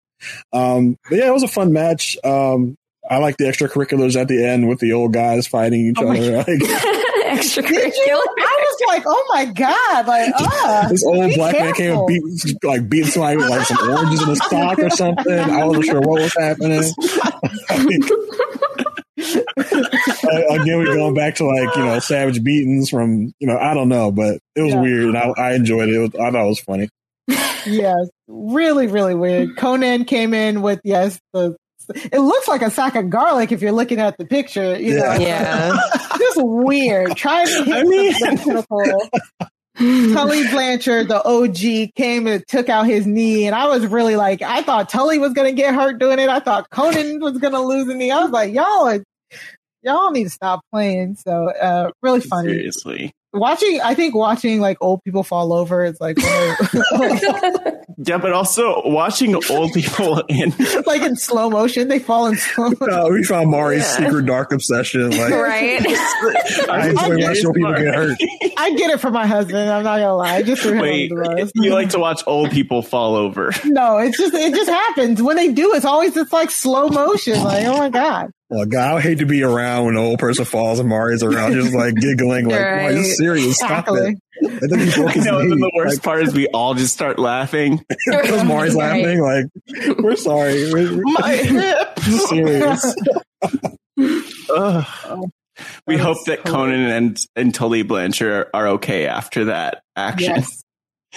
[0.53, 2.17] Um, but yeah, it was a fun match.
[2.25, 2.77] Um,
[3.09, 6.37] I like the extracurriculars at the end with the old guys fighting each Oh other.
[6.37, 6.47] Like,
[7.36, 7.92] Extracurricular.
[8.39, 12.07] I was like, oh my god, like ah, this old be black man came and
[12.07, 12.23] beat
[12.65, 15.39] like beating somebody with like some oranges in his sock or something.
[15.39, 16.83] I wasn't sure what was happening.
[19.23, 23.75] Uh, again, we're going back to like you know savage beatings from you know I
[23.75, 24.81] don't know, but it was Yeah.
[24.81, 25.94] weird and I, I enjoyed it.
[25.94, 26.89] it was, I thought it was funny.
[27.67, 29.57] yes, really, really weird.
[29.57, 31.57] Konnan came in with yes, the
[32.12, 34.78] it looks like a sack of garlic if you're looking at the picture.
[34.81, 35.77] You know, Yeah.
[36.19, 37.17] just weird.
[37.17, 39.09] Trying to hit I mean- the pinnacle.
[40.15, 44.43] Tully Blanchard, the OG, came and took out his knee, and I was really like,
[44.43, 46.28] I thought Tully was gonna get hurt doing it.
[46.28, 48.10] I thought Konnan was gonna lose a knee.
[48.10, 49.02] I was like, y'all, are-
[49.83, 51.15] y'all need to stop playing.
[51.17, 52.51] So, uh, really funny.
[52.52, 53.12] Seriously.
[53.33, 56.18] Watching, I think watching like old people fall over is like,
[58.02, 60.55] Yeah, but also watching old people in
[60.86, 61.89] like in slow motion.
[61.89, 62.70] They fall in slow.
[62.70, 62.91] motion.
[62.91, 65.10] Uh, we found Mari's secret dark obsession.
[65.10, 65.83] Like right.
[66.70, 68.17] I enjoy watching old people get hurt.
[68.57, 69.68] I get it from my husband.
[69.68, 70.36] I'm not gonna lie.
[70.36, 71.52] I just Wait, under the bus.
[71.55, 73.52] you like to watch old people fall over.
[73.67, 75.75] No, it's just it just happens when they do.
[75.75, 77.42] It's always just like slow motion.
[77.44, 78.31] Like oh my god.
[78.53, 81.53] Oh, God, I hate to be around when an old person falls and Mario's around,
[81.53, 83.05] just like giggling, like, "Wow, you're Right.
[83.07, 83.57] serious?
[83.57, 84.19] Stop Cackling.
[84.43, 86.49] that!" I think he broke I his know, and then the worst part is we
[86.49, 87.85] all just start laughing.
[88.11, 89.03] because Mario's Right.
[89.05, 91.99] laughing, like, "We're sorry, we're, we're My hip.
[92.29, 92.95] serious."
[94.55, 95.31] Ugh.
[95.87, 99.83] we That hope is that Konnan and, and Tully Blanchard are, are okay after that
[99.97, 100.37] action.
[100.37, 100.62] Yes.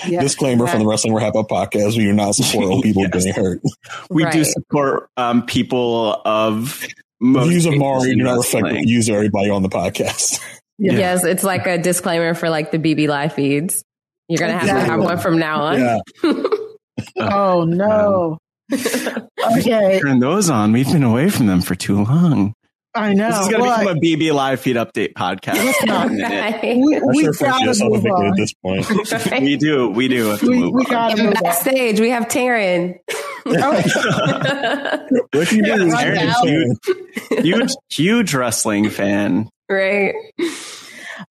[0.07, 0.23] Yes.
[0.23, 3.11] Disclaimer from the Wrestling RHAPup podcast: We do not support old people Yes.
[3.25, 3.61] getting hurt.
[4.09, 6.87] We do support um, people of
[7.23, 8.85] most Views of ages Mari in do not reflect the wrestling.
[8.87, 10.39] views of everybody on the podcast.
[10.77, 10.93] Yeah.
[10.93, 13.83] Yes, it's like a disclaimer for like the BB live feeds.
[14.27, 15.79] You're gonna have to have one from now on.
[15.79, 15.99] Yeah,
[17.17, 18.37] Oh um, no.
[19.57, 20.71] okay, Turn those on.
[20.71, 22.53] We've been away from them for too long.
[22.95, 23.29] I know.
[23.29, 25.55] This is going to Well, become a BB live feed update podcast.
[25.55, 26.11] Let's not.
[26.11, 26.13] a.
[26.61, 26.77] Right.
[26.77, 28.25] we, we gotta move on.
[28.27, 28.87] at this point.
[29.41, 29.89] We do.
[29.89, 31.43] We do We, we gotta And move on.
[31.43, 32.99] backstage, we have Taryn.
[35.31, 35.93] Breaking Yeah, news.
[35.93, 36.43] right Aaron now.
[36.43, 39.49] is huge, huge, huge wrestling fan.
[39.69, 40.13] right.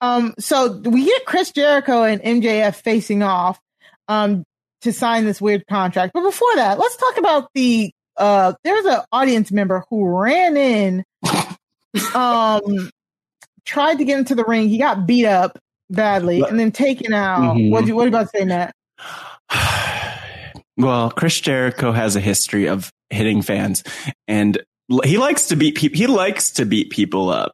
[0.00, 3.58] Um, so we get Chris Jericho and MJF facing off
[4.08, 4.44] um,
[4.82, 6.12] to sign this weird contract.
[6.14, 11.04] But before that, let's talk about the uh, there's an audience member who ran in,
[12.14, 12.90] um,
[13.64, 14.68] tried to get into the ring.
[14.68, 15.58] He got beat up
[15.90, 17.56] badly and then taken out.
[17.56, 17.70] Mhm.
[17.70, 18.74] What you what you about to say, Matt?
[20.76, 23.82] Well, Chris Jericho has a history of hitting fans,
[24.26, 24.58] and
[25.04, 25.98] he likes to beat people.
[25.98, 27.52] He likes to beat people up.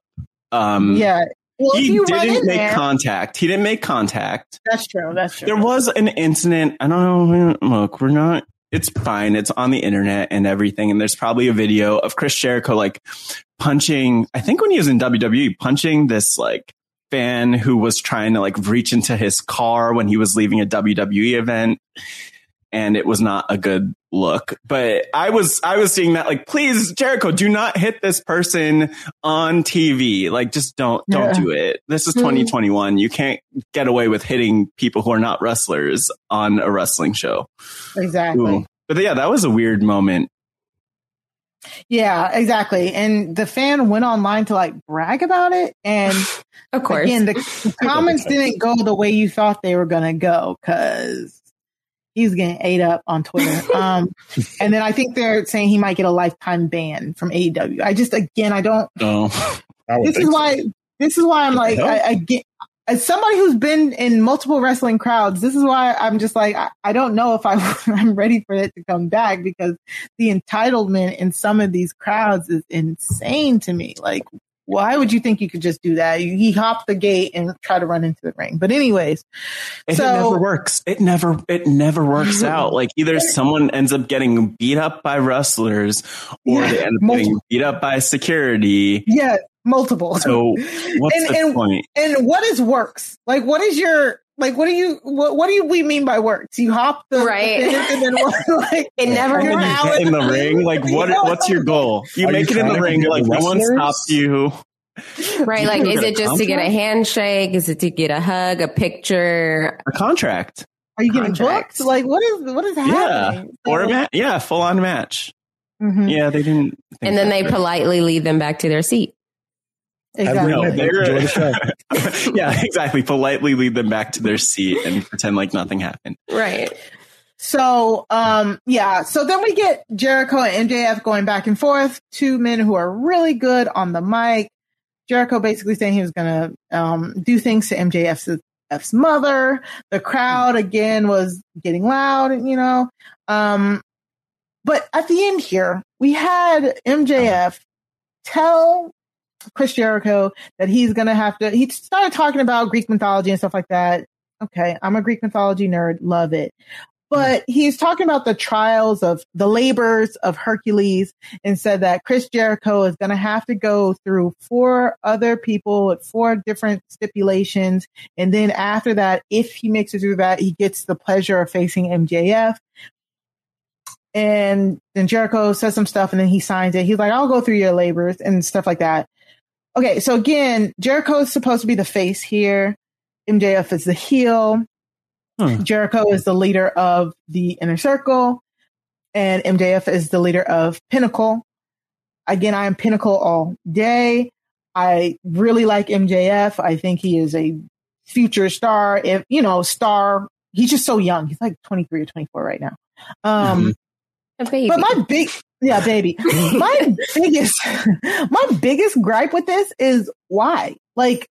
[0.53, 1.25] Um, yeah.
[1.59, 3.37] Well, he didn't make there, contact.
[3.37, 4.61] He didn't make contact.
[4.71, 5.13] that's true.
[5.13, 5.47] That's true.
[5.47, 6.77] There was an incident.
[6.79, 7.57] I don't know.
[7.61, 8.45] Look, we're not.
[8.71, 9.35] It's fine.
[9.35, 10.91] It's on the internet and everything.
[10.91, 13.01] And there's probably a video of Chris Jericho like
[13.59, 14.27] punching.
[14.35, 16.73] I think when he was in WWE, punching this like
[17.11, 20.67] fan who was trying to like reach into his car when he was leaving a
[20.67, 21.79] WWE event.
[22.71, 24.55] And it was not a good look.
[24.67, 28.95] But I was I was seeing that like, please, Jericho, do not hit this person
[29.25, 30.31] on TV.
[30.31, 31.41] Like, just don't don't Yeah.
[31.41, 31.81] do it.
[31.89, 32.21] This is Mhm.
[32.21, 32.99] 2021.
[32.99, 33.41] You can't
[33.73, 37.47] get away with hitting people who are not wrestlers on a wrestling show.
[37.97, 38.57] exactly.
[38.57, 38.67] Ooh.
[38.87, 40.29] But yeah, that was a weird moment.
[41.89, 42.93] Yeah, exactly.
[42.95, 45.75] And the fan went online to like brag about it.
[45.85, 46.15] And
[46.73, 47.05] Of course.
[47.05, 50.57] again, the, the comments didn't go the way you thought they were going to go
[50.61, 51.38] because
[52.19, 53.63] he's getting ate up on Twitter.
[53.75, 54.13] Um,
[54.61, 57.81] and then I think they're saying he might get a lifetime ban from AEW.
[57.81, 59.27] I just, again, I don't, Oh,
[59.89, 60.31] I this is so.
[60.33, 60.63] why,
[60.99, 61.87] this is why I'm like, hell?
[61.87, 62.45] I, I get,
[62.89, 66.71] as somebody who's been in multiple wrestling crowds, this is why I'm just like, I,
[66.83, 67.55] I don't know if I,
[67.87, 69.77] I'm ready for it to come back because
[70.17, 73.95] the entitlement in some of these crowds is insane to me.
[74.01, 74.25] Like,
[74.69, 76.21] why would you think you could just do that?
[76.21, 78.59] He hopped the gate and try to run into the ring.
[78.59, 79.25] But anyways,
[79.87, 80.83] it So- never works.
[80.87, 82.75] It never it never works out.
[82.75, 86.03] Like either someone ends up getting beat up by wrestlers
[86.47, 87.25] or Yeah, they end up multiple.
[87.25, 89.05] getting beat up by security.
[89.07, 90.17] yeah, multiple.
[90.19, 90.55] So
[90.99, 91.87] what's And- the and- point?
[91.97, 93.17] and what is works?
[93.27, 94.57] Like, what is your like?
[94.57, 96.59] What do you what, what do you we mean by works?
[96.59, 97.61] You hop the Right.
[97.61, 98.35] the and then what,
[98.73, 101.09] like It never you're out in the ring, like what?
[101.25, 102.07] What's your goal?
[102.17, 104.07] You Are make you it in the trying to ring, like the no one stops
[104.09, 104.53] you.
[105.41, 105.63] Right.
[105.63, 107.53] You Like, is it just to get a handshake?
[107.55, 109.79] Is it to get a hug, a picture?
[109.87, 111.79] A contract, Are you getting Contracts.
[111.79, 111.87] booked?
[111.87, 112.85] Like, what is what is yeah,
[113.33, 113.57] happening?
[113.67, 115.33] or a match, yeah, full on match.
[115.81, 116.09] Mm-hmm.
[116.09, 116.75] Yeah, they didn't.
[117.01, 119.15] And then they politely lead them back to their seat.
[120.19, 120.53] Exactly.
[120.53, 123.03] No, they're- yeah, exactly.
[123.03, 126.17] Politely lead them back to their seat and pretend like nothing happened.
[126.31, 126.73] Right.
[127.39, 129.05] So, um, yeah.
[129.05, 132.01] So then we get Jericho and MJF going back and forth.
[132.11, 134.49] Two men who are really good on the mic.
[135.09, 138.41] Jericho basically saying he was going to um, do things to MJF's
[138.71, 139.63] F's mother.
[139.91, 142.91] The crowd again was getting loud, you know.
[143.29, 143.81] Um,
[144.65, 147.59] but at the end here, we had MJF
[148.25, 148.91] tell
[149.55, 153.39] Chris Jericho that he's going to have to, he started talking about Greek mythology and
[153.39, 154.07] stuff like that.
[154.43, 154.77] Okay.
[154.83, 155.99] I'm a Greek mythology nerd.
[156.01, 156.53] Love it.
[157.11, 157.45] But mm.
[157.47, 162.85] he's talking about the trials of the labors of Hercules and said that Chris Jericho
[162.85, 167.87] is going to have to go through four other people with four different stipulations.
[168.17, 171.51] And then after that, if he makes it through that, he gets the pleasure of
[171.51, 172.57] facing MJF.
[174.15, 176.87] And then Jericho says some stuff and then he signs it.
[176.87, 179.09] He's like, I'll go through your labors and stuff like that.
[179.79, 180.01] Okay.
[180.01, 182.75] So again, Jericho is supposed to be the face here.
[183.29, 184.65] MJF is the heel.
[185.63, 188.43] Jericho is the leader of the inner circle
[189.15, 191.43] and MJF is the leader of Pinnacle.
[192.27, 194.31] Again, I am Pinnacle all day.
[194.75, 196.63] I really like MJF.
[196.63, 197.59] I think he is a
[198.07, 199.01] future star.
[199.03, 201.27] If you know, star, he's just so young.
[201.27, 202.77] He's like 23 or 24 right now.
[203.25, 203.75] Um,
[204.69, 205.31] but my big,
[205.61, 206.17] yeah, baby.
[206.19, 207.61] my biggest,
[208.05, 210.77] my biggest gripe with this is why?
[210.97, 211.29] Like,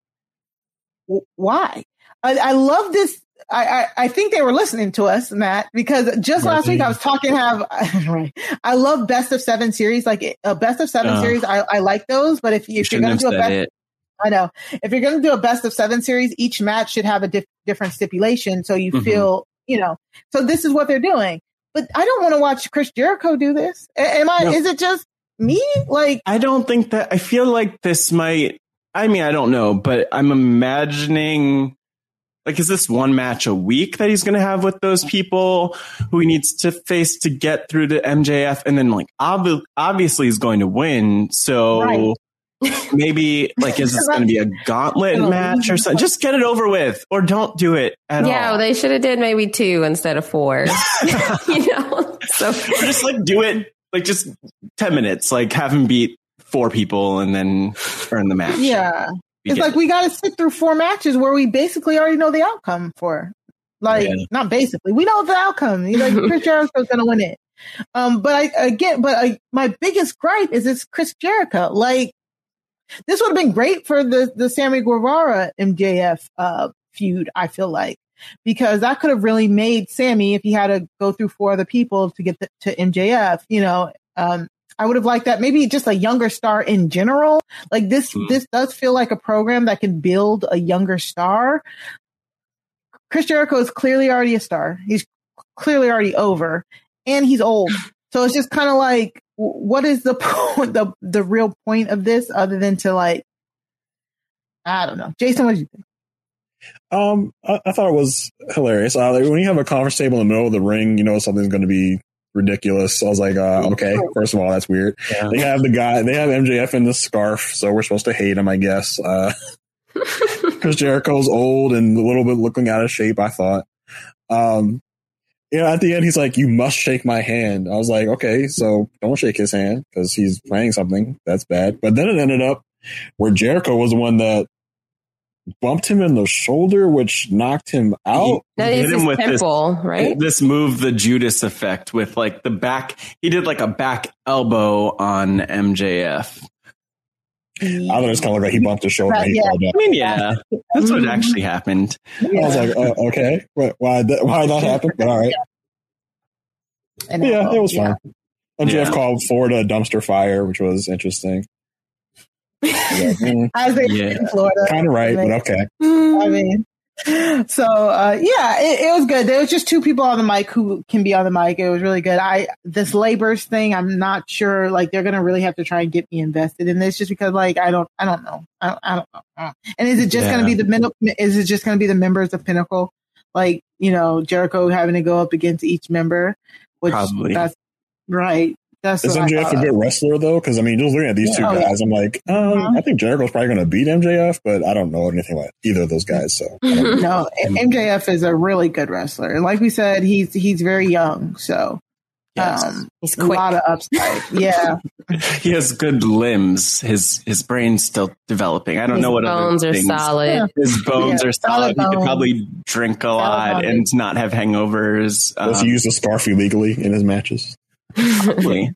[1.08, 1.84] w- why?
[2.24, 3.22] I, I love this.
[3.52, 6.88] I, I, I think they were listening to us, Matt, because just last week I
[6.88, 7.64] was talking have
[8.08, 8.36] right.
[8.64, 11.22] I love best of seven series, like a best of seven Oh.
[11.22, 11.44] series.
[11.44, 13.70] I, I like those, but if, you, if you're going to do a best, it.
[14.24, 14.50] I know
[14.82, 17.28] if you're going to do a best of seven series, each match should have a
[17.28, 19.04] dif- different stipulation, so you Mhm.
[19.04, 19.98] feel, you know.
[20.32, 21.40] So this is what they're doing,
[21.76, 23.88] but I don't want to watch Chris Jericho do this.
[23.98, 24.40] Am I?
[24.46, 24.52] No.
[24.52, 25.06] Is it just
[25.38, 25.62] me?
[25.88, 27.10] Like, I don't think that.
[27.12, 28.58] I feel like this might.
[28.96, 31.76] I mean, I don't know, but I'm imagining.
[32.46, 35.76] Like, is this one match a week that he's going to have with those people
[36.12, 38.62] who he needs to face to get through to MJF?
[38.68, 41.30] And then, like, obvi- obviously, he's going to win.
[41.32, 42.16] So Right.
[42.94, 45.98] Maybe, like, is this going to be a gauntlet match or something?
[45.98, 48.52] Just get it over with or don't do it at yeah, all.
[48.52, 50.66] well, they should have did maybe two instead of four.
[51.48, 54.28] you know, so Or just like do it, like, just
[54.78, 57.74] 10 minutes, like, have him beat four people and then
[58.12, 58.60] earn the match.
[58.60, 59.10] yeah,
[59.44, 62.32] it's get like we got to sit through four matches where we basically already know
[62.32, 63.32] the outcome for.
[63.82, 64.16] Like, Yeah.
[64.32, 65.86] not basically, we know the outcome.
[65.88, 67.38] You know, Chris Jericho's going to win it.
[67.94, 71.70] Um, but I again, but I, my biggest gripe is it's Chris Jericho.
[71.72, 72.12] Like,
[73.08, 77.30] this would have been great for the the Sammy Guevara MJF uh, feud.
[77.36, 77.98] I feel like
[78.44, 81.66] because that could have really made Sammy if he had to go through four other
[81.66, 83.44] people to get the, to MJF.
[83.50, 85.42] You know, um, I would have liked that.
[85.42, 87.42] Maybe just a younger star in general.
[87.72, 91.64] Like this, this does feel like a program that can build a younger star.
[93.10, 94.80] Chris Jericho is clearly already a star.
[94.86, 95.06] He's
[95.56, 96.66] clearly already over,
[97.06, 97.72] and he's old.
[98.14, 100.16] So it's just kind of like, what is the
[100.56, 103.24] point, the the real point of this, other than to like,
[104.66, 105.14] I don't know.
[105.20, 105.86] Jason, what did you think?
[106.92, 108.96] Um, I, I thought it was hilarious.
[108.96, 111.04] Uh, like, when you have a conference table in the middle of the ring, you
[111.04, 112.00] know something's going to be
[112.34, 113.00] ridiculous.
[113.00, 114.98] So I was like, uh, okay, first of all, that's weird.
[115.12, 115.30] Yeah.
[115.32, 118.38] They have the guy, they have MJF in the scarf, so we're supposed to hate
[118.38, 119.00] him, I guess.
[119.00, 119.34] Uh,
[120.44, 123.66] because Jericho's old and a little bit looking out of shape, I thought.
[124.30, 124.82] Um,
[125.56, 128.08] you know, at the end, he's like, "You must shake my hand." I was like,
[128.08, 132.18] "Okay, so don't shake his hand because he's playing something that's bad." But then it
[132.18, 132.62] ended up
[133.18, 134.48] where Jericho was the one that
[135.62, 138.42] bumped him in the shoulder, which knocked him out.
[138.58, 139.42] that hit him his with this-
[139.84, 140.18] right?
[140.18, 142.98] This move, the Judas effect, with like the back.
[143.22, 146.44] He did like a back elbow on MJF.
[147.62, 149.16] I thought it was kind of like he bumped his shoulder.
[149.16, 149.70] and he Yeah.
[149.74, 150.36] I mean, yeah,
[150.74, 151.98] that's what actually happened.
[152.22, 154.94] I was like, uh, okay, what, why that, why that happened?
[154.98, 155.34] But all right,
[157.10, 157.96] And yeah, it was yeah.
[158.04, 158.68] fun.
[158.68, 158.92] MJF Yeah.
[158.92, 161.46] called Florida a dumpster fire, which was interesting.
[162.64, 164.18] mm, As they Yeah.
[164.20, 164.66] in Florida.
[164.70, 165.66] kind of right, but okay.
[165.82, 166.66] I mean,
[167.06, 169.28] so uh, yeah, it, it was good.
[169.28, 171.60] There was just two people on the mic who can be on the mic.
[171.60, 172.20] It was really good.
[172.20, 174.72] I this labors thing, I'm not sure.
[174.72, 177.34] Like they're gonna really have to try and get me invested in this, just because
[177.34, 179.08] like I don't, I don't know, I don't, I don't
[179.38, 179.52] know.
[179.78, 180.96] And is it just gonna be the middle?
[181.02, 182.94] Is it just gonna be the members of Pinnacle?
[183.34, 186.38] Like you know, Jericho having to go up against each member,
[186.80, 187.34] which Probably.
[187.34, 187.56] that's
[188.08, 188.56] right.
[188.86, 190.40] That's Is MJF a good wrestler though?
[190.40, 191.56] Because I mean, just looking at these two yeah.
[191.56, 192.78] guys, I'm like, um, Mhm.
[192.78, 195.82] I think Jericho's probably going to beat MJF, but I don't know anything about either
[195.82, 196.34] of those guys.
[196.34, 197.28] So I don't know.
[197.46, 201.36] No, MJF is a really good wrestler, and like we said, he's he's very young.
[201.38, 201.80] So
[202.36, 202.64] Yes.
[202.66, 203.30] Um, He's quick.
[203.30, 204.22] a lot of upside.
[204.32, 204.78] Yeah.
[205.40, 206.82] he has good limbs.
[206.82, 208.78] His his brain's still developing.
[208.78, 209.86] I don't his know what bones are things.
[209.88, 210.52] solid.
[210.58, 211.76] His bones yeah, are solid.
[211.78, 215.34] solid he could probably drink a lot and not have hangovers.
[215.36, 217.56] Does um, he use a scarf illegally in his matches?
[217.96, 218.72] Probably.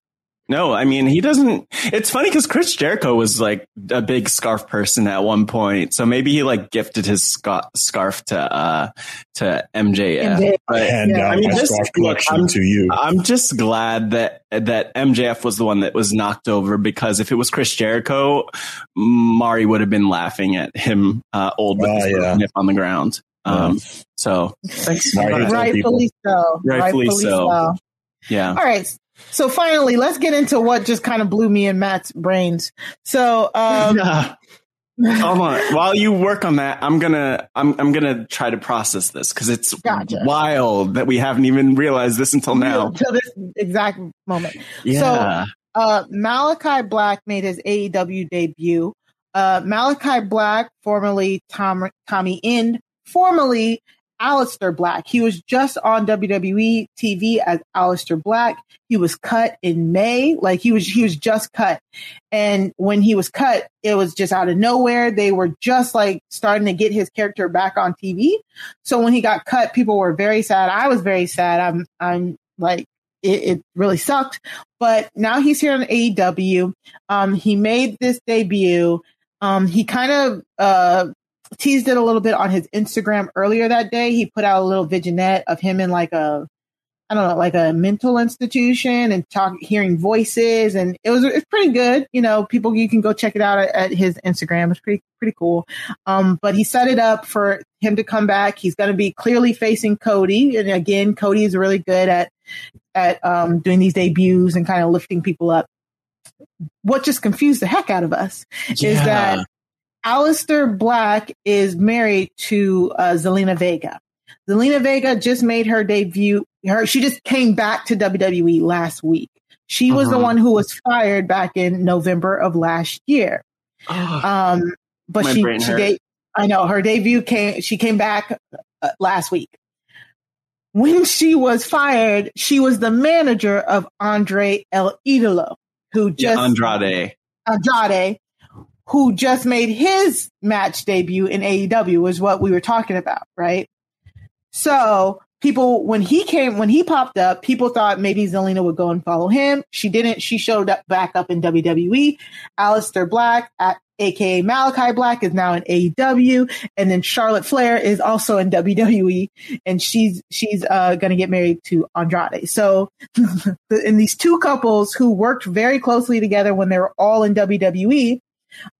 [0.49, 1.67] No, I mean he doesn't.
[1.93, 6.07] It's funny because Chris Jericho was like a big scarf person at one point, so
[6.07, 8.89] maybe he like gifted his sca- scarf to uh
[9.35, 10.57] to MJF.
[10.67, 11.27] But, and yeah.
[11.27, 12.89] uh, I mean, just, scarf collection I'm, to you.
[12.91, 17.31] I'm just glad that that MJF was the one that was knocked over because if
[17.31, 18.45] it was Chris Jericho,
[18.95, 22.48] Mari would have been laughing at him uh, old with uh, his yeah.
[22.56, 23.22] on the ground.
[23.45, 23.80] Um, yeah.
[24.17, 26.61] So thanks, rightfully so.
[26.65, 27.49] Rightfully, rightfully so.
[27.49, 27.75] so.
[28.30, 28.49] Yeah.
[28.49, 28.91] All right.
[29.31, 32.72] So finally, let's get into what just kind of blew me and Matt's brains.
[33.03, 34.35] So, um, yeah.
[35.01, 35.73] Hold on.
[35.73, 39.48] While you work on that, I'm gonna I'm I'm gonna try to process this because
[39.48, 40.19] it's gotcha.
[40.25, 42.88] wild that we haven't even realized this until now.
[42.88, 44.57] Until this exact moment.
[44.83, 45.45] Yeah.
[45.45, 48.93] So uh, Malakai Black made his AEW debut.
[49.33, 53.81] Uh, Malakai Black, formerly Tom, Tommy End, formerly
[54.22, 55.07] Aleister Black.
[55.07, 58.61] He was just on WWE TV as Aleister Black.
[58.88, 61.80] He was cut in May, like he was he was just cut.
[62.31, 65.11] And when he was cut, it was just out of nowhere.
[65.11, 68.33] They were just like starting to get his character back on TV.
[68.83, 70.69] So when he got cut, people were very sad.
[70.69, 71.59] I was very sad.
[71.59, 72.85] I'm I'm like
[73.22, 74.39] it, it really sucked.
[74.80, 76.73] But now he's here on AEW.
[77.09, 79.01] Um, he made this debut.
[79.41, 81.07] Um, he kind of uh
[81.58, 84.11] teased it a little bit on his Instagram earlier that day.
[84.11, 86.48] He put out a little vignette of him in like a,
[87.10, 91.45] I don't know, like a mental institution and talk, hearing voices, and it was it's
[91.45, 92.06] pretty good.
[92.14, 94.69] You know, people you can go check it out at, at his Instagram.
[94.69, 95.68] It's pretty pretty cool.
[96.06, 98.60] Um, but he set it up for him to come back.
[98.60, 102.32] He's going to be clearly facing Cody, and again, Cody is really good at
[102.94, 105.66] at um, doing these debuts and kind of lifting people up.
[106.84, 108.45] What just confused the heck out of us
[108.76, 108.90] yeah.
[108.90, 109.48] is that
[110.06, 114.00] Aleister Black is married to uh, Zelina Vega.
[114.50, 116.45] Zelina Vega just made her debut.
[116.66, 119.30] Her she just came back to WWE last week.
[119.68, 120.18] She was uh-huh.
[120.18, 123.44] the one who was fired back in November of last year.
[123.88, 124.74] Oh, um,
[125.08, 126.00] but she she de-
[126.36, 127.61] I know her debut came.
[127.61, 128.40] She came back
[128.82, 129.50] uh, last week.
[130.72, 135.56] When she was fired, she was the manager of Andre El Idolo,
[135.94, 137.16] who just yeah, Andrade.
[137.48, 138.19] Andrade,
[138.90, 143.68] who just made his match debut in AEW is what we were talking about, right?
[144.51, 148.90] So people, when he came, when he popped up, people thought maybe Zelina would go
[148.90, 149.64] and follow him.
[149.69, 150.24] She didn't.
[150.24, 152.18] She showed up back up in WWE.
[152.59, 158.01] Aleister Black, at, aka Malakai Black, is now in AEW, and then Charlotte Flair is
[158.01, 159.30] also in WWE,
[159.68, 162.50] and she's she's uh, going to get married to Andrade.
[162.50, 162.90] So,
[163.69, 168.19] in these two couples who worked very closely together when they were all in WWE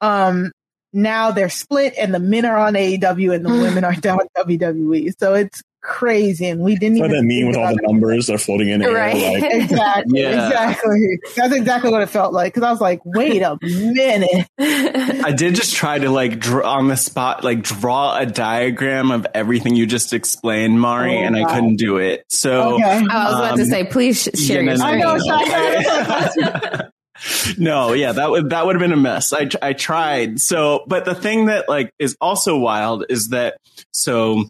[0.02, 0.52] um,
[0.94, 5.14] now they're split and the men are on AEW and the women are down WWE.
[5.20, 6.48] So it's crazy.
[6.48, 7.22] And we didn't what even.
[7.22, 9.16] that mean with all the numbers that are floating in the right.
[9.16, 9.40] air?
[9.40, 10.20] Like, exactly.
[10.20, 10.48] Yeah.
[10.48, 11.20] Exactly.
[11.36, 12.54] That's exactly what it felt like.
[12.54, 14.48] Cause I was like, wait a minute.
[14.60, 19.28] I did just try to like draw on the spot, like draw a diagram of
[19.34, 21.46] everything you just explained, Mari, oh, and God.
[21.46, 22.26] I couldn't do it.
[22.30, 22.84] So okay.
[22.84, 25.04] I was about um, to say, please share your screen.
[25.04, 25.16] I
[26.82, 26.90] know,
[27.58, 29.34] no, yeah, that would that would have been a mess.
[29.34, 30.40] I I tried.
[30.40, 33.58] So, but the thing that like is also wild is that
[33.94, 34.46] so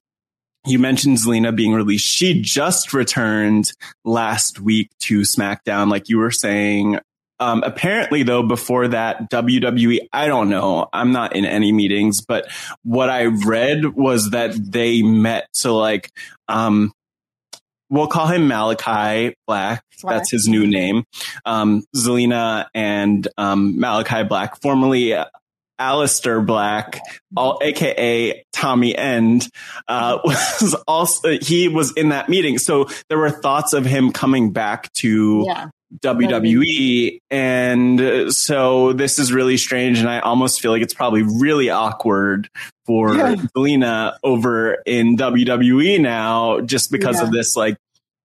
[0.65, 2.07] you mentioned Zelina being released.
[2.07, 3.71] She just returned
[4.03, 6.99] last week to SmackDown, like you were saying.
[7.41, 10.89] Um, apparently, though, before that, WWE, I don't know.
[10.91, 12.51] I'm not in any meetings, but
[12.83, 16.11] what I read was that they met to like,
[16.49, 16.91] um,
[17.89, 19.83] we'll call him Malakai Black.
[20.01, 20.15] Black.
[20.15, 21.03] That's his new name.
[21.45, 25.25] Um, Zelina and um, Malakai Black, formerly uh,
[25.79, 27.01] Aleister Black,
[27.35, 29.47] all, aka Tommy End,
[29.87, 32.57] uh, was also he was in that meeting.
[32.57, 35.69] So there were thoughts of him coming back to yeah.
[35.97, 39.99] WWE, and uh, so this is really strange.
[39.99, 42.49] And I almost feel like it's probably really awkward
[42.85, 43.35] for yeah.
[43.35, 47.23] Zelina over in WWE now, just because yeah.
[47.23, 47.77] of this like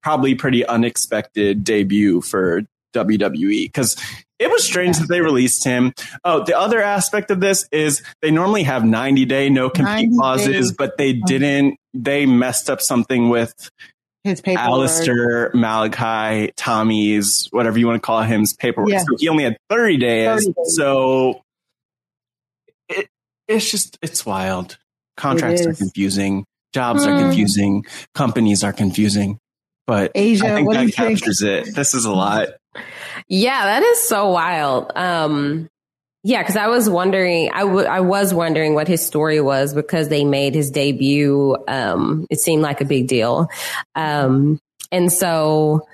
[0.02, 2.62] probably pretty unexpected debut for
[2.94, 3.96] WWE because
[4.38, 5.92] it was strange that they released him.
[6.24, 10.72] Oh, the other aspect of this is they normally have 90 day no compete clauses,
[10.72, 11.76] but they didn't.
[11.94, 13.70] They messed up something with
[14.24, 14.70] his paperwork.
[14.70, 18.90] Aleister, Malakai, Tommy's, whatever you want to call him, his paperwork.
[18.90, 19.00] Yeah.
[19.00, 20.26] So he only had 30 days.
[20.26, 20.76] 30 days.
[20.76, 21.42] So
[22.88, 23.08] it,
[23.46, 24.78] it's just, it's wild.
[25.16, 26.44] Contracts it are confusing.
[26.72, 27.10] Jobs hmm.
[27.10, 27.84] are confusing.
[28.14, 29.38] Companies are confusing.
[29.86, 31.18] But Aysha, I think what do that you think?
[31.18, 31.74] captures it.
[31.74, 32.48] This is a lot.
[33.28, 34.90] Yeah, that is so wild.
[34.96, 35.68] Um,
[36.26, 40.08] yeah, because I was wondering, I, w- I was wondering what his story was because
[40.08, 41.54] they made his debut.
[41.68, 43.48] Um, it seemed like a big deal.
[43.94, 44.58] Um,
[44.90, 45.86] and so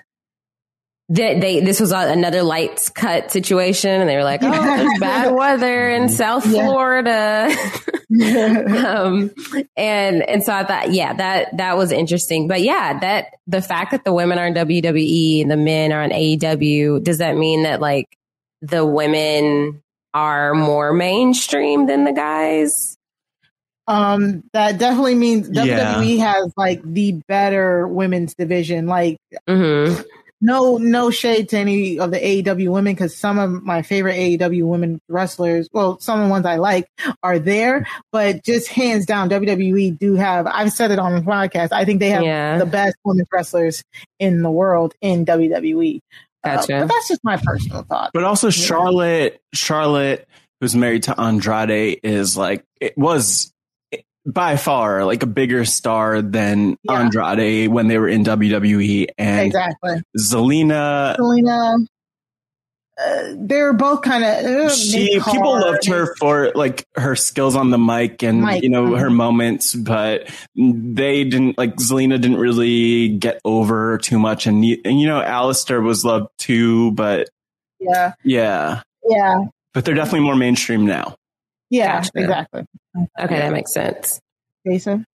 [1.09, 4.99] they, they this was a, another lights cut situation, and they were like, "Oh, there's
[5.01, 7.51] bad weather in South Florida,"
[8.23, 9.33] um,
[9.77, 12.47] and and so I thought, yeah, that that was interesting.
[12.47, 16.05] But yeah, that the fact that the women are in WWE and the men are
[16.05, 18.17] in AEW, does that mean that like
[18.63, 19.83] the women
[20.15, 22.97] are more mainstream than the guys?
[23.87, 25.95] Um, that definitely means Yeah.
[25.97, 28.87] WWE has like the better women's division.
[28.87, 29.17] Like,
[29.49, 30.03] Mm-hmm.
[30.41, 34.65] no, no shade to any of the AEW women because some of my favorite AEW
[34.65, 36.87] women wrestlers, well, some of the ones I like
[37.25, 40.47] are there, but just hands down, WWE do have.
[40.47, 41.73] I've said it on the podcast.
[41.73, 42.59] I think they have Yeah.
[42.59, 43.83] the best women's wrestlers
[44.21, 46.01] in the world in WWE.
[46.45, 46.81] Uh, Gotcha.
[46.81, 48.11] but that's just my personal thought.
[48.15, 50.27] But also Charlotte, Charlotte,
[50.61, 53.53] who's married to Andrade, is like it was
[54.27, 60.03] by far like a bigger star than Andrade when they were in WWE, and Exactly.
[60.19, 61.17] Zelina.
[61.17, 61.77] Selena,
[63.01, 67.71] uh, they're both kind of uh, She people loved her for like her skills on
[67.71, 69.15] the mic and Mic, you know her mhm.
[69.15, 75.07] moments, but they didn't like Zelina didn't really get over too much, and, and you
[75.07, 77.29] know Aleister was loved too, but
[77.79, 81.17] Yeah, yeah, yeah, but they're definitely more mainstream now.
[81.71, 82.11] yeah, Gotcha.
[82.17, 82.65] exactly.
[83.19, 84.21] Okay, that makes sense.
[84.67, 85.07] Jason,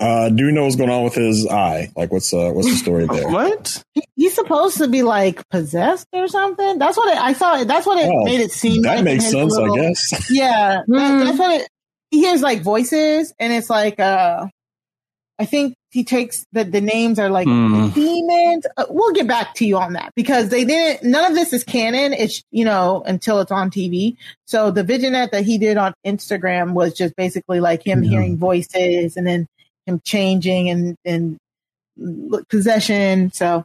[0.00, 1.90] Uh, do you know what's going on with his eye?
[1.96, 3.28] Like, what's uh, what's the story there?
[3.28, 3.82] What?
[3.94, 6.78] He- he's supposed to be like possessed or something.
[6.78, 7.66] That's what it, I thought.
[7.66, 8.82] That's what it Oh, made it seem.
[8.82, 10.30] that like makes in his sense, I guess.
[10.30, 10.92] Yeah, Hmm.
[10.92, 11.68] that- that's what it.
[12.10, 14.46] He hears like voices, and it's like uh,
[15.38, 17.88] I think he takes the the names are like Hmm.
[17.90, 18.66] demons.
[18.76, 21.08] Uh, we'll get back to you on that because they didn't.
[21.10, 22.12] None of this is canon.
[22.12, 24.16] It's you know until it's on TV.
[24.46, 29.16] So the vignette that he did on Instagram was just basically like him hearing voices
[29.16, 29.46] and then
[29.88, 31.38] him changing and and
[32.48, 33.32] possession.
[33.32, 33.64] So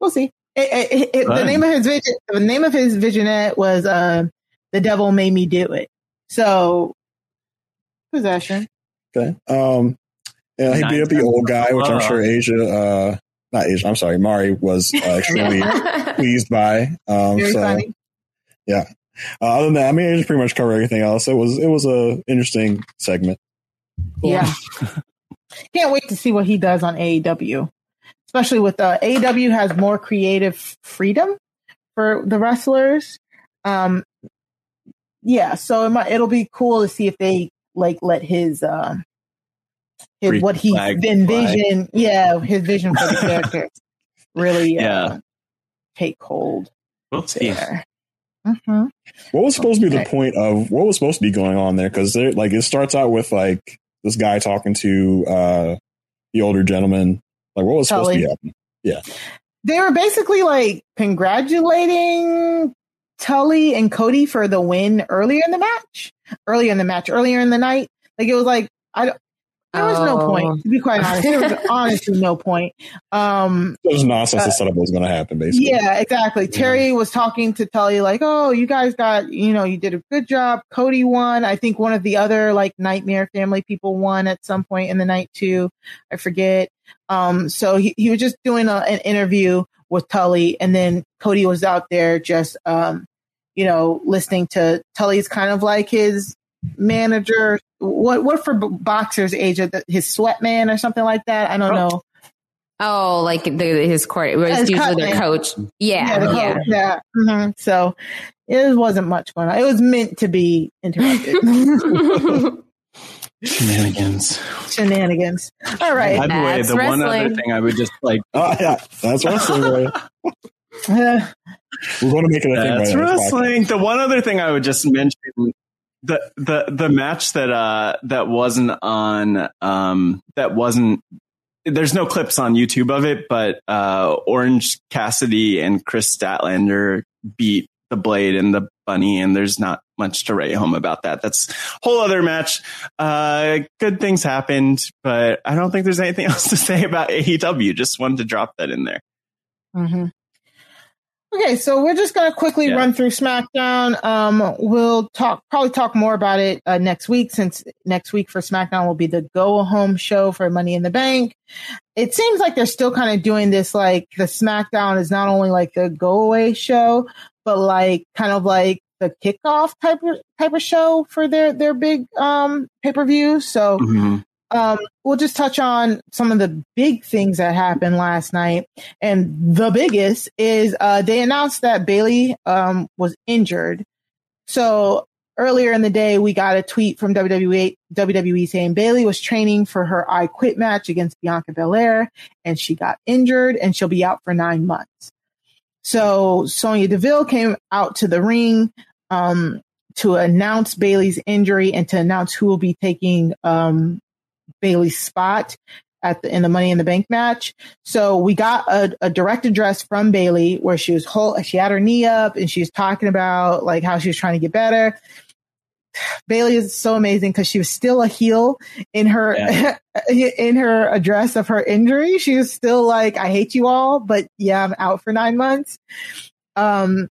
[0.00, 0.30] we'll see.
[0.54, 4.24] It, it, it, the name of his vision, the name of his visionette was uh,
[4.72, 5.88] "The Devil Made Me Do It."
[6.28, 6.92] So
[8.12, 8.66] possession.
[9.16, 9.36] Okay.
[9.48, 9.96] Um,
[10.58, 13.18] yeah, he beat up the old guy, which I'm sure Aysha, uh,
[13.52, 15.62] not Aysha, I'm sorry, Mari was uh, extremely
[16.14, 16.96] pleased by.
[17.08, 17.92] Um, Very so, funny.
[18.66, 18.84] yeah.
[19.40, 21.28] Uh, other than that, I mean, Aysha pretty much covered everything else.
[21.28, 23.38] It was it was a interesting segment.
[24.22, 24.52] Yeah.
[25.74, 27.68] Can't wait to see what he does on AEW,
[28.28, 31.36] especially with uh, AEW has more creative freedom
[31.94, 33.18] for the wrestlers.
[33.64, 34.04] Um,
[35.22, 38.96] yeah, so it might, it'll be cool to see if they like let his uh,
[40.20, 43.68] his Freak what he's flag envision, yeah, his vision for the character
[44.34, 45.18] really uh, Yeah.
[45.96, 46.70] take hold.
[47.10, 47.50] We'll see.
[47.52, 47.84] There.
[48.44, 48.86] hmm
[49.32, 51.76] What was supposed to be the point of what was supposed to be going on
[51.76, 51.88] there?
[51.90, 55.76] Because they're like it starts out with like this guy talking to uh,
[56.32, 57.20] the older gentleman.
[57.56, 58.54] Like what was supposed to be happening?
[58.82, 59.00] Yeah.
[59.64, 62.74] they were basically like congratulating
[63.18, 66.12] Tully and Cody for the win earlier in the match,
[66.46, 67.88] earlier in the match, earlier in the night.
[68.18, 69.18] Like it was like I don't.
[69.72, 70.26] There was no Oh.
[70.28, 71.22] point, to be quite honest.
[71.22, 72.74] There was honestly no point.
[73.10, 75.70] Um, It was nonsense Uh, to set up what was going to happen, basically.
[75.70, 76.46] yeah, exactly.
[76.46, 80.02] Terry was talking to Tully like, "Oh, you guys got, you know, you did a
[80.10, 80.60] good job.
[80.70, 81.44] Cody won.
[81.44, 84.98] I think one of the other like Nightmare Family people won at some point in
[84.98, 85.70] the night too.
[86.12, 86.68] I forget.
[87.08, 91.44] Um, so he, he was just doing a, an interview with Tully, and then Cody
[91.46, 93.04] was out there just, um,
[93.54, 96.34] you know, listening to Tully's kind of like his
[96.76, 97.58] manager.
[97.78, 99.74] What what for boxers agent?
[99.88, 101.50] his sweat man or something like that?
[101.50, 102.02] I don't know.
[102.80, 105.20] Oh, like the, his court, it was His usually their man.
[105.20, 105.54] coach.
[105.78, 106.54] Yeah, the yeah.
[106.54, 106.98] coach, yeah.
[107.14, 107.94] hmm So
[108.48, 109.56] it wasn't much going on.
[109.58, 111.36] It was meant to be interrupted.
[113.44, 114.40] Shenanigans.
[114.70, 115.50] Shenanigans.
[115.80, 116.18] All right.
[116.18, 118.20] By the way, the one other thing I would just like.
[118.34, 119.62] Oh yeah, that's wrestling.
[119.62, 120.02] right?
[120.88, 121.20] Uh,
[122.02, 122.78] We're going to make it a thing.
[122.78, 123.14] That's right.
[123.14, 123.64] It's wrestling.
[123.64, 125.20] The one other thing I would just mention
[126.02, 131.00] the the the match that uh that wasn't on um that wasn't
[131.64, 137.02] there's no clips on YouTube of it, but uh Orange Cassidy and Kris Statlander
[137.36, 141.22] beat the Blade and the Bunny, and there's not much to write home about that.
[141.22, 142.62] That's a whole other match.
[142.98, 147.74] Uh good things happened, but I don't think there's anything else to say about AEW.
[147.74, 149.00] Just wanted to drop that in there.
[149.76, 150.10] mhm.
[151.34, 152.74] Okay, so we're just gonna quickly yeah.
[152.74, 154.02] run through SmackDown.
[154.04, 158.40] Um, we'll talk probably talk more about it uh, next week, since next week for
[158.40, 161.34] SmackDown will be the go home show for Money in the Bank.
[161.96, 165.50] It seems like they're still kind of doing this, like the SmackDown is not only
[165.50, 167.08] like the go away show,
[167.46, 171.72] but like kind of like the kickoff type of type of show for their their
[171.72, 173.40] big um pay per view.
[173.40, 174.18] So mm-hmm.
[174.52, 178.66] Um, we'll just touch on some of the big things that happened last night.
[179.00, 183.84] And the biggest is uh, they announced that Bayley um, was injured.
[184.46, 185.06] So
[185.38, 189.66] earlier in the day, we got a tweet from WWE, WWE saying Bayley was training
[189.66, 192.10] for her I Quit match against Bianca Belair,
[192.44, 195.10] and she got injured, and she'll be out for nine months.
[195.82, 198.72] So Sonya Deville came out to the ring
[199.10, 199.62] um,
[199.96, 203.98] to announce Bayley's injury and to announce who will be taking um,
[204.60, 205.56] Bayley's spot
[206.02, 207.54] at the in the Money in the Bank match.
[207.84, 211.70] So we got a, a direct address from Bayley where she was whole, she had
[211.70, 214.52] her knee up and she was talking about like how she was trying to get
[214.52, 214.98] better.
[216.28, 218.58] Bayley is so amazing because she was still a heel
[218.92, 219.78] in her yeah.
[220.08, 222.18] in her address of her injury.
[222.18, 225.78] She was still like, "I hate you all, but yeah, I'm out for nine months."
[226.56, 227.08] Um,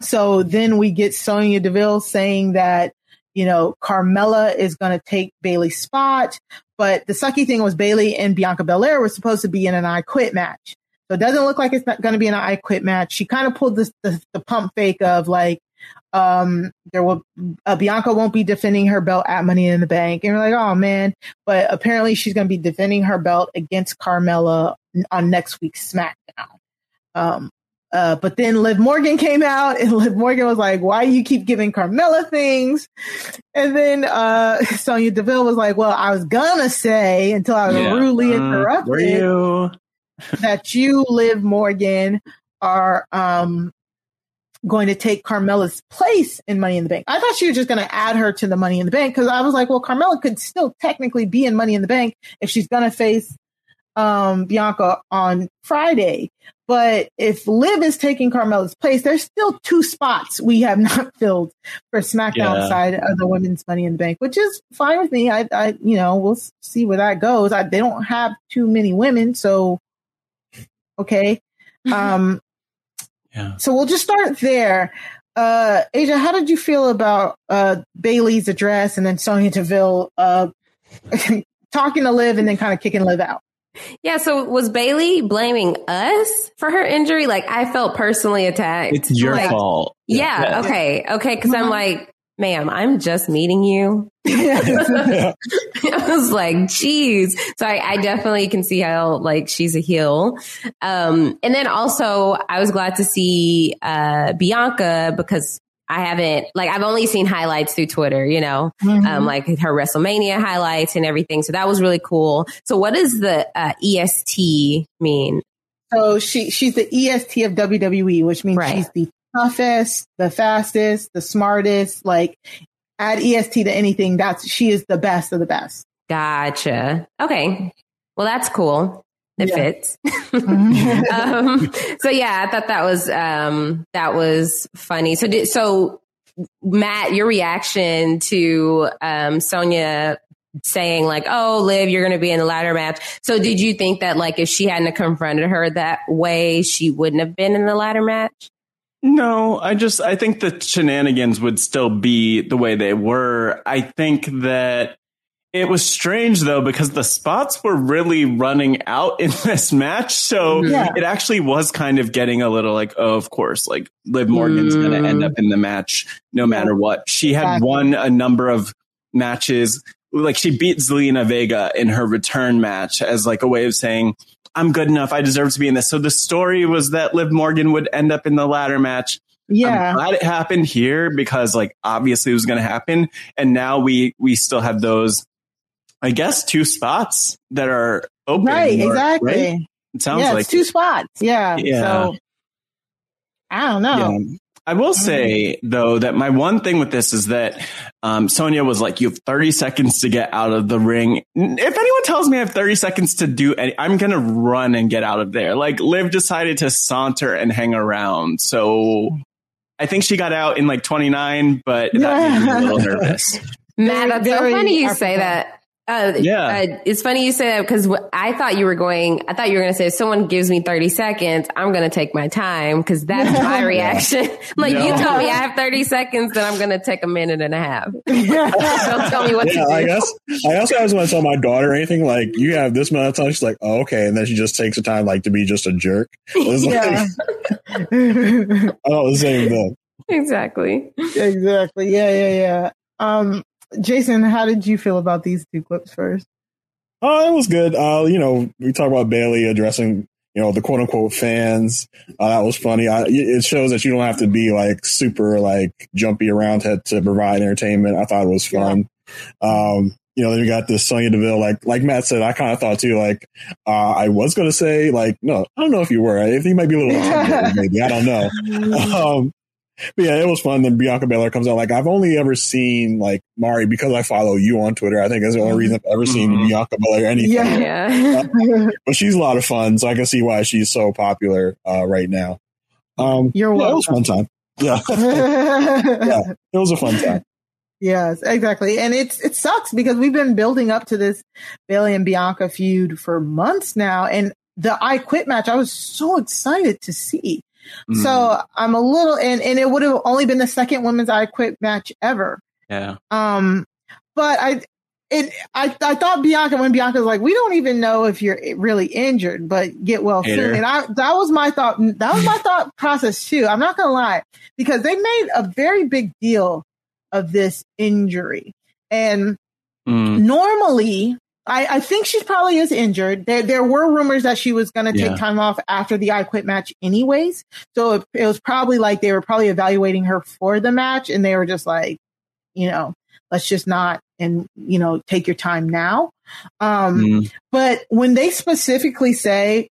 [0.00, 2.94] so then we get Sonya Deville saying that
[3.34, 6.38] you know, Carmella is going to take Bayley's spot.
[6.78, 9.84] But the sucky thing was Bayley and Bianca Belair were supposed to be in an
[9.84, 10.74] I Quit match.
[11.08, 13.12] So it doesn't look like it's not going to be an I Quit match.
[13.12, 15.60] She kind of pulled this, the, the pump fake of like,
[16.12, 17.22] um, there will,
[17.66, 20.24] uh, Bianca won't be defending her belt at Money in the Bank.
[20.24, 21.14] And we're like, oh man.
[21.46, 24.76] But apparently she's going to be defending her belt against Carmella
[25.10, 26.58] on next week's SmackDown.
[27.14, 27.50] Um,
[27.92, 31.24] uh, but then Liv Morgan came out and Liv Morgan was like, why do you
[31.24, 32.88] keep giving Carmella things?
[33.54, 37.76] And then, uh, Sonya Deville was like, well, I was gonna say until I was
[37.76, 37.92] yeah.
[37.92, 39.70] rudely uh, interrupted you?
[40.40, 42.20] that you, Liv Morgan,
[42.60, 43.72] are, um,
[44.66, 47.04] going to take Carmella's place in Money in the Bank.
[47.08, 49.14] I thought she was just going to add her to the Money in the Bank
[49.14, 52.14] because I was like, well, Carmella could still technically be in Money in the Bank
[52.40, 53.36] if she's going to face
[53.96, 56.30] um, Bianca on Friday.
[56.72, 61.52] But if Liv is taking Carmella's place, there's still two spots we have not filled
[61.90, 62.68] for SmackDown yeah.
[62.70, 65.30] side of the women's Money in the Bank, which is fine with me.
[65.30, 67.52] I, I you know, we'll see where that goes.
[67.52, 69.80] I, they don't have too many women, so
[70.98, 71.42] okay.
[71.92, 72.40] Um,
[73.34, 73.56] yeah.
[73.56, 74.94] So we'll just start there.
[75.36, 80.46] Uh, Aysha, how did you feel about uh, Bayley's address and then Sonya Deville uh,
[81.72, 83.42] talking to Liv and then kind of kicking Liv out?
[84.02, 87.26] Yeah, so was Bayley blaming us for her injury?
[87.26, 88.94] Like I felt personally attacked.
[88.94, 89.96] It's your like, fault.
[90.06, 91.04] Yeah, yeah, okay.
[91.08, 94.08] Okay, cuz I'm like, ma'am, I'm just meeting you.
[94.26, 95.34] I
[95.82, 97.38] was like, geez.
[97.58, 100.36] So I, I, definitely can see how like she's a heel.
[100.80, 105.60] Um, and then also I was glad to see uh, Bianca because
[105.92, 109.06] I haven't like I've only seen highlights through Twitter, you know, mm-hmm.
[109.06, 111.42] um, like her WrestleMania highlights and everything.
[111.42, 112.46] So that was really cool.
[112.64, 115.42] So what does the uh, EST mean?
[115.92, 118.76] So she she's the EST of WWE, which means right.
[118.76, 122.06] she's the toughest, the fastest, the smartest.
[122.06, 122.38] Like
[122.98, 125.84] add EST to anything, that's she is the best of the best.
[126.08, 127.06] Gotcha.
[127.20, 127.70] Okay.
[128.16, 129.04] Well, that's cool.
[129.42, 129.56] It yeah.
[129.56, 129.98] fits.
[131.12, 135.14] um, so yeah, I thought that was um, that was funny.
[135.16, 136.00] So did, so
[136.62, 140.18] Matt, your reaction to um, Sonya
[140.62, 143.74] saying like, "Oh, Liv, you're going to be in the ladder match." So did you
[143.74, 147.66] think that like if she hadn't confronted her that way, she wouldn't have been in
[147.66, 148.50] the ladder match?
[149.02, 153.60] No, I just I think the shenanigans would still be the way they were.
[153.66, 154.96] I think that
[155.52, 160.64] it was strange though because the spots were really running out in this match, so
[160.64, 160.92] yeah.
[160.96, 164.74] it actually was kind of getting a little like, oh, of course, like Liv Morgan's
[164.74, 164.82] mm.
[164.82, 167.08] going to end up in the match no matter what.
[167.08, 167.68] She had exactly.
[167.68, 168.72] won a number of
[169.12, 169.82] matches,
[170.12, 174.14] like she beat Zelina Vega in her return match as like a way of saying,
[174.54, 175.88] I'm good enough, I deserve to be in this.
[175.88, 179.20] So the story was that Liv Morgan would end up in the ladder match.
[179.48, 179.90] Yeah.
[179.90, 183.08] I'm glad it happened here because like obviously it was going to happen.
[183.36, 185.24] And now we, we still have those
[186.02, 188.46] I guess two spots that are open.
[188.46, 189.32] Right, more, exactly.
[189.32, 189.66] Right?
[189.94, 191.08] It sounds yeah, like two spots.
[191.20, 191.56] Yeah.
[191.58, 191.80] Yeah.
[191.80, 192.16] So
[193.50, 194.18] I don't know.
[194.18, 194.36] Yeah.
[194.64, 197.66] I will say though that my one thing with this is that
[198.02, 201.78] um, Sonya was like, "You have 30 seconds to get out of the ring." If
[201.78, 205.02] anyone tells me I have 30 seconds to do any, I'm gonna run and get
[205.02, 205.56] out of there.
[205.56, 209.18] Like Liv decided to saunter and hang around, so
[209.80, 213.40] I think she got out in like 29, but that made me a little nervous.
[213.76, 216.46] Matt, that's so funny you say that Uh, Yeah.
[216.46, 219.22] uh, it's funny you say that because I thought you were going.
[219.26, 221.82] I thought you were going to say, if "Someone gives me thirty seconds, I'm going
[221.82, 224.30] to take my time," because that's my reaction.
[224.56, 227.40] like you told me I have thirty seconds, then I'm going to take a minute
[227.40, 227.88] and a half.
[228.06, 229.70] Don't tell me what yeah, to do.
[229.72, 230.14] I guess
[230.46, 233.14] I also always want to tell my daughter anything like you have this amount of
[233.16, 233.26] time.
[233.32, 235.66] She's like, oh, okay, and then she just takes the time like to be just
[235.66, 236.10] a jerk.
[236.34, 237.08] It's like,
[238.86, 239.76] oh, the same thing.
[240.08, 240.92] Exactly.
[240.96, 241.88] exactly.
[241.88, 242.70] Yeah, yeah, yeah.
[242.98, 243.42] Um,
[243.80, 246.26] Jason, how did you feel about these two clips first?
[247.00, 247.74] Oh, it was good.
[247.74, 251.88] Uh, you know, we talk about Bayley addressing, you know, the quote unquote fans.
[252.18, 252.86] Uh, that was funny.
[252.86, 256.80] I, it shows that you don't have to be like super like jumpy around to,
[256.86, 257.96] to provide entertainment.
[257.96, 258.88] I thought it was fun.
[259.40, 262.52] Um, you know, then you got this Sonya Deville, like, like Matt said, I kind
[262.52, 263.26] of thought too, like,
[263.66, 266.18] uh, I was going to say, like, no, I don't know if you were.
[266.18, 267.80] I think you might be a little, maybe.
[267.80, 268.28] I don't know.
[268.92, 269.32] Um,
[269.96, 270.62] but yeah, it was fun.
[270.62, 271.56] Then Bianca Belair comes out.
[271.56, 275.00] Like I've only ever seen like Mari because I follow you on Twitter.
[275.00, 277.32] I think that's the only reason I've ever seen Bianca Belair anything.
[277.32, 277.92] Yeah.
[277.92, 278.70] Yeah.
[278.86, 281.84] But she's a lot of fun, so I can see why she's so popular uh,
[281.86, 282.38] right now.
[282.98, 284.28] Um, You're yeah, it was a fun time.
[284.60, 286.20] Yeah, yeah,
[286.52, 287.22] it was a fun time.
[287.80, 288.78] Yes, exactly.
[288.78, 291.20] And it's it sucks because we've been building up to this
[291.66, 294.06] Bayley and Bianca feud for months now.
[294.06, 297.40] And the I quit match, I was so excited to see.
[297.90, 298.02] Mm.
[298.02, 301.26] So I'm a little and, and it would have only been the second women's I
[301.26, 302.40] quit match ever.
[302.68, 302.96] Yeah.
[303.10, 303.64] Um
[304.14, 304.62] but I
[305.10, 308.38] it I I thought Bianca when Bianca was like, we don't even know if you're
[308.56, 310.48] really injured, but get well Hater.
[310.48, 310.54] soon.
[310.56, 313.46] And I that was my thought that was my thought process too.
[313.46, 314.22] I'm not gonna lie,
[314.56, 316.62] because they made a very big deal
[317.12, 318.52] of this injury.
[318.90, 319.36] And
[319.88, 320.20] Mm.
[320.20, 323.26] normally I, I think she probably is injured.
[323.26, 325.16] There, there were rumors that she was going to take Yeah.
[325.16, 327.44] time off after the I Quit match, anyways.
[327.74, 331.24] So it, it was probably like they were probably evaluating her for the match, and
[331.24, 331.98] they were just like,
[332.54, 332.94] you know,
[333.30, 336.10] let's just not and you know take your time now.
[336.60, 337.32] Um, Mm.
[337.50, 339.68] But when they specifically say,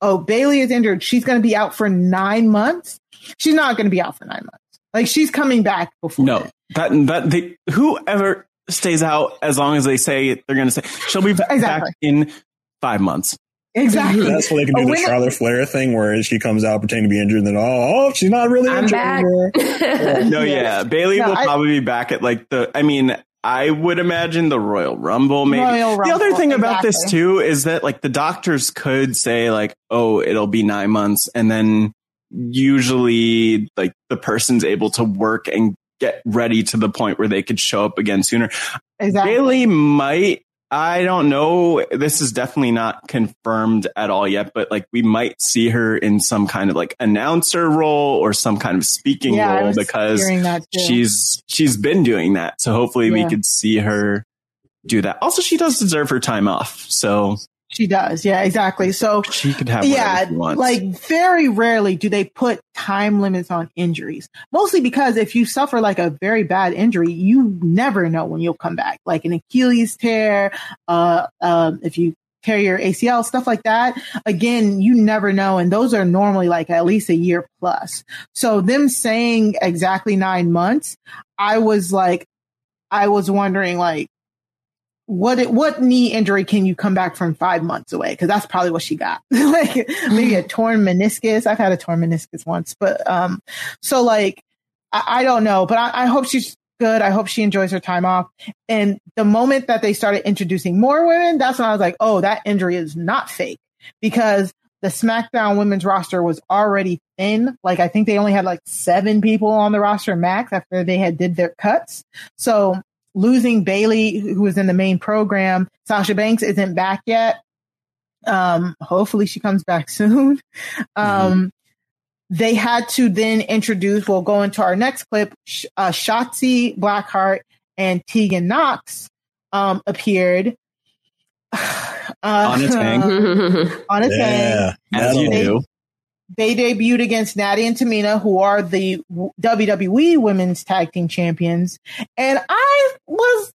[0.00, 2.98] "Oh, Bayley is injured," she's going to be out for nine months.
[3.38, 4.80] She's not going to be out for nine months.
[4.94, 6.24] Like she's coming back before.
[6.24, 10.72] No, that that they whoever stays out as long as they say they're going to
[10.72, 11.88] say she'll be back, Exactly.
[11.90, 12.32] back in
[12.80, 13.36] five months.
[13.74, 14.24] Exactly.
[14.26, 16.80] That's where they can do Oh, the when- Charlotte Flair thing, where she comes out
[16.80, 17.60] pretending to be injured, and then oh,
[18.08, 18.90] oh she's not really I'm injured.
[18.92, 19.24] back.
[20.30, 22.70] No, yeah, Bayley No, will I- probably be back at like the.
[22.74, 25.46] I mean, I would imagine the Royal Rumble.
[25.46, 29.16] Maybe Royal the other Rumble, thing about this too is that like the doctors could
[29.16, 31.92] say like, oh, it'll be nine months, and then
[32.30, 37.42] usually like the person's able to work and get ready to the point where they
[37.42, 38.50] could show up again sooner.
[38.98, 39.32] Exactly.
[39.34, 40.42] Bayley might.
[40.70, 41.84] I don't know.
[41.92, 46.18] This is definitely not confirmed at all yet, but like we might see her in
[46.18, 50.42] some kind of like announcer role or some kind of speaking Yeah, role because hearing
[50.44, 50.80] that too.
[50.80, 52.58] she's she's been doing that.
[52.60, 53.28] So hopefully we Yeah.
[53.28, 54.24] could see her
[54.86, 55.18] do that.
[55.20, 57.36] Also, she does deserve her time off, so
[57.72, 58.24] She does.
[58.24, 58.92] Yeah, exactly.
[58.92, 64.28] So she could have yeah, like very rarely do they put time limits on injuries.
[64.52, 68.54] Mostly because if you suffer like a very bad injury, you never know when you'll
[68.54, 69.00] come back.
[69.06, 70.52] Like an Achilles tear,
[70.86, 73.98] uh, um, if you tear your ACL, stuff like that.
[74.26, 75.58] Again, you never know.
[75.58, 78.04] And those are normally like at least a year plus.
[78.34, 80.96] So them saying exactly nine months,
[81.38, 82.26] I was like,
[82.90, 84.08] I was wondering like,
[85.12, 88.12] what it, what knee injury can you come back from five months away?
[88.12, 89.20] Because that's probably what she got.
[89.30, 91.46] like maybe a torn meniscus.
[91.46, 93.42] I've had a torn meniscus once, but um,
[93.82, 94.42] so like
[94.90, 97.02] I, I don't know, but I, I hope she's good.
[97.02, 98.28] I hope she enjoys her time off.
[98.70, 102.22] And the moment that they started introducing more women, that's when I was like, oh,
[102.22, 103.60] that injury is not fake
[104.00, 104.50] because
[104.80, 107.58] the SmackDown women's roster was already thin.
[107.62, 110.96] Like I think they only had like seven people on the roster max after they
[110.96, 112.02] had did their cuts.
[112.38, 112.80] So
[113.14, 117.42] losing Bayley, who was in the main program, Sasha Banks isn't back yet.
[118.26, 120.40] Um, hopefully she comes back soon.
[120.96, 121.50] Um,
[122.30, 127.40] they had to then introduce, we'll go into our next clip, Sh- uh, Shotzi Blackheart
[127.76, 129.08] and Tegan Nox,
[129.52, 130.54] um, appeared.
[131.52, 133.04] Uh, On a tank.
[133.90, 134.76] on a tank.
[134.94, 135.62] as you They- do.
[136.36, 139.02] They debuted against Natty and Tamina, who are the
[139.40, 141.78] WWE Women's Tag Team Champions.
[142.16, 143.52] And I was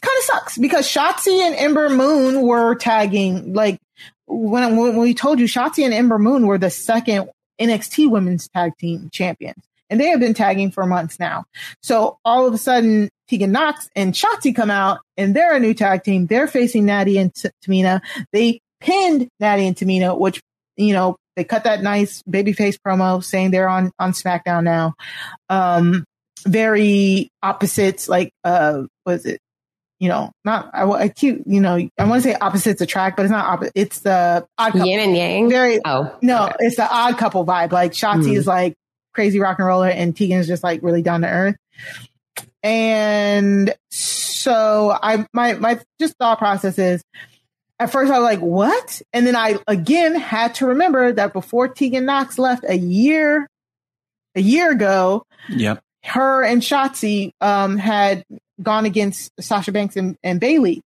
[0.00, 3.52] kind of sucks because Shotzi and Ember Moon were tagging.
[3.54, 3.80] Like
[4.26, 8.72] when, when we told you, Shotzi and Ember Moon were the second NXT Women's Tag
[8.78, 9.64] Team Champions.
[9.90, 11.46] And they have been tagging for months now.
[11.82, 15.74] So all of a sudden, Tegan Nox and Shotzi come out and they're a new
[15.74, 16.26] tag team.
[16.26, 18.02] They're facing Natty and T- Tamina.
[18.32, 20.42] They pinned Natty and Tamina, which,
[20.76, 24.94] you know, they cut that nice babyface promo saying they're on, on SmackDown now.
[25.48, 26.04] Um,
[26.44, 29.38] very opposites, like, uh, was it?
[30.00, 33.24] you know, not I, I cute, you know, I want to say opposites attract, but
[33.24, 33.72] it's not opposite.
[33.74, 34.86] It's the odd couple.
[34.86, 35.48] Yin and yang.
[35.48, 35.80] Very.
[35.84, 36.54] Oh no, okay.
[36.60, 37.72] it's the odd couple vibe.
[37.72, 38.36] Like Shotzi mm.
[38.36, 38.76] is like
[39.12, 41.56] crazy rock and roller, and Tegan is just like really down to earth.
[42.62, 47.02] And so I my my just thought process is
[47.78, 49.02] at first I was like, what?
[49.12, 53.48] And then I again had to remember that before Tegan Nox left a year
[54.34, 55.80] a year ago, yep.
[56.04, 58.24] her and Shotzi um, had
[58.62, 60.82] gone against Sasha Banks and, and Bayley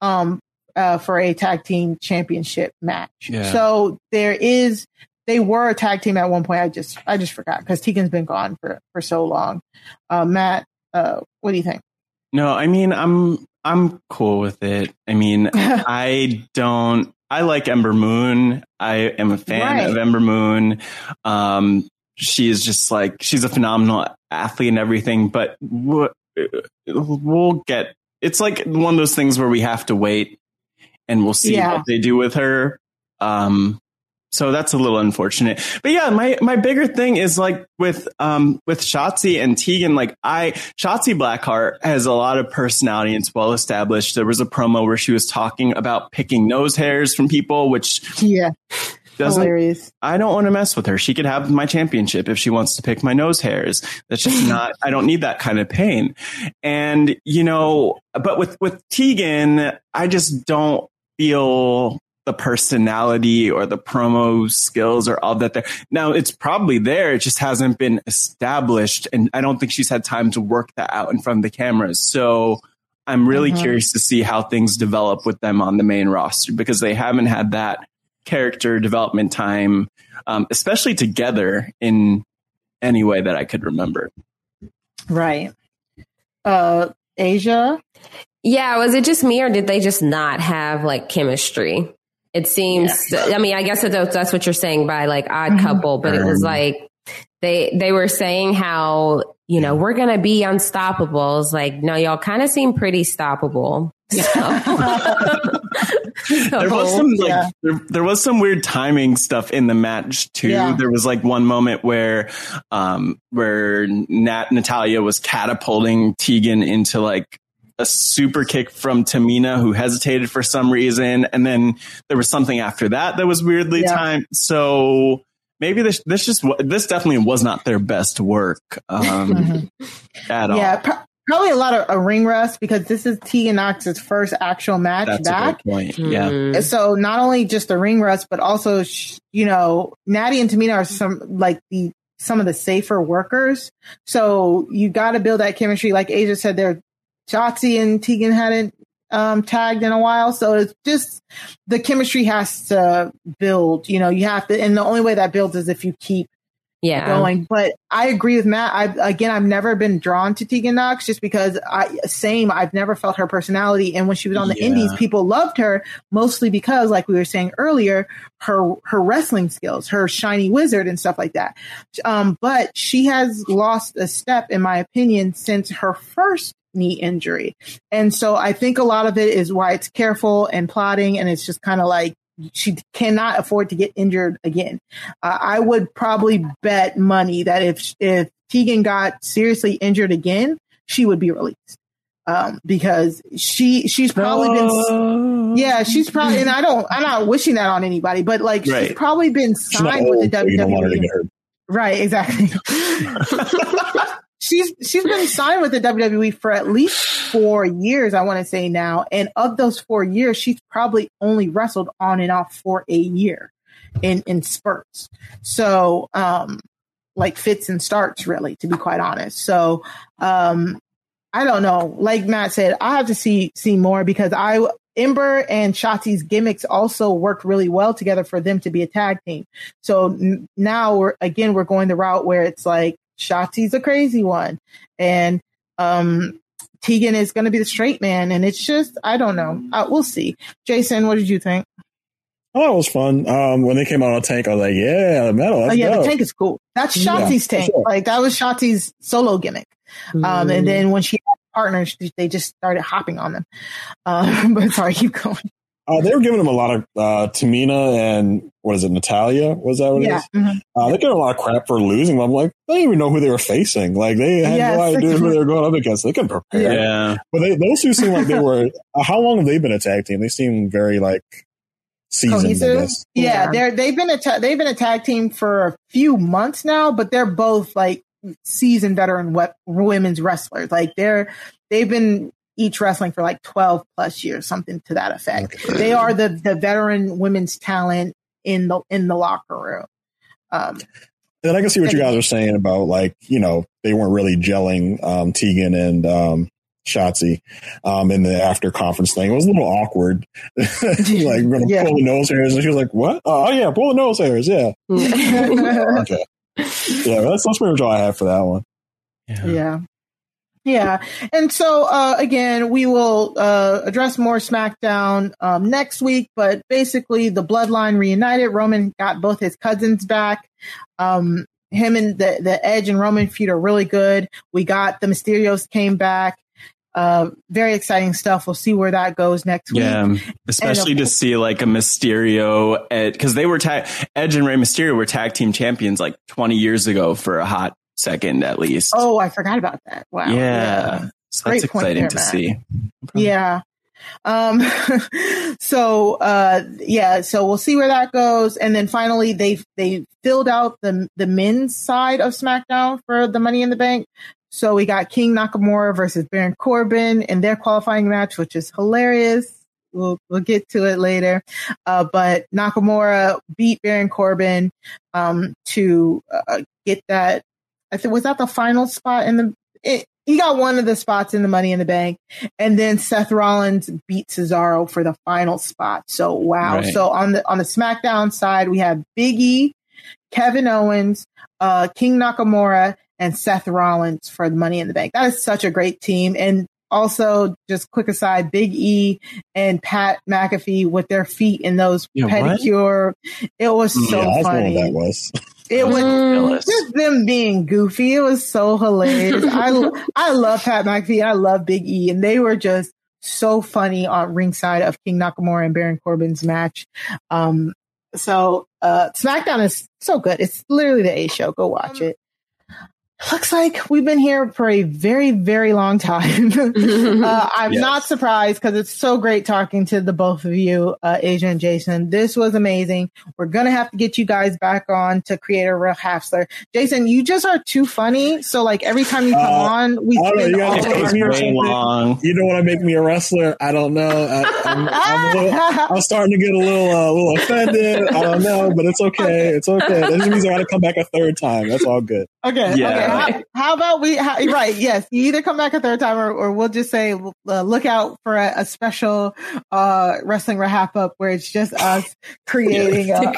[0.00, 0.40] um,
[0.74, 3.10] uh, for a tag team championship match.
[3.28, 3.50] Yeah.
[3.52, 4.86] So there is
[5.26, 6.60] they were a tag team at one point.
[6.60, 9.60] I just I just forgot because Tegan's been gone for for so long.
[10.10, 11.80] Uh, Matt, uh, what do you think?
[12.32, 14.92] No, I mean I'm I'm cool with it.
[15.06, 17.12] I mean I don't.
[17.30, 18.62] I like Ember Moon.
[18.78, 19.90] I am a fan right.
[19.90, 20.82] of Ember Moon.
[21.24, 25.28] Um, she is just like she's a phenomenal athlete and everything.
[25.28, 26.10] But we'll
[27.66, 27.94] get.
[28.20, 30.38] It's like one of those things where we have to wait
[31.08, 31.74] and we'll see yeah.
[31.74, 32.78] what they do with her.
[33.20, 33.78] Um,
[34.32, 35.62] so that's a little unfortunate.
[35.82, 40.16] But yeah, my my bigger thing is like with um with Shotzi and Tegan, like
[40.24, 44.14] I Shotzi Blackheart has a lot of personality and it's well established.
[44.14, 48.22] There was a promo where she was talking about picking nose hairs from people, which
[48.22, 48.50] yeah.
[49.18, 49.92] Doesn't, Hilarious.
[50.00, 50.96] I don't want to mess with her.
[50.96, 53.82] She could have my championship if she wants to pick my nose hairs.
[54.08, 56.14] That's just not, I don't need that kind of pain.
[56.62, 60.88] And, you know, but with, with Tegan, I just don't
[61.18, 65.64] feel the personality or the promo skills or all that there.
[65.90, 67.14] Now it's probably there.
[67.14, 69.08] It just hasn't been established.
[69.12, 71.50] And I don't think she's had time to work that out in front of the
[71.56, 72.10] cameras.
[72.10, 72.60] So
[73.06, 73.60] I'm really mm-hmm.
[73.60, 77.26] curious to see how things develop with them on the main roster because they haven't
[77.26, 77.88] had that
[78.24, 79.88] character development time,
[80.26, 82.24] um, especially together in
[82.80, 84.10] any way that I could remember.
[85.08, 85.52] Right.
[86.44, 87.80] Uh, Aysha?
[88.44, 91.92] Yeah, was it just me or did they just not have like chemistry?
[92.34, 93.10] It seems.
[93.10, 93.32] Yeah.
[93.34, 95.66] I mean, I guess that's, that's what you're saying by like odd mm-hmm.
[95.66, 96.88] couple, but it was like
[97.42, 101.40] they they were saying how you know we're gonna be unstoppable.
[101.40, 103.90] It's like no, y'all kind of seem pretty stoppable.
[104.12, 104.40] So.
[106.50, 107.50] there was some like yeah.
[107.62, 110.48] there, there, was some weird timing stuff in the match too.
[110.48, 110.76] Yeah.
[110.76, 112.30] There was like one moment where
[112.70, 117.38] um where Nat Natalya was catapulting Tegan into like
[117.78, 121.76] a super kick from Tamina, who hesitated for some reason, and then
[122.08, 123.94] there was something after that that was weirdly yeah.
[123.94, 124.26] timed.
[124.32, 125.22] So
[125.60, 129.70] maybe this this just this definitely was not their best work um,
[130.28, 130.56] at all.
[130.56, 130.90] Yeah, pr-
[131.26, 135.06] probably a lot of a ring rust because this is Tegan Nox's first actual match
[135.06, 135.64] That's back.
[135.64, 135.98] point.
[135.98, 136.30] Yeah.
[136.30, 136.60] Mm-hmm.
[136.62, 138.84] So not only just the ring rust, but also
[139.32, 143.70] you know Natty and Tamina are some like the some of the safer workers.
[144.06, 145.92] So you got to build that chemistry.
[145.92, 146.80] Like Aysha said, they're
[147.32, 148.74] Shotzi and Tegan hadn't
[149.10, 150.32] um, tagged in a while.
[150.32, 151.22] So it's just
[151.66, 153.88] the chemistry has to build.
[153.88, 156.28] You know, you have to, and the only way that builds is if you keep
[156.82, 157.06] yeah.
[157.06, 157.44] going.
[157.48, 158.74] But I agree with Matt.
[158.74, 162.50] I again, I've never been drawn to Tegan Nox just because I same.
[162.50, 164.66] I've never felt her personality, and when she was on the yeah.
[164.66, 168.08] Indies, people loved her mostly because, like we were saying earlier,
[168.40, 171.56] her her wrestling skills, her shiny wizard, and stuff like that.
[172.04, 177.56] Um, but she has lost a step, in my opinion, since her first knee injury.
[177.90, 181.18] And so I think a lot of it is why it's careful and plotting.
[181.18, 182.14] And it's just kind of like
[182.52, 184.78] she cannot afford to get injured again.
[185.22, 191.06] Uh, I would probably bet money that if, if Tegan got seriously injured again, she
[191.06, 191.76] would be released.
[192.24, 197.56] Um, because she, she's probably been, yeah, she's probably, and I don't, I'm not wishing
[197.56, 198.86] that on anybody, but like right.
[198.88, 201.28] she's probably been signed with the WWE.
[201.68, 202.50] Right, exactly.
[204.42, 206.98] she's she's been signed with the WWE for at least
[207.30, 209.06] four years, I want to say now.
[209.12, 213.52] And of those four years, she's probably only wrestled on and off for a year
[214.02, 215.08] in in spurts.
[215.42, 216.60] So um
[217.14, 219.38] like fits and starts really, to be quite honest.
[219.38, 219.84] So
[220.18, 220.80] um
[221.32, 221.94] I don't know.
[221.98, 226.66] Like Matt said, I have to see see more because I Ember and Shotzi's gimmicks
[226.66, 229.46] also worked really well together for them to be a tag team.
[229.82, 234.22] So n- now we're again we're going the route where it's like Shotzi's a crazy
[234.22, 234.58] one.
[234.98, 235.40] And
[235.78, 236.40] um,
[236.82, 238.32] Tegan is going to be the straight man.
[238.32, 239.62] And it's just, I don't know.
[239.72, 240.36] Uh, we'll see.
[240.66, 241.64] Jason, what did you think?
[242.54, 243.26] Oh, it was fun.
[243.26, 245.70] Um, when they came out on tank, I was like, yeah, the metal.
[245.70, 246.02] oh, yeah, go.
[246.02, 246.60] the tank is cool.
[246.74, 247.72] That's Shotzi's yeah, tank.
[247.72, 247.84] Sure.
[247.86, 249.68] Like that was Shotzi's solo gimmick.
[250.12, 250.24] Mm.
[250.24, 253.44] Um, and then when she had partners, they just started hopping on them.
[254.04, 255.50] Um, but sorry, keep going.
[255.88, 259.54] Uh, they were giving him a lot of uh, Tamina and what is it, Natalya?
[259.54, 260.16] Was that what yeah.
[260.16, 260.28] it is?
[260.34, 260.58] Mm-hmm.
[260.76, 262.20] Uh, they got a lot of crap for losing.
[262.20, 263.94] I'm like, they didn't even know who they were facing.
[263.94, 266.04] Like they had yes, no idea who they were going up against.
[266.04, 266.72] They can prepare.
[266.72, 268.70] Yeah, but they, those two seem like they were.
[268.94, 270.20] Uh, how long have they been a tag team?
[270.20, 271.22] They seem very like
[272.10, 272.60] seasoned.
[272.60, 276.18] Yeah, yeah, they're they've been a ta- they've been a tag team for a few
[276.18, 278.02] months now, but they're both like
[278.44, 280.70] seasoned veteran we- women's wrestlers.
[280.70, 281.32] Like they're
[281.70, 285.56] they've been each wrestling for like 12 plus years, something to that effect.
[285.68, 289.86] They are the, the veteran women's talent in the, in the locker room.
[290.50, 290.78] Um,
[291.42, 294.12] and I can see what you guys are saying about like, you know, they weren't
[294.12, 296.48] really gelling, um, Tegan and, um,
[296.86, 297.40] Shotzi,
[297.84, 299.30] um, in the after conference thing.
[299.30, 300.26] It was a little awkward.
[300.56, 301.84] like, we're going to yeah.
[301.84, 302.54] pull the nose hairs.
[302.54, 303.20] And she was like, what?
[303.24, 304.48] Oh, yeah, pull the nose hairs.
[304.48, 304.72] Yeah.
[304.90, 306.24] okay.
[306.54, 308.62] Yeah, that's, that's pretty much all I have for that one.
[309.26, 309.46] Yeah.
[309.46, 309.80] yeah.
[310.64, 311.02] Yeah.
[311.32, 317.28] And so, uh, again, we will, uh, address more SmackDown, um, next week, but basically
[317.30, 318.52] the bloodline reunited.
[318.52, 320.48] Roman got both his cousins back.
[320.98, 324.28] Um, him and the, the Edge and Roman feud are really good.
[324.52, 326.38] We got the Mysterios came back.
[326.94, 328.46] Uh, very exciting stuff.
[328.46, 329.80] We'll see where that goes next week.
[329.80, 330.14] Yeah,
[330.46, 335.06] especially to see like a Mysterio because they were tag Edge and Rey Mysterio were
[335.06, 338.92] tag team champions like 20 years ago for a hot second at least.
[338.96, 340.06] Oh, I forgot about that.
[340.10, 340.26] Wow.
[340.26, 340.34] Yeah.
[340.34, 341.08] yeah.
[341.30, 342.24] So that's exciting there, to Matt.
[342.24, 342.56] see.
[343.14, 343.62] Yeah.
[344.24, 344.62] Um,
[345.60, 348.56] so, uh, yeah, so we'll see where that goes.
[348.56, 353.40] And then finally they, they filled out the, the men's side of SmackDown for the
[353.40, 354.06] Money in the Bank.
[354.50, 359.58] So we got King Nakamura versus Baron Corbin in their qualifying match, which is hilarious.
[359.94, 361.42] We'll, we'll get to it later.
[361.86, 364.70] Uh, but Nakamura beat Baron Corbin,
[365.14, 367.42] um, to, uh, get that
[367.92, 369.54] I think was that the final spot in the.
[369.84, 372.16] It, he got one of the spots in the Money in the Bank,
[372.58, 376.04] and then Seth Rollins beat Cesaro for the final spot.
[376.06, 376.76] So wow!
[376.76, 376.92] Right.
[376.92, 379.72] So on the on the SmackDown side, we have Big E,
[380.30, 381.26] Kevin Owens,
[381.60, 385.12] uh, King Nakamura, and Seth Rollins for the Money in the Bank.
[385.12, 389.20] That is such a great team, and also just quick aside, Big E
[389.54, 393.14] and Pat McAfee with their feet in those yeah, pedicure.
[393.40, 393.50] What?
[393.58, 394.74] It was so yeah, funny.
[394.74, 395.32] that was.
[395.70, 398.14] It was just them being goofy.
[398.14, 399.44] It was so hilarious.
[399.48, 401.24] I I love Pat McAfee.
[401.24, 405.64] I love Big E, and they were just so funny on ringside of King Nakamura
[405.64, 406.86] and Baron Corbin's match.
[407.30, 407.72] Um,
[408.14, 410.40] so uh, SmackDown is so good.
[410.40, 411.52] It's literally the A show.
[411.52, 412.16] Go watch it
[413.30, 416.52] looks like we've been here for a very, very long time.
[416.58, 417.80] uh, I'm yes.
[417.80, 421.60] not surprised because it's so great talking to the both of you, uh, Aysha and
[421.60, 422.10] Jason.
[422.10, 423.10] This was amazing.
[423.36, 426.46] We're going to have to get you guys back on to create a real Hafsler.
[426.74, 428.42] Jason, you just are too funny.
[428.42, 432.18] So like every time you come uh, on, we spend know, you all me long.
[432.22, 433.56] You don't want to make me a wrestler.
[433.60, 434.08] I don't know.
[434.08, 438.08] I, am I'm, I'm, starting to get a little, uh, a little offended.
[438.08, 439.48] I don't know, but it's okay.
[439.48, 440.00] It's okay.
[440.00, 441.68] That means I got to come back a third time.
[441.68, 442.26] That's all good.
[442.44, 442.74] Okay.
[442.76, 442.88] Yeah.
[442.90, 444.16] Okay how, how, about we?
[444.16, 444.74] How, right.
[444.74, 445.06] Yes.
[445.10, 448.18] You either come back a third time, or, or we'll just say uh, look out
[448.24, 449.34] for a, a special
[449.70, 452.14] uh, Wrestling RHAPup where it's just us
[452.46, 453.32] creating a, a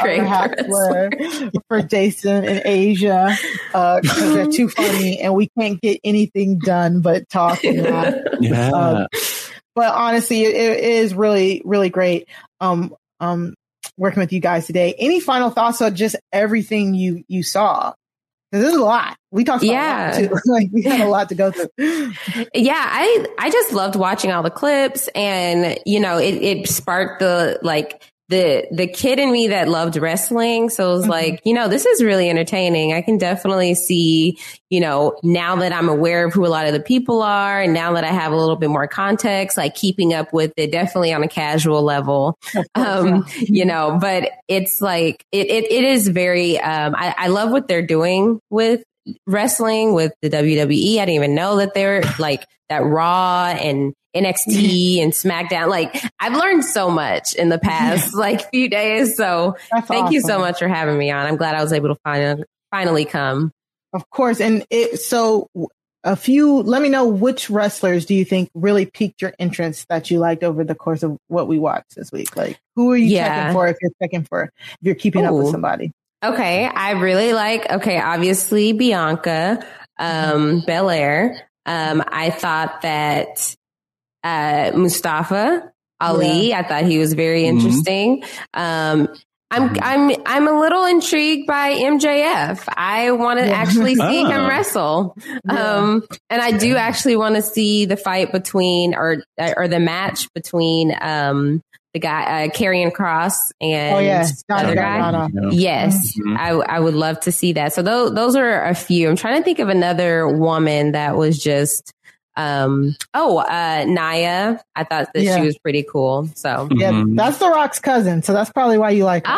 [1.69, 3.37] for Jason and Aysha
[3.67, 8.23] because uh, they're too funny and we can't get anything done but talk and.
[8.41, 8.71] Yeah.
[8.71, 9.07] Um,
[9.75, 12.29] but honestly, it, it is really, really great.
[12.61, 13.55] Um, um,
[13.97, 14.95] working with you guys today.
[14.99, 17.95] Any final thoughts on just everything you you saw?
[18.55, 19.17] This is a lot.
[19.33, 20.13] We talked yeah.
[20.17, 20.39] too.
[20.47, 21.69] like we had a lot to go through.
[22.55, 27.19] yeah, I I just loved watching all the clips and you know, it, it sparked
[27.19, 30.69] the like the the kid in me that loved wrestling.
[30.69, 31.11] So it was mm-hmm.
[31.11, 32.93] like, you know, this is really entertaining.
[32.93, 34.39] I can definitely see,
[34.71, 37.73] you know, now that I'm aware of who a lot of the people are and
[37.73, 41.13] now that I have a little bit more context, like keeping up with it definitely
[41.13, 42.37] on a casual level.
[42.75, 47.51] Um, you know, but it's like it it, it is very um I, I love
[47.51, 48.83] what they're doing with
[49.27, 50.97] wrestling with the WWE.
[50.97, 55.69] I didn't even know that they're like that Raw and NXT and SmackDown.
[55.69, 59.17] Like I've learned so much in the past like few days.
[59.17, 60.15] So That's thank awesome.
[60.15, 61.27] you so much for having me on.
[61.27, 63.53] I'm glad I was able to find, finally come.
[63.93, 64.41] Of course.
[64.41, 65.49] And it, so
[66.03, 70.11] a few, let me know which wrestlers do you think really piqued your interest that
[70.11, 72.37] you liked over the course of what we watched this week?
[72.37, 73.29] Like who are you yeah.
[73.29, 75.29] checking for if you're checking for, if you're keeping Ooh.
[75.29, 75.93] up with somebody?
[76.25, 76.67] Okay.
[76.67, 79.65] I really like, okay, obviously Bianca,
[79.99, 81.49] um, Belair.
[81.67, 83.57] Um, I thought that
[84.25, 85.71] uh, Mustafa
[86.01, 86.49] Ali.
[86.51, 86.61] Yeah.
[86.61, 87.59] I thought he was very mm-hmm.
[87.59, 88.23] interesting.
[88.23, 88.61] Mm-hmm.
[88.61, 89.09] Um,
[89.51, 89.83] I'm mm-hmm.
[89.83, 92.65] I'm I'm a little intrigued by MJF.
[92.77, 93.53] I want to yeah.
[93.53, 94.27] actually see oh.
[94.27, 95.77] him wrestle, yeah.
[95.77, 100.33] um, and I do actually want to see the fight between or or the match
[100.35, 101.63] between um,
[101.93, 104.27] the guy uh, Karrion Kross and Oh, yeah.
[104.51, 105.29] other guy.
[105.51, 106.37] Yes, Mhm.
[106.37, 107.73] I I would love to see that.
[107.73, 109.09] So those those are a few.
[109.09, 111.93] I'm trying to think of another woman that was just.
[112.37, 112.97] Um.
[113.15, 114.61] Oh, uh, Nia.
[114.75, 115.37] I thought that Yeah.
[115.37, 116.29] she was pretty cool.
[116.35, 119.33] So Yeah, that's The Rock's cousin, so that's probably why you like her.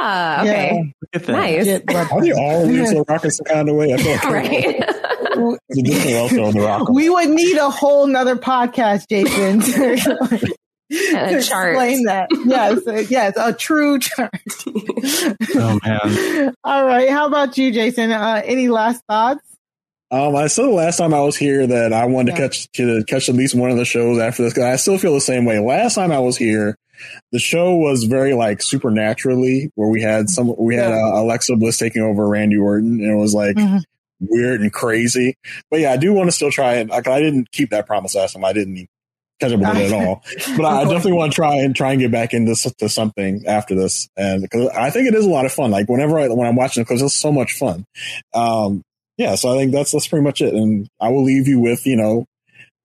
[0.00, 0.94] Ah, okay.
[1.28, 1.66] Nice.
[1.68, 3.92] Are they all into the Rock in some kind of way?
[3.92, 4.78] I feel like right.
[5.68, 6.88] there's nothing the Rock.
[6.88, 9.96] We would need a whole nother podcast, Jason, to,
[10.90, 11.74] to chart.
[11.74, 12.28] explain that.
[12.46, 14.30] Yes, uh, yes, a true chart.
[15.54, 16.54] Oh man.
[16.64, 18.10] All right, how about you, Jason?
[18.12, 19.42] Uh, any last thoughts?
[20.10, 23.04] Um, I said the last time I was here that I wanted to catch to
[23.04, 24.54] catch at least one of the shows after this.
[24.54, 25.58] 'cause I still feel the same way.
[25.58, 26.76] Last time I was here,
[27.30, 31.76] the show was very like supernaturally, where we had some we had uh, Alexa Bliss
[31.78, 33.56] taking over Randy Orton, and it was like
[34.20, 35.34] weird and crazy.
[35.70, 36.88] But yeah, I do want to still try it.
[36.88, 38.44] Like, I didn't keep that promise last time.
[38.44, 38.88] I didn't
[39.40, 40.22] catch up with it at all.
[40.56, 43.74] But I definitely want to try and try and get back into to something after
[43.74, 45.70] this, and because I think it is a lot of fun.
[45.70, 47.84] Like whenever I, when I'm watching it, because it's so much fun.
[48.34, 48.82] Um,
[49.18, 50.54] yeah, so I think that's that's pretty much it.
[50.54, 52.24] And I will leave you with you know,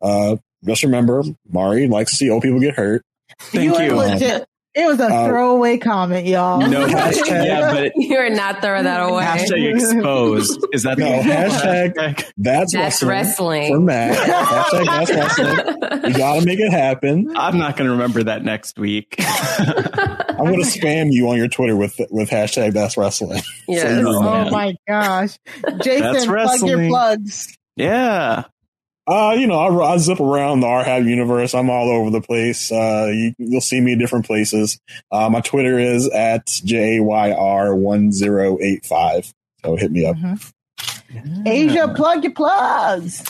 [0.02, 3.04] uh, just remember, Mari likes to see old people get hurt.
[3.40, 4.46] Thank you were legit.
[4.76, 6.60] It was a Uh, throwaway comment, y'all.
[6.68, 9.24] no hashtag- Yeah, but you are not throwing that away.
[9.24, 10.66] hashtag exposed.
[10.74, 13.72] Is that No, the hashtag that's, That's wrestling.
[13.74, 14.18] for Matt.
[14.18, 16.12] Hashtag that's wrestling.
[16.12, 17.34] You got to make it happen.
[17.36, 19.16] I'm not going to remember that next week.
[19.20, 23.42] I'm going to spam you on your Twitter with with hashtag that's wrestling.
[23.68, 23.84] Yes.
[23.84, 24.50] So you Oh know.
[24.50, 25.38] my gosh,
[25.84, 27.56] Jason, plug your plugs.
[27.76, 28.46] yeah.
[29.06, 31.54] Uh, you know, I, I zip around the RHAP universe.
[31.54, 32.72] I'm all over the place.
[32.72, 34.80] Uh, you, you'll see me in different places.
[35.12, 39.34] Uh, my Twitter is at JayR1085.
[39.64, 40.16] So hit me up.
[41.14, 43.24] Aysha, plug your plugs.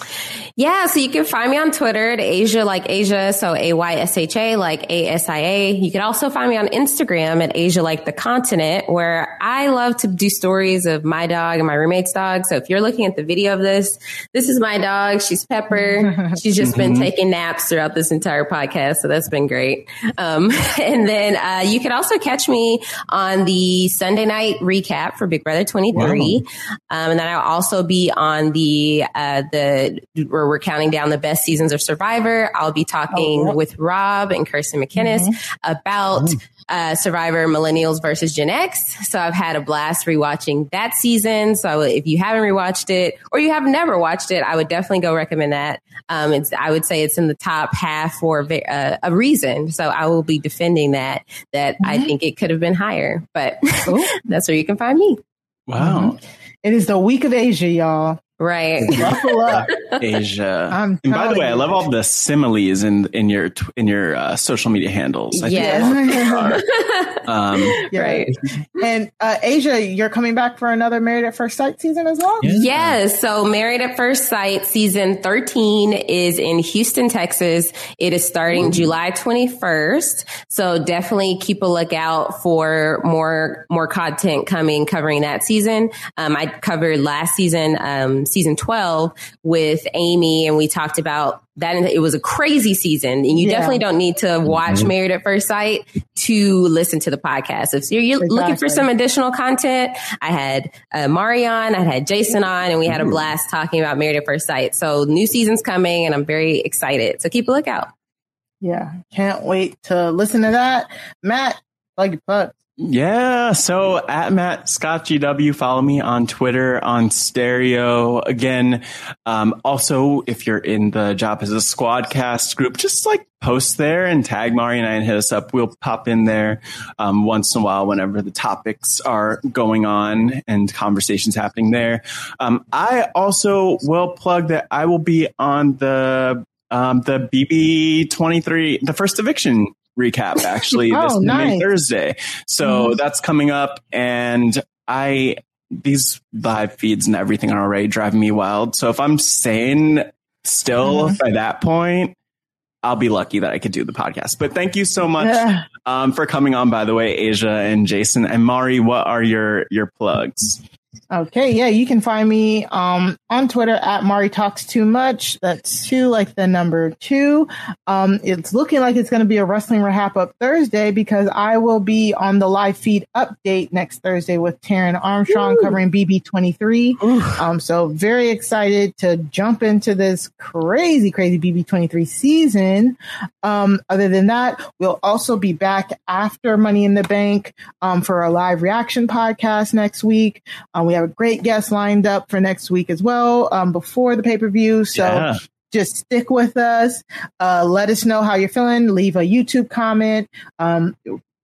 [0.55, 3.95] Yeah, so you can find me on Twitter at Aysha like Asia, so A Y
[3.95, 5.71] S H A like A S I A.
[5.71, 9.97] You can also find me on Instagram at Asia like the continent, where I love
[9.97, 12.45] to do stories of my dog and my roommate's dog.
[12.45, 13.97] So if you're looking at the video of this,
[14.31, 15.21] this is my dog.
[15.21, 16.33] She's Pepper.
[16.41, 16.99] She's just been Mhm.
[16.99, 19.89] taking naps throughout this entire podcast, so that's been great.
[20.19, 22.79] Um, and then uh, you can also catch me
[23.09, 26.43] on the Sunday night recap for Big Brother 23.
[26.91, 31.17] Um, and then I'll also be on the uh, the where we're counting down the
[31.17, 32.51] best seasons of Survivor.
[32.55, 35.27] I'll be talking with Rob and Kirsten McKinnis
[35.63, 36.29] about
[36.69, 39.09] uh, Survivor Millennials versus Gen X.
[39.09, 41.55] So I've had a blast rewatching that season.
[41.55, 44.99] So if you haven't rewatched it or you have never watched it, I would definitely
[44.99, 45.81] go recommend that.
[46.09, 49.71] Um, it's I would say it's in the top half for uh, a reason.
[49.71, 51.23] So I will be defending that.
[51.53, 53.57] That I think it could have been higher, but
[54.25, 55.17] that's where you can find me.
[55.67, 56.17] Wow.
[56.63, 58.22] It is the week of Aysha, y'all.
[58.43, 58.83] Right.
[58.99, 59.69] Buckle up.
[59.93, 60.71] Aysha.
[60.71, 63.87] I'm and by the telling way, I love all the similes in in your in
[63.87, 65.41] your uh, social media handles.
[65.41, 66.63] I think Yes.
[67.27, 67.61] um,
[67.93, 68.35] right.
[68.83, 72.39] And uh, Aysha, you're coming back for another Married at First Sight season as well?
[72.43, 73.21] Yes.
[73.21, 77.71] So Married at First Sight season 13 is in Houston, Texas.
[77.97, 80.25] It is starting July 21st.
[80.49, 85.91] So definitely keep a lookout for more, more content coming covering that season.
[86.17, 89.13] Um, I covered last season, um, season 12
[89.43, 93.47] with Amy and we talked about that and it was a crazy season and you
[93.47, 93.53] Yeah.
[93.59, 94.87] definitely don't need to watch Mhm.
[94.87, 95.81] Married at First Sight
[96.15, 97.73] to listen to the podcast.
[97.75, 102.43] If you're you're looking for some additional content, I had uh, Marion, I had Jason
[102.43, 104.73] on, and we had a blast talking about Married at First Sight.
[104.75, 107.21] So new season's coming, and I'm very excited.
[107.21, 107.89] So keep a lookout.
[108.59, 108.91] Yeah.
[109.13, 110.87] Can't wait to listen to that.
[111.21, 111.61] Matt,
[111.95, 112.51] plug your plug.
[112.75, 113.51] Yeah.
[113.51, 118.19] So at Matt Scott GW, follow me on Twitter, on stereo.
[118.19, 118.83] Again,
[119.27, 124.05] um, also, if you're in the job as a squadcast group, just like post there
[124.05, 125.53] and tag Mari and I and hit us up.
[125.53, 126.61] We'll pop in there,
[126.97, 132.01] um, once in a while whenever the topics are going on and conversations happening there.
[132.39, 138.79] Um, I also will plug that I will be on the, um, the BB 23,
[138.81, 141.61] the first eviction recap actually Oh, this nice.
[141.61, 142.15] Thursday.
[142.47, 142.97] So Mhm.
[142.97, 145.37] that's coming up and I
[145.71, 148.75] these live feeds and everything are already driving me wild.
[148.75, 150.03] So if I'm sane
[150.43, 151.17] still Mhm.
[151.19, 152.13] by that point,
[152.83, 154.37] I'll be lucky that I could do the podcast.
[154.39, 155.63] But thank you so much Yeah.
[155.85, 158.79] um, for coming on, by the way, Aysha and Jason and Mari.
[158.81, 160.61] What are your your plugs?
[161.11, 165.39] Okay, yeah, you can find me um, on Twitter at Mari Talks Too Much.
[165.41, 167.47] That's two, like the number two.
[167.87, 171.79] Um, it's looking like it's going to be a Wrestling RHAPup Thursday because I will
[171.79, 175.61] be on the live feed update next Thursday with Taryn Armstrong Ooh.
[175.61, 177.01] covering BB23.
[177.39, 182.97] Um, so very excited to jump into this crazy, crazy BB23 season.
[183.41, 188.23] Um, other than that, we'll also be back after Money in the Bank um, for
[188.23, 190.41] a live reaction podcast next week.
[190.73, 194.15] Um, we have a great guest lined up for next week as well um, before
[194.15, 194.85] the pay per view.
[194.85, 195.37] So yeah.
[195.71, 197.03] just stick with us.
[197.39, 198.93] Uh, let us know how you're feeling.
[198.93, 200.29] Leave a YouTube comment.
[200.59, 200.95] Um,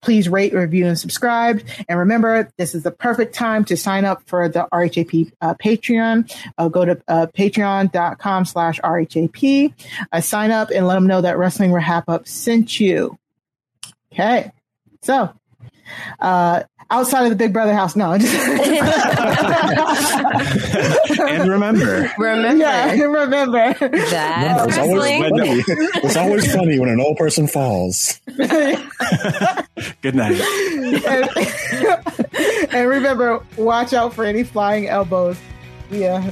[0.01, 1.61] please rate, review, and subscribe.
[1.87, 6.31] And remember, this is the perfect time to sign up for the RHAP uh, Patreon.
[6.57, 9.73] Uh, go to uh, patreon.com slash RHAP.
[10.11, 13.17] Uh, sign up and let them know that Wrestling RHAPup sent you.
[14.13, 14.51] Okay.
[15.01, 15.33] So,
[16.19, 17.95] uh, outside of the Big Brother house.
[17.95, 18.11] No.
[18.13, 18.23] and
[21.49, 22.11] remember.
[22.17, 22.63] Remember.
[22.63, 23.73] Yeah, remember.
[23.73, 25.63] That it's, always funny.
[26.03, 28.19] it's always funny when an old person falls.
[30.01, 30.41] Good night.
[31.05, 31.29] And,
[32.73, 35.37] and remember, watch out for any flying elbows.
[35.91, 36.31] Yeah.